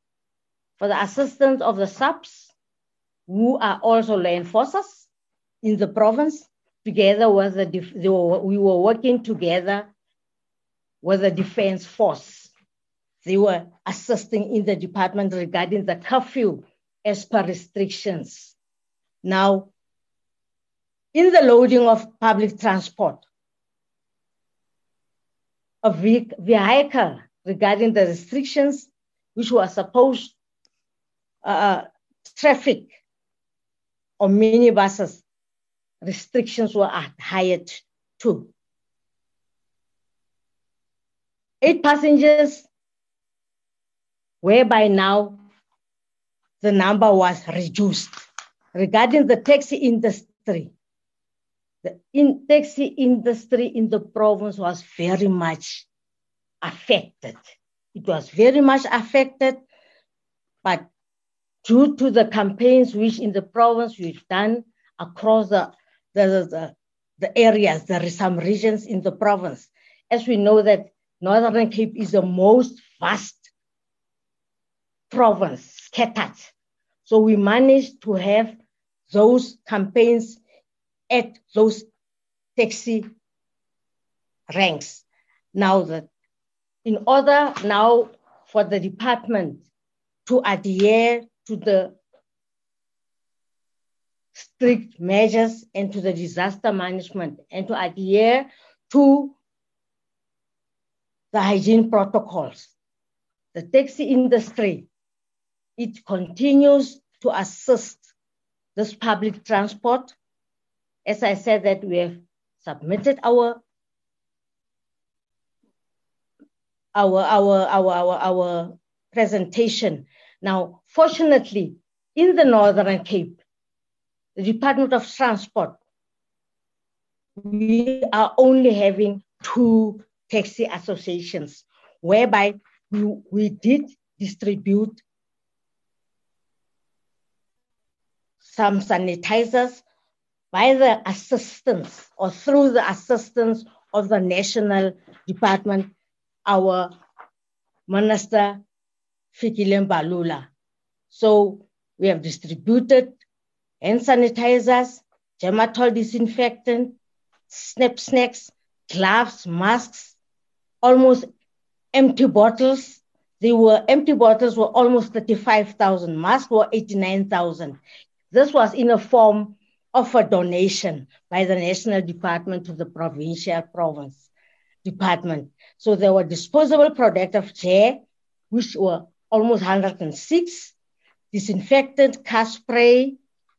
for 0.78 0.88
the 0.88 1.00
assistance 1.00 1.60
of 1.60 1.76
the 1.76 1.86
SAPs, 1.86 2.52
who 3.26 3.58
are 3.58 3.78
also 3.82 4.16
law 4.16 4.30
enforcers 4.30 5.06
in 5.62 5.76
the 5.76 5.86
province, 5.86 6.48
together 6.84 7.30
with 7.30 7.54
the, 7.54 8.10
were, 8.10 8.38
we 8.40 8.58
were 8.58 8.80
working 8.80 9.22
together 9.22 9.86
with 11.00 11.20
the 11.20 11.30
defense 11.30 11.84
force. 11.84 12.48
They 13.24 13.36
were 13.36 13.66
assisting 13.86 14.54
in 14.54 14.64
the 14.64 14.76
department 14.76 15.32
regarding 15.32 15.84
the 15.84 15.96
curfew 15.96 16.64
as 17.04 17.24
per 17.24 17.44
restrictions. 17.44 18.54
Now, 19.22 19.68
in 21.14 21.30
the 21.30 21.42
loading 21.42 21.86
of 21.86 22.18
public 22.18 22.58
transport, 22.58 23.24
a 25.82 25.92
vehicle 25.92 27.20
regarding 27.44 27.92
the 27.92 28.06
restrictions 28.06 28.88
which 29.34 29.50
were 29.50 29.66
supposed 29.66 30.32
uh, 31.44 31.82
traffic 32.36 32.88
or 34.18 34.28
minibuses 34.28 35.22
restrictions 36.04 36.74
were 36.74 36.90
adhered 36.90 37.70
to. 38.20 38.48
Eight 41.60 41.82
passengers, 41.82 42.66
whereby 44.40 44.88
now 44.88 45.38
the 46.60 46.72
number 46.72 47.12
was 47.12 47.46
reduced. 47.48 48.10
Regarding 48.74 49.26
the 49.26 49.36
taxi 49.36 49.76
industry, 49.76 50.72
the 51.84 52.00
in 52.12 52.46
taxi 52.48 52.86
industry 52.86 53.66
in 53.66 53.90
the 53.90 54.00
province 54.00 54.56
was 54.58 54.82
very 54.96 55.28
much 55.28 55.86
affected. 56.60 57.36
It 57.94 58.06
was 58.06 58.30
very 58.30 58.60
much 58.60 58.82
affected, 58.90 59.56
but 60.64 60.86
due 61.64 61.96
to 61.96 62.10
the 62.10 62.26
campaigns 62.26 62.94
which 62.94 63.20
in 63.20 63.32
the 63.32 63.42
province 63.42 63.98
we've 63.98 64.26
done 64.28 64.64
across 64.98 65.50
the, 65.50 65.72
the, 66.14 66.46
the, 66.50 66.74
the 67.18 67.38
areas, 67.38 67.84
there 67.84 68.02
are 68.02 68.10
some 68.10 68.38
regions 68.38 68.86
in 68.86 69.02
the 69.02 69.12
province. 69.12 69.68
As 70.10 70.26
we 70.26 70.36
know 70.36 70.62
that 70.62 70.86
Northern 71.20 71.70
Cape 71.70 71.94
is 71.96 72.12
the 72.12 72.22
most 72.22 72.80
vast 73.00 73.36
province, 75.10 75.64
scattered. 75.64 76.36
So 77.04 77.18
we 77.18 77.36
managed 77.36 78.02
to 78.02 78.14
have 78.14 78.56
those 79.12 79.58
campaigns 79.68 80.38
at 81.10 81.38
those 81.54 81.84
taxi 82.56 83.04
ranks. 84.54 85.04
Now 85.54 85.82
that 85.82 86.08
in 86.84 87.04
order 87.06 87.52
now 87.64 88.10
for 88.46 88.64
the 88.64 88.80
department 88.80 89.60
to 90.26 90.42
adhere 90.44 91.22
to 91.46 91.56
the 91.56 91.94
strict 94.32 94.98
measures 95.00 95.64
and 95.74 95.92
to 95.92 96.00
the 96.00 96.12
disaster 96.12 96.72
management 96.72 97.40
and 97.50 97.66
to 97.68 97.80
adhere 97.80 98.50
to 98.90 99.34
the 101.32 101.40
hygiene 101.40 101.90
protocols. 101.90 102.68
The 103.54 103.62
taxi 103.62 104.04
industry, 104.04 104.86
it 105.76 106.04
continues 106.06 107.00
to 107.22 107.30
assist 107.30 107.98
this 108.76 108.94
public 108.94 109.44
transport. 109.44 110.14
As 111.06 111.22
I 111.22 111.34
said 111.34 111.64
that 111.64 111.84
we 111.84 111.98
have 111.98 112.16
submitted 112.64 113.18
our 113.22 113.60
our 116.94 117.22
our 117.22 117.66
our 117.66 117.92
our, 117.92 118.18
our 118.18 118.78
presentation. 119.12 120.06
Now, 120.40 120.82
fortunately, 120.86 121.76
in 122.14 122.36
the 122.36 122.44
Northern 122.44 123.04
Cape, 123.04 123.41
Department 124.36 124.92
of 124.92 125.06
Transport, 125.06 125.76
we 127.36 128.02
are 128.12 128.34
only 128.38 128.72
having 128.72 129.22
two 129.42 130.02
taxi 130.30 130.64
associations, 130.64 131.64
whereby 132.00 132.54
we, 132.90 133.04
we 133.30 133.48
did 133.48 133.90
distribute 134.18 135.00
some 138.38 138.80
sanitizers 138.80 139.82
by 140.50 140.74
the 140.74 141.02
assistance 141.08 142.08
or 142.16 142.30
through 142.30 142.70
the 142.72 142.90
assistance 142.90 143.64
of 143.92 144.08
the 144.08 144.20
National 144.20 144.92
Department, 145.26 145.94
our 146.46 146.90
Minister 147.88 148.60
Fikile 149.34 149.86
Mbalula. 149.86 150.46
So 151.08 151.66
we 151.98 152.08
have 152.08 152.22
distributed 152.22 153.12
hand 153.82 154.00
sanitizers, 154.00 155.00
germatol 155.42 155.92
disinfectant, 155.92 156.94
snap 157.48 157.98
snacks, 157.98 158.50
gloves, 158.92 159.46
masks, 159.46 160.14
almost 160.82 161.24
empty 161.92 162.26
bottles. 162.26 163.00
They 163.40 163.52
were 163.52 163.84
empty 163.88 164.12
bottles 164.12 164.56
were 164.56 164.66
almost 164.66 165.12
35,000, 165.12 166.18
masks 166.18 166.50
were 166.50 166.68
89,000. 166.72 167.78
This 168.30 168.52
was 168.52 168.72
in 168.72 168.90
a 168.90 168.98
form 168.98 169.56
of 169.92 170.14
a 170.14 170.22
donation 170.22 171.08
by 171.28 171.44
the 171.44 171.56
National 171.56 172.00
Department 172.00 172.66
to 172.66 172.72
the 172.72 172.86
provincial 172.86 173.62
province 173.62 174.30
department. 174.84 175.50
So 175.76 175.96
there 175.96 176.12
were 176.12 176.24
disposable 176.24 176.90
protective 176.90 177.52
gear, 177.54 177.98
which 178.48 178.76
were 178.76 179.06
almost 179.30 179.62
106, 179.62 180.72
disinfectant 181.32 182.24
car 182.24 182.46
spray, 182.46 183.16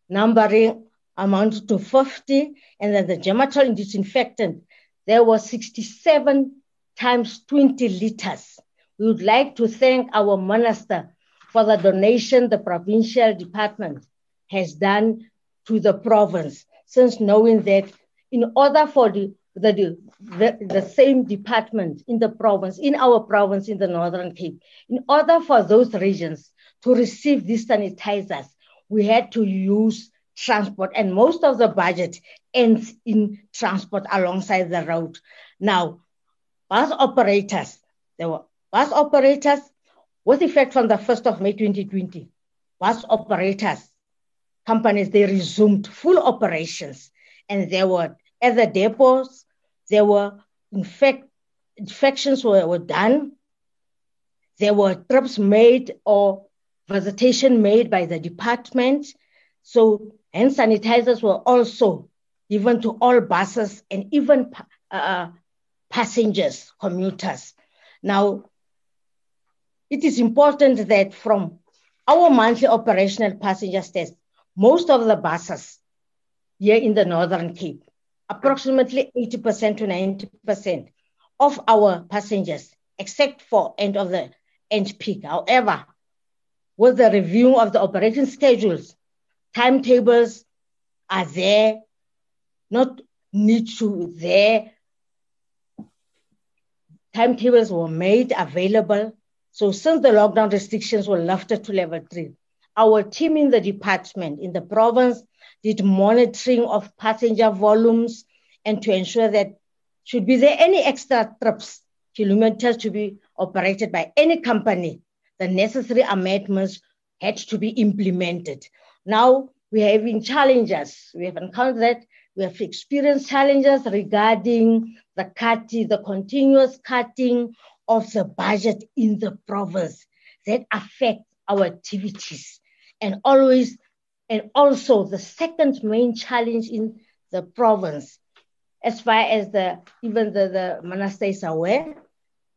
numbering 0.09 0.85
amounted 1.17 1.67
to 1.69 1.79
50, 1.79 2.53
and 2.79 2.93
then 2.93 3.07
the 3.07 3.17
germatol 3.17 3.75
disinfectant, 3.75 4.63
there 5.05 5.23
was 5.23 5.49
67 5.49 6.55
times 6.97 7.43
20 7.45 7.89
liters. 7.89 8.59
We 8.97 9.07
would 9.07 9.21
like 9.21 9.55
to 9.57 9.67
thank 9.67 10.09
our 10.13 10.37
minister 10.37 11.13
for 11.51 11.63
the 11.63 11.77
donation 11.77 12.49
the 12.49 12.57
provincial 12.57 13.35
department 13.35 14.05
has 14.49 14.73
done 14.73 15.29
to 15.67 15.79
the 15.79 15.93
province, 15.93 16.65
since 16.85 17.19
knowing 17.19 17.61
that 17.63 17.91
in 18.31 18.51
order 18.55 18.87
for 18.87 19.09
the, 19.09 19.33
the, 19.55 19.97
the, 20.19 20.57
the 20.61 20.81
same 20.81 21.25
department 21.25 22.01
in 22.07 22.19
the 22.19 22.29
province, 22.29 22.79
in 22.79 22.95
our 22.95 23.19
province 23.19 23.67
in 23.67 23.77
the 23.77 23.87
Northern 23.87 24.33
Cape, 24.33 24.61
in 24.89 25.03
order 25.07 25.39
for 25.41 25.63
those 25.63 25.93
regions 25.93 26.51
to 26.83 26.95
receive 26.95 27.45
these 27.45 27.67
sanitizers, 27.67 28.47
we 28.89 29.05
had 29.05 29.31
to 29.33 29.43
use 29.43 30.11
transport, 30.35 30.91
and 30.95 31.13
most 31.13 31.43
of 31.43 31.57
the 31.57 31.67
budget 31.67 32.19
ends 32.53 32.93
in 33.05 33.39
transport 33.53 34.05
alongside 34.11 34.69
the 34.69 34.83
road. 34.85 35.19
Now, 35.59 36.01
bus 36.69 36.91
operators, 36.91 37.77
there 38.17 38.29
were 38.29 38.43
bus 38.71 38.91
operators 38.91 39.59
with 40.25 40.41
effect 40.41 40.73
from 40.73 40.87
the 40.87 40.95
1st 40.95 41.27
of 41.27 41.41
May 41.41 41.53
2020. 41.53 42.29
Bus 42.79 43.05
operators, 43.09 43.79
companies, 44.65 45.09
they 45.09 45.25
resumed 45.25 45.87
full 45.87 46.19
operations, 46.19 47.11
and 47.49 47.69
there 47.69 47.87
were 47.87 48.15
at 48.41 48.55
the 48.55 48.67
depots, 48.67 49.45
there 49.89 50.05
were 50.05 50.39
infect, 50.71 51.25
infections 51.77 52.43
were, 52.43 52.65
were 52.67 52.79
done. 52.79 53.33
There 54.59 54.73
were 54.73 54.95
trips 54.95 55.39
made 55.39 55.95
or 56.05 56.45
visitation 56.87 57.61
made 57.61 57.89
by 57.89 58.05
the 58.05 58.19
department. 58.19 59.07
So 59.61 60.13
hand 60.33 60.51
sanitizers 60.51 61.21
were 61.21 61.37
also 61.37 62.09
given 62.49 62.81
to 62.81 62.91
all 63.01 63.21
buses 63.21 63.83
and 63.89 64.13
even 64.13 64.53
uh, 64.91 65.29
passengers, 65.89 66.71
commuters. 66.79 67.53
Now, 68.01 68.45
it 69.89 70.03
is 70.03 70.19
important 70.19 70.87
that 70.89 71.13
from 71.13 71.59
our 72.07 72.29
monthly 72.29 72.67
operational 72.67 73.35
passenger 73.35 73.81
test, 73.81 74.13
most 74.55 74.89
of 74.89 75.05
the 75.05 75.15
buses 75.15 75.79
here 76.59 76.75
in 76.75 76.93
the 76.93 77.05
Northern 77.05 77.53
Cape, 77.55 77.83
approximately 78.29 79.11
80% 79.17 79.77
to 79.77 79.87
90% 79.87 80.89
of 81.39 81.59
our 81.67 82.01
passengers, 82.09 82.73
except 82.97 83.41
for 83.41 83.73
end 83.77 83.97
of 83.97 84.09
the 84.09 84.31
end 84.69 84.97
peak. 84.99 85.23
However, 85.23 85.85
with 86.77 86.97
the 86.97 87.11
review 87.11 87.59
of 87.59 87.71
the 87.71 87.81
operating 87.81 88.25
schedules, 88.25 88.95
timetables 89.55 90.43
are 91.09 91.25
there, 91.25 91.81
not 92.71 93.01
need 93.31 93.67
to 93.77 94.13
there. 94.15 94.71
Timetables 97.13 97.71
were 97.71 97.87
made 97.87 98.33
available. 98.35 99.15
So 99.51 99.71
since 99.71 100.01
the 100.01 100.09
lockdown 100.09 100.51
restrictions 100.51 101.07
were 101.07 101.19
lifted 101.19 101.65
to 101.65 101.73
level 101.73 102.01
three, 102.09 102.31
our 102.75 103.03
team 103.03 103.37
in 103.37 103.51
the 103.51 103.61
department, 103.61 104.39
in 104.39 104.51
the 104.51 104.61
province, 104.61 105.21
did 105.61 105.83
monitoring 105.83 106.65
of 106.65 106.95
passenger 106.97 107.51
volumes 107.51 108.25
and 108.65 108.81
to 108.81 108.91
ensure 108.91 109.29
that 109.29 109.59
should 110.03 110.25
be 110.25 110.37
there 110.37 110.55
any 110.59 110.83
extra 110.83 111.35
trips, 111.41 111.81
kilometers 112.15 112.77
to 112.77 112.89
be 112.89 113.17
operated 113.37 113.91
by 113.91 114.11
any 114.17 114.41
company, 114.41 115.01
the 115.39 115.47
necessary 115.47 116.01
amendments 116.01 116.81
had 117.21 117.37
to 117.37 117.57
be 117.57 117.69
implemented. 117.69 118.65
Now 119.05 119.49
we're 119.71 119.91
having 119.91 120.21
challenges. 120.21 121.09
We 121.15 121.25
have 121.25 121.37
encountered 121.37 121.81
that. 121.81 122.05
We 122.35 122.43
have 122.43 122.59
experienced 122.61 123.29
challenges 123.29 123.85
regarding 123.85 124.95
the 125.15 125.25
cutting, 125.35 125.87
the 125.87 125.99
continuous 125.99 126.79
cutting 126.83 127.53
of 127.87 128.11
the 128.11 128.23
budget 128.23 128.83
in 128.95 129.19
the 129.19 129.37
province 129.47 130.05
that 130.47 130.65
affect 130.71 131.21
our 131.47 131.65
activities. 131.65 132.59
And 133.01 133.17
always, 133.23 133.77
and 134.29 134.49
also 134.55 135.05
the 135.05 135.19
second 135.19 135.83
main 135.83 136.15
challenge 136.15 136.69
in 136.69 137.01
the 137.31 137.43
province, 137.43 138.17
as 138.83 139.01
far 139.01 139.21
as 139.21 139.51
the 139.51 139.79
even 140.01 140.33
the, 140.33 140.49
the 140.49 140.87
minister 140.87 141.25
is 141.25 141.43
aware, 141.43 141.95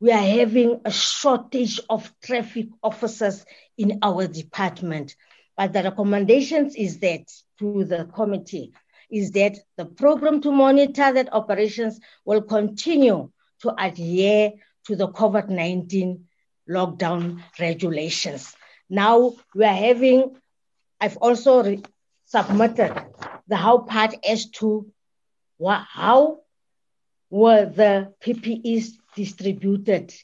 we 0.01 0.13
are 0.13 0.19
having 0.19 0.81
a 0.85 0.91
shortage 0.91 1.81
of 1.89 2.13
traffic 2.23 2.69
officers 2.83 3.45
in 3.79 3.99
our 4.03 4.27
department. 4.27 5.17
But 5.57 5.73
the 5.73 5.83
recommendations 5.83 6.75
is 6.75 6.99
that 6.99 7.33
to 7.59 7.85
the 7.85 8.05
committee 8.15 8.75
is 9.11 9.31
that 9.33 9.57
the 9.77 9.87
program 9.87 10.41
to 10.43 10.51
monitor 10.53 11.13
that 11.13 11.33
operations 11.33 12.01
will 12.25 12.43
continue 12.43 13.31
to 13.63 13.75
adhere 13.83 14.53
to 14.87 14.97
the 14.97 15.09
COVID-19 15.09 16.21
lockdown 16.69 17.43
regulations. 17.59 18.55
Now 18.91 19.35
we 19.55 19.65
are 19.65 19.75
having, 19.75 20.37
I've 21.01 21.17
also 21.19 21.63
re- 21.63 21.83
submitted 22.27 22.93
the 23.49 23.57
how 23.57 23.79
part 23.79 24.15
as 24.29 24.51
to 24.51 24.91
what, 25.59 25.85
how 25.89 26.41
were 27.31 27.67
the 27.67 28.13
PPEs 28.21 28.93
distributed, 29.15 30.15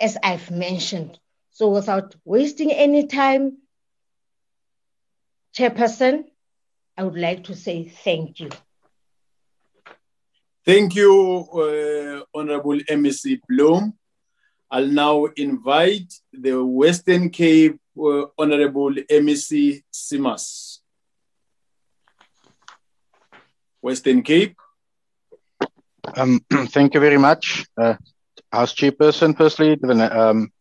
as 0.00 0.16
I've 0.22 0.50
mentioned. 0.50 1.18
So 1.50 1.68
without 1.68 2.14
wasting 2.24 2.72
any 2.72 3.06
time, 3.06 3.58
Chairperson, 5.54 6.24
I 6.96 7.04
would 7.04 7.18
like 7.18 7.44
to 7.44 7.54
say 7.54 7.88
thank 7.88 8.40
you. 8.40 8.50
Thank 10.64 10.94
you, 10.94 11.12
uh, 11.52 12.38
Honorable 12.38 12.78
MEC 12.88 13.40
Bloom. 13.48 13.94
I'll 14.70 14.86
now 14.86 15.24
invite 15.36 16.14
the 16.32 16.64
Western 16.64 17.28
Cape 17.30 17.78
uh, 17.98 18.26
Honorable 18.38 18.94
MEC 19.10 19.82
Simas. 19.92 20.78
Western 23.82 24.22
Cape. 24.22 24.56
Um, 26.16 26.40
thank 26.68 26.94
you 26.94 27.00
very 27.00 27.18
much. 27.18 27.66
Uh, 27.76 27.94
House 28.50 28.74
Chairperson, 28.74 29.36
firstly, 29.36 29.76
the 29.80 30.20
um, 30.20 30.52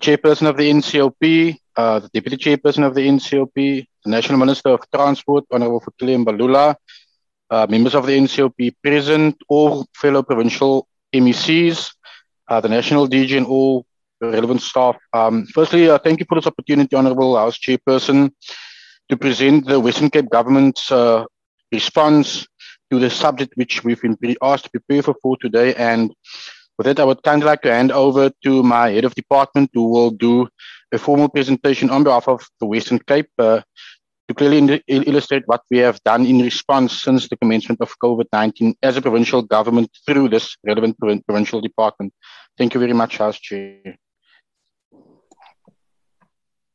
Chairperson 0.00 0.48
of 0.48 0.56
the 0.56 0.70
NCOP, 0.70 1.56
uh, 1.76 2.00
the 2.00 2.08
Deputy 2.08 2.36
Chairperson 2.36 2.86
of 2.86 2.94
the 2.94 3.02
NCOP, 3.02 3.54
the 3.54 4.10
National 4.10 4.38
Minister 4.38 4.70
of 4.70 4.80
Transport, 4.94 5.44
Honorable 5.50 5.80
Fikile 5.80 6.24
Mbalula, 6.24 6.76
uh, 7.50 7.66
members 7.68 7.94
of 7.94 8.06
the 8.06 8.12
NCOP 8.12 8.74
present, 8.82 9.36
all 9.48 9.86
fellow 9.94 10.22
provincial 10.22 10.86
MECs, 11.12 11.92
uh, 12.48 12.60
the 12.60 12.68
national 12.68 13.08
DG, 13.08 13.36
and 13.36 13.46
all 13.46 13.86
relevant 14.20 14.62
staff. 14.62 14.96
Um, 15.12 15.46
firstly, 15.46 15.88
uh, 15.88 15.98
thank 15.98 16.20
you 16.20 16.26
for 16.28 16.36
this 16.36 16.46
opportunity, 16.46 16.94
Honourable 16.94 17.36
House 17.36 17.58
Chairperson, 17.58 18.32
to 19.08 19.16
present 19.16 19.66
the 19.66 19.80
Western 19.80 20.10
Cape 20.10 20.30
Government's 20.30 20.90
uh, 20.90 21.24
response 21.72 22.46
to 22.94 23.00
the 23.00 23.10
subject 23.10 23.52
which 23.56 23.82
we've 23.84 24.00
been 24.00 24.36
asked 24.40 24.64
to 24.64 24.70
prepare 24.70 25.02
for, 25.02 25.36
today. 25.36 25.74
And 25.74 26.14
with 26.78 26.86
that, 26.86 27.00
I 27.00 27.04
would 27.04 27.22
kindly 27.22 27.46
like 27.46 27.62
to 27.62 27.72
hand 27.72 27.90
over 27.92 28.30
to 28.44 28.62
my 28.62 28.90
head 28.90 29.04
of 29.04 29.14
department 29.14 29.70
who 29.74 29.88
will 29.90 30.10
do 30.10 30.48
a 30.92 30.98
formal 30.98 31.28
presentation 31.28 31.90
on 31.90 32.04
behalf 32.04 32.28
of 32.28 32.46
the 32.60 32.66
Western 32.66 33.00
Cape 33.00 33.30
uh, 33.38 33.60
to 34.28 34.34
clearly 34.34 34.82
illustrate 34.86 35.42
what 35.46 35.62
we 35.70 35.78
have 35.78 36.00
done 36.04 36.24
in 36.24 36.38
response 36.38 37.02
since 37.02 37.28
the 37.28 37.36
commencement 37.36 37.80
of 37.80 37.92
COVID-19 38.02 38.74
as 38.82 38.96
a 38.96 39.02
provincial 39.02 39.42
government 39.42 39.90
through 40.06 40.28
this 40.28 40.56
relevant 40.64 40.96
provincial 40.98 41.60
department. 41.60 42.12
Thank 42.56 42.74
you 42.74 42.80
very 42.80 42.94
much, 42.94 43.18
House 43.18 43.38
Chair. 43.38 43.96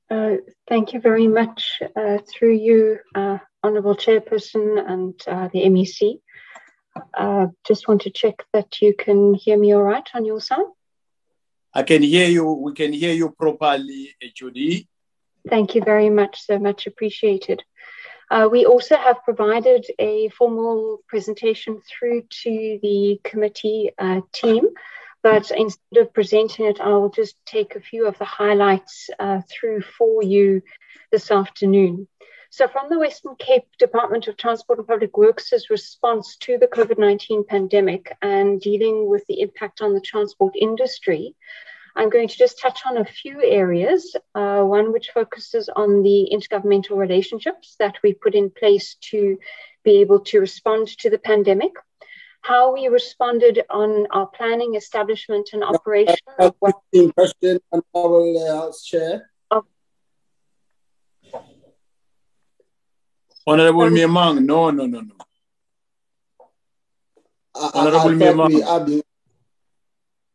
Uh, 0.10 0.38
thank 0.68 0.94
you 0.94 1.00
very 1.00 1.28
much 1.28 1.82
uh, 1.96 2.18
through 2.28 2.54
you, 2.56 2.98
uh, 3.14 3.38
Honourable 3.64 3.96
Chairperson 3.96 4.84
and 4.90 5.14
uh, 5.28 5.50
the 5.54 5.62
MEC. 5.66 6.20
Uh, 7.16 7.48
just 7.68 7.88
want 7.88 8.02
to 8.02 8.10
check 8.10 8.44
that 8.54 8.82
you 8.82 8.96
can 8.98 9.36
hear 9.36 9.58
me 9.58 9.74
all 9.74 9.84
right 9.84 10.08
on 10.16 10.26
your 10.26 10.42
side. 10.42 10.66
I 11.74 11.84
can 11.84 12.02
hear 12.02 12.28
you. 12.28 12.52
We 12.52 12.74
can 12.74 12.92
hear 12.92 13.14
you 13.14 13.30
properly, 13.30 14.16
Judy. 14.34 14.88
Thank 15.48 15.76
you 15.76 15.84
very 15.84 16.10
much. 16.10 16.42
So 16.42 16.58
much 16.58 16.88
appreciated. 16.88 17.64
Uh, 18.32 18.48
we 18.52 18.66
also 18.66 18.96
have 18.96 19.24
provided 19.24 19.86
a 19.98 20.30
formal 20.30 21.00
presentation 21.08 21.82
through 21.88 22.24
to 22.44 22.80
the 22.82 23.20
committee 23.24 23.92
uh, 23.98 24.22
team, 24.34 24.68
but 25.22 25.52
instead 25.52 25.98
of 25.98 26.14
presenting 26.14 26.66
it, 26.66 26.80
I 26.80 26.90
will 26.90 27.10
just 27.10 27.36
take 27.46 27.76
a 27.76 27.82
few 27.82 28.08
of 28.08 28.18
the 28.18 28.26
highlights 28.26 29.10
uh, 29.20 29.42
through 29.50 29.82
for 29.82 30.24
you 30.24 30.62
this 31.12 31.32
afternoon. 31.32 32.08
So, 32.52 32.68
from 32.68 32.90
the 32.90 32.98
Western 32.98 33.36
Cape 33.36 33.66
Department 33.78 34.28
of 34.28 34.38
Transport 34.38 34.80
and 34.80 34.88
Public 34.88 35.16
Works' 35.18 35.70
response 35.70 36.36
to 36.38 36.58
the 36.58 36.68
COVID 36.68 36.98
19 36.98 37.44
pandemic 37.46 38.16
and 38.22 38.60
dealing 38.60 39.08
with 39.08 39.24
the 39.28 39.42
impact 39.42 39.82
on 39.82 39.94
the 39.94 40.02
transport 40.02 40.56
industry, 40.56 41.36
I'm 41.96 42.10
going 42.10 42.28
to 42.28 42.38
just 42.38 42.60
touch 42.60 42.82
on 42.88 42.98
a 42.98 43.06
few 43.06 43.44
areas. 43.44 44.16
Uh, 44.34 44.64
one 44.64 44.92
which 44.92 45.12
focuses 45.14 45.70
on 45.70 46.02
the 46.02 46.30
intergovernmental 46.34 46.98
relationships 46.98 47.76
that 47.78 47.98
we 48.04 48.14
put 48.14 48.34
in 48.34 48.50
place 48.50 48.96
to 49.12 49.38
be 49.84 50.02
able 50.02 50.22
to 50.22 50.40
respond 50.40 50.88
to 51.00 51.10
the 51.10 51.20
pandemic, 51.20 51.74
how 52.42 52.74
we 52.74 52.88
responded 52.88 53.64
on 53.70 54.08
our 54.12 54.28
planning, 54.28 54.76
establishment, 54.76 55.50
and 55.54 55.64
operation. 55.64 56.16
Question, 57.16 57.60
Honorable 57.72 58.48
House 58.48 58.84
Chair. 58.84 59.30
Honorable 63.48 63.82
um, 63.82 63.94
Mmoiemang, 63.94 64.46
no, 64.46 64.70
no, 64.70 64.86
no, 64.86 65.02
no. 65.02 65.16
I, 67.56 67.72
Honorable 67.74 68.12
Mmoiemang. 68.12 69.02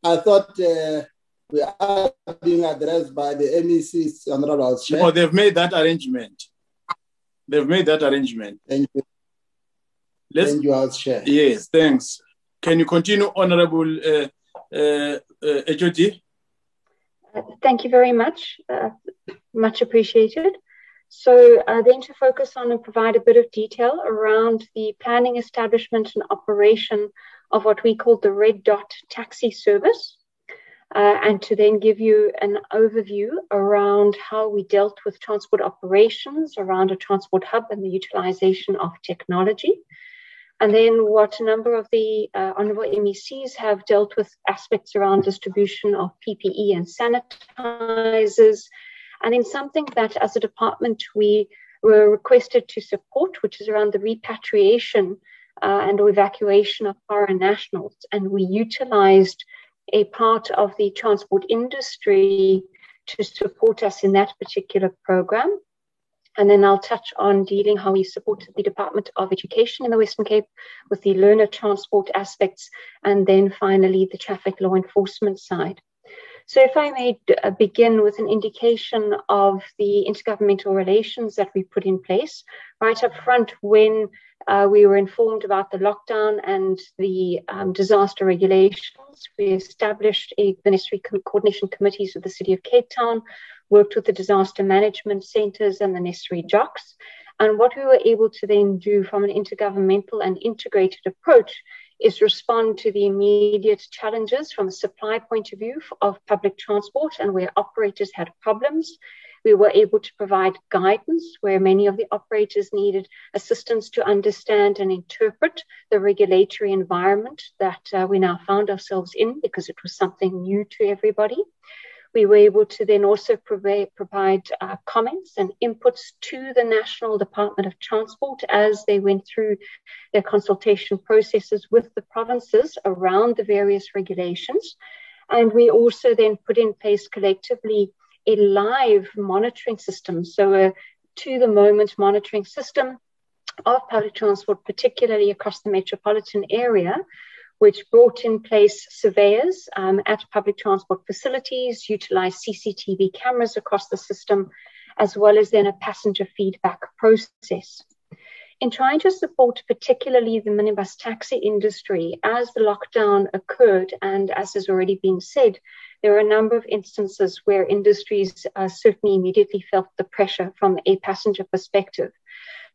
I 0.02 0.16
thought 0.16 0.50
uh, 0.60 1.02
we 1.50 1.62
are 1.62 2.12
being 2.42 2.64
addressed 2.64 3.14
by 3.14 3.34
the 3.34 3.44
MEC's 3.64 4.26
Honorable 4.26 4.78
Chair. 4.78 5.00
No, 5.00 5.10
they've 5.10 5.32
made 5.32 5.54
that 5.54 5.72
arrangement. 5.72 6.42
They've 7.46 7.66
made 7.66 7.86
that 7.86 8.02
arrangement. 8.02 8.60
Thank 8.68 8.88
you. 8.94 9.02
Let's, 10.34 10.50
Thank 10.50 10.64
you, 10.64 10.72
House 10.72 10.98
Chair. 10.98 11.22
Yes, 11.24 11.68
thanks. 11.68 12.20
Can 12.60 12.78
you 12.80 12.84
continue, 12.84 13.30
Honorable 13.36 13.98
uh, 14.04 14.28
uh, 14.74 15.18
uh, 15.42 15.62
Thank 17.62 17.84
you 17.84 17.90
very 17.90 18.12
much. 18.12 18.60
Uh, 18.68 18.90
much 19.54 19.82
appreciated. 19.82 20.56
So 21.08 21.62
uh, 21.68 21.82
then 21.82 22.00
to 22.02 22.14
focus 22.14 22.56
on 22.56 22.72
and 22.72 22.82
provide 22.82 23.14
a 23.14 23.20
bit 23.20 23.36
of 23.36 23.50
detail 23.52 24.02
around 24.04 24.68
the 24.74 24.96
planning, 24.98 25.36
establishment 25.36 26.10
and 26.16 26.24
operation 26.30 27.10
of 27.52 27.64
what 27.64 27.84
we 27.84 27.94
call 27.94 28.16
the 28.16 28.32
Red 28.32 28.64
Dot 28.64 28.90
taxi 29.10 29.52
service. 29.52 30.16
Uh, 30.94 31.18
and 31.24 31.42
to 31.42 31.56
then 31.56 31.80
give 31.80 31.98
you 31.98 32.32
an 32.40 32.58
overview 32.72 33.30
around 33.50 34.16
how 34.16 34.48
we 34.48 34.64
dealt 34.64 34.98
with 35.04 35.18
transport 35.18 35.60
operations 35.60 36.54
around 36.56 36.90
a 36.90 36.96
transport 36.96 37.42
hub 37.42 37.64
and 37.70 37.82
the 37.82 37.88
utilization 37.88 38.76
of 38.76 38.90
technology. 39.02 39.72
And 40.60 40.72
then 40.72 41.06
what 41.06 41.40
a 41.40 41.44
number 41.44 41.74
of 41.74 41.88
the 41.90 42.28
uh, 42.34 42.52
honorable 42.56 42.84
MECs 42.84 43.54
have 43.56 43.84
dealt 43.86 44.16
with 44.16 44.34
aspects 44.48 44.94
around 44.94 45.22
distribution 45.22 45.94
of 45.94 46.10
PPE 46.26 46.76
and 46.76 46.86
sanitizers, 46.86 48.64
and 49.22 49.34
in 49.34 49.44
something 49.44 49.86
that 49.96 50.16
as 50.16 50.36
a 50.36 50.40
department 50.40 51.02
we 51.14 51.48
were 51.82 52.10
requested 52.10 52.68
to 52.68 52.80
support, 52.80 53.42
which 53.42 53.60
is 53.60 53.68
around 53.68 53.92
the 53.92 53.98
repatriation 53.98 55.18
uh, 55.62 55.86
and 55.88 56.00
evacuation 56.00 56.86
of 56.86 56.96
foreign 57.08 57.38
nationals. 57.38 57.96
And 58.10 58.30
we 58.30 58.42
utilized 58.44 59.44
a 59.92 60.04
part 60.04 60.50
of 60.50 60.72
the 60.78 60.90
transport 60.90 61.44
industry 61.48 62.62
to 63.06 63.22
support 63.22 63.82
us 63.82 64.02
in 64.02 64.12
that 64.12 64.32
particular 64.40 64.94
program. 65.04 65.58
And 66.36 66.50
then 66.50 66.64
I'll 66.64 66.78
touch 66.78 67.12
on 67.16 67.44
dealing 67.44 67.76
how 67.76 67.92
we 67.92 68.02
supported 68.02 68.54
the 68.56 68.62
Department 68.62 69.10
of 69.16 69.32
Education 69.32 69.84
in 69.84 69.92
the 69.92 69.98
Western 69.98 70.24
Cape 70.24 70.46
with 70.90 71.00
the 71.02 71.14
learner 71.14 71.46
transport 71.46 72.10
aspects, 72.14 72.68
and 73.04 73.26
then 73.26 73.54
finally 73.60 74.08
the 74.10 74.18
traffic 74.18 74.60
law 74.60 74.74
enforcement 74.74 75.38
side. 75.38 75.80
So, 76.46 76.60
if 76.62 76.76
I 76.76 76.90
may 76.90 77.18
uh, 77.42 77.50
begin 77.50 78.02
with 78.02 78.18
an 78.18 78.28
indication 78.28 79.14
of 79.30 79.62
the 79.78 80.06
intergovernmental 80.06 80.74
relations 80.74 81.36
that 81.36 81.50
we 81.54 81.62
put 81.62 81.86
in 81.86 82.02
place, 82.02 82.44
right 82.82 83.02
up 83.02 83.12
front, 83.24 83.54
when 83.62 84.08
uh, 84.46 84.68
we 84.70 84.84
were 84.84 84.96
informed 84.96 85.44
about 85.44 85.70
the 85.70 85.78
lockdown 85.78 86.38
and 86.44 86.78
the 86.98 87.40
um, 87.48 87.72
disaster 87.72 88.26
regulations, 88.26 89.28
we 89.38 89.46
established 89.46 90.34
a 90.38 90.54
ministry 90.66 91.00
coordination 91.24 91.68
committees 91.68 92.12
with 92.14 92.24
the 92.24 92.30
City 92.30 92.52
of 92.52 92.62
Cape 92.62 92.90
Town, 92.90 93.22
worked 93.70 93.96
with 93.96 94.04
the 94.04 94.12
disaster 94.12 94.62
management 94.62 95.24
centres 95.24 95.80
and 95.80 95.96
the 95.96 96.00
necessary 96.00 96.42
JOCs. 96.42 96.94
And 97.40 97.58
what 97.58 97.72
we 97.74 97.84
were 97.84 98.00
able 98.04 98.28
to 98.30 98.46
then 98.46 98.78
do 98.78 99.02
from 99.02 99.24
an 99.24 99.30
intergovernmental 99.30 100.22
and 100.22 100.38
integrated 100.42 101.00
approach 101.06 101.62
is 102.04 102.20
respond 102.20 102.76
to 102.78 102.92
the 102.92 103.06
immediate 103.06 103.82
challenges 103.90 104.52
from 104.52 104.68
a 104.68 104.72
supply 104.72 105.18
point 105.18 105.52
of 105.52 105.58
view 105.58 105.80
of 106.02 106.24
public 106.26 106.58
transport 106.58 107.14
and 107.18 107.32
where 107.32 107.50
operators 107.56 108.10
had 108.14 108.30
problems. 108.42 108.98
We 109.42 109.54
were 109.54 109.72
able 109.74 110.00
to 110.00 110.14
provide 110.18 110.58
guidance 110.70 111.24
where 111.40 111.58
many 111.58 111.86
of 111.86 111.96
the 111.96 112.06
operators 112.10 112.70
needed 112.72 113.08
assistance 113.32 113.90
to 113.90 114.06
understand 114.06 114.80
and 114.80 114.92
interpret 114.92 115.64
the 115.90 115.98
regulatory 115.98 116.72
environment 116.72 117.42
that 117.58 117.88
uh, 117.94 118.06
we 118.08 118.18
now 118.18 118.38
found 118.46 118.70
ourselves 118.70 119.12
in 119.16 119.40
because 119.40 119.68
it 119.70 119.82
was 119.82 119.96
something 119.96 120.42
new 120.42 120.64
to 120.72 120.84
everybody. 120.84 121.42
We 122.14 122.26
were 122.26 122.36
able 122.36 122.66
to 122.66 122.84
then 122.84 123.04
also 123.04 123.36
provide, 123.36 123.88
provide 123.96 124.42
uh, 124.60 124.76
comments 124.86 125.32
and 125.36 125.52
inputs 125.62 126.12
to 126.22 126.52
the 126.54 126.62
National 126.62 127.18
Department 127.18 127.66
of 127.66 127.78
Transport 127.80 128.42
as 128.48 128.84
they 128.86 129.00
went 129.00 129.26
through 129.26 129.56
their 130.12 130.22
consultation 130.22 130.98
processes 130.98 131.66
with 131.70 131.92
the 131.94 132.02
provinces 132.02 132.78
around 132.84 133.36
the 133.36 133.44
various 133.44 133.94
regulations. 133.94 134.76
And 135.28 135.52
we 135.52 135.70
also 135.70 136.14
then 136.14 136.36
put 136.46 136.56
in 136.56 136.74
place 136.74 137.08
collectively 137.08 137.92
a 138.26 138.36
live 138.36 139.08
monitoring 139.16 139.78
system, 139.78 140.24
so 140.24 140.54
a 140.54 140.72
to 141.16 141.38
the 141.38 141.48
moment 141.48 141.94
monitoring 141.98 142.44
system 142.44 142.98
of 143.66 143.88
public 143.88 144.14
transport, 144.14 144.64
particularly 144.64 145.30
across 145.30 145.60
the 145.62 145.70
metropolitan 145.70 146.44
area, 146.50 146.96
which 147.64 147.90
brought 147.90 148.26
in 148.26 148.40
place 148.40 148.86
surveyors 148.90 149.70
um, 149.74 149.98
at 150.04 150.22
public 150.30 150.58
transport 150.58 151.00
facilities, 151.06 151.88
utilized 151.88 152.44
CCTV 152.44 153.14
cameras 153.14 153.56
across 153.56 153.88
the 153.88 153.96
system, 153.96 154.50
as 154.98 155.16
well 155.16 155.38
as 155.38 155.48
then 155.48 155.66
a 155.66 155.72
passenger 155.72 156.28
feedback 156.36 156.80
process. 156.98 157.82
In 158.60 158.70
trying 158.70 159.00
to 159.00 159.10
support 159.10 159.62
particularly 159.66 160.40
the 160.40 160.50
minibus 160.50 160.94
taxi 160.98 161.36
industry 161.36 162.20
as 162.22 162.52
the 162.52 162.60
lockdown 162.60 163.28
occurred, 163.32 163.94
and 164.02 164.30
as 164.30 164.52
has 164.52 164.68
already 164.68 165.00
been 165.02 165.22
said, 165.22 165.58
there 166.02 166.14
are 166.14 166.26
a 166.26 166.34
number 166.36 166.58
of 166.58 166.66
instances 166.68 167.40
where 167.46 167.64
industries 167.64 168.46
uh, 168.54 168.68
certainly 168.68 169.16
immediately 169.16 169.64
felt 169.70 169.86
the 169.96 170.04
pressure 170.04 170.52
from 170.58 170.78
a 170.84 170.98
passenger 170.98 171.44
perspective. 171.44 172.12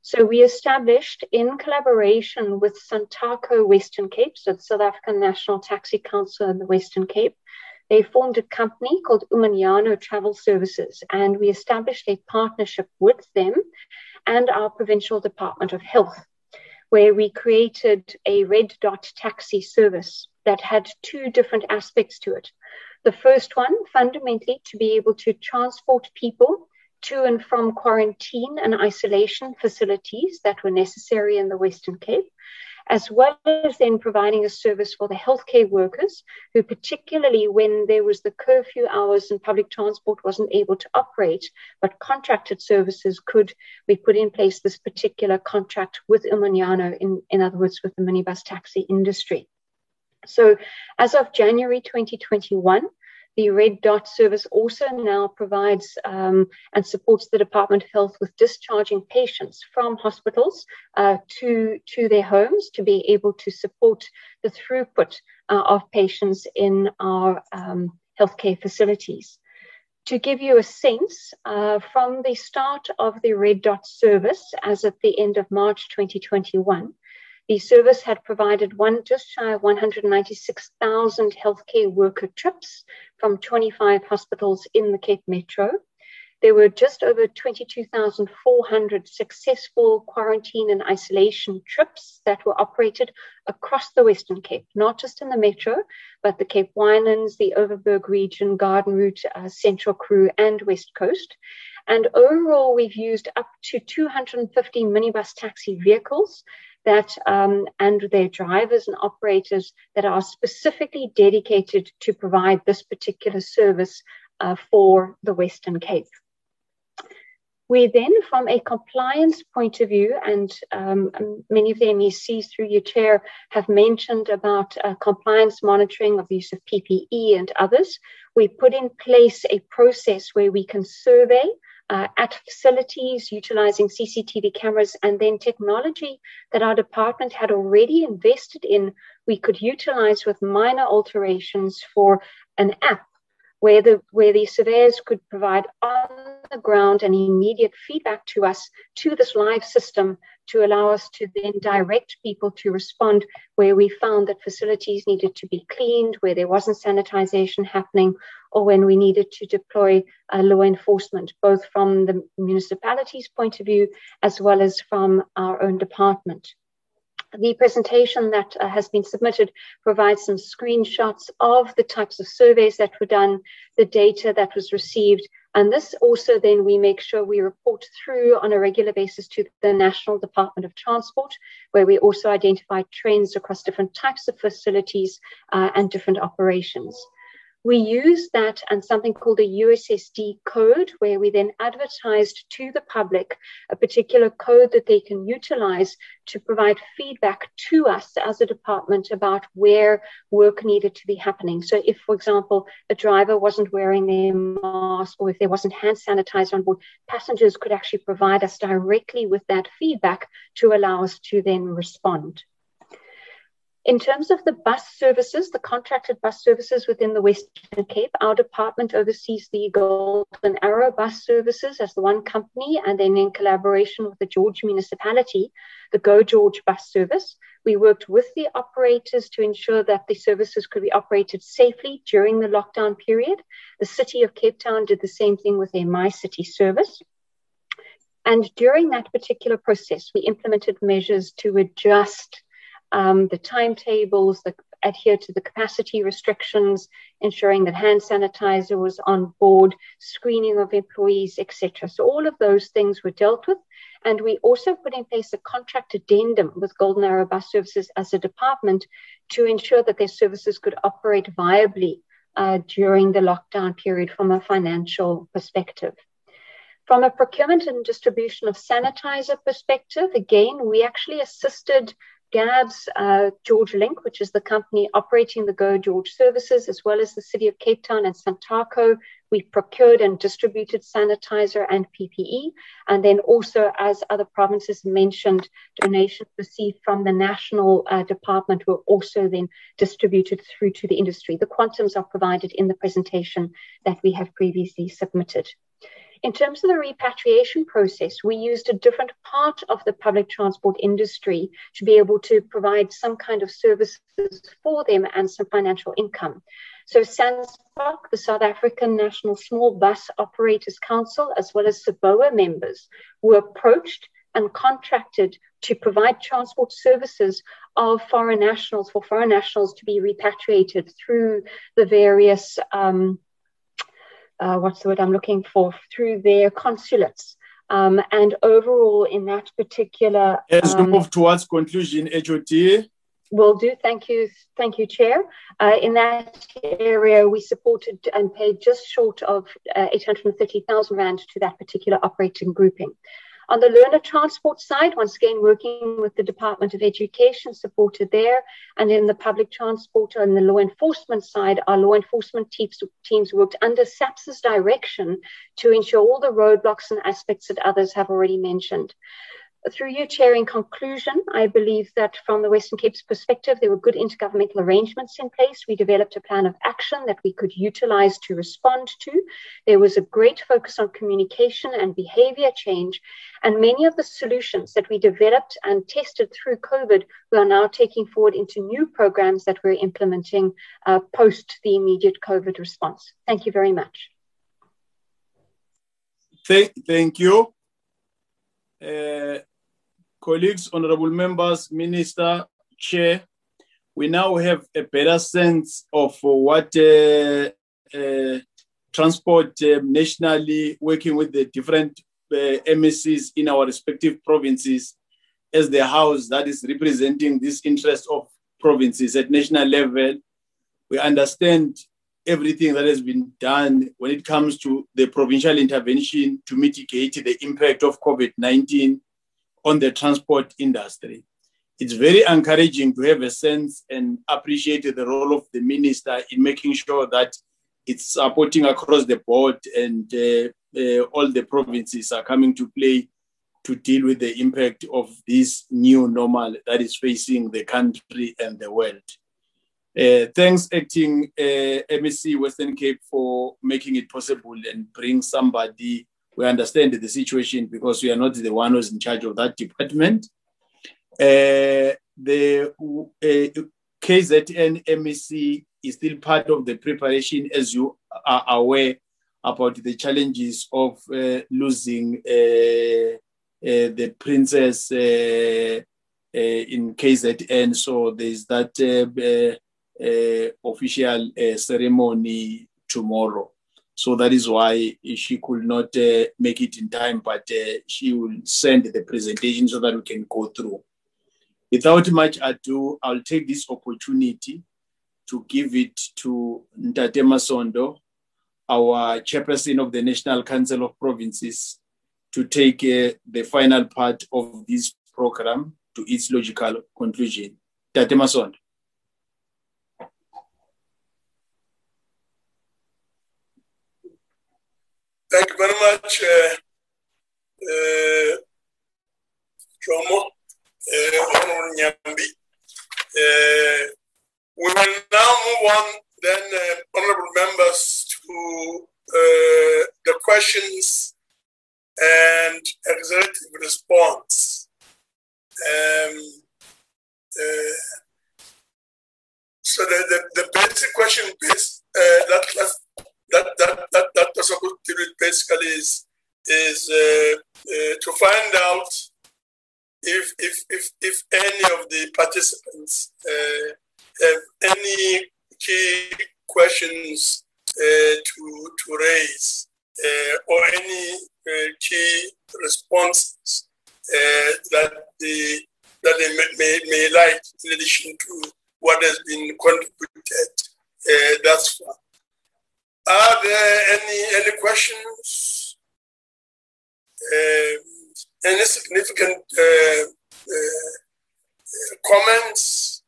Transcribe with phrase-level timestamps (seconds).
[0.01, 5.99] So we established in collaboration with Santaco Western Cape, so the South African National Taxi
[5.99, 7.35] Council in the Western Cape,
[7.89, 13.53] they formed a company called Umanyano Travel Services, and we established a partnership with them
[14.25, 16.17] and our provincial Department of Health,
[16.89, 22.51] where we created a red dot taxi service that had two different aspects to it.
[23.03, 26.68] The first one, fundamentally, to be able to transport people
[27.01, 32.31] to and from quarantine and isolation facilities that were necessary in the Western Cape,
[32.89, 36.23] as well as then providing a service for the healthcare workers
[36.53, 41.49] who, particularly when there was the curfew hours and public transport wasn't able to operate,
[41.81, 43.53] but contracted services could,
[43.87, 48.03] we put in place this particular contract with Umanyano, in, in other words, with the
[48.03, 49.47] minibus taxi industry.
[50.25, 50.57] So
[50.97, 52.87] as of January 2021,
[53.35, 58.35] the Red Dot service also now provides um, and supports the Department of Health with
[58.35, 60.65] discharging patients from hospitals
[60.97, 64.03] uh, to, to their homes to be able to support
[64.43, 65.15] the throughput
[65.49, 69.39] uh, of patients in our um, healthcare facilities.
[70.07, 74.83] To give you a sense, uh, from the start of the Red Dot service as
[74.83, 76.93] at the end of March 2021,
[77.49, 82.83] the service had provided one just shy of 196,000 healthcare worker trips
[83.17, 85.71] from 25 hospitals in the Cape Metro.
[86.43, 93.11] There were just over 22,400 successful quarantine and isolation trips that were operated
[93.47, 95.77] across the Western Cape, not just in the Metro,
[96.21, 101.35] but the Cape Winelands, the Overberg region, Garden Route, uh, Central Karoo, and West Coast.
[101.87, 106.43] And overall, we've used up to 250 minibus taxi vehicles
[106.89, 113.41] that um, and their drivers and operators that are specifically dedicated to provide this particular
[113.41, 114.01] service
[114.39, 116.07] uh, for the Western Cape.
[117.67, 121.11] We then, from a compliance point of view, and um,
[121.51, 123.21] many of the MECs through your chair
[123.51, 127.99] have mentioned about uh, compliance monitoring of the use of PPE and others,
[128.35, 131.45] we put in place a process where we can survey
[131.89, 136.19] uh, at facilities utilizing CCTV cameras and then technology
[136.51, 138.93] that our department had already invested in,
[139.25, 142.21] we could utilize with minor alterations for
[142.57, 143.05] an app
[143.59, 146.07] where the where the surveyors could provide on
[146.51, 150.17] the ground and immediate feedback to us to this live system
[150.49, 155.35] to allow us to then direct people to respond where we found that facilities needed
[155.35, 158.13] to be cleaned, where there wasn't sanitization happening,
[158.51, 160.03] or when we needed to deploy
[160.33, 163.87] uh, law enforcement, both from the municipality's point of view
[164.23, 166.47] as well as from our own department.
[167.37, 169.51] The presentation that uh, has been submitted
[169.83, 173.41] provides some screenshots of the types of surveys that were done,
[173.77, 178.39] the data that was received, and this also then we make sure we report through
[178.39, 181.33] on a regular basis to the National Department of Transport,
[181.71, 185.19] where we also identify trends across different types of facilities
[185.51, 186.95] uh, and different operations.
[187.65, 192.79] We use that and something called a USSD code, where we then advertised to the
[192.79, 193.37] public
[193.69, 199.11] a particular code that they can utilize to provide feedback to us as a department
[199.11, 201.61] about where work needed to be happening.
[201.61, 205.97] So, if, for example, a driver wasn't wearing their mask or if there wasn't hand
[205.97, 206.77] sanitizer on board,
[207.09, 212.41] passengers could actually provide us directly with that feedback to allow us to then respond.
[213.89, 218.35] In terms of the bus services, the contracted bus services within the Western Cape, our
[218.35, 224.07] department oversees the Golden Arrow bus services as the one company, and then in collaboration
[224.07, 225.51] with the George municipality,
[225.91, 227.35] the Go George bus service.
[227.65, 232.39] We worked with the operators to ensure that the services could be operated safely during
[232.39, 233.41] the lockdown period.
[233.79, 237.01] The city of Cape Town did the same thing with their MyCiTi service.
[238.23, 242.43] And during that particular process, we implemented measures to adjust
[242.91, 244.53] um, the timetables, the
[244.83, 246.87] adhere to the capacity restrictions,
[247.21, 251.89] ensuring that hand sanitizer was on board, screening of employees, etc.
[251.89, 253.57] So all of those things were dealt with.
[254.05, 258.13] And we also put in place a contract addendum with Golden Arrow Bus Services as
[258.13, 258.87] a department
[259.29, 262.01] to ensure that their services could operate viably
[262.35, 265.93] uh, during the lockdown period from a financial perspective.
[266.85, 271.93] From a procurement and distribution of sanitizer perspective, again, we actually assisted
[272.31, 276.99] GABS, uh, George Link, which is the company operating the Go George services, as well
[276.99, 278.97] as the City of Cape Town and Santaco.
[279.31, 282.51] We procured and distributed sanitizer and PPE.
[282.87, 285.49] And then also, as other provinces mentioned,
[285.81, 291.37] donations received from the national uh, department were also then distributed through to the industry.
[291.37, 293.53] The quantums are provided in the presentation
[293.85, 295.47] that we have previously submitted.
[296.21, 300.75] In terms of the repatriation process, we used a different part of the public transport
[300.79, 304.01] industry to be able to provide some kind of services
[304.61, 306.41] for them and some financial income.
[306.87, 312.89] So SANSBOC, the South African National Small Bus Operators Council, as well as SABOA members,
[313.21, 317.43] were approached and contracted to provide transport services
[317.77, 321.43] of foreign nationals for foreign nationals to be repatriated through
[321.75, 323.19] the various um,
[324.39, 327.35] uh, what's the word I'm looking for through their consulates.
[327.69, 332.87] Um, and overall, in that particular, as we um, move towards conclusion, HOT.
[333.31, 333.75] Will do.
[333.83, 334.27] Thank you.
[334.57, 335.23] Thank you, Chair.
[335.59, 339.45] Uh, in that area, we supported and paid just short of
[339.75, 342.91] uh, 830,000 Rand to that particular operating grouping.
[343.49, 348.43] On the learner transport side, once again, working with the Department of Education, supported there.
[348.77, 353.33] And in the public transport and the law enforcement side, our law enforcement teams, teams
[353.33, 355.19] worked under SAPS's direction
[355.57, 358.93] to ensure all the roadblocks and aspects that others have already mentioned
[359.71, 363.77] through you, Chair, in conclusion, I believe that from the Western Cape's perspective, there were
[363.77, 365.65] good intergovernmental arrangements in place.
[365.67, 369.11] We developed a plan of action that we could utilize to respond to.
[369.67, 373.01] There was a great focus on communication and behavior change.
[373.43, 377.67] And many of the solutions that we developed and tested through COVID, we are now
[377.67, 380.53] taking forward into new programs that we're implementing
[380.85, 383.11] uh, post the immediate COVID response.
[383.27, 384.09] Thank you very much.
[386.47, 387.53] Thank, thank you.
[388.81, 389.39] Uh,
[390.21, 392.45] colleagues, honorable members, minister,
[392.77, 393.21] chair,
[393.95, 397.49] we now have a better sense of what uh,
[397.93, 398.39] uh,
[398.93, 401.99] transport uh, nationally working with the different
[402.31, 404.95] uh, MECs in our respective provinces
[405.53, 408.27] as the house that is representing this interest of
[408.59, 410.15] provinces at national level.
[410.89, 411.77] We understand
[412.25, 417.37] everything that has been done when it comes to the provincial intervention to mitigate the
[417.41, 419.01] impact of COVID 19
[419.69, 421.23] on the transport industry.
[421.79, 426.43] It's very encouraging to have a sense and appreciate the role of the minister in
[426.43, 427.33] making sure that
[427.85, 433.07] it's supporting across the board and uh, uh, all the provinces are coming to play
[433.63, 438.59] to deal with the impact of this new normal that is facing the country and
[438.59, 439.01] the world.
[439.97, 446.07] Uh, thanks, acting uh, MEC Western Cape, for making it possible and bring somebody
[446.39, 449.57] we understand the situation because we are not the one who's in charge of that
[449.57, 450.25] department.
[451.19, 453.61] Uh, the uh,
[454.01, 458.95] KZN MEC is still part of the preparation, as you are aware,
[459.43, 463.15] about the challenges of uh, losing uh,
[463.67, 465.81] uh, the princess uh,
[466.33, 467.75] in KZN.
[467.75, 469.59] So there's that
[470.63, 473.51] official ceremony tomorrow.
[473.99, 478.13] So that is why she could not uh, make it in time, but uh, she
[478.13, 480.81] will send the presentation so that we can go through.
[481.69, 484.63] Without much ado, I'll take this opportunity
[485.29, 487.97] to give it to Ntate Masondo,
[488.69, 491.77] our chairperson of the National Council of Provinces,
[492.31, 497.57] to take uh, the final part of this program to its logical conclusion.
[497.93, 498.55] Ntate Masondo.
[505.31, 506.55] Thank you very much, uh,
[507.69, 508.35] uh,
[510.91, 512.27] uh, Nyambi.
[513.13, 513.81] Uh,
[514.57, 514.73] we will
[515.13, 515.85] now move on,
[516.23, 521.13] then, uh, honorable members, to uh, the questions
[522.01, 524.67] and executive response.
[525.61, 526.17] Um,
[527.39, 527.77] uh,
[529.61, 532.71] so the, the, the basic question is uh, that,
[533.31, 536.05] that that that that was to do basically is
[536.47, 538.89] is uh, uh, to find out
[540.03, 543.73] if if if if any of the participants uh,
[544.21, 545.25] have any
[545.59, 546.09] key
[546.47, 549.67] questions uh, to to raise
[550.03, 552.31] uh, or any uh, key
[552.63, 553.67] responses
[554.71, 555.61] that the
[556.01, 561.93] that they may, may, may like in addition to what has been contributed thus far.
[563.09, 565.77] Are there any any questions?
[567.33, 567.73] Uh,
[568.45, 573.01] any significant uh, uh, comments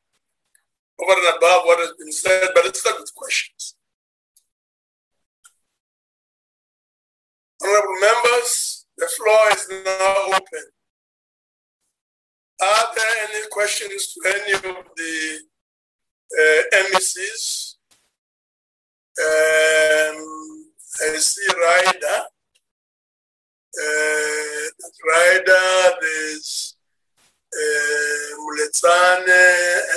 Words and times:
over 0.99 1.13
and 1.13 1.37
above 1.37 1.65
what 1.65 1.79
has 1.79 1.93
been 1.99 2.11
said? 2.11 2.49
But 2.55 2.65
let's 2.65 2.79
start 2.79 2.99
with 2.99 3.13
questions. 3.13 3.75
Honorable 7.63 7.99
members, 8.01 8.87
the 8.97 9.07
floor 9.07 9.51
is 9.51 9.67
now 9.85 10.35
open. 10.35 10.65
Are 12.59 12.87
there 12.95 13.29
any 13.29 13.47
questions 13.51 14.13
to 14.13 14.29
any 14.29 14.53
of 14.53 14.85
the 14.95 15.39
uh, 16.39 16.61
MECs? 16.89 17.70
Um, 19.21 20.17
I 21.01 21.17
see 21.17 21.47
Ryder. 21.53 22.19
Uh, 23.81 24.67
Ryder, 25.07 25.95
there's 26.01 26.75
uh, 27.53 28.37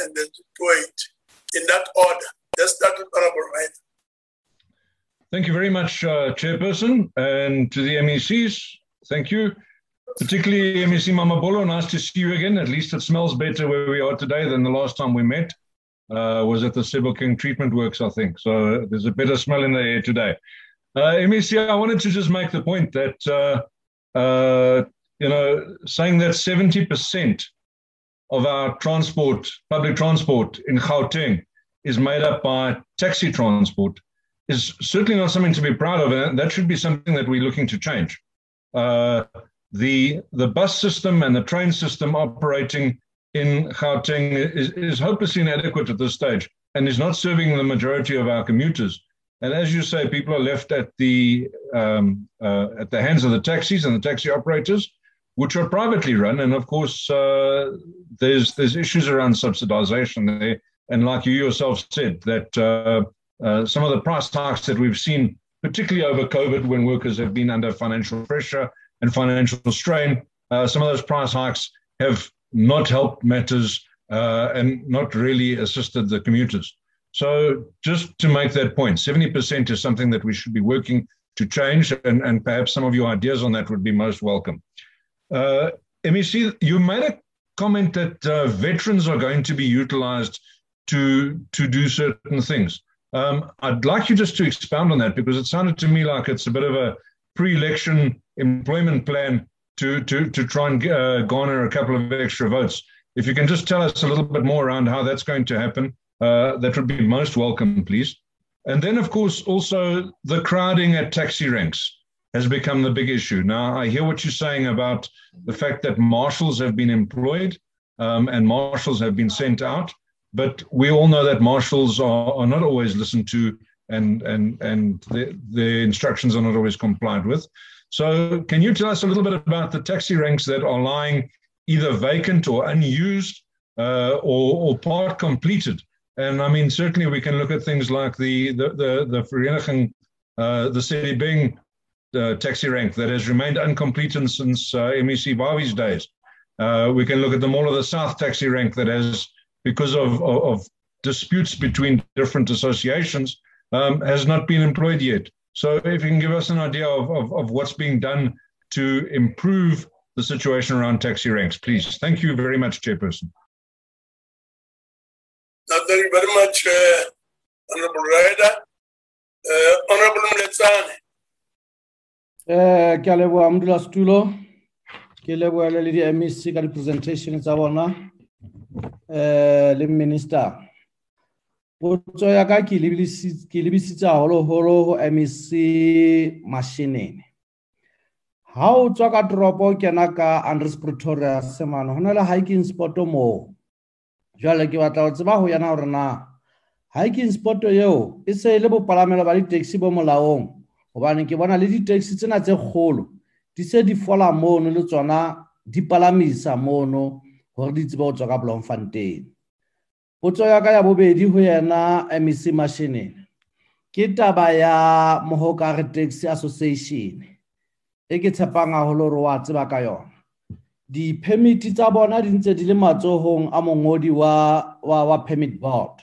and 0.02 0.14
the 0.14 0.28
Poet. 0.60 1.00
In 1.56 1.62
that 1.68 1.86
order. 1.94 2.26
Let's 2.58 2.74
start 2.74 2.94
with 2.98 3.08
Honorable 3.16 3.48
Ryder. 3.54 3.72
Thank 5.30 5.46
you 5.46 5.52
very 5.52 5.70
much, 5.70 6.04
uh, 6.04 6.34
Chairperson, 6.34 7.10
and 7.16 7.70
to 7.72 7.82
the 7.82 7.96
MECs. 7.96 8.60
Thank 9.08 9.30
you. 9.30 9.52
particularly 10.18 10.84
MEC 10.84 11.12
Mamabolo, 11.12 11.66
nice 11.66 11.86
to 11.86 11.98
see 11.98 12.20
you 12.20 12.34
again. 12.34 12.58
At 12.58 12.68
least 12.68 12.94
it 12.94 13.00
smells 13.00 13.34
better 13.34 13.66
where 13.68 13.90
we 13.90 14.00
are 14.00 14.16
today 14.16 14.48
than 14.48 14.62
the 14.62 14.70
last 14.70 14.96
time 14.96 15.14
we 15.14 15.22
met. 15.22 15.52
Uh, 16.10 16.44
was 16.46 16.62
at 16.62 16.74
the 16.74 16.82
Sebokeng 16.82 17.38
Treatment 17.38 17.72
Works, 17.72 18.02
I 18.02 18.10
think. 18.10 18.38
So 18.38 18.86
there's 18.90 19.06
a 19.06 19.10
better 19.10 19.38
smell 19.38 19.64
in 19.64 19.72
the 19.72 19.80
air 19.80 20.02
today. 20.02 20.36
Uh, 20.94 21.14
MEC, 21.16 21.68
I 21.68 21.74
wanted 21.74 21.98
to 22.00 22.10
just 22.10 22.28
make 22.28 22.50
the 22.50 22.62
point 22.62 22.92
that, 22.92 23.16
uh, 23.26 24.18
uh, 24.18 24.84
you 25.18 25.28
know, 25.30 25.76
saying 25.86 26.18
that 26.18 26.32
70% 26.32 27.42
of 28.30 28.44
our 28.44 28.76
transport, 28.78 29.48
public 29.70 29.96
transport 29.96 30.58
in 30.68 30.76
Gauteng 30.76 31.42
is 31.84 31.98
made 31.98 32.22
up 32.22 32.42
by 32.42 32.76
taxi 32.98 33.32
transport 33.32 33.98
is 34.48 34.74
certainly 34.82 35.18
not 35.18 35.30
something 35.30 35.54
to 35.54 35.62
be 35.62 35.72
proud 35.72 36.00
of. 36.00 36.12
And 36.12 36.38
that 36.38 36.52
should 36.52 36.68
be 36.68 36.76
something 36.76 37.14
that 37.14 37.28
we're 37.28 37.42
looking 37.42 37.66
to 37.68 37.78
change. 37.78 38.20
Uh, 38.74 39.24
the, 39.72 40.20
the 40.32 40.48
bus 40.48 40.78
system 40.78 41.22
and 41.22 41.34
the 41.34 41.42
train 41.42 41.72
system 41.72 42.14
operating 42.14 42.98
in 43.34 43.68
Gauteng 43.70 44.32
is, 44.32 44.70
is 44.70 44.98
hopelessly 44.98 45.42
inadequate 45.42 45.90
at 45.90 45.98
this 45.98 46.14
stage 46.14 46.48
and 46.74 46.88
is 46.88 46.98
not 46.98 47.16
serving 47.16 47.56
the 47.56 47.64
majority 47.64 48.16
of 48.16 48.28
our 48.28 48.44
commuters. 48.44 49.02
And 49.42 49.52
as 49.52 49.74
you 49.74 49.82
say, 49.82 50.08
people 50.08 50.34
are 50.34 50.40
left 50.40 50.72
at 50.72 50.90
the 50.98 51.48
um, 51.74 52.28
uh, 52.40 52.68
at 52.78 52.90
the 52.90 53.02
hands 53.02 53.24
of 53.24 53.32
the 53.32 53.40
taxis 53.40 53.84
and 53.84 53.94
the 53.94 54.08
taxi 54.08 54.30
operators, 54.30 54.90
which 55.34 55.56
are 55.56 55.68
privately 55.68 56.14
run. 56.14 56.40
And 56.40 56.54
of 56.54 56.66
course, 56.66 57.10
uh, 57.10 57.72
there's 58.20 58.54
there's 58.54 58.76
issues 58.76 59.08
around 59.08 59.32
subsidization 59.32 60.38
there. 60.38 60.62
And 60.88 61.04
like 61.04 61.26
you 61.26 61.32
yourself 61.32 61.86
said, 61.90 62.22
that 62.22 62.56
uh, 62.56 63.04
uh 63.44 63.66
some 63.66 63.84
of 63.84 63.90
the 63.90 64.00
price 64.00 64.32
hikes 64.32 64.66
that 64.66 64.78
we've 64.78 64.98
seen, 64.98 65.36
particularly 65.62 66.06
over 66.06 66.28
COVID, 66.28 66.64
when 66.64 66.84
workers 66.84 67.18
have 67.18 67.34
been 67.34 67.50
under 67.50 67.72
financial 67.72 68.24
pressure 68.24 68.70
and 69.02 69.12
financial 69.12 69.72
strain, 69.72 70.22
uh, 70.50 70.66
some 70.66 70.82
of 70.82 70.88
those 70.88 71.02
price 71.02 71.32
hikes 71.32 71.70
have 72.00 72.30
not 72.54 72.88
helped 72.88 73.24
matters 73.24 73.84
uh, 74.10 74.50
and 74.54 74.86
not 74.88 75.14
really 75.14 75.54
assisted 75.58 76.08
the 76.08 76.20
commuters. 76.20 76.76
So 77.12 77.64
just 77.82 78.16
to 78.18 78.28
make 78.28 78.52
that 78.52 78.74
point, 78.74 78.98
70% 78.98 79.70
is 79.70 79.80
something 79.80 80.10
that 80.10 80.24
we 80.24 80.32
should 80.32 80.52
be 80.52 80.60
working 80.60 81.06
to 81.36 81.46
change, 81.46 81.92
and, 82.04 82.22
and 82.22 82.44
perhaps 82.44 82.72
some 82.72 82.84
of 82.84 82.94
your 82.94 83.08
ideas 83.08 83.42
on 83.42 83.52
that 83.52 83.68
would 83.70 83.82
be 83.82 83.92
most 83.92 84.22
welcome. 84.22 84.62
Uh, 85.32 85.70
MEC, 86.04 86.56
you 86.60 86.78
made 86.78 87.02
a 87.02 87.18
comment 87.56 87.92
that 87.94 88.24
uh, 88.26 88.46
veterans 88.46 89.08
are 89.08 89.16
going 89.16 89.42
to 89.42 89.54
be 89.54 89.64
utilized 89.64 90.40
to, 90.88 91.40
to 91.52 91.66
do 91.66 91.88
certain 91.88 92.40
things. 92.40 92.82
Um, 93.12 93.50
I'd 93.60 93.84
like 93.84 94.08
you 94.08 94.16
just 94.16 94.36
to 94.38 94.44
expound 94.44 94.92
on 94.92 94.98
that 94.98 95.14
because 95.14 95.36
it 95.36 95.46
sounded 95.46 95.78
to 95.78 95.88
me 95.88 96.04
like 96.04 96.28
it's 96.28 96.48
a 96.48 96.50
bit 96.50 96.64
of 96.64 96.74
a 96.74 96.96
pre-election 97.36 98.20
employment 98.36 99.06
plan 99.06 99.48
to 99.76 100.02
to 100.04 100.30
to 100.30 100.46
try 100.46 100.68
and 100.68 100.86
uh, 100.86 101.22
garner 101.22 101.64
a 101.64 101.70
couple 101.70 101.96
of 101.96 102.12
extra 102.12 102.48
votes. 102.48 102.82
If 103.16 103.26
you 103.26 103.34
can 103.34 103.46
just 103.46 103.68
tell 103.68 103.82
us 103.82 104.02
a 104.02 104.08
little 104.08 104.24
bit 104.24 104.44
more 104.44 104.66
around 104.66 104.88
how 104.88 105.02
that's 105.02 105.22
going 105.22 105.44
to 105.46 105.58
happen, 105.58 105.94
uh, 106.20 106.56
that 106.58 106.76
would 106.76 106.86
be 106.86 107.06
most 107.06 107.36
welcome, 107.36 107.84
please. 107.84 108.16
And 108.66 108.82
then, 108.82 108.98
of 108.98 109.10
course, 109.10 109.42
also 109.42 110.10
the 110.24 110.40
crowding 110.40 110.94
at 110.94 111.12
taxi 111.12 111.48
ranks 111.48 111.98
has 112.32 112.48
become 112.48 112.82
the 112.82 112.90
big 112.90 113.10
issue. 113.10 113.42
Now, 113.42 113.78
I 113.78 113.88
hear 113.88 114.04
what 114.04 114.24
you're 114.24 114.32
saying 114.32 114.66
about 114.66 115.08
the 115.44 115.52
fact 115.52 115.82
that 115.82 115.98
marshals 115.98 116.58
have 116.58 116.74
been 116.74 116.90
employed 116.90 117.56
um, 117.98 118.28
and 118.28 118.46
marshals 118.46 119.00
have 119.00 119.14
been 119.14 119.30
sent 119.30 119.62
out, 119.62 119.92
but 120.32 120.64
we 120.72 120.90
all 120.90 121.06
know 121.06 121.24
that 121.24 121.40
marshals 121.40 122.00
are, 122.00 122.34
are 122.34 122.46
not 122.46 122.64
always 122.64 122.96
listened 122.96 123.28
to 123.28 123.56
and 123.88 124.22
and 124.22 124.60
and 124.62 125.02
the, 125.10 125.38
the 125.50 125.82
instructions 125.82 126.34
are 126.34 126.42
not 126.42 126.56
always 126.56 126.76
complied 126.76 127.26
with. 127.26 127.46
So, 127.90 128.42
can 128.42 128.62
you 128.62 128.74
tell 128.74 128.90
us 128.90 129.02
a 129.02 129.06
little 129.06 129.22
bit 129.22 129.34
about 129.34 129.70
the 129.70 129.80
taxi 129.80 130.16
ranks 130.16 130.44
that 130.46 130.64
are 130.64 130.80
lying 130.80 131.30
either 131.66 131.92
vacant 131.92 132.48
or 132.48 132.68
unused 132.68 133.42
uh, 133.78 134.16
or, 134.22 134.72
or 134.74 134.78
part 134.78 135.18
completed? 135.18 135.80
And 136.16 136.40
I 136.40 136.48
mean, 136.48 136.70
certainly 136.70 137.06
we 137.06 137.20
can 137.20 137.38
look 137.38 137.50
at 137.50 137.62
things 137.62 137.90
like 137.90 138.16
the 138.16 138.52
the 138.52 138.68
the, 138.70 139.06
the 139.08 139.22
Vereeniging, 139.22 139.92
uh, 140.38 140.68
the 140.68 140.80
Sedibeng 140.80 141.56
uh, 142.14 142.34
taxi 142.36 142.68
rank 142.68 142.94
that 142.94 143.08
has 143.08 143.28
remained 143.28 143.58
uncompleted 143.58 144.30
since 144.30 144.74
uh, 144.74 144.92
MEC 144.96 145.36
Bawi's 145.36 145.74
days. 145.74 146.08
Uh, 146.58 146.92
we 146.94 147.04
can 147.04 147.20
look 147.20 147.34
at 147.34 147.40
the 147.40 147.48
Mall 147.48 147.68
of 147.68 147.74
the 147.74 147.82
South 147.82 148.16
taxi 148.16 148.48
rank 148.48 148.74
that 148.76 148.86
has, 148.86 149.28
because 149.64 149.94
of, 149.94 150.22
of, 150.22 150.42
of 150.44 150.66
disputes 151.02 151.54
between 151.54 152.02
different 152.14 152.50
associations, 152.50 153.40
um, 153.72 154.00
has 154.00 154.26
not 154.26 154.46
been 154.46 154.62
employed 154.62 155.02
yet. 155.02 155.28
So 155.54 155.76
if 155.76 156.02
you 156.02 156.10
can 156.10 156.18
give 156.18 156.32
us 156.32 156.50
an 156.50 156.58
idea 156.58 156.86
of, 156.86 157.10
of, 157.10 157.32
of 157.32 157.50
what's 157.50 157.72
being 157.72 158.00
done 158.00 158.34
to 158.70 159.08
improve 159.12 159.88
the 160.16 160.22
situation 160.22 160.76
around 160.76 161.00
taxi 161.00 161.30
ranks, 161.30 161.56
please. 161.56 161.96
Thank 161.98 162.22
you 162.22 162.36
very 162.36 162.58
much, 162.58 162.80
Chairperson. 162.80 163.30
thank 165.68 165.88
you 165.88 166.10
very 166.12 166.34
much, 166.34 166.66
uh, 166.66 167.04
Honorable 167.72 168.02
Ryder. 168.02 168.52
Uh, 169.50 169.76
Honorable 169.90 170.22
Mletsane. 170.32 170.94
Eh, 172.46 173.00
ke 173.00 173.08
a 173.08 173.16
leboa 173.16 173.48
modulasetulo 173.48 174.28
ke 175.24 175.32
leboele 175.32 175.80
le 175.80 175.90
di-mec 175.92 176.52
ka 176.54 176.60
di-presentation 176.60 177.40
tsa 177.40 177.56
bona 177.56 177.86
eh, 179.08 179.72
le 179.72 179.86
minister 179.86 180.52
potso 181.84 182.26
ya 182.32 182.44
ka 182.48 182.62
ke 182.64 182.80
lebisitse 182.80 184.06
haholoholo 184.08 184.74
ho 184.84 184.94
mec 185.12 185.36
mashinini 186.52 187.24
ha 188.54 188.70
o 188.72 188.88
tswa 188.88 189.10
ka 189.10 189.22
toropo 189.28 189.64
o 189.70 189.76
kena 189.76 190.08
ka 190.16 190.42
andres 190.48 190.76
pretoria 190.76 191.42
semane 191.42 191.92
ho 191.92 192.00
na 192.00 192.12
le 192.12 192.22
hiking 192.24 192.64
spot 192.64 192.96
moo. 192.96 193.50
Jwale 194.40 194.70
ke 194.70 194.78
batla 194.78 195.02
ho 195.02 195.10
tseba 195.10 195.36
ho 195.40 195.46
yana 195.48 195.68
hore 195.74 195.86
na 195.86 196.26
hiking 196.94 197.32
spot 197.32 197.64
eo 197.64 198.22
e 198.26 198.32
se 198.32 198.56
e 198.56 198.58
le 198.58 198.68
bopalamelo 198.68 199.24
ba 199.24 199.34
di-taxi 199.34 199.78
bo 199.78 199.90
molaong. 199.90 200.48
Hobane 200.94 201.26
ke 201.26 201.36
bona 201.36 201.58
le 201.58 201.66
di-taxi 201.66 202.16
tsena 202.16 202.40
tse 202.40 202.54
kgolo 202.54 203.10
di 203.56 203.62
se 203.62 203.82
di 203.82 203.94
fola 203.94 204.32
mono 204.32 204.70
le 204.70 204.84
tsona 204.86 205.44
di 205.66 205.82
palamisa 205.82 206.56
mono 206.56 207.22
hore 207.56 207.72
di 207.72 207.84
tsebe 207.86 208.02
ho 208.02 208.12
tswa 208.12 208.28
ka 208.28 208.38
bloemfontein 208.38 209.33
potso 210.24 210.46
ya 210.48 210.60
ka 210.64 210.72
ya 210.72 210.82
bobedi 210.82 211.28
ho 211.28 211.36
yena 211.38 212.08
mec 212.20 212.40
mashinini 212.48 213.12
ke 213.92 214.08
taba 214.16 214.48
ya 214.56 215.20
mohokare 215.20 215.84
taxi 215.92 216.24
association 216.26 217.20
e 218.08 218.18
ke 218.18 218.32
tshepang 218.32 218.72
haholo 218.72 219.04
hore 219.12 219.20
wa 219.20 219.38
tseba 219.44 219.68
ka 219.68 219.84
yona. 219.84 220.08
Di-permit 220.88 221.76
tsa 221.76 221.90
bona 221.92 222.22
di 222.24 222.32
ntse 222.32 222.56
di 222.56 222.64
le 222.64 222.72
matsohong 222.72 223.52
a 223.52 223.60
mongodi 223.60 224.08
wa, 224.10 224.64
wa, 224.80 225.04
wa 225.04 225.18
permit 225.28 225.60
board. 225.60 226.00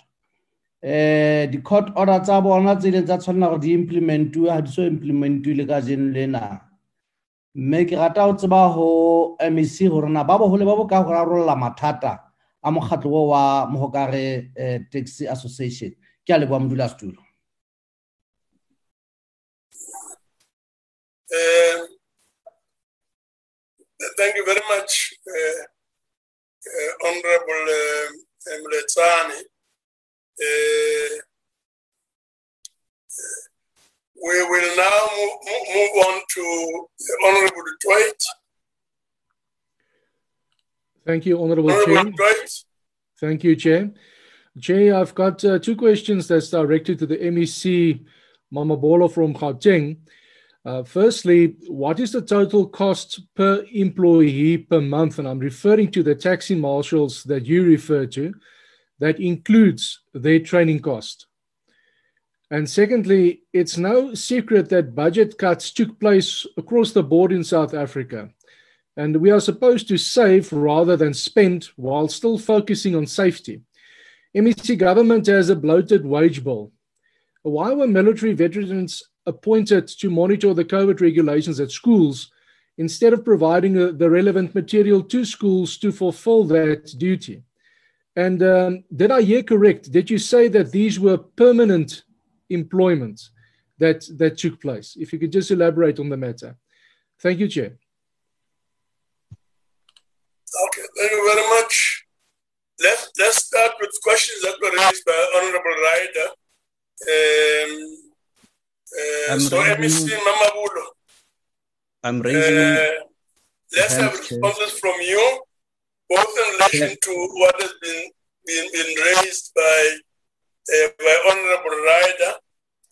Eh 0.85 1.49
di-court 1.49 1.89
order 1.97 2.21
tsa 2.21 2.41
bona 2.41 2.77
tse 2.77 2.93
ileng 2.93 3.05
tsa 3.09 3.17
tshwanela 3.17 3.49
gore 3.49 3.61
di 3.65 3.73
implementuwe 3.73 4.49
ha 4.53 4.61
di 4.61 4.69
so 4.69 4.85
implementuwe 4.85 5.55
le 5.57 5.65
ka 5.65 5.81
jeno 5.81 6.13
lena. 6.13 6.61
Mme 7.57 7.85
ke 7.89 7.97
rata 7.97 8.29
ho 8.29 8.37
tseba 8.37 8.69
ho 8.69 9.37
mec 9.49 9.89
gore 9.89 10.09
na 10.13 10.23
ba 10.23 10.37
bohole 10.37 10.61
ba 10.65 10.77
bo 10.77 10.85
ka 10.85 11.01
go 11.01 11.09
rarolola 11.09 11.57
mathata 11.57 12.30
a 12.63 12.71
wa 12.71 13.67
eh, 14.55 14.79
taxi 14.91 15.27
association 15.27 15.91
ke 16.25 16.31
a 16.33 16.37
leboa 16.37 16.59
Um, 21.33 21.87
thank 24.17 24.35
you 24.35 24.45
very 24.45 24.61
much, 24.69 25.13
uh, 25.27 25.63
uh, 26.67 27.07
Honorable 27.07 27.67
uh, 27.71 28.57
Mletsane. 28.63 29.39
Uh, 30.41 31.21
we 34.23 34.43
will 34.43 34.75
now 34.75 34.99
move, 35.17 35.35
move 35.73 36.05
on 36.05 36.21
to 36.35 36.87
Honorable 37.23 37.63
Du 37.63 37.77
Toit. 37.87 38.40
Thank 41.11 41.25
you, 41.25 41.43
Honorable 41.43 41.71
Chair. 41.83 42.05
Thank 43.19 43.43
you, 43.43 43.57
Chair. 43.57 43.91
Chair, 44.61 44.95
I've 44.95 45.13
got 45.13 45.43
uh, 45.43 45.59
two 45.59 45.75
questions 45.75 46.25
that's 46.25 46.49
directed 46.49 46.99
to 46.99 47.05
the 47.05 47.17
MEC 47.17 48.05
Mamabolo 48.53 49.11
from 49.11 49.33
Gauteng. 49.33 49.97
Uh, 50.63 50.83
firstly, 50.83 51.57
what 51.67 51.99
is 51.99 52.13
the 52.13 52.21
total 52.21 52.65
cost 52.65 53.19
per 53.35 53.65
employee 53.73 54.59
per 54.59 54.79
month? 54.79 55.19
And 55.19 55.27
I'm 55.27 55.39
referring 55.39 55.91
to 55.91 56.01
the 56.01 56.15
taxi 56.15 56.55
marshals 56.55 57.25
that 57.25 57.45
you 57.45 57.65
refer 57.65 58.05
to. 58.05 58.33
That 58.99 59.19
includes 59.19 60.03
their 60.13 60.39
training 60.39 60.79
cost. 60.79 61.27
And 62.49 62.69
secondly, 62.69 63.41
it's 63.51 63.77
no 63.77 64.13
secret 64.13 64.69
that 64.69 64.95
budget 64.95 65.37
cuts 65.37 65.73
took 65.73 65.99
place 65.99 66.47
across 66.55 66.93
the 66.93 67.03
board 67.03 67.33
in 67.33 67.43
South 67.43 67.73
Africa. 67.73 68.29
And 69.01 69.17
we 69.17 69.31
are 69.31 69.39
supposed 69.39 69.87
to 69.87 69.97
save 69.97 70.53
rather 70.53 70.95
than 70.95 71.13
spend 71.13 71.69
while 71.75 72.07
still 72.07 72.37
focusing 72.37 72.93
on 72.95 73.07
safety. 73.07 73.61
MEC 74.35 74.77
government 74.77 75.25
has 75.25 75.49
a 75.49 75.55
bloated 75.55 76.05
wage 76.05 76.43
bill. 76.43 76.71
Why 77.41 77.73
were 77.73 77.87
military 77.87 78.33
veterans 78.33 79.01
appointed 79.25 79.87
to 79.87 80.09
monitor 80.21 80.53
the 80.53 80.71
COVID 80.75 81.01
regulations 81.01 81.59
at 81.59 81.71
schools 81.71 82.31
instead 82.77 83.13
of 83.13 83.25
providing 83.25 83.75
uh, 83.75 83.91
the 83.91 84.09
relevant 84.09 84.53
material 84.53 85.01
to 85.03 85.25
schools 85.25 85.77
to 85.77 85.91
fulfill 85.91 86.43
that 86.45 86.93
duty. 86.97 87.43
And 88.15 88.43
um, 88.43 88.83
did 88.95 89.11
I 89.11 89.21
hear 89.21 89.43
correct? 89.43 89.91
Did 89.91 90.09
you 90.09 90.19
say 90.19 90.47
that 90.49 90.71
these 90.71 90.99
were 90.99 91.17
permanent 91.17 92.03
employments 92.49 93.31
that, 93.77 94.05
that 94.17 94.37
took 94.37 94.61
place? 94.61 94.95
If 94.99 95.11
you 95.11 95.19
could 95.19 95.31
just 95.31 95.51
elaborate 95.51 95.99
on 95.99 96.09
the 96.09 96.17
matter. 96.17 96.55
Thank 97.19 97.39
you, 97.39 97.47
Chair. 97.47 97.80
Okay, 100.65 100.83
thank 100.97 101.11
you 101.11 101.23
very 101.33 101.47
much. 101.61 102.05
Let's, 102.83 103.09
let's 103.19 103.45
start 103.45 103.71
with 103.79 103.91
questions 104.03 104.41
that 104.41 104.55
were 104.61 104.71
raised 104.71 105.05
by 105.05 105.19
Honorable 105.35 105.77
Ryder. 105.89 106.29
Um, 107.11 107.97
uh, 109.31 109.39
so, 109.39 109.57
raising- 109.63 110.09
MEC 110.09 110.19
Mamabolo, 110.19 110.85
I'm 112.03 112.21
raising. 112.21 112.57
uh, 112.57 112.91
let's 113.77 113.95
have 113.95 114.13
responses 114.17 114.79
from 114.79 114.95
you, 115.01 115.41
both 116.09 116.27
in 116.37 116.53
relation 116.53 116.97
to 117.01 117.13
what 117.33 117.61
has 117.61 117.73
been, 117.81 118.09
been, 118.45 118.67
been 118.73 119.03
raised 119.05 119.53
by, 119.55 119.97
uh, 120.75 120.87
by 120.99 121.15
Honorable 121.29 121.77
Ryder 121.85 122.33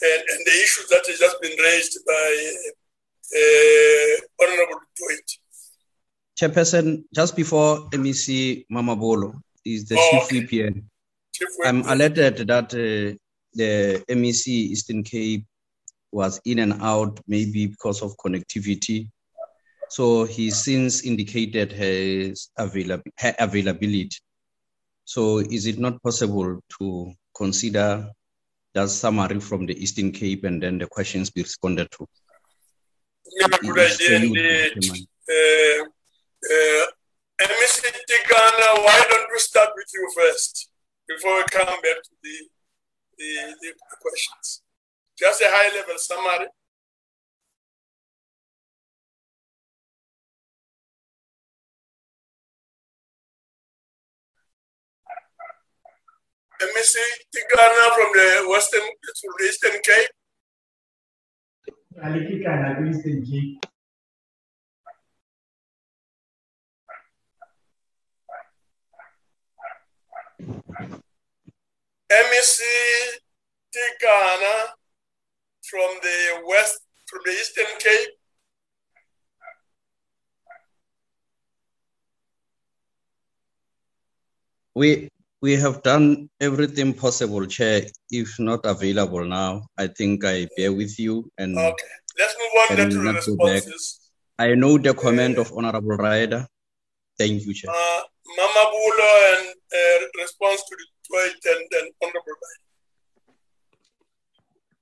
and, 0.02 0.24
and 0.32 0.40
the 0.46 0.52
issues 0.64 0.88
that 0.90 1.04
has 1.08 1.20
just 1.20 1.42
been 1.42 1.58
raised 1.60 2.00
by 2.08 2.54
uh, 3.36 4.16
Honorable 4.42 4.80
Du 4.96 5.06
Toit. 5.16 5.39
Chairperson, 6.40 7.04
just 7.14 7.36
before 7.36 7.90
MEC 7.90 8.66
Mamabolo 8.72 9.34
is 9.66 9.86
the 9.90 9.96
Oh, 10.00 10.20
chief 10.30 10.44
okay. 10.44 10.48
here. 10.48 10.74
Chief 11.34 11.48
I'm 11.66 11.82
alerted 11.82 12.48
that 12.48 12.74
uh, 12.74 13.18
the 13.54 14.04
MEC 14.08 14.48
Eastern 14.48 15.04
Cape 15.04 15.46
was 16.14 16.40
in 16.46 16.60
and 16.60 16.82
out, 16.82 17.20
maybe 17.28 17.68
because 17.68 18.02
of 18.02 18.16
connectivity. 18.16 19.10
So 19.90 20.24
he 20.24 20.50
since 20.50 21.04
indicated 21.04 21.74
his 21.74 22.50
availab- 22.58 23.12
her 23.18 23.36
availability. 23.38 24.18
So 25.04 25.40
is 25.40 25.66
it 25.66 25.78
not 25.78 26.02
possible 26.04 26.62
to 26.80 27.12
consider 27.36 28.10
just 28.74 29.00
summary 29.00 29.42
from 29.42 29.66
the 29.66 29.76
Eastern 29.84 30.14
Cape 30.14 30.46
and 30.46 30.64
then 30.64 30.78
the 30.78 30.88
questions 30.88 31.30
be 31.32 31.42
responded 31.42 31.90
to? 31.92 32.08
A 33.44 33.50
good 33.50 33.78
idea 33.78 35.10
Uh, 36.42 36.86
MEC 37.42 37.84
Tikana, 38.08 38.84
why 38.86 39.06
don't 39.10 39.30
we 39.32 39.40
start 39.40 39.70
with 39.76 39.88
you 39.94 40.10
first 40.16 40.70
before 41.08 41.36
we 41.36 41.44
come 41.52 41.68
back 41.68 42.00
to 42.04 42.12
the, 42.24 42.36
the, 43.18 43.56
the 43.62 43.98
questions? 44.02 44.62
Just 45.18 45.42
a 45.42 45.46
high 45.48 45.76
level 45.76 45.98
summary. 45.98 46.48
MEC 56.62 56.96
Tikana 57.36 57.96
from 57.96 58.12
the 58.14 58.50
Western, 58.50 58.82
from 58.82 59.34
the 59.40 59.46
Eastern 59.46 59.80
Cape. 59.84 60.12
Alikikana 62.04 62.76
kwi-Eastern 62.78 63.26
Cape. 63.26 63.60
MEC 72.10 72.60
Tikana 73.74 74.56
from 75.70 75.90
the 76.02 76.42
West, 76.48 76.80
from 77.08 77.20
the 77.26 77.32
Eastern 77.32 77.66
Cape. 77.80 78.10
We 84.76 85.10
we 85.42 85.56
have 85.56 85.84
done 85.84 86.30
everything 86.40 86.94
possible, 86.94 87.46
Chair. 87.46 87.84
If 88.12 88.40
not 88.40 88.66
available 88.66 89.26
now, 89.26 89.68
I 89.78 89.88
think 89.88 90.26
I 90.26 90.48
bear 90.56 90.72
with 90.74 91.00
you 91.00 91.30
and 91.38 91.58
Okay, 91.58 91.94
let's 92.18 92.36
move 92.40 92.54
on 92.62 92.68
to 92.68 92.76
the 92.98 93.04
not 93.04 93.26
go 93.26 93.36
back. 93.38 93.64
responses. 93.66 94.12
I 94.38 94.56
know 94.56 94.78
the 94.78 94.94
comment 94.94 95.38
of 95.38 95.52
Honorable 95.56 95.98
Ryder. 95.98 96.48
Thank 97.18 97.46
you, 97.46 97.54
Chair. 97.54 97.72
Uh, 97.72 98.02
Mamabolo 98.38 99.10
and 99.32 99.48
uh, 99.74 100.06
response 100.22 100.64
to 100.68 100.76
the 100.76 100.86
tweet 101.08 101.46
and 101.46 101.92
Honorable 102.02 102.36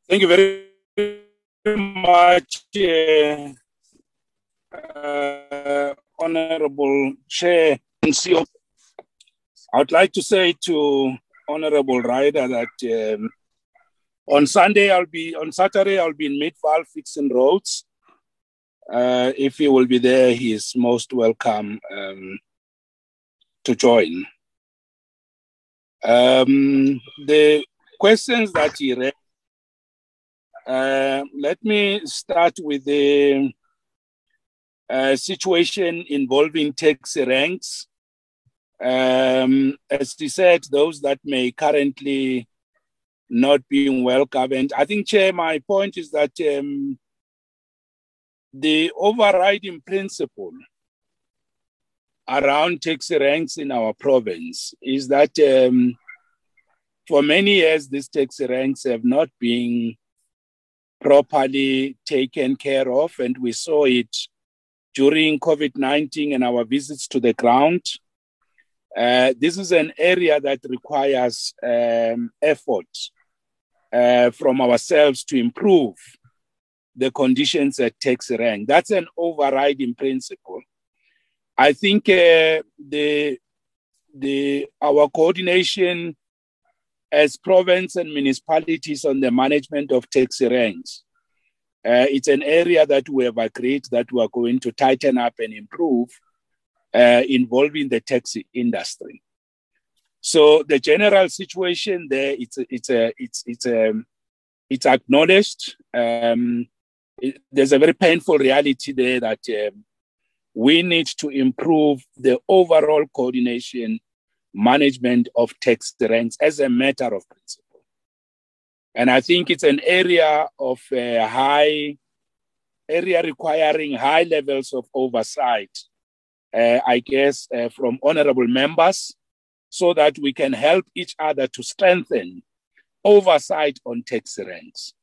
Thank 0.09 0.21
you 0.21 0.27
very 0.27 1.77
much, 1.77 2.65
uh, 2.77 3.51
uh, 4.73 5.93
Honorable 6.19 7.13
Chair. 7.27 7.79
I 9.73 9.77
would 9.79 9.91
like 9.91 10.13
to 10.13 10.21
say 10.21 10.53
to 10.61 11.17
Honorable 11.49 12.01
Ryder 12.01 12.47
that 12.47 13.15
um, 13.17 13.29
on 14.27 14.47
Sunday 14.47 14.91
I'll 14.91 15.05
be 15.05 15.35
on 15.35 15.51
Saturday 15.51 15.99
I'll 15.99 16.13
be 16.13 16.27
in 16.27 16.39
Midvaal 16.39 16.85
fixing 16.87 17.33
roads. 17.33 17.85
Uh, 18.91 19.33
if 19.37 19.57
he 19.57 19.67
will 19.67 19.85
be 19.85 19.97
there, 19.97 20.33
he 20.33 20.53
is 20.53 20.73
most 20.75 21.11
welcome 21.11 21.79
um, 21.91 22.39
to 23.67 23.75
join. 23.75 24.25
Um, 26.03 27.01
the 27.25 27.65
questions 27.99 28.53
that 28.53 28.73
he 28.77 28.93
read. 28.93 29.13
Uh, 30.65 31.23
let 31.37 31.61
me 31.63 32.01
start 32.05 32.55
with 32.61 32.85
the 32.85 33.51
uh, 34.89 35.15
situation 35.17 36.05
involving 36.07 36.71
taxi 36.71 37.25
ranks. 37.25 37.87
Um, 38.81 39.75
as 39.89 40.15
he 40.17 40.29
said, 40.29 40.61
those 40.71 41.01
that 41.01 41.19
may 41.25 41.51
currently 41.51 42.47
not 43.29 43.67
being 43.67 44.03
well 44.03 44.25
governed. 44.25 44.71
I 44.77 44.85
think, 44.85 45.07
Chair, 45.07 45.33
my 45.33 45.59
point 45.59 45.97
is 45.97 46.11
that 46.11 46.31
um, 46.57 46.97
the 48.53 48.93
overriding 48.95 49.81
principle 49.85 50.53
around 52.29 52.81
taxi 52.81 53.17
ranks 53.17 53.57
in 53.57 53.71
our 53.71 53.93
province 53.93 54.73
is 54.81 55.07
that 55.07 55.37
um, 55.39 55.97
for 57.07 57.23
many 57.23 57.55
years, 57.55 57.87
these 57.87 58.09
taxi 58.09 58.45
ranks 58.45 58.83
have 58.83 59.03
not 59.03 59.29
been 59.39 59.95
properly 60.99 61.95
taken 62.05 62.55
care 62.55 62.91
of, 62.91 63.13
and 63.19 63.37
we 63.37 63.51
saw 63.51 63.85
it 63.85 64.15
during 64.93 65.39
COVID 65.39 65.77
19 65.77 66.33
and 66.33 66.43
our 66.43 66.65
visits 66.65 67.07
to 67.07 67.19
the 67.19 67.33
ground. 67.33 67.81
Uh, 68.95 69.33
this 69.39 69.57
is 69.57 69.71
an 69.71 69.93
area 69.97 70.39
that 70.41 70.59
requires 70.67 71.53
um, 71.61 72.31
effort 72.41 72.87
uh, 73.93 74.31
from 74.31 74.59
ourselves 74.59 75.23
to 75.23 75.37
improve 75.37 75.95
the 76.95 77.11
conditions 77.11 77.79
at 77.79 77.99
taxi 77.99 78.35
rank. 78.35 78.67
That's 78.67 78.89
an 78.89 79.07
overriding 79.15 79.93
principle. 79.93 80.61
I 81.57 81.73
think 81.73 82.07
uh, 82.09 82.61
the 82.77 83.39
the 84.13 84.67
our 84.81 85.09
coordination 85.09 86.15
as 87.11 87.37
province 87.37 87.95
and 87.95 88.13
municipalities 88.13 89.05
on 89.05 89.19
the 89.19 89.31
management 89.31 89.91
of 89.91 90.09
taxi 90.09 90.47
ranks. 90.47 91.03
Uh, 91.85 92.05
it's 92.09 92.27
an 92.27 92.43
area 92.43 92.85
that 92.85 93.07
we 93.07 93.23
have 93.23 93.37
agreed 93.37 93.85
that 93.91 94.11
we 94.11 94.21
are 94.21 94.27
going 94.27 94.59
to 94.59 94.71
tighten 94.71 95.17
up 95.17 95.33
and 95.39 95.53
improve 95.53 96.09
uh, 96.93 97.23
involving 97.27 97.87
the 97.87 98.01
taxi 98.01 98.45
industry. 98.53 99.21
So 100.19 100.63
the 100.63 100.79
general 100.79 101.29
situation 101.29 102.07
there, 102.09 102.35
it's 102.37 102.57
it's 102.69 102.89
a, 102.89 103.13
it's 103.17 103.43
it's 103.45 103.65
a, 103.65 103.93
it's 104.69 104.85
acknowledged. 104.85 105.75
Um, 105.93 106.67
it, 107.19 107.41
there's 107.51 107.71
a 107.71 107.79
very 107.79 107.93
painful 107.93 108.37
reality 108.37 108.91
there 108.91 109.19
that 109.21 109.39
um, 109.49 109.85
we 110.57 110.81
need 110.81 111.05
to 111.05 111.29
improve 111.29 112.03
the 112.15 112.39
overall 112.49 113.05
coordination 113.15 113.99
management 114.55 115.29
of 115.35 115.53
tax 115.59 115.93
ranks 116.01 116.35
as 116.41 116.59
a 116.59 116.67
matter 116.67 117.13
of 117.13 117.29
principle. 117.29 117.81
And 118.95 119.11
I 119.11 119.21
think 119.21 119.51
it's 119.51 119.61
an 119.61 119.79
area 119.83 120.47
of 120.57 120.81
uh, 120.91 121.27
high, 121.27 121.97
area 122.89 123.21
requiring 123.21 123.93
high 123.93 124.23
levels 124.23 124.73
of 124.73 124.87
oversight, 124.95 125.77
uh, 126.51 126.79
I 126.87 127.01
guess, 127.05 127.47
uh, 127.55 127.69
from 127.69 127.99
honorable 128.01 128.47
members, 128.47 129.13
so 129.69 129.93
that 129.93 130.17
we 130.17 130.33
can 130.33 130.53
help 130.53 130.85
each 130.95 131.13
other 131.19 131.45
to 131.45 131.61
strengthen 131.61 132.41
oversight 133.05 133.77
on 133.85 134.01
tax 134.01 134.39
ranks. 134.39 134.93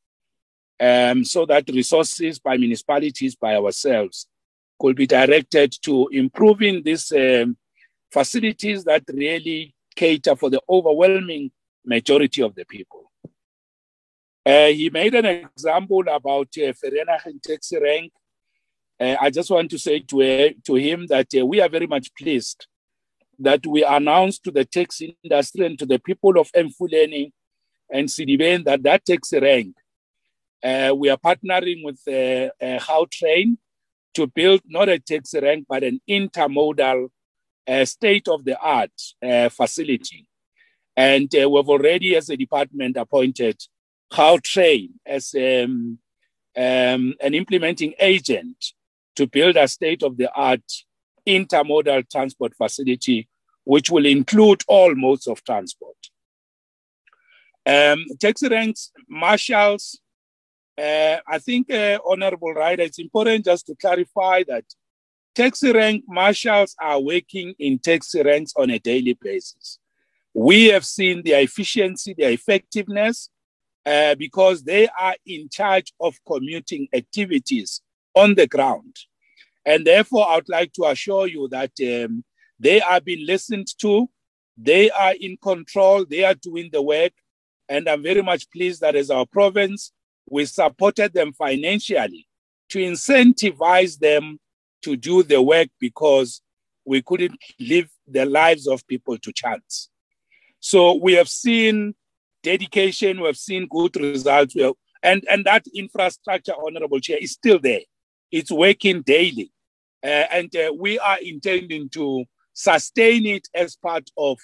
Um, 0.80 1.24
so 1.24 1.46
that 1.46 1.68
resources 1.68 2.40
by 2.40 2.56
municipalities, 2.56 3.36
by 3.36 3.54
ourselves, 3.54 4.26
could 4.80 4.96
be 4.96 5.06
directed 5.06 5.72
to 5.82 6.08
improving 6.12 6.82
these 6.82 7.12
um, 7.12 7.56
facilities 8.12 8.84
that 8.84 9.02
really 9.12 9.74
cater 9.94 10.36
for 10.36 10.50
the 10.50 10.60
overwhelming 10.68 11.50
majority 11.84 12.42
of 12.42 12.54
the 12.54 12.64
people. 12.64 13.10
Uh, 14.46 14.66
he 14.66 14.90
made 14.90 15.14
an 15.14 15.24
example 15.24 16.04
about 16.08 16.48
uh, 16.58 16.72
Vereeniging 16.72 17.40
Taxi 17.42 17.78
Rank. 17.78 18.12
uh, 19.00 19.16
I 19.20 19.30
just 19.30 19.50
want 19.50 19.70
to 19.70 19.78
say 19.78 20.00
to, 20.00 20.22
uh, 20.22 20.50
to 20.66 20.74
him 20.74 21.06
that 21.06 21.28
uh, 21.38 21.46
we 21.46 21.60
are 21.60 21.68
very 21.68 21.86
much 21.86 22.14
pleased 22.14 22.66
that 23.38 23.66
we 23.66 23.84
announced 23.84 24.44
to 24.44 24.50
the 24.50 24.64
tax 24.64 25.00
industry 25.22 25.66
and 25.66 25.78
to 25.78 25.86
the 25.86 25.98
people 25.98 26.38
of 26.38 26.50
Mfuleni 26.52 27.32
and 27.90 28.08
Sedibeng 28.08 28.64
that 28.64 28.82
that 28.82 29.04
taxi 29.04 29.38
rank, 29.38 29.76
uh, 30.62 30.94
we 30.96 31.10
are 31.10 31.18
partnering 31.18 31.84
with 31.84 32.00
uh, 32.08 32.64
uh, 32.64 33.04
Train 33.10 33.58
to 34.14 34.26
build 34.26 34.62
not 34.66 34.88
a 34.88 34.98
taxi 34.98 35.40
rank, 35.40 35.66
but 35.68 35.82
an 35.84 36.00
intermodal 36.08 37.08
uh, 37.66 37.84
state-of-the-art 37.84 38.90
uh, 39.22 39.48
facility. 39.48 40.26
And 40.96 41.34
uh, 41.34 41.48
we've 41.50 41.68
already, 41.68 42.16
as 42.16 42.30
a 42.30 42.36
department, 42.36 42.96
appointed 42.96 43.60
Train 44.42 44.90
as 45.04 45.34
um, 45.34 45.98
um, 46.56 47.14
an 47.20 47.34
implementing 47.34 47.94
agent 47.98 48.64
to 49.16 49.26
build 49.26 49.56
a 49.56 49.66
state-of-the-art 49.66 50.62
intermodal 51.26 52.08
transport 52.10 52.54
facility, 52.56 53.28
which 53.64 53.90
will 53.90 54.06
include 54.06 54.62
all 54.68 54.94
modes 54.94 55.26
of 55.26 55.42
transport. 55.42 55.96
Um, 57.66 58.04
taxi 58.20 58.48
ranks, 58.48 58.92
marshals, 59.08 60.00
uh, 60.78 61.18
I 61.26 61.38
think, 61.38 61.70
uh, 61.70 61.98
Honorable 62.04 62.52
Ryder, 62.52 62.82
it's 62.82 62.98
important 62.98 63.44
just 63.44 63.66
to 63.66 63.74
clarify 63.76 64.44
that 64.48 64.64
taxi 65.34 65.72
rank 65.72 66.04
marshals 66.08 66.74
are 66.80 67.00
working 67.00 67.54
in 67.58 67.78
taxi 67.78 68.22
ranks 68.22 68.52
on 68.56 68.70
a 68.70 68.78
daily 68.78 69.16
basis. 69.20 69.78
We 70.32 70.66
have 70.66 70.84
seen 70.84 71.22
their 71.24 71.40
efficiency, 71.40 72.14
their 72.16 72.30
effectiveness, 72.30 73.30
uh, 73.86 74.14
because 74.16 74.62
they 74.62 74.88
are 74.98 75.14
in 75.26 75.48
charge 75.48 75.92
of 76.00 76.16
commuting 76.26 76.88
activities 76.92 77.82
on 78.14 78.34
the 78.34 78.46
ground. 78.46 78.96
And 79.64 79.86
therefore, 79.86 80.28
I 80.28 80.36
would 80.36 80.48
like 80.48 80.72
to 80.74 80.84
assure 80.86 81.26
you 81.26 81.48
that 81.48 81.72
um, 81.80 82.24
they 82.58 82.80
are 82.80 83.00
being 83.00 83.26
listened 83.26 83.68
to, 83.80 84.08
they 84.56 84.90
are 84.90 85.14
in 85.20 85.36
control, 85.42 86.04
they 86.04 86.24
are 86.24 86.34
doing 86.34 86.70
the 86.72 86.82
work. 86.82 87.12
And 87.68 87.88
I'm 87.88 88.02
very 88.02 88.22
much 88.22 88.50
pleased 88.50 88.80
that 88.82 88.94
as 88.94 89.10
our 89.10 89.26
province, 89.26 89.92
we 90.28 90.44
supported 90.44 91.12
them 91.12 91.32
financially 91.32 92.26
to 92.70 92.78
incentivize 92.78 93.98
them 93.98 94.38
to 94.82 94.96
do 94.96 95.22
the 95.22 95.40
work 95.40 95.68
because 95.80 96.42
we 96.84 97.02
couldn't 97.02 97.38
leave 97.58 97.88
the 98.06 98.26
lives 98.26 98.66
of 98.66 98.86
people 98.86 99.16
to 99.18 99.32
chance. 99.32 99.88
So 100.60 100.94
we 100.94 101.14
have 101.14 101.28
seen 101.28 101.94
dedication, 102.42 103.20
we 103.20 103.26
have 103.26 103.36
seen 103.36 103.66
good 103.68 103.96
results, 103.96 104.54
have, 104.58 104.74
and, 105.02 105.24
and 105.30 105.44
that 105.44 105.66
infrastructure, 105.74 106.52
Honorable 106.52 107.00
Chair, 107.00 107.18
is 107.20 107.32
still 107.32 107.58
there. 107.58 107.80
It's 108.30 108.50
working 108.50 109.02
daily. 109.02 109.52
Uh, 110.02 110.26
and 110.30 110.54
uh, 110.56 110.72
we 110.78 110.98
are 110.98 111.18
intending 111.22 111.88
to 111.90 112.24
sustain 112.52 113.26
it 113.26 113.48
as 113.54 113.76
part 113.76 114.10
of 114.16 114.38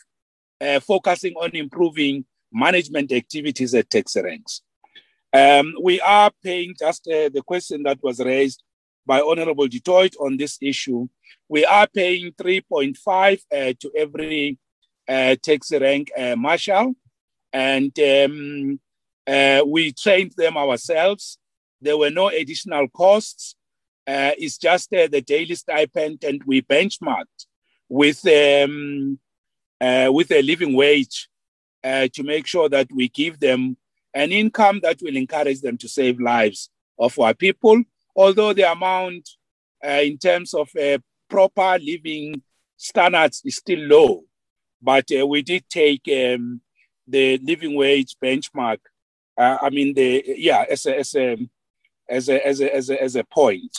uh, 0.60 0.80
focusing 0.80 1.34
on 1.34 1.50
improving 1.50 2.24
management 2.52 3.12
activities 3.12 3.74
at 3.74 3.90
taxi 3.90 4.22
ranks. 4.22 4.62
Um, 5.32 5.74
we 5.80 6.00
are 6.00 6.30
paying 6.42 6.74
just 6.78 7.06
uh, 7.06 7.28
the 7.28 7.42
question 7.46 7.84
that 7.84 7.98
was 8.02 8.18
raised 8.18 8.62
by 9.06 9.20
Honorable 9.20 9.68
Du 9.68 9.78
Toit 9.78 10.14
on 10.18 10.36
this 10.36 10.58
issue. 10.60 11.06
We 11.48 11.64
are 11.64 11.86
paying 11.86 12.32
3.5 12.32 12.96
uh, 13.52 13.72
to 13.80 13.92
every 13.96 14.58
uh, 15.08 15.36
taxi 15.42 15.78
rank 15.78 16.10
uh, 16.18 16.36
marshal, 16.36 16.94
and 17.52 17.96
um, 17.98 18.80
uh, 19.26 19.62
we 19.66 19.92
trained 19.92 20.32
them 20.36 20.56
ourselves. 20.56 21.38
There 21.80 21.96
were 21.96 22.10
no 22.10 22.28
additional 22.28 22.88
costs. 22.88 23.54
Uh, 24.06 24.32
it's 24.36 24.58
just 24.58 24.90
the 24.90 25.22
daily 25.24 25.54
stipend, 25.54 26.24
and 26.24 26.42
we 26.44 26.62
benchmarked 26.62 27.46
with 27.88 28.26
um, 28.26 29.18
with 29.80 30.30
a 30.32 30.42
living 30.42 30.74
wage 30.74 31.28
to 31.84 32.22
make 32.22 32.46
sure 32.46 32.68
that 32.68 32.88
we 32.92 33.08
give 33.08 33.38
them 33.38 33.76
an 34.14 34.32
income 34.32 34.80
that 34.82 34.98
will 35.02 35.16
encourage 35.16 35.60
them 35.60 35.76
to 35.78 35.88
save 35.88 36.20
lives 36.20 36.70
of 36.98 37.18
our 37.18 37.34
people, 37.34 37.82
although 38.14 38.52
the 38.52 38.70
amount 38.70 39.28
uh, 39.84 40.00
in 40.02 40.18
terms 40.18 40.52
of 40.54 40.68
uh, 40.76 40.98
proper 41.28 41.78
living 41.80 42.42
standards 42.76 43.42
is 43.44 43.56
still 43.56 43.80
low. 43.80 44.24
But 44.82 45.06
uh, 45.18 45.26
we 45.26 45.42
did 45.42 45.68
take 45.68 46.02
um, 46.08 46.60
the 47.06 47.38
living 47.38 47.74
wage 47.74 48.16
benchmark. 48.22 48.78
Uh, 49.36 49.58
I 49.62 49.70
mean, 49.70 49.94
the 49.94 50.24
yeah, 50.26 50.64
as 50.68 50.86
a 50.86 50.98
as 50.98 51.14
a 51.14 51.38
as 52.08 52.28
a 52.28 52.46
as 52.46 52.60
a 52.60 52.74
as 52.74 52.90
a, 52.90 53.02
as 53.02 53.16
a 53.16 53.24
point. 53.24 53.76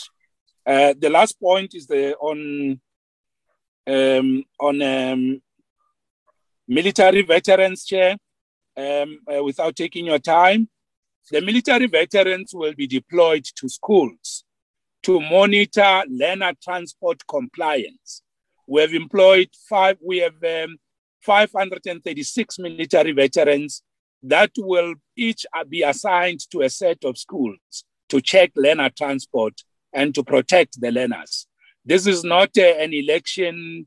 Uh, 0.64 0.94
the 0.98 1.10
last 1.10 1.40
point 1.40 1.74
is 1.74 1.86
the 1.86 2.16
on 2.16 2.80
um, 3.86 4.44
on 4.60 4.82
um, 4.82 5.42
military 6.68 7.22
veterans 7.22 7.84
chair 7.84 8.16
um, 8.76 9.18
uh, 9.32 9.42
without 9.42 9.76
taking 9.76 10.06
your 10.06 10.18
time, 10.18 10.68
the 11.30 11.40
military 11.40 11.86
veterans 11.86 12.52
will 12.54 12.74
be 12.74 12.86
deployed 12.86 13.44
to 13.56 13.68
schools 13.68 14.44
to 15.02 15.20
monitor 15.20 16.02
learner 16.08 16.52
transport 16.62 17.26
compliance. 17.26 18.22
We 18.66 18.80
have 18.80 18.94
employed 18.94 19.48
five, 19.68 19.98
we 20.04 20.18
have 20.18 20.42
um, 20.44 20.78
536 21.22 22.58
military 22.58 23.12
veterans 23.12 23.82
that 24.22 24.50
will 24.56 24.94
each 25.16 25.44
be 25.68 25.82
assigned 25.82 26.40
to 26.50 26.62
a 26.62 26.70
set 26.70 27.04
of 27.04 27.18
schools 27.18 27.84
to 28.08 28.20
check 28.20 28.52
learner 28.56 28.90
transport 28.96 29.62
and 29.92 30.14
to 30.14 30.22
protect 30.22 30.80
the 30.80 30.92
learners. 30.92 31.46
This 31.84 32.06
is 32.06 32.22
not 32.22 32.50
uh, 32.56 32.62
an 32.62 32.92
election 32.94 33.86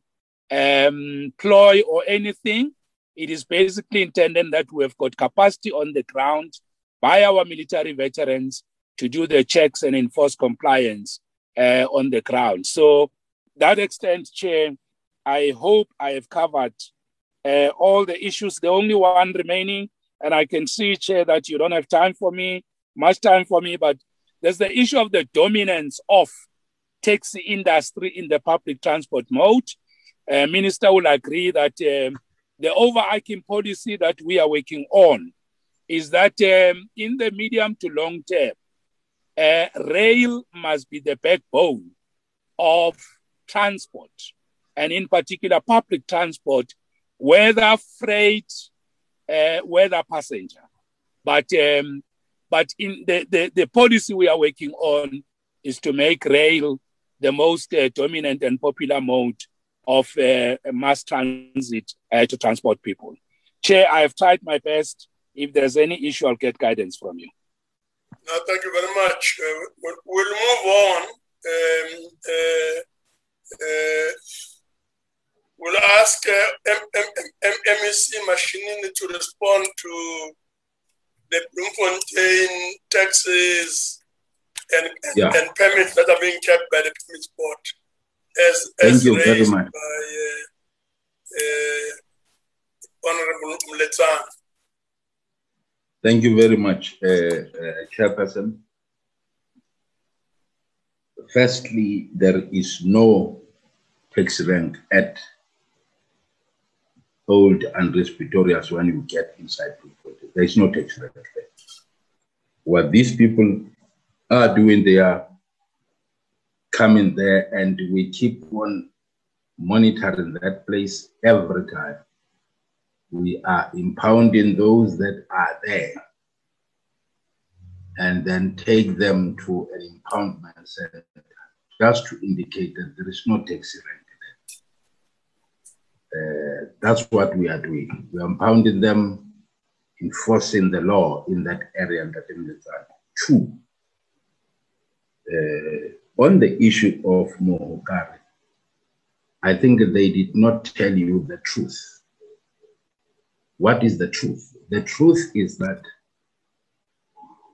um, 0.52 1.34
ploy 1.38 1.82
or 1.88 2.04
anything. 2.08 2.74
It 3.16 3.30
is 3.30 3.44
basically 3.44 4.02
intended 4.02 4.52
that 4.52 4.72
we 4.72 4.84
have 4.84 4.98
got 4.98 5.16
capacity 5.16 5.72
on 5.72 5.94
the 5.94 6.03
ground 6.03 6.53
by 7.02 7.24
our 7.24 7.45
military 7.45 7.94
veterans 7.94 8.64
to 8.98 9.10
do 9.10 9.27
the 9.27 9.44
checks 9.44 9.84
and 9.84 9.95
enforce 9.95 10.35
compliance 10.35 11.19
uh, 11.58 11.85
on 11.92 12.10
the 12.10 12.22
ground. 12.22 12.66
So, 12.66 13.11
that 13.58 13.80
extent, 13.80 14.30
Chair, 14.34 14.72
I 15.26 15.53
hope 15.58 15.88
I 16.00 16.11
have 16.11 16.30
covered 16.30 16.74
uh, 17.45 17.69
all 17.77 18.06
the 18.06 18.26
issues. 18.26 18.60
The 18.60 18.68
only 18.68 18.95
one 18.95 19.34
remaining, 19.34 19.90
and 20.22 20.34
I 20.34 20.45
can 20.45 20.68
see, 20.68 20.95
Chair, 20.95 21.26
that 21.26 21.48
you 21.48 21.58
don't 21.58 21.72
have 21.72 21.88
time 21.88 22.14
for 22.14 22.32
me, 22.32 22.66
much 22.95 23.22
time 23.22 23.45
for 23.45 23.61
me, 23.61 23.77
but 23.77 23.98
there's 24.42 24.58
the 24.58 24.72
issue 24.77 25.00
of 25.00 25.11
the 25.11 25.24
dominance 25.34 26.00
of 26.10 26.30
taxi 27.02 27.42
industry 27.42 28.10
in 28.10 28.27
the 28.27 28.40
public 28.40 28.82
transport 28.82 29.26
mode. 29.30 29.68
Uh, 30.30 30.48
Minister 30.48 30.92
will 30.92 31.06
agree 31.06 31.52
that 31.52 31.74
um, 31.82 32.18
the 32.59 32.74
overarching 32.74 33.43
policy 33.43 33.98
that 33.98 34.19
we 34.24 34.40
are 34.40 34.50
working 34.50 34.85
on 34.92 35.34
is 35.88 36.09
that 36.11 36.34
um, 36.42 36.90
in 36.95 37.17
the 37.17 37.32
medium 37.32 37.75
to 37.80 37.90
long 37.90 38.24
term, 38.24 38.51
uh, 39.38 39.67
rail 39.85 40.43
must 40.53 40.90
be 40.90 41.00
the 41.00 41.17
backbone 41.17 41.92
of 42.58 42.95
transport, 43.48 44.11
and 44.75 44.92
in 44.92 45.08
particular, 45.08 45.59
public 45.59 46.08
transport, 46.08 46.74
whether 47.17 47.75
freight, 48.00 48.51
uh, 49.30 49.59
whether 49.59 50.01
passenger. 50.09 50.61
But 51.24 51.51
um, 51.53 52.03
but 52.50 52.69
in 52.77 53.03
the, 53.06 53.27
the, 53.30 53.51
the 53.53 53.67
policy 53.67 54.14
we 54.14 54.30
are 54.30 54.40
working 54.40 54.72
on 54.72 55.24
is 55.64 55.80
to 55.80 55.92
make 55.92 56.24
rail 56.25 56.80
the 57.19 57.32
most 57.32 57.74
uh, 57.74 57.90
dominant 57.90 58.43
and 58.43 58.61
popular 58.61 59.01
mode 59.01 59.42
of 59.88 60.12
uh, 60.18 60.58
mass 60.72 61.04
transit 61.04 61.92
uh, 62.12 62.26
to 62.26 62.38
transport 62.38 62.82
people. 62.82 63.16
Chair, 63.64 63.88
I 63.92 64.02
have 64.02 64.16
tried 64.16 64.42
my 64.44 64.60
best. 64.60 65.08
If 65.34 65.54
there's 65.54 65.78
any 65.78 66.06
issue, 66.08 66.28
I'll 66.28 66.36
get 66.36 66.58
guidance 66.58 66.98
from 66.98 67.20
you. 67.20 67.30
No, 68.28 68.34
thank 68.48 68.64
you 68.64 68.72
very 68.72 69.08
much. 69.08 69.40
Uh, 69.40 69.66
we'll, 69.82 69.96
we'll, 70.06 70.26
move 70.26 70.66
on. 70.66 71.02
Um, 71.04 72.08
uh, 72.30 72.80
uh, 73.54 74.12
we'll 75.58 75.78
ask 76.00 76.28
uh, 76.28 76.72
MEC 77.44 78.10
Mashinini 78.28 78.94
to 78.96 79.08
respond 79.14 79.68
to 79.78 80.32
the 81.32 81.42
Bloemfontein 81.54 82.74
taxes 82.90 84.00
and, 84.76 84.88
and, 84.88 85.18
yeah. 85.18 85.32
and 85.36 85.54
permits 85.56 85.94
that 85.96 86.10
are 86.10 86.20
being 86.22 86.40
kept 86.42 86.64
by 86.72 86.78
the 86.78 86.94
permits 87.08 87.28
board 87.38 87.58
as, 88.50 88.72
Thank 88.80 88.94
as 88.96 89.06
you 89.06 89.24
very 89.24 89.46
much. 89.46 89.72
by 89.72 89.80
uh, 89.80 90.44
uh, 91.42 91.92
Honorable. 93.08 93.58
Thank 96.04 96.24
you 96.24 96.36
very 96.36 96.58
much, 96.58 96.98
uh, 97.04 97.88
Chairperson. 97.96 98.58
Firstly, 101.34 102.10
there 102.14 102.44
is 102.52 102.82
no 102.84 103.42
tax 104.14 104.42
rank 104.42 104.78
at 104.92 105.20
old 107.28 107.64
and 107.64 107.96
respiratories 107.96 108.72
when 108.72 108.86
you 108.88 109.04
get 109.08 109.36
inside 109.40 109.82
people. 109.82 110.12
There 110.34 110.44
is 110.44 110.58
no 110.58 110.72
tax 110.72 111.00
rank 111.00 111.14
there. 111.14 111.50
What 112.64 112.92
these 112.92 113.16
people 113.16 113.62
are 114.30 114.56
doing, 114.56 114.84
they 114.84 114.98
are 114.98 115.28
coming 116.76 117.16
there, 117.16 117.54
and 117.56 117.80
we 117.94 118.10
keep 118.12 118.45
on 118.52 118.90
monitoring 119.58 120.34
that 120.42 120.66
place 120.68 121.10
every 121.24 121.66
time. 121.72 121.98
We 123.12 123.42
are 123.45 123.72
impounding 123.74 124.58
those 124.58 124.98
that 124.98 125.26
are 125.30 125.60
there 125.66 125.94
and 127.98 128.26
then 128.26 128.56
take 128.56 128.98
them 128.98 129.38
to 129.45 129.68
an 129.74 130.02
impoundment 130.02 130.68
center 130.68 131.06
just 131.80 132.08
to 132.08 132.20
indicate 132.22 132.76
that 132.76 132.94
there 132.98 133.10
is 133.10 133.24
no 133.26 133.44
taxi 133.45 133.80
there. 133.86 133.95
Uh, 136.16 136.66
that's 136.82 137.04
what 137.12 137.38
we 137.38 137.50
are 137.50 137.62
doing. 137.62 138.08
We 138.12 138.22
are 138.22 138.28
impounding 138.28 138.82
them, 138.82 139.34
enforcing 140.02 140.72
the 140.72 140.82
law 140.82 141.26
in 141.28 141.44
that 141.44 141.60
area 141.78 142.06
that 142.06 142.30
in 142.30 142.60
Two, 143.26 143.54
uh, 145.32 145.88
on 146.18 146.40
the 146.40 146.61
issue 146.64 147.02
of 147.06 147.30
Mohokare, 147.40 148.19
I 149.44 149.56
think 149.56 149.80
they 149.94 150.10
did 150.10 150.35
not 150.35 150.66
tell 150.66 150.95
you 150.95 151.26
the 151.27 151.38
truth. 151.38 152.02
What 153.58 153.84
is 153.84 153.98
the 153.98 154.08
truth? 154.10 154.56
The 154.69 154.82
truth 154.82 155.32
is 155.35 155.58
that 155.60 155.82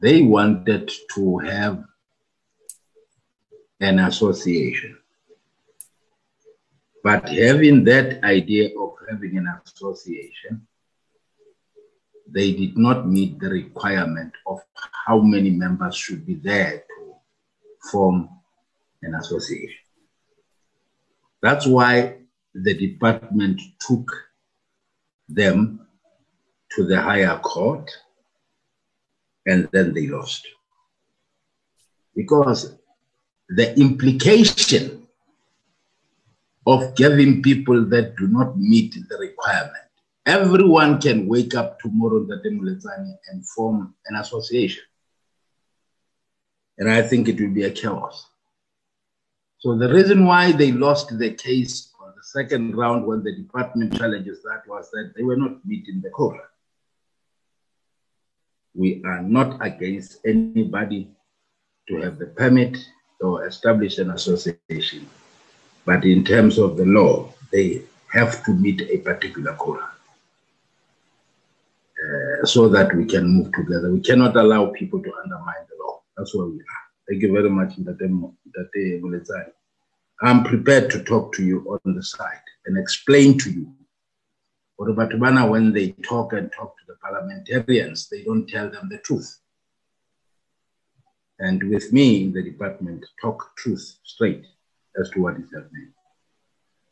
they 0.01 0.22
wanted 0.22 0.91
to 1.15 1.38
have 1.40 1.83
an 3.80 3.99
association. 3.99 4.98
But 7.03 7.30
having 7.30 7.83
that 7.85 8.23
idea 8.23 8.69
of 8.80 8.93
having 9.09 9.38
an 9.38 9.48
association, 9.65 10.67
they 12.27 12.53
did 12.53 12.77
not 12.77 13.09
meet 13.09 13.40
the 13.40 13.49
requirement 13.49 14.33
of 14.48 14.61
how 15.06 15.19
many 15.19 15.49
members 15.49 15.95
should 15.95 16.25
be 16.25 16.35
there 16.35 16.83
to 16.88 17.14
form 17.91 18.30
an 19.01 19.15
association. 19.15 19.80
That's 21.41 21.65
why 21.65 22.17
the 22.53 22.73
department 22.73 23.61
took 23.80 24.11
them 25.27 25.88
to 26.75 26.85
the 26.85 27.01
higher 27.01 27.38
court 27.39 27.89
and 29.45 29.67
then 29.71 29.93
they 29.93 30.07
lost. 30.07 30.47
Because 32.15 32.75
the 33.49 33.77
implication 33.80 35.07
of 36.67 36.95
giving 36.95 37.41
people 37.41 37.85
that 37.85 38.15
do 38.17 38.27
not 38.27 38.57
meet 38.57 38.95
the 39.09 39.17
requirement, 39.17 39.85
everyone 40.25 41.01
can 41.01 41.27
wake 41.27 41.55
up 41.55 41.80
tomorrow 41.80 42.25
and 42.27 43.47
form 43.55 43.95
an 44.07 44.15
association. 44.15 44.83
And 46.77 46.89
I 46.89 47.01
think 47.01 47.27
it 47.27 47.39
will 47.39 47.49
be 47.49 47.63
a 47.63 47.71
chaos. 47.71 48.31
So 49.61 49.75
the 49.75 49.93
reason 49.93 50.25
why 50.25 50.51
they 50.51 50.72
lost 50.72 51.15
the 51.19 51.33
case 51.33 51.93
on 52.01 52.14
the 52.17 52.23
second 52.23 52.75
round 52.75 53.06
when 53.06 53.23
the 53.23 53.35
department 53.35 53.95
challenges 53.95 54.41
that 54.41 54.64
was 54.67 54.90
that 54.90 55.14
they 55.15 55.22
were 55.22 55.35
not 55.35 55.64
meeting 55.64 56.01
the 56.01 56.09
quota. 56.09 56.45
We 58.73 59.03
are 59.06 59.22
not 59.22 59.64
against 59.64 60.17
anybody 60.25 61.11
to 61.90 61.98
have 61.98 62.17
the 62.17 62.25
permit 62.25 62.75
or 63.19 63.45
establish 63.45 63.99
an 63.99 64.09
association. 64.09 65.07
But 65.85 66.06
in 66.06 66.23
terms 66.23 66.57
of 66.57 66.75
the 66.75 66.85
law, 66.85 67.31
they 67.51 67.83
have 68.11 68.43
to 68.45 68.53
meet 68.53 68.81
a 68.81 68.98
particular 68.98 69.53
quota 69.53 69.85
uh, 72.01 72.45
so 72.45 72.67
that 72.69 72.95
we 72.95 73.06
can 73.06 73.27
move 73.27 73.53
together. 73.53 73.91
We 73.91 74.01
cannot 74.01 74.35
allow 74.35 74.72
people 74.72 75.03
to 75.03 75.14
undermine 75.23 75.65
the 75.69 75.83
law. 75.85 76.01
That's 76.17 76.33
where 76.33 76.48
we 76.48 76.56
are. 76.61 76.91
Thank 77.11 77.23
you 77.23 77.33
very 77.33 77.49
much, 77.49 77.73
Mulezani. 79.01 79.51
I'm 80.22 80.45
prepared 80.45 80.90
to 80.91 81.03
talk 81.03 81.33
to 81.33 81.43
you 81.43 81.59
on 81.69 81.93
the 81.93 82.01
side 82.01 82.48
and 82.65 82.77
explain 82.77 83.38
to 83.40 83.51
you. 83.51 83.75
Batubana, 84.95 85.49
when 85.49 85.73
they 85.73 85.91
talk 86.07 86.31
and 86.31 86.49
talk 86.53 86.73
to 86.77 86.83
the 86.88 86.95
parliamentarians, 87.03 88.07
they 88.07 88.23
don't 88.23 88.48
tell 88.48 88.69
them 88.69 88.88
the 88.88 88.99
truth. 88.99 89.40
And 91.40 91.61
with 91.69 91.91
me 91.91 92.23
in 92.23 92.31
the 92.31 92.43
department, 92.43 93.06
talk 93.22 93.57
truth 93.57 93.98
straight 94.06 94.45
as 94.98 95.09
to 95.09 95.22
what 95.22 95.35
is 95.35 95.51
happening. 95.53 95.91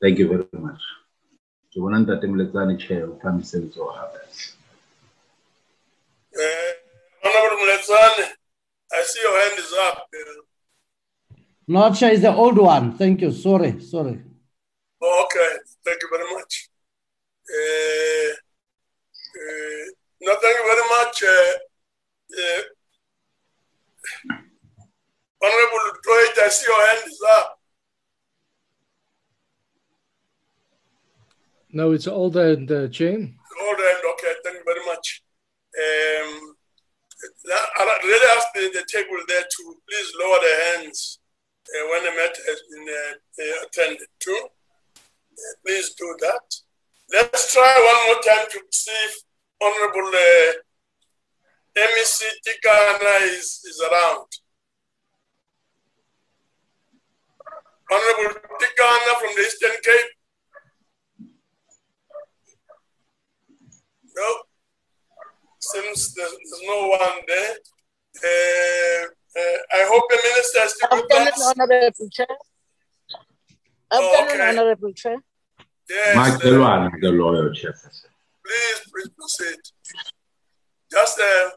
Thank 0.02 0.20
you 0.20 0.28
very 0.28 0.46
much. 0.52 0.82
So, 1.72 1.82
when 1.82 1.94
I'm 1.94 2.78
chair 2.78 3.06
of 3.06 3.22
family 3.22 3.44
service 3.44 3.78
or. 3.78 3.94
Honorable 7.24 7.58
Mulezani, 7.64 8.39
I 8.92 9.02
see 9.04 9.22
your 9.22 9.40
hand 9.42 9.60
is 9.60 9.74
up. 9.74 10.08
Not 11.68 11.96
Chair 11.96 12.14
is 12.14 12.22
the 12.22 12.34
old 12.34 12.58
one. 12.58 12.98
Thank 12.98 13.22
you. 13.22 13.32
Sorry, 13.32 13.80
sorry. 13.82 14.22
Oh, 15.02 15.26
okay, 15.26 15.50
thank 15.86 16.02
you 16.02 16.10
very 16.12 16.34
much. 16.34 16.70
Uh, 17.48 18.32
uh, 19.38 19.86
no, 20.22 20.36
thank 20.42 20.56
you 20.58 20.66
very 20.66 20.88
much. 20.98 21.24
Uh, 21.24 21.54
uh, 22.42 22.62
Honorable 25.42 26.00
Dwight, 26.04 26.38
I 26.44 26.50
see 26.50 26.66
your 26.68 26.88
hand 26.88 27.08
is 27.08 27.22
up. 27.38 27.60
No, 31.72 31.92
it's 31.92 32.08
all 32.08 32.30
the, 32.30 32.64
the 32.68 32.90
chain. 32.90 33.38
All 33.62 33.74
right, 33.74 34.02
okay, 34.14 34.34
thank 34.44 34.58
you 34.58 34.64
very 34.66 34.86
much. 34.86 35.22
Um, 35.78 36.56
I 37.22 38.00
really 38.04 38.28
ask 38.38 38.48
the, 38.54 38.80
the 38.80 38.86
table 38.92 39.18
there 39.28 39.44
to 39.44 39.78
please 39.88 40.14
lower 40.20 40.40
their 40.42 40.78
hands 40.78 41.20
uh, 41.68 41.90
when 41.90 42.04
the 42.04 42.12
matter 42.12 42.44
has 42.48 42.62
been 42.72 42.88
uh, 42.88 43.44
uh, 43.44 43.66
attended 43.68 44.08
to. 44.20 44.32
Uh, 44.32 45.54
please 45.66 45.94
do 45.96 46.16
that. 46.22 46.56
Let's 47.12 47.54
try 47.54 47.64
one 47.64 48.14
more 48.14 48.22
time 48.24 48.48
to 48.52 48.60
see 48.72 48.92
if 48.92 49.24
Honorable 49.62 50.08
uh, 50.08 50.54
MEC 51.76 52.24
Tikana 52.48 53.28
is, 53.28 53.62
is 53.68 53.82
around. 53.82 54.28
Honorable 57.92 58.40
Tikana 58.62 59.20
from 59.20 59.36
the 59.36 59.42
Eastern 59.42 59.72
Cape. 59.84 60.12
No, 64.16 64.44
seems 65.60 66.14
there's, 66.14 66.32
there's 66.32 66.62
no 66.68 66.88
one 66.88 67.20
there. 67.28 67.52
Uh, 68.24 69.06
uh, 69.40 69.58
I 69.78 69.86
hope 69.92 70.04
the 70.10 70.20
minister 70.24 70.60
is 70.64 70.74
still 70.74 70.90
with 70.92 71.12
us. 71.38 71.54
Honorable 71.60 72.10
Chair. 72.12 72.28
Afternoon, 73.92 74.42
Okay. 74.42 74.50
Honorable 74.50 74.94
Chair. 74.94 75.18
Yes, 75.90 76.16
Mike 76.16 76.34
uh, 76.34 76.38
Delwan, 76.48 76.92
the 77.02 77.10
lawyer, 77.12 77.50
Chairperson. 77.50 78.06
please, 78.46 78.80
please 78.92 79.10
proceed. 79.18 79.60
Just 80.92 81.20
a, 81.20 81.52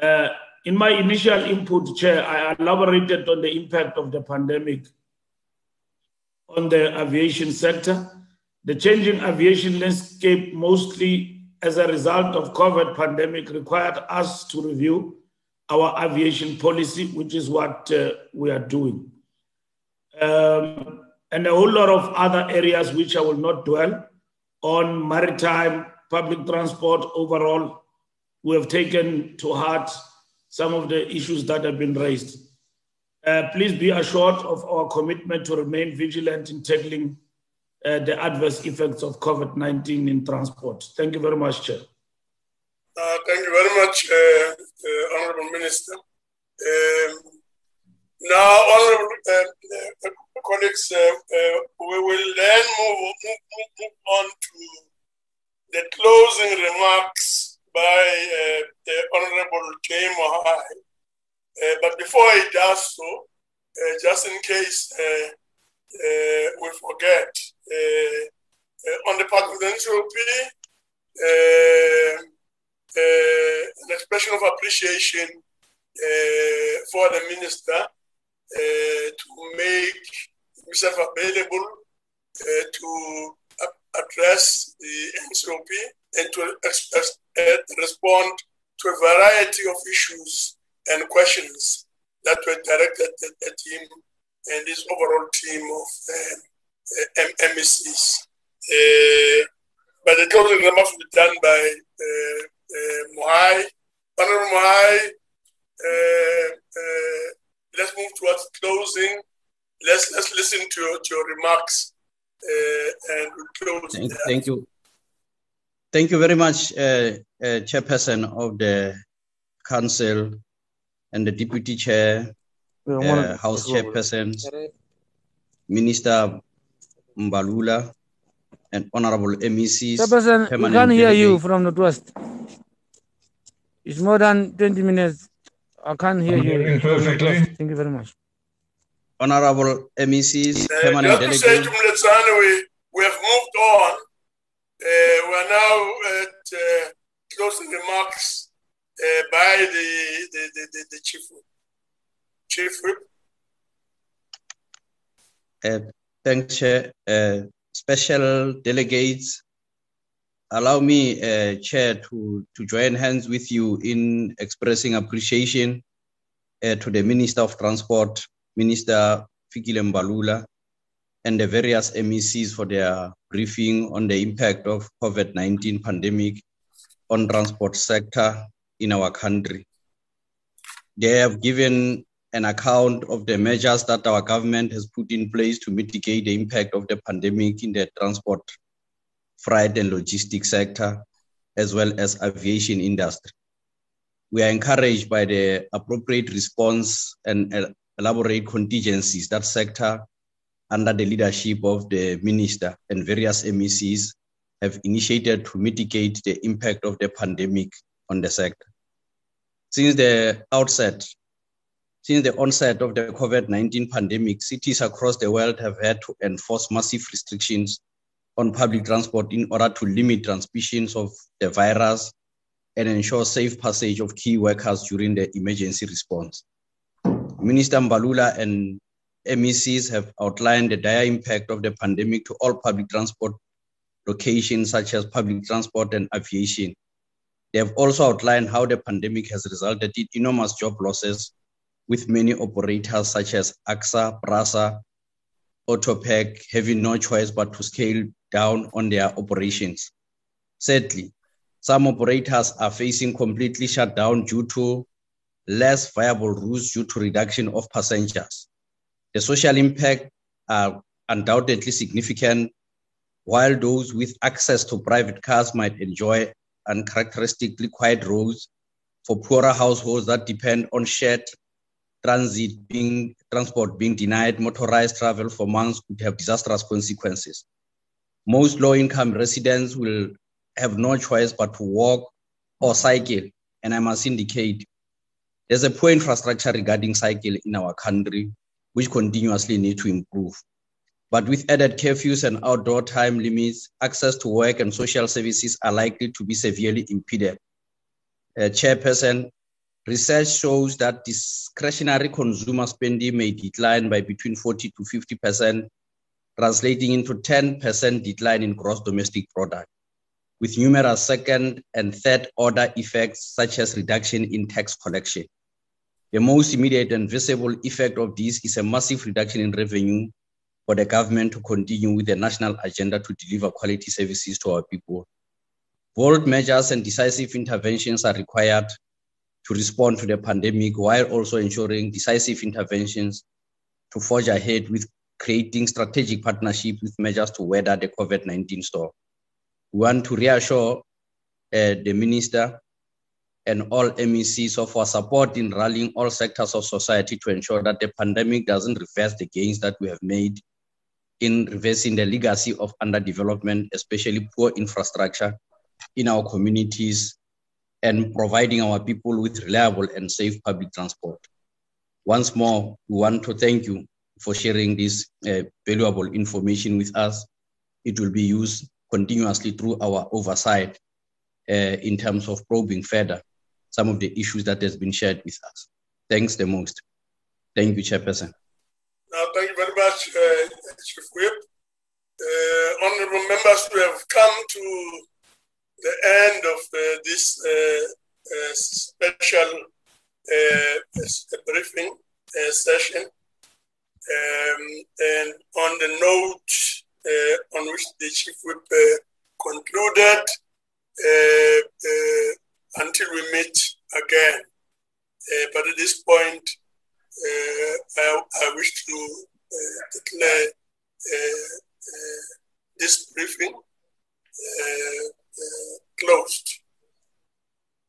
Uh, 0.00 0.28
in 0.64 0.76
my 0.76 0.90
initial 0.90 1.38
input, 1.44 1.96
Chair, 1.96 2.26
I 2.26 2.54
elaborated 2.58 3.28
on 3.28 3.40
the 3.40 3.50
impact 3.50 3.96
of 3.96 4.10
the 4.12 4.20
pandemic 4.20 4.84
on 6.48 6.68
the 6.68 7.00
aviation 7.00 7.52
sector. 7.52 8.06
The 8.64 8.74
changing 8.74 9.20
aviation 9.20 9.78
landscape 9.78 10.52
mostly 10.52 11.46
as 11.62 11.78
a 11.78 11.86
result 11.86 12.36
of 12.36 12.52
COVID 12.52 12.96
pandemic 12.96 13.50
required 13.50 13.98
us 14.08 14.46
to 14.48 14.60
review 14.60 15.19
our 15.70 16.04
aviation 16.04 16.56
policy, 16.56 17.06
which 17.06 17.34
is 17.34 17.48
what 17.48 17.90
uh, 17.92 18.10
we 18.34 18.50
are 18.50 18.58
doing. 18.58 19.10
Um, 20.20 21.02
and 21.32 21.46
a 21.46 21.50
whole 21.50 21.70
lot 21.70 21.88
of 21.88 22.12
other 22.14 22.50
areas 22.50 22.92
which 22.92 23.16
I 23.16 23.20
will 23.20 23.36
not 23.36 23.64
dwell 23.64 24.06
on 24.62 25.08
maritime, 25.08 25.86
public 26.10 26.44
transport 26.46 27.06
overall. 27.14 27.84
We 28.42 28.56
have 28.56 28.68
taken 28.68 29.36
to 29.38 29.52
heart 29.54 29.90
some 30.48 30.74
of 30.74 30.88
the 30.88 31.08
issues 31.14 31.44
that 31.44 31.64
have 31.64 31.78
been 31.78 31.94
raised. 31.94 32.48
Uh, 33.24 33.44
please 33.52 33.78
be 33.78 33.90
assured 33.90 34.36
of 34.36 34.64
our 34.64 34.88
commitment 34.88 35.44
to 35.46 35.54
remain 35.54 35.94
vigilant 35.94 36.50
in 36.50 36.62
tackling 36.62 37.16
uh, 37.84 37.98
the 38.00 38.20
adverse 38.20 38.64
effects 38.66 39.02
of 39.02 39.20
COVID 39.20 39.56
19 39.56 40.08
in 40.08 40.24
transport. 40.24 40.84
Thank 40.96 41.14
you 41.14 41.20
very 41.20 41.36
much, 41.36 41.62
Chair. 41.62 41.80
Uh, 43.00 43.16
thank 43.26 43.40
you 43.40 43.50
very 43.50 43.86
much, 43.86 44.10
uh, 44.12 44.52
uh 44.52 45.04
Honorable 45.16 45.48
Minister. 45.52 45.94
Um, 45.94 47.18
now, 48.20 48.52
Honorable 48.72 49.08
uh, 49.32 49.48
uh, 50.04 50.10
colleagues, 50.44 50.92
we 50.92 51.98
will 52.08 52.26
then 52.36 52.62
move, 52.78 52.98
move, 53.00 53.40
move, 53.80 53.96
on 54.18 54.24
to 54.28 54.52
the 55.72 55.82
closing 55.96 56.62
remarks 56.62 57.58
by 57.72 58.04
the 58.84 58.96
Honorable 59.14 59.68
Jay 59.82 60.06
Mohai. 60.20 60.60
but 61.80 61.96
before 61.98 62.30
he 62.32 62.42
does 62.52 62.96
so, 62.96 63.24
just 64.02 64.26
in 64.26 64.36
case 64.42 64.92
we 66.60 66.68
forget, 66.84 67.32
on 69.08 69.16
the 69.16 69.24
part 69.24 69.44
of 69.50 69.58
the 69.58 69.66
NCOP, 69.66 70.16
uh, 71.20 72.29
an 72.96 73.90
expression 73.90 74.34
of 74.34 74.40
appreciation 74.42 75.28
for 76.92 77.08
the 77.10 77.20
minister 77.30 77.86
to 78.56 79.28
make 79.56 80.06
himself 80.64 80.94
available 81.16 81.66
to 82.72 83.34
address 83.98 84.74
the 84.78 85.12
NCOP 85.30 85.70
and 86.18 86.32
to 86.32 86.54
respond 87.78 88.38
to 88.80 88.88
a 88.88 88.96
variety 88.96 89.62
of 89.68 89.76
issues 89.90 90.56
and 90.88 91.08
questions 91.08 91.86
that 92.24 92.38
were 92.46 92.60
directed 92.64 93.10
at 93.46 93.58
team 93.58 93.80
and 94.46 94.66
this 94.66 94.86
overall 94.90 95.26
team 95.32 95.62
of 95.62 95.88
um, 97.20 97.30
MECs. 97.56 98.26
Uh, 98.70 99.44
but 100.04 100.16
the 100.16 100.28
closing 100.30 100.64
remarks 100.64 100.92
will 100.92 100.98
be 100.98 101.16
done 101.16 101.36
by 101.42 101.48
uh, 101.48 102.06
uh, 102.06 102.42
Mohai. 103.16 103.64
Honorable 104.20 104.50
Mohai, 104.54 104.98
let's 107.78 107.92
move 107.96 108.12
towards 108.18 108.48
closing. 108.60 109.20
Let's 109.86 110.12
let's 110.14 110.34
listen 110.36 110.60
to, 110.70 110.80
your, 110.80 110.98
to 110.98 111.14
your 111.14 111.36
remarks 111.36 111.94
and 112.42 113.32
we'll 113.36 113.80
close. 113.80 113.94
Thank, 113.94 114.12
thank, 114.26 114.46
you. 114.46 114.66
Thank 115.92 116.10
you 116.10 116.18
very 116.18 116.34
much, 116.34 116.72
uh, 116.76 117.18
uh, 117.42 117.60
Chairperson 117.66 118.24
of 118.24 118.58
the 118.58 118.94
Council 119.66 120.30
and 121.12 121.26
the 121.26 121.32
Deputy 121.32 121.76
Chair, 121.76 122.34
uh, 122.88 123.36
House 123.36 123.68
Chairperson, 123.68 124.34
Minister 125.68 126.40
Mbalula, 127.18 127.92
and 128.72 128.88
Honorable 128.94 129.36
MECs. 129.36 129.98
Chairperson, 129.98 130.58
we 130.58 130.70
can't 130.70 130.92
hear 130.92 131.10
you 131.10 131.38
from 131.38 131.64
the 131.64 131.72
west. 131.72 132.12
It's 133.84 134.00
more 134.00 134.18
than 134.18 134.56
20 134.56 134.82
minutes. 134.82 135.28
I 135.84 135.94
can't 135.96 136.22
hear 136.22 136.38
I'm 136.38 136.44
you. 136.44 136.80
perfectly. 136.80 137.40
Thank 137.56 137.70
you 137.70 137.76
very 137.76 137.90
much. 137.90 138.14
Honorable 139.18 139.88
MECs, 139.98 140.64
uh, 140.64 140.82
permanent 140.82 141.20
just 141.20 141.42
to 141.42 141.48
say 141.48 141.62
delegates. 141.62 142.02
to 142.02 142.08
Mletsane, 142.08 142.38
we, 142.40 142.66
we 142.94 143.04
have 143.04 143.18
moved 143.30 143.56
on. 143.58 143.92
Uh, 144.82 145.28
we 145.28 145.34
are 145.40 145.48
now 145.48 145.92
at 146.22 146.38
uh, 146.54 146.88
closing 147.36 147.68
remarks 147.70 148.50
uh, 149.02 149.22
by 149.30 149.56
the, 149.58 149.88
the, 150.32 150.50
the, 150.54 150.66
the, 150.72 150.84
the 150.92 151.00
chief 151.02 151.20
whip. 151.30 151.44
Chief 152.48 152.72
whip. 152.82 152.96
Uh, 155.64 155.90
Thanks, 156.24 156.56
Chair. 156.58 156.92
Uh, 157.06 157.46
special 157.72 158.54
delegates, 158.62 159.42
allow 160.50 160.80
me, 160.80 161.20
uh, 161.22 161.56
Chair, 161.60 161.94
to, 161.94 162.46
to 162.56 162.66
join 162.66 162.94
hands 162.94 163.28
with 163.28 163.50
you 163.50 163.78
in 163.82 164.34
expressing 164.38 164.94
appreciation 164.94 165.82
uh, 166.64 166.74
to 166.76 166.90
the 166.90 167.02
Minister 167.02 167.42
of 167.42 167.56
Transport, 167.56 168.24
Minister 168.56 169.24
Fikile 169.54 169.92
Mbalula, 169.92 170.44
and 171.24 171.38
the 171.38 171.46
various 171.46 171.90
MECs 171.92 172.52
for 172.52 172.64
their 172.64 173.12
briefing 173.30 173.92
on 173.92 174.08
the 174.08 174.22
impact 174.22 174.66
of 174.66 174.88
COVID-19 175.02 175.82
pandemic 175.82 176.42
on 177.10 177.28
transport 177.28 177.76
sector 177.76 178.46
in 178.78 178.92
our 178.92 179.10
country. 179.10 179.66
They 180.96 181.18
have 181.18 181.40
given 181.40 182.04
an 182.32 182.44
account 182.44 183.04
of 183.04 183.26
the 183.26 183.36
measures 183.36 183.84
that 183.84 184.06
our 184.06 184.22
government 184.22 184.72
has 184.72 184.86
put 184.86 185.10
in 185.10 185.30
place 185.30 185.58
to 185.60 185.70
mitigate 185.70 186.24
the 186.24 186.34
impact 186.34 186.74
of 186.74 186.86
the 186.88 186.96
pandemic 187.06 187.62
in 187.64 187.72
the 187.72 187.88
transport, 187.98 188.40
freight, 189.40 189.76
and 189.78 189.90
logistics 189.90 190.50
sector, 190.50 191.02
as 191.56 191.74
well 191.74 191.92
as 191.98 192.20
aviation 192.22 192.80
industry. 192.80 193.32
we 194.32 194.42
are 194.42 194.50
encouraged 194.50 195.08
by 195.08 195.24
the 195.24 195.66
appropriate 195.72 196.30
response 196.30 197.16
and 197.24 197.52
uh, 197.52 197.68
elaborate 197.98 198.46
contingencies 198.46 199.28
that 199.28 199.44
sector 199.44 200.00
under 200.70 200.92
the 200.92 201.04
leadership 201.04 201.58
of 201.64 201.88
the 201.88 202.16
minister 202.22 202.76
and 202.90 203.04
various 203.04 203.42
MECs 203.44 204.14
have 204.62 204.78
initiated 204.84 205.44
to 205.44 205.58
mitigate 205.58 206.20
the 206.24 206.38
impact 206.44 206.84
of 206.84 206.96
the 207.00 207.08
pandemic 207.08 207.72
on 208.08 208.20
the 208.20 208.30
sector. 208.30 208.66
Since 209.70 209.96
the 209.96 210.44
outset, 210.52 211.04
since 212.02 212.22
the 212.22 212.36
onset 212.36 212.82
of 212.82 212.94
the 212.94 213.06
COVID-19 213.06 213.90
pandemic, 213.90 214.42
cities 214.42 214.80
across 214.80 215.16
the 215.16 215.30
world 215.30 215.58
have 215.60 215.78
had 215.82 216.00
to 216.02 216.14
enforce 216.22 216.70
massive 216.70 217.04
restrictions 217.12 217.80
on 218.40 218.52
public 218.52 218.84
transport 218.84 219.32
in 219.32 219.46
order 219.50 219.68
to 219.68 219.84
limit 219.84 220.24
transmissions 220.24 220.96
of 220.96 221.12
the 221.40 221.50
virus 221.50 222.10
and 222.76 222.88
ensure 222.88 223.24
safe 223.24 223.60
passage 223.60 224.00
of 224.00 224.16
key 224.16 224.38
workers 224.38 224.84
during 224.88 225.14
the 225.14 225.30
emergency 225.36 225.84
response. 225.84 226.44
Minister 227.38 227.76
Mbalula 227.78 228.38
and 228.38 228.80
MECs 229.28 229.90
have 229.90 230.10
outlined 230.20 230.72
the 230.72 230.78
dire 230.78 231.04
impact 231.04 231.50
of 231.50 231.62
the 231.62 231.72
pandemic 231.72 232.24
to 232.24 232.34
all 232.40 232.54
public 232.54 232.88
transport 232.88 233.34
locations 234.06 234.70
such 234.70 234.94
as 234.94 235.04
public 235.04 235.44
transport 235.44 235.92
and 235.92 236.08
aviation. 236.14 236.72
They 237.52 237.58
have 237.58 237.72
also 237.76 238.08
outlined 238.08 238.48
how 238.48 238.64
the 238.64 238.78
pandemic 238.78 239.30
has 239.30 239.46
resulted 239.50 239.92
in 239.96 240.06
enormous 240.14 240.54
job 240.54 240.80
losses 240.80 241.32
with 241.88 242.08
many 242.08 242.32
operators 242.32 243.08
such 243.08 243.34
as 243.34 243.52
ACSA, 243.68 244.20
PRASA, 244.22 244.80
Autopax 245.68 246.40
having 246.50 246.80
no 246.80 246.96
choice 246.96 247.30
but 247.30 247.52
to 247.52 247.62
scale 247.62 248.04
down 248.30 248.70
on 248.74 248.88
their 248.88 249.18
operations. 249.18 249.92
Sadly, 250.58 251.12
some 251.60 251.86
operators 251.86 252.52
are 252.52 252.70
facing 252.70 253.14
completely 253.14 253.66
shut 253.66 253.96
down 253.96 254.24
due 254.24 254.46
to 254.46 254.86
less 255.46 255.92
viable 255.92 256.30
routes 256.30 256.72
due 256.72 256.84
to 256.84 257.00
reduction 257.00 257.48
of 257.48 257.68
passengers. 257.70 258.48
The 259.14 259.20
social 259.20 259.56
impact 259.56 260.10
are 260.48 260.82
undoubtedly 261.08 261.72
significant, 261.72 262.52
while 263.24 263.58
those 263.58 263.92
with 263.92 264.16
access 264.22 264.64
to 264.64 264.78
private 264.78 265.22
cars 265.22 265.54
might 265.54 265.80
enjoy 265.80 266.32
uncharacteristically 266.68 267.68
quiet 267.68 268.04
roads 268.04 268.48
for 269.04 269.20
poorer 269.20 269.52
households 269.52 270.06
that 270.06 270.26
depend 270.26 270.68
on 270.72 270.84
shared 270.84 271.24
transit 272.04 272.68
being 272.68 273.14
transport 273.30 273.78
being 273.78 273.94
denied 273.94 274.40
motorized 274.40 274.96
travel 274.96 275.28
for 275.28 275.46
months 275.46 275.80
could 275.86 276.00
have 276.00 276.16
disastrous 276.16 276.62
consequences. 276.62 277.44
Most 278.30 278.60
low-income 278.60 279.14
residents 279.14 279.74
will 279.74 280.08
have 280.56 280.78
no 280.78 280.96
choice 280.96 281.32
but 281.32 281.52
to 281.54 281.64
walk 281.64 282.08
or 282.60 282.76
cycle, 282.76 283.22
and 283.64 283.74
I 283.74 283.80
must 283.80 284.06
indicate 284.06 284.64
there's 285.48 285.64
a 285.64 285.70
poor 285.70 285.90
infrastructure 285.90 286.52
regarding 286.52 286.94
cycle 286.94 287.34
in 287.44 287.56
our 287.56 287.74
country, 287.74 288.30
which 288.74 288.88
continuously 288.88 289.58
need 289.58 289.78
to 289.78 289.88
improve. 289.88 290.40
But 291.10 291.28
with 291.28 291.50
added 291.50 291.76
curfews 291.76 292.22
and 292.22 292.38
outdoor 292.44 292.82
time 292.82 293.18
limits, 293.18 293.68
access 293.80 294.14
to 294.18 294.28
work 294.28 294.60
and 294.60 294.72
social 294.72 295.08
services 295.08 295.58
are 295.64 295.72
likely 295.72 296.12
to 296.12 296.24
be 296.24 296.34
severely 296.34 296.86
impeded. 296.88 297.36
Uh, 298.38 298.42
Chairperson, 298.42 299.28
research 299.88 300.28
shows 300.38 300.76
that 300.76 301.04
discretionary 301.04 302.08
consumer 302.08 302.68
spending 302.68 303.16
may 303.16 303.32
decline 303.32 303.88
by 303.88 304.02
between 304.02 304.36
40 304.36 304.70
to 304.70 304.84
50%, 304.84 305.66
translating 306.40 306.92
into 306.92 307.16
10% 307.16 308.02
decline 308.02 308.42
in 308.42 308.54
gross 308.54 308.80
domestic 308.80 309.28
product, 309.34 309.68
with 310.40 310.56
numerous 310.56 311.02
second 311.02 311.62
and 311.74 311.94
third 311.94 312.28
order 312.38 312.72
effects 312.76 313.34
such 313.34 313.58
as 313.58 313.76
reduction 313.76 314.24
in 314.24 314.46
tax 314.46 314.74
collection. 314.74 315.26
The 316.12 316.20
most 316.20 316.54
immediate 316.54 316.92
and 316.92 317.10
visible 317.10 317.54
effect 317.62 317.98
of 317.98 318.16
this 318.16 318.42
is 318.42 318.56
a 318.56 318.62
massive 318.62 319.04
reduction 319.04 319.42
in 319.42 319.50
revenue 319.50 320.08
for 320.64 320.74
the 320.74 320.86
government 320.86 321.32
to 321.32 321.40
continue 321.40 321.92
with 321.92 322.06
the 322.06 322.16
national 322.16 322.56
agenda 322.64 322.98
to 323.00 323.14
deliver 323.14 323.50
quality 323.50 323.90
services 323.90 324.38
to 324.38 324.52
our 324.52 324.62
people. 324.62 325.06
Bold 325.94 326.26
measures 326.26 326.70
and 326.70 326.82
decisive 326.82 327.34
interventions 327.34 328.06
are 328.06 328.14
required 328.14 328.68
to 329.46 329.54
respond 329.54 329.98
to 329.98 330.06
the 330.06 330.16
pandemic 330.16 330.78
while 330.78 331.04
also 331.12 331.36
ensuring 331.36 331.90
decisive 331.90 332.42
interventions 332.42 333.24
to 333.92 334.00
forge 334.00 334.28
ahead 334.28 334.70
with 334.70 334.88
creating 335.20 335.66
strategic 335.66 336.22
partnerships 336.22 336.82
with 336.82 336.94
measures 336.98 337.30
to 337.32 337.42
weather 337.42 337.76
the 337.76 337.88
COVID-19 337.88 338.62
storm. 338.64 338.90
We 339.72 339.80
want 339.80 340.04
to 340.06 340.16
reassure 340.16 340.78
uh, 341.52 341.74
the 341.84 341.92
minister 341.92 342.58
and 343.46 343.62
all 343.70 343.90
MECs 343.90 344.58
of 344.58 344.74
our 344.76 344.86
support 344.86 345.36
in 345.36 345.50
rallying 345.50 345.92
all 345.94 346.10
sectors 346.10 346.54
of 346.54 346.64
society 346.64 347.18
to 347.18 347.30
ensure 347.30 347.62
that 347.62 347.80
the 347.80 347.92
pandemic 347.98 348.46
doesn't 348.46 348.78
reverse 348.78 349.14
the 349.18 349.26
gains 349.26 349.60
that 349.60 349.76
we 349.80 349.88
have 349.88 350.02
made 350.02 350.40
in 351.20 351.44
reversing 351.46 351.96
the 351.96 352.06
legacy 352.06 352.54
of 352.58 352.72
underdevelopment, 352.82 353.68
especially 353.74 354.28
poor 354.36 354.52
infrastructure 354.56 355.34
in 355.96 356.08
our 356.08 356.22
communities 356.28 357.16
and 357.82 358.14
providing 358.14 358.62
our 358.62 358.80
people 358.80 359.20
with 359.20 359.42
reliable 359.44 359.88
and 359.94 360.10
safe 360.10 360.42
public 360.42 360.72
transport. 360.72 361.18
Once 362.06 362.34
more, 362.34 362.76
we 362.88 362.98
want 362.98 363.22
to 363.22 363.34
thank 363.34 363.66
you 363.66 363.86
for 364.20 364.34
sharing 364.34 364.76
this 364.76 365.08
uh, 365.26 365.42
valuable 365.66 366.06
information 366.06 366.78
with 366.78 366.94
us. 366.96 367.26
It 367.84 367.98
will 367.98 368.10
be 368.10 368.22
used 368.22 368.68
continuously 368.90 369.52
through 369.52 369.78
our 369.80 370.08
oversight 370.12 370.78
uh, 371.48 371.76
in 371.88 371.96
terms 371.96 372.28
of 372.28 372.46
probing 372.48 372.82
further 372.82 373.22
some 373.70 373.88
of 373.88 374.00
the 374.00 374.12
issues 374.20 374.44
that 374.44 374.60
has 374.62 374.76
been 374.76 374.92
shared 374.92 375.22
with 375.24 375.38
us. 375.48 375.68
Thanks 376.08 376.36
the 376.36 376.46
most. 376.46 376.82
Thank 377.56 377.76
you, 377.76 377.82
Chairperson. 377.82 378.32
Now, 379.12 379.24
thank 379.34 379.50
you 379.50 379.56
very 379.56 379.72
much, 379.76 380.10
uh, 380.14 380.48
Chief 380.84 381.04
Whip. 381.14 381.32
Uh, 382.20 382.86
honorable 382.86 383.24
members, 383.28 383.68
we 383.74 383.80
have 383.80 384.06
come 384.08 384.34
to 384.50 385.02
the 385.78 385.94
end 386.04 386.44
of 386.44 386.60
uh, 386.74 386.98
this 387.04 387.40
special 388.92 389.50
briefing 391.46 391.94
session. 392.50 393.04
Um, 394.08 394.62
and 394.98 395.34
on 395.56 395.78
the 395.78 395.98
note 396.00 396.80
uh, 397.06 397.58
on 397.58 397.66
which 397.72 397.84
the 397.98 398.10
Chief 398.10 398.34
Whip 398.44 398.58
uh, 398.70 398.96
concluded, 399.42 400.24
uh, 401.00 401.60
until 402.76 403.06
we 403.14 403.22
meet 403.32 403.58
again. 404.04 404.40
but 405.54 405.66
at 405.66 405.76
this 405.78 406.02
point, 406.02 406.46
I, 407.98 408.22
I, 408.42 408.52
wish 408.54 408.84
to 408.84 409.24
declare 409.94 410.46
this 412.78 413.12
briefing 413.14 413.54
closed. 415.98 416.60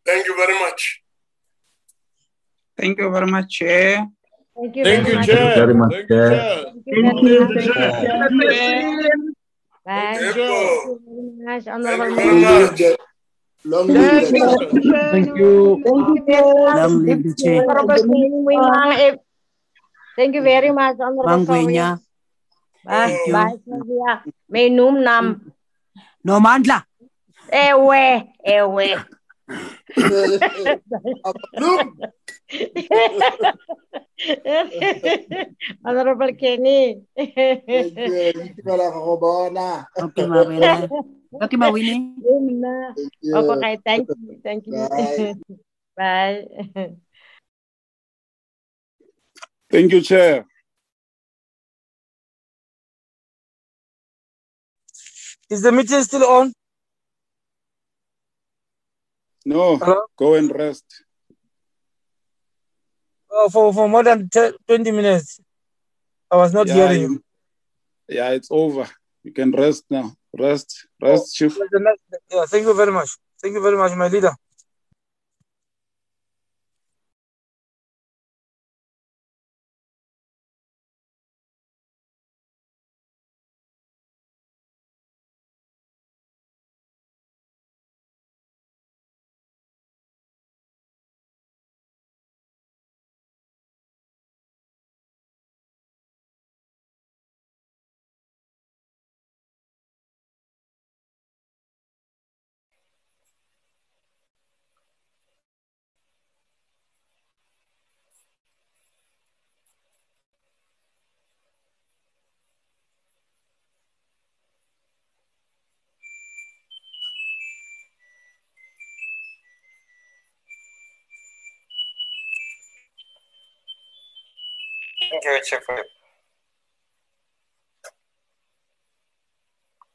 Thank 0.05 0.25
you 0.27 0.35
very 0.37 0.57
much. 0.59 1.01
Thank 2.77 2.97
you 2.97 3.09
very 3.11 3.27
much, 3.27 3.49
Chair. 3.49 4.07
Thank 4.55 4.75
you 4.75 4.83
Thank 4.83 5.07
very 5.07 5.11
you, 5.11 5.15
much. 5.19 5.25
Chair. 5.27 5.55
very 5.55 5.73
much, 5.73 5.91
Thank 5.91 6.09
you, 6.09 6.15
Chair. 6.17 6.29
Chair. 6.29 6.65
Thank 6.91 7.21
you, 7.23 7.37
Chair. 7.61 7.91
Bye. 9.85 10.17
Thank 10.19 10.35
you. 10.35 10.49
Nice, 11.41 11.63
Thank 11.65 11.75
honorable 11.75 12.09
you 12.09 12.15
very 12.15 12.41
member. 12.41 12.71
much. 12.71 12.81
Long 13.63 13.87
Thank 13.87 13.97
live 13.97 14.31
you. 14.33 14.39
the 14.39 14.39
Thank 15.11 15.27
you. 15.37 15.81
Thank 15.83 16.27
you. 16.27 16.41
Long 16.75 16.93
live 17.05 17.21
the 17.23 17.33
chair. 17.37 17.61
Honorable 17.69 17.97
Sylvia. 17.97 19.19
Thank 20.17 20.31
you 20.35 20.41
very 20.43 20.71
much, 20.71 20.97
Honorable 20.99 21.25
Bangwenya. 21.25 21.55
Sylvia. 21.55 21.99
Bye, 22.83 23.07
Thank 23.07 23.27
you. 23.27 23.33
bye, 23.33 23.55
Sylvia. 23.65 24.23
May 24.49 24.69
num 24.69 25.03
nam. 25.03 25.51
Nomandla. 26.25 26.83
Ewe, 27.51 28.23
ewe. 28.45 28.95
Honorable 35.85 36.33
Kenny. 36.35 37.01
Itumela 37.17 38.91
go 38.91 39.17
bona. 39.17 39.87
Okay, 39.97 40.25
Mawene. 40.25 40.89
Okay, 41.41 41.57
Mawini. 41.57 42.13
Yun 42.23 42.61
you. 43.21 43.35
Okay, 43.35 43.77
thank 43.85 44.09
you. 44.09 44.39
Thank 44.43 44.67
you. 44.67 44.73
Bye. 44.73 45.35
Bye. 45.95 46.45
Thank 49.71 49.93
you, 49.93 50.01
Chair. 50.01 50.45
Is 55.49 55.61
the 55.61 55.71
meeting 55.71 56.03
still 56.03 56.25
on? 56.25 56.51
No, 59.45 59.77
Hello? 59.77 60.01
go 60.17 60.33
and 60.35 60.51
rest. 60.53 60.83
Oh, 63.31 63.49
for, 63.49 63.73
for 63.73 63.87
more 63.87 64.03
than 64.03 64.29
10, 64.29 64.53
20 64.67 64.91
minutes. 64.91 65.39
I 66.29 66.35
was 66.35 66.53
not 66.53 66.67
yeah, 66.67 66.73
hearing 66.73 67.01
you. 67.01 67.09
you- 67.09 67.23
yeah, 68.09 68.29
it's 68.31 68.49
over. 68.51 68.89
You 69.23 69.31
can 69.31 69.51
rest 69.51 69.85
now. 69.89 70.13
Rest, 70.37 70.87
rest, 71.01 71.23
oh, 71.23 71.31
Chief. 71.33 71.57
Yeah, 72.31 72.45
thank 72.45 72.65
you 72.65 72.73
very 72.73 72.91
much. 72.91 73.09
Thank 73.41 73.53
you 73.53 73.61
very 73.61 73.77
much, 73.77 73.95
my 73.95 74.07
leader. 74.07 74.31
Thank 125.21 125.35
you, 125.35 125.41
Chief 125.43 125.65
Whip. 125.69 125.85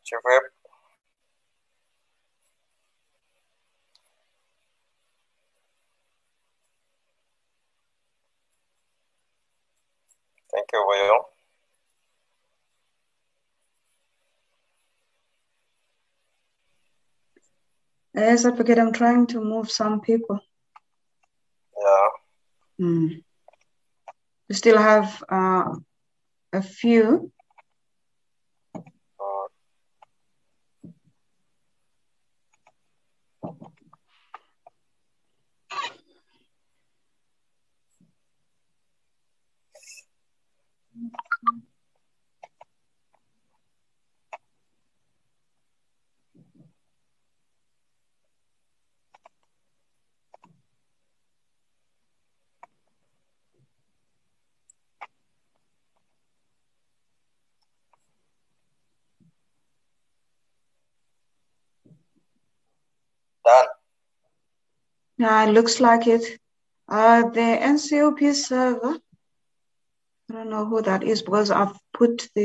Chief 0.05 0.19
Whip. 0.25 0.43
Thank 10.55 10.67
you, 10.73 10.85
Will. 10.87 11.25
Yes, 18.15 18.47
Advocate, 18.47 18.79
I'm 18.79 18.93
trying 18.93 19.27
to 19.29 19.41
move 19.41 19.71
some 19.71 20.01
people. 20.01 20.39
Yeah. 21.79 22.87
Mm. 22.87 23.23
We 24.49 24.55
still 24.55 24.79
have 24.79 25.25
uh, 25.31 25.65
a 26.53 26.63
few. 26.63 27.33
Uh, 29.21 29.49
Done. 63.45 63.67
It 65.19 65.51
looks 65.53 65.81
like 65.81 66.07
it. 66.07 66.39
Uh, 66.89 67.29
the 67.31 67.41
NCOP 67.41 68.33
server, 68.33 68.99
I 70.31 70.33
don't 70.33 70.51
know 70.51 70.65
who 70.65 70.83
that 70.83 71.03
is 71.03 71.23
because 71.23 71.51
I've 71.51 71.77
put 71.93 72.29
the 72.35 72.43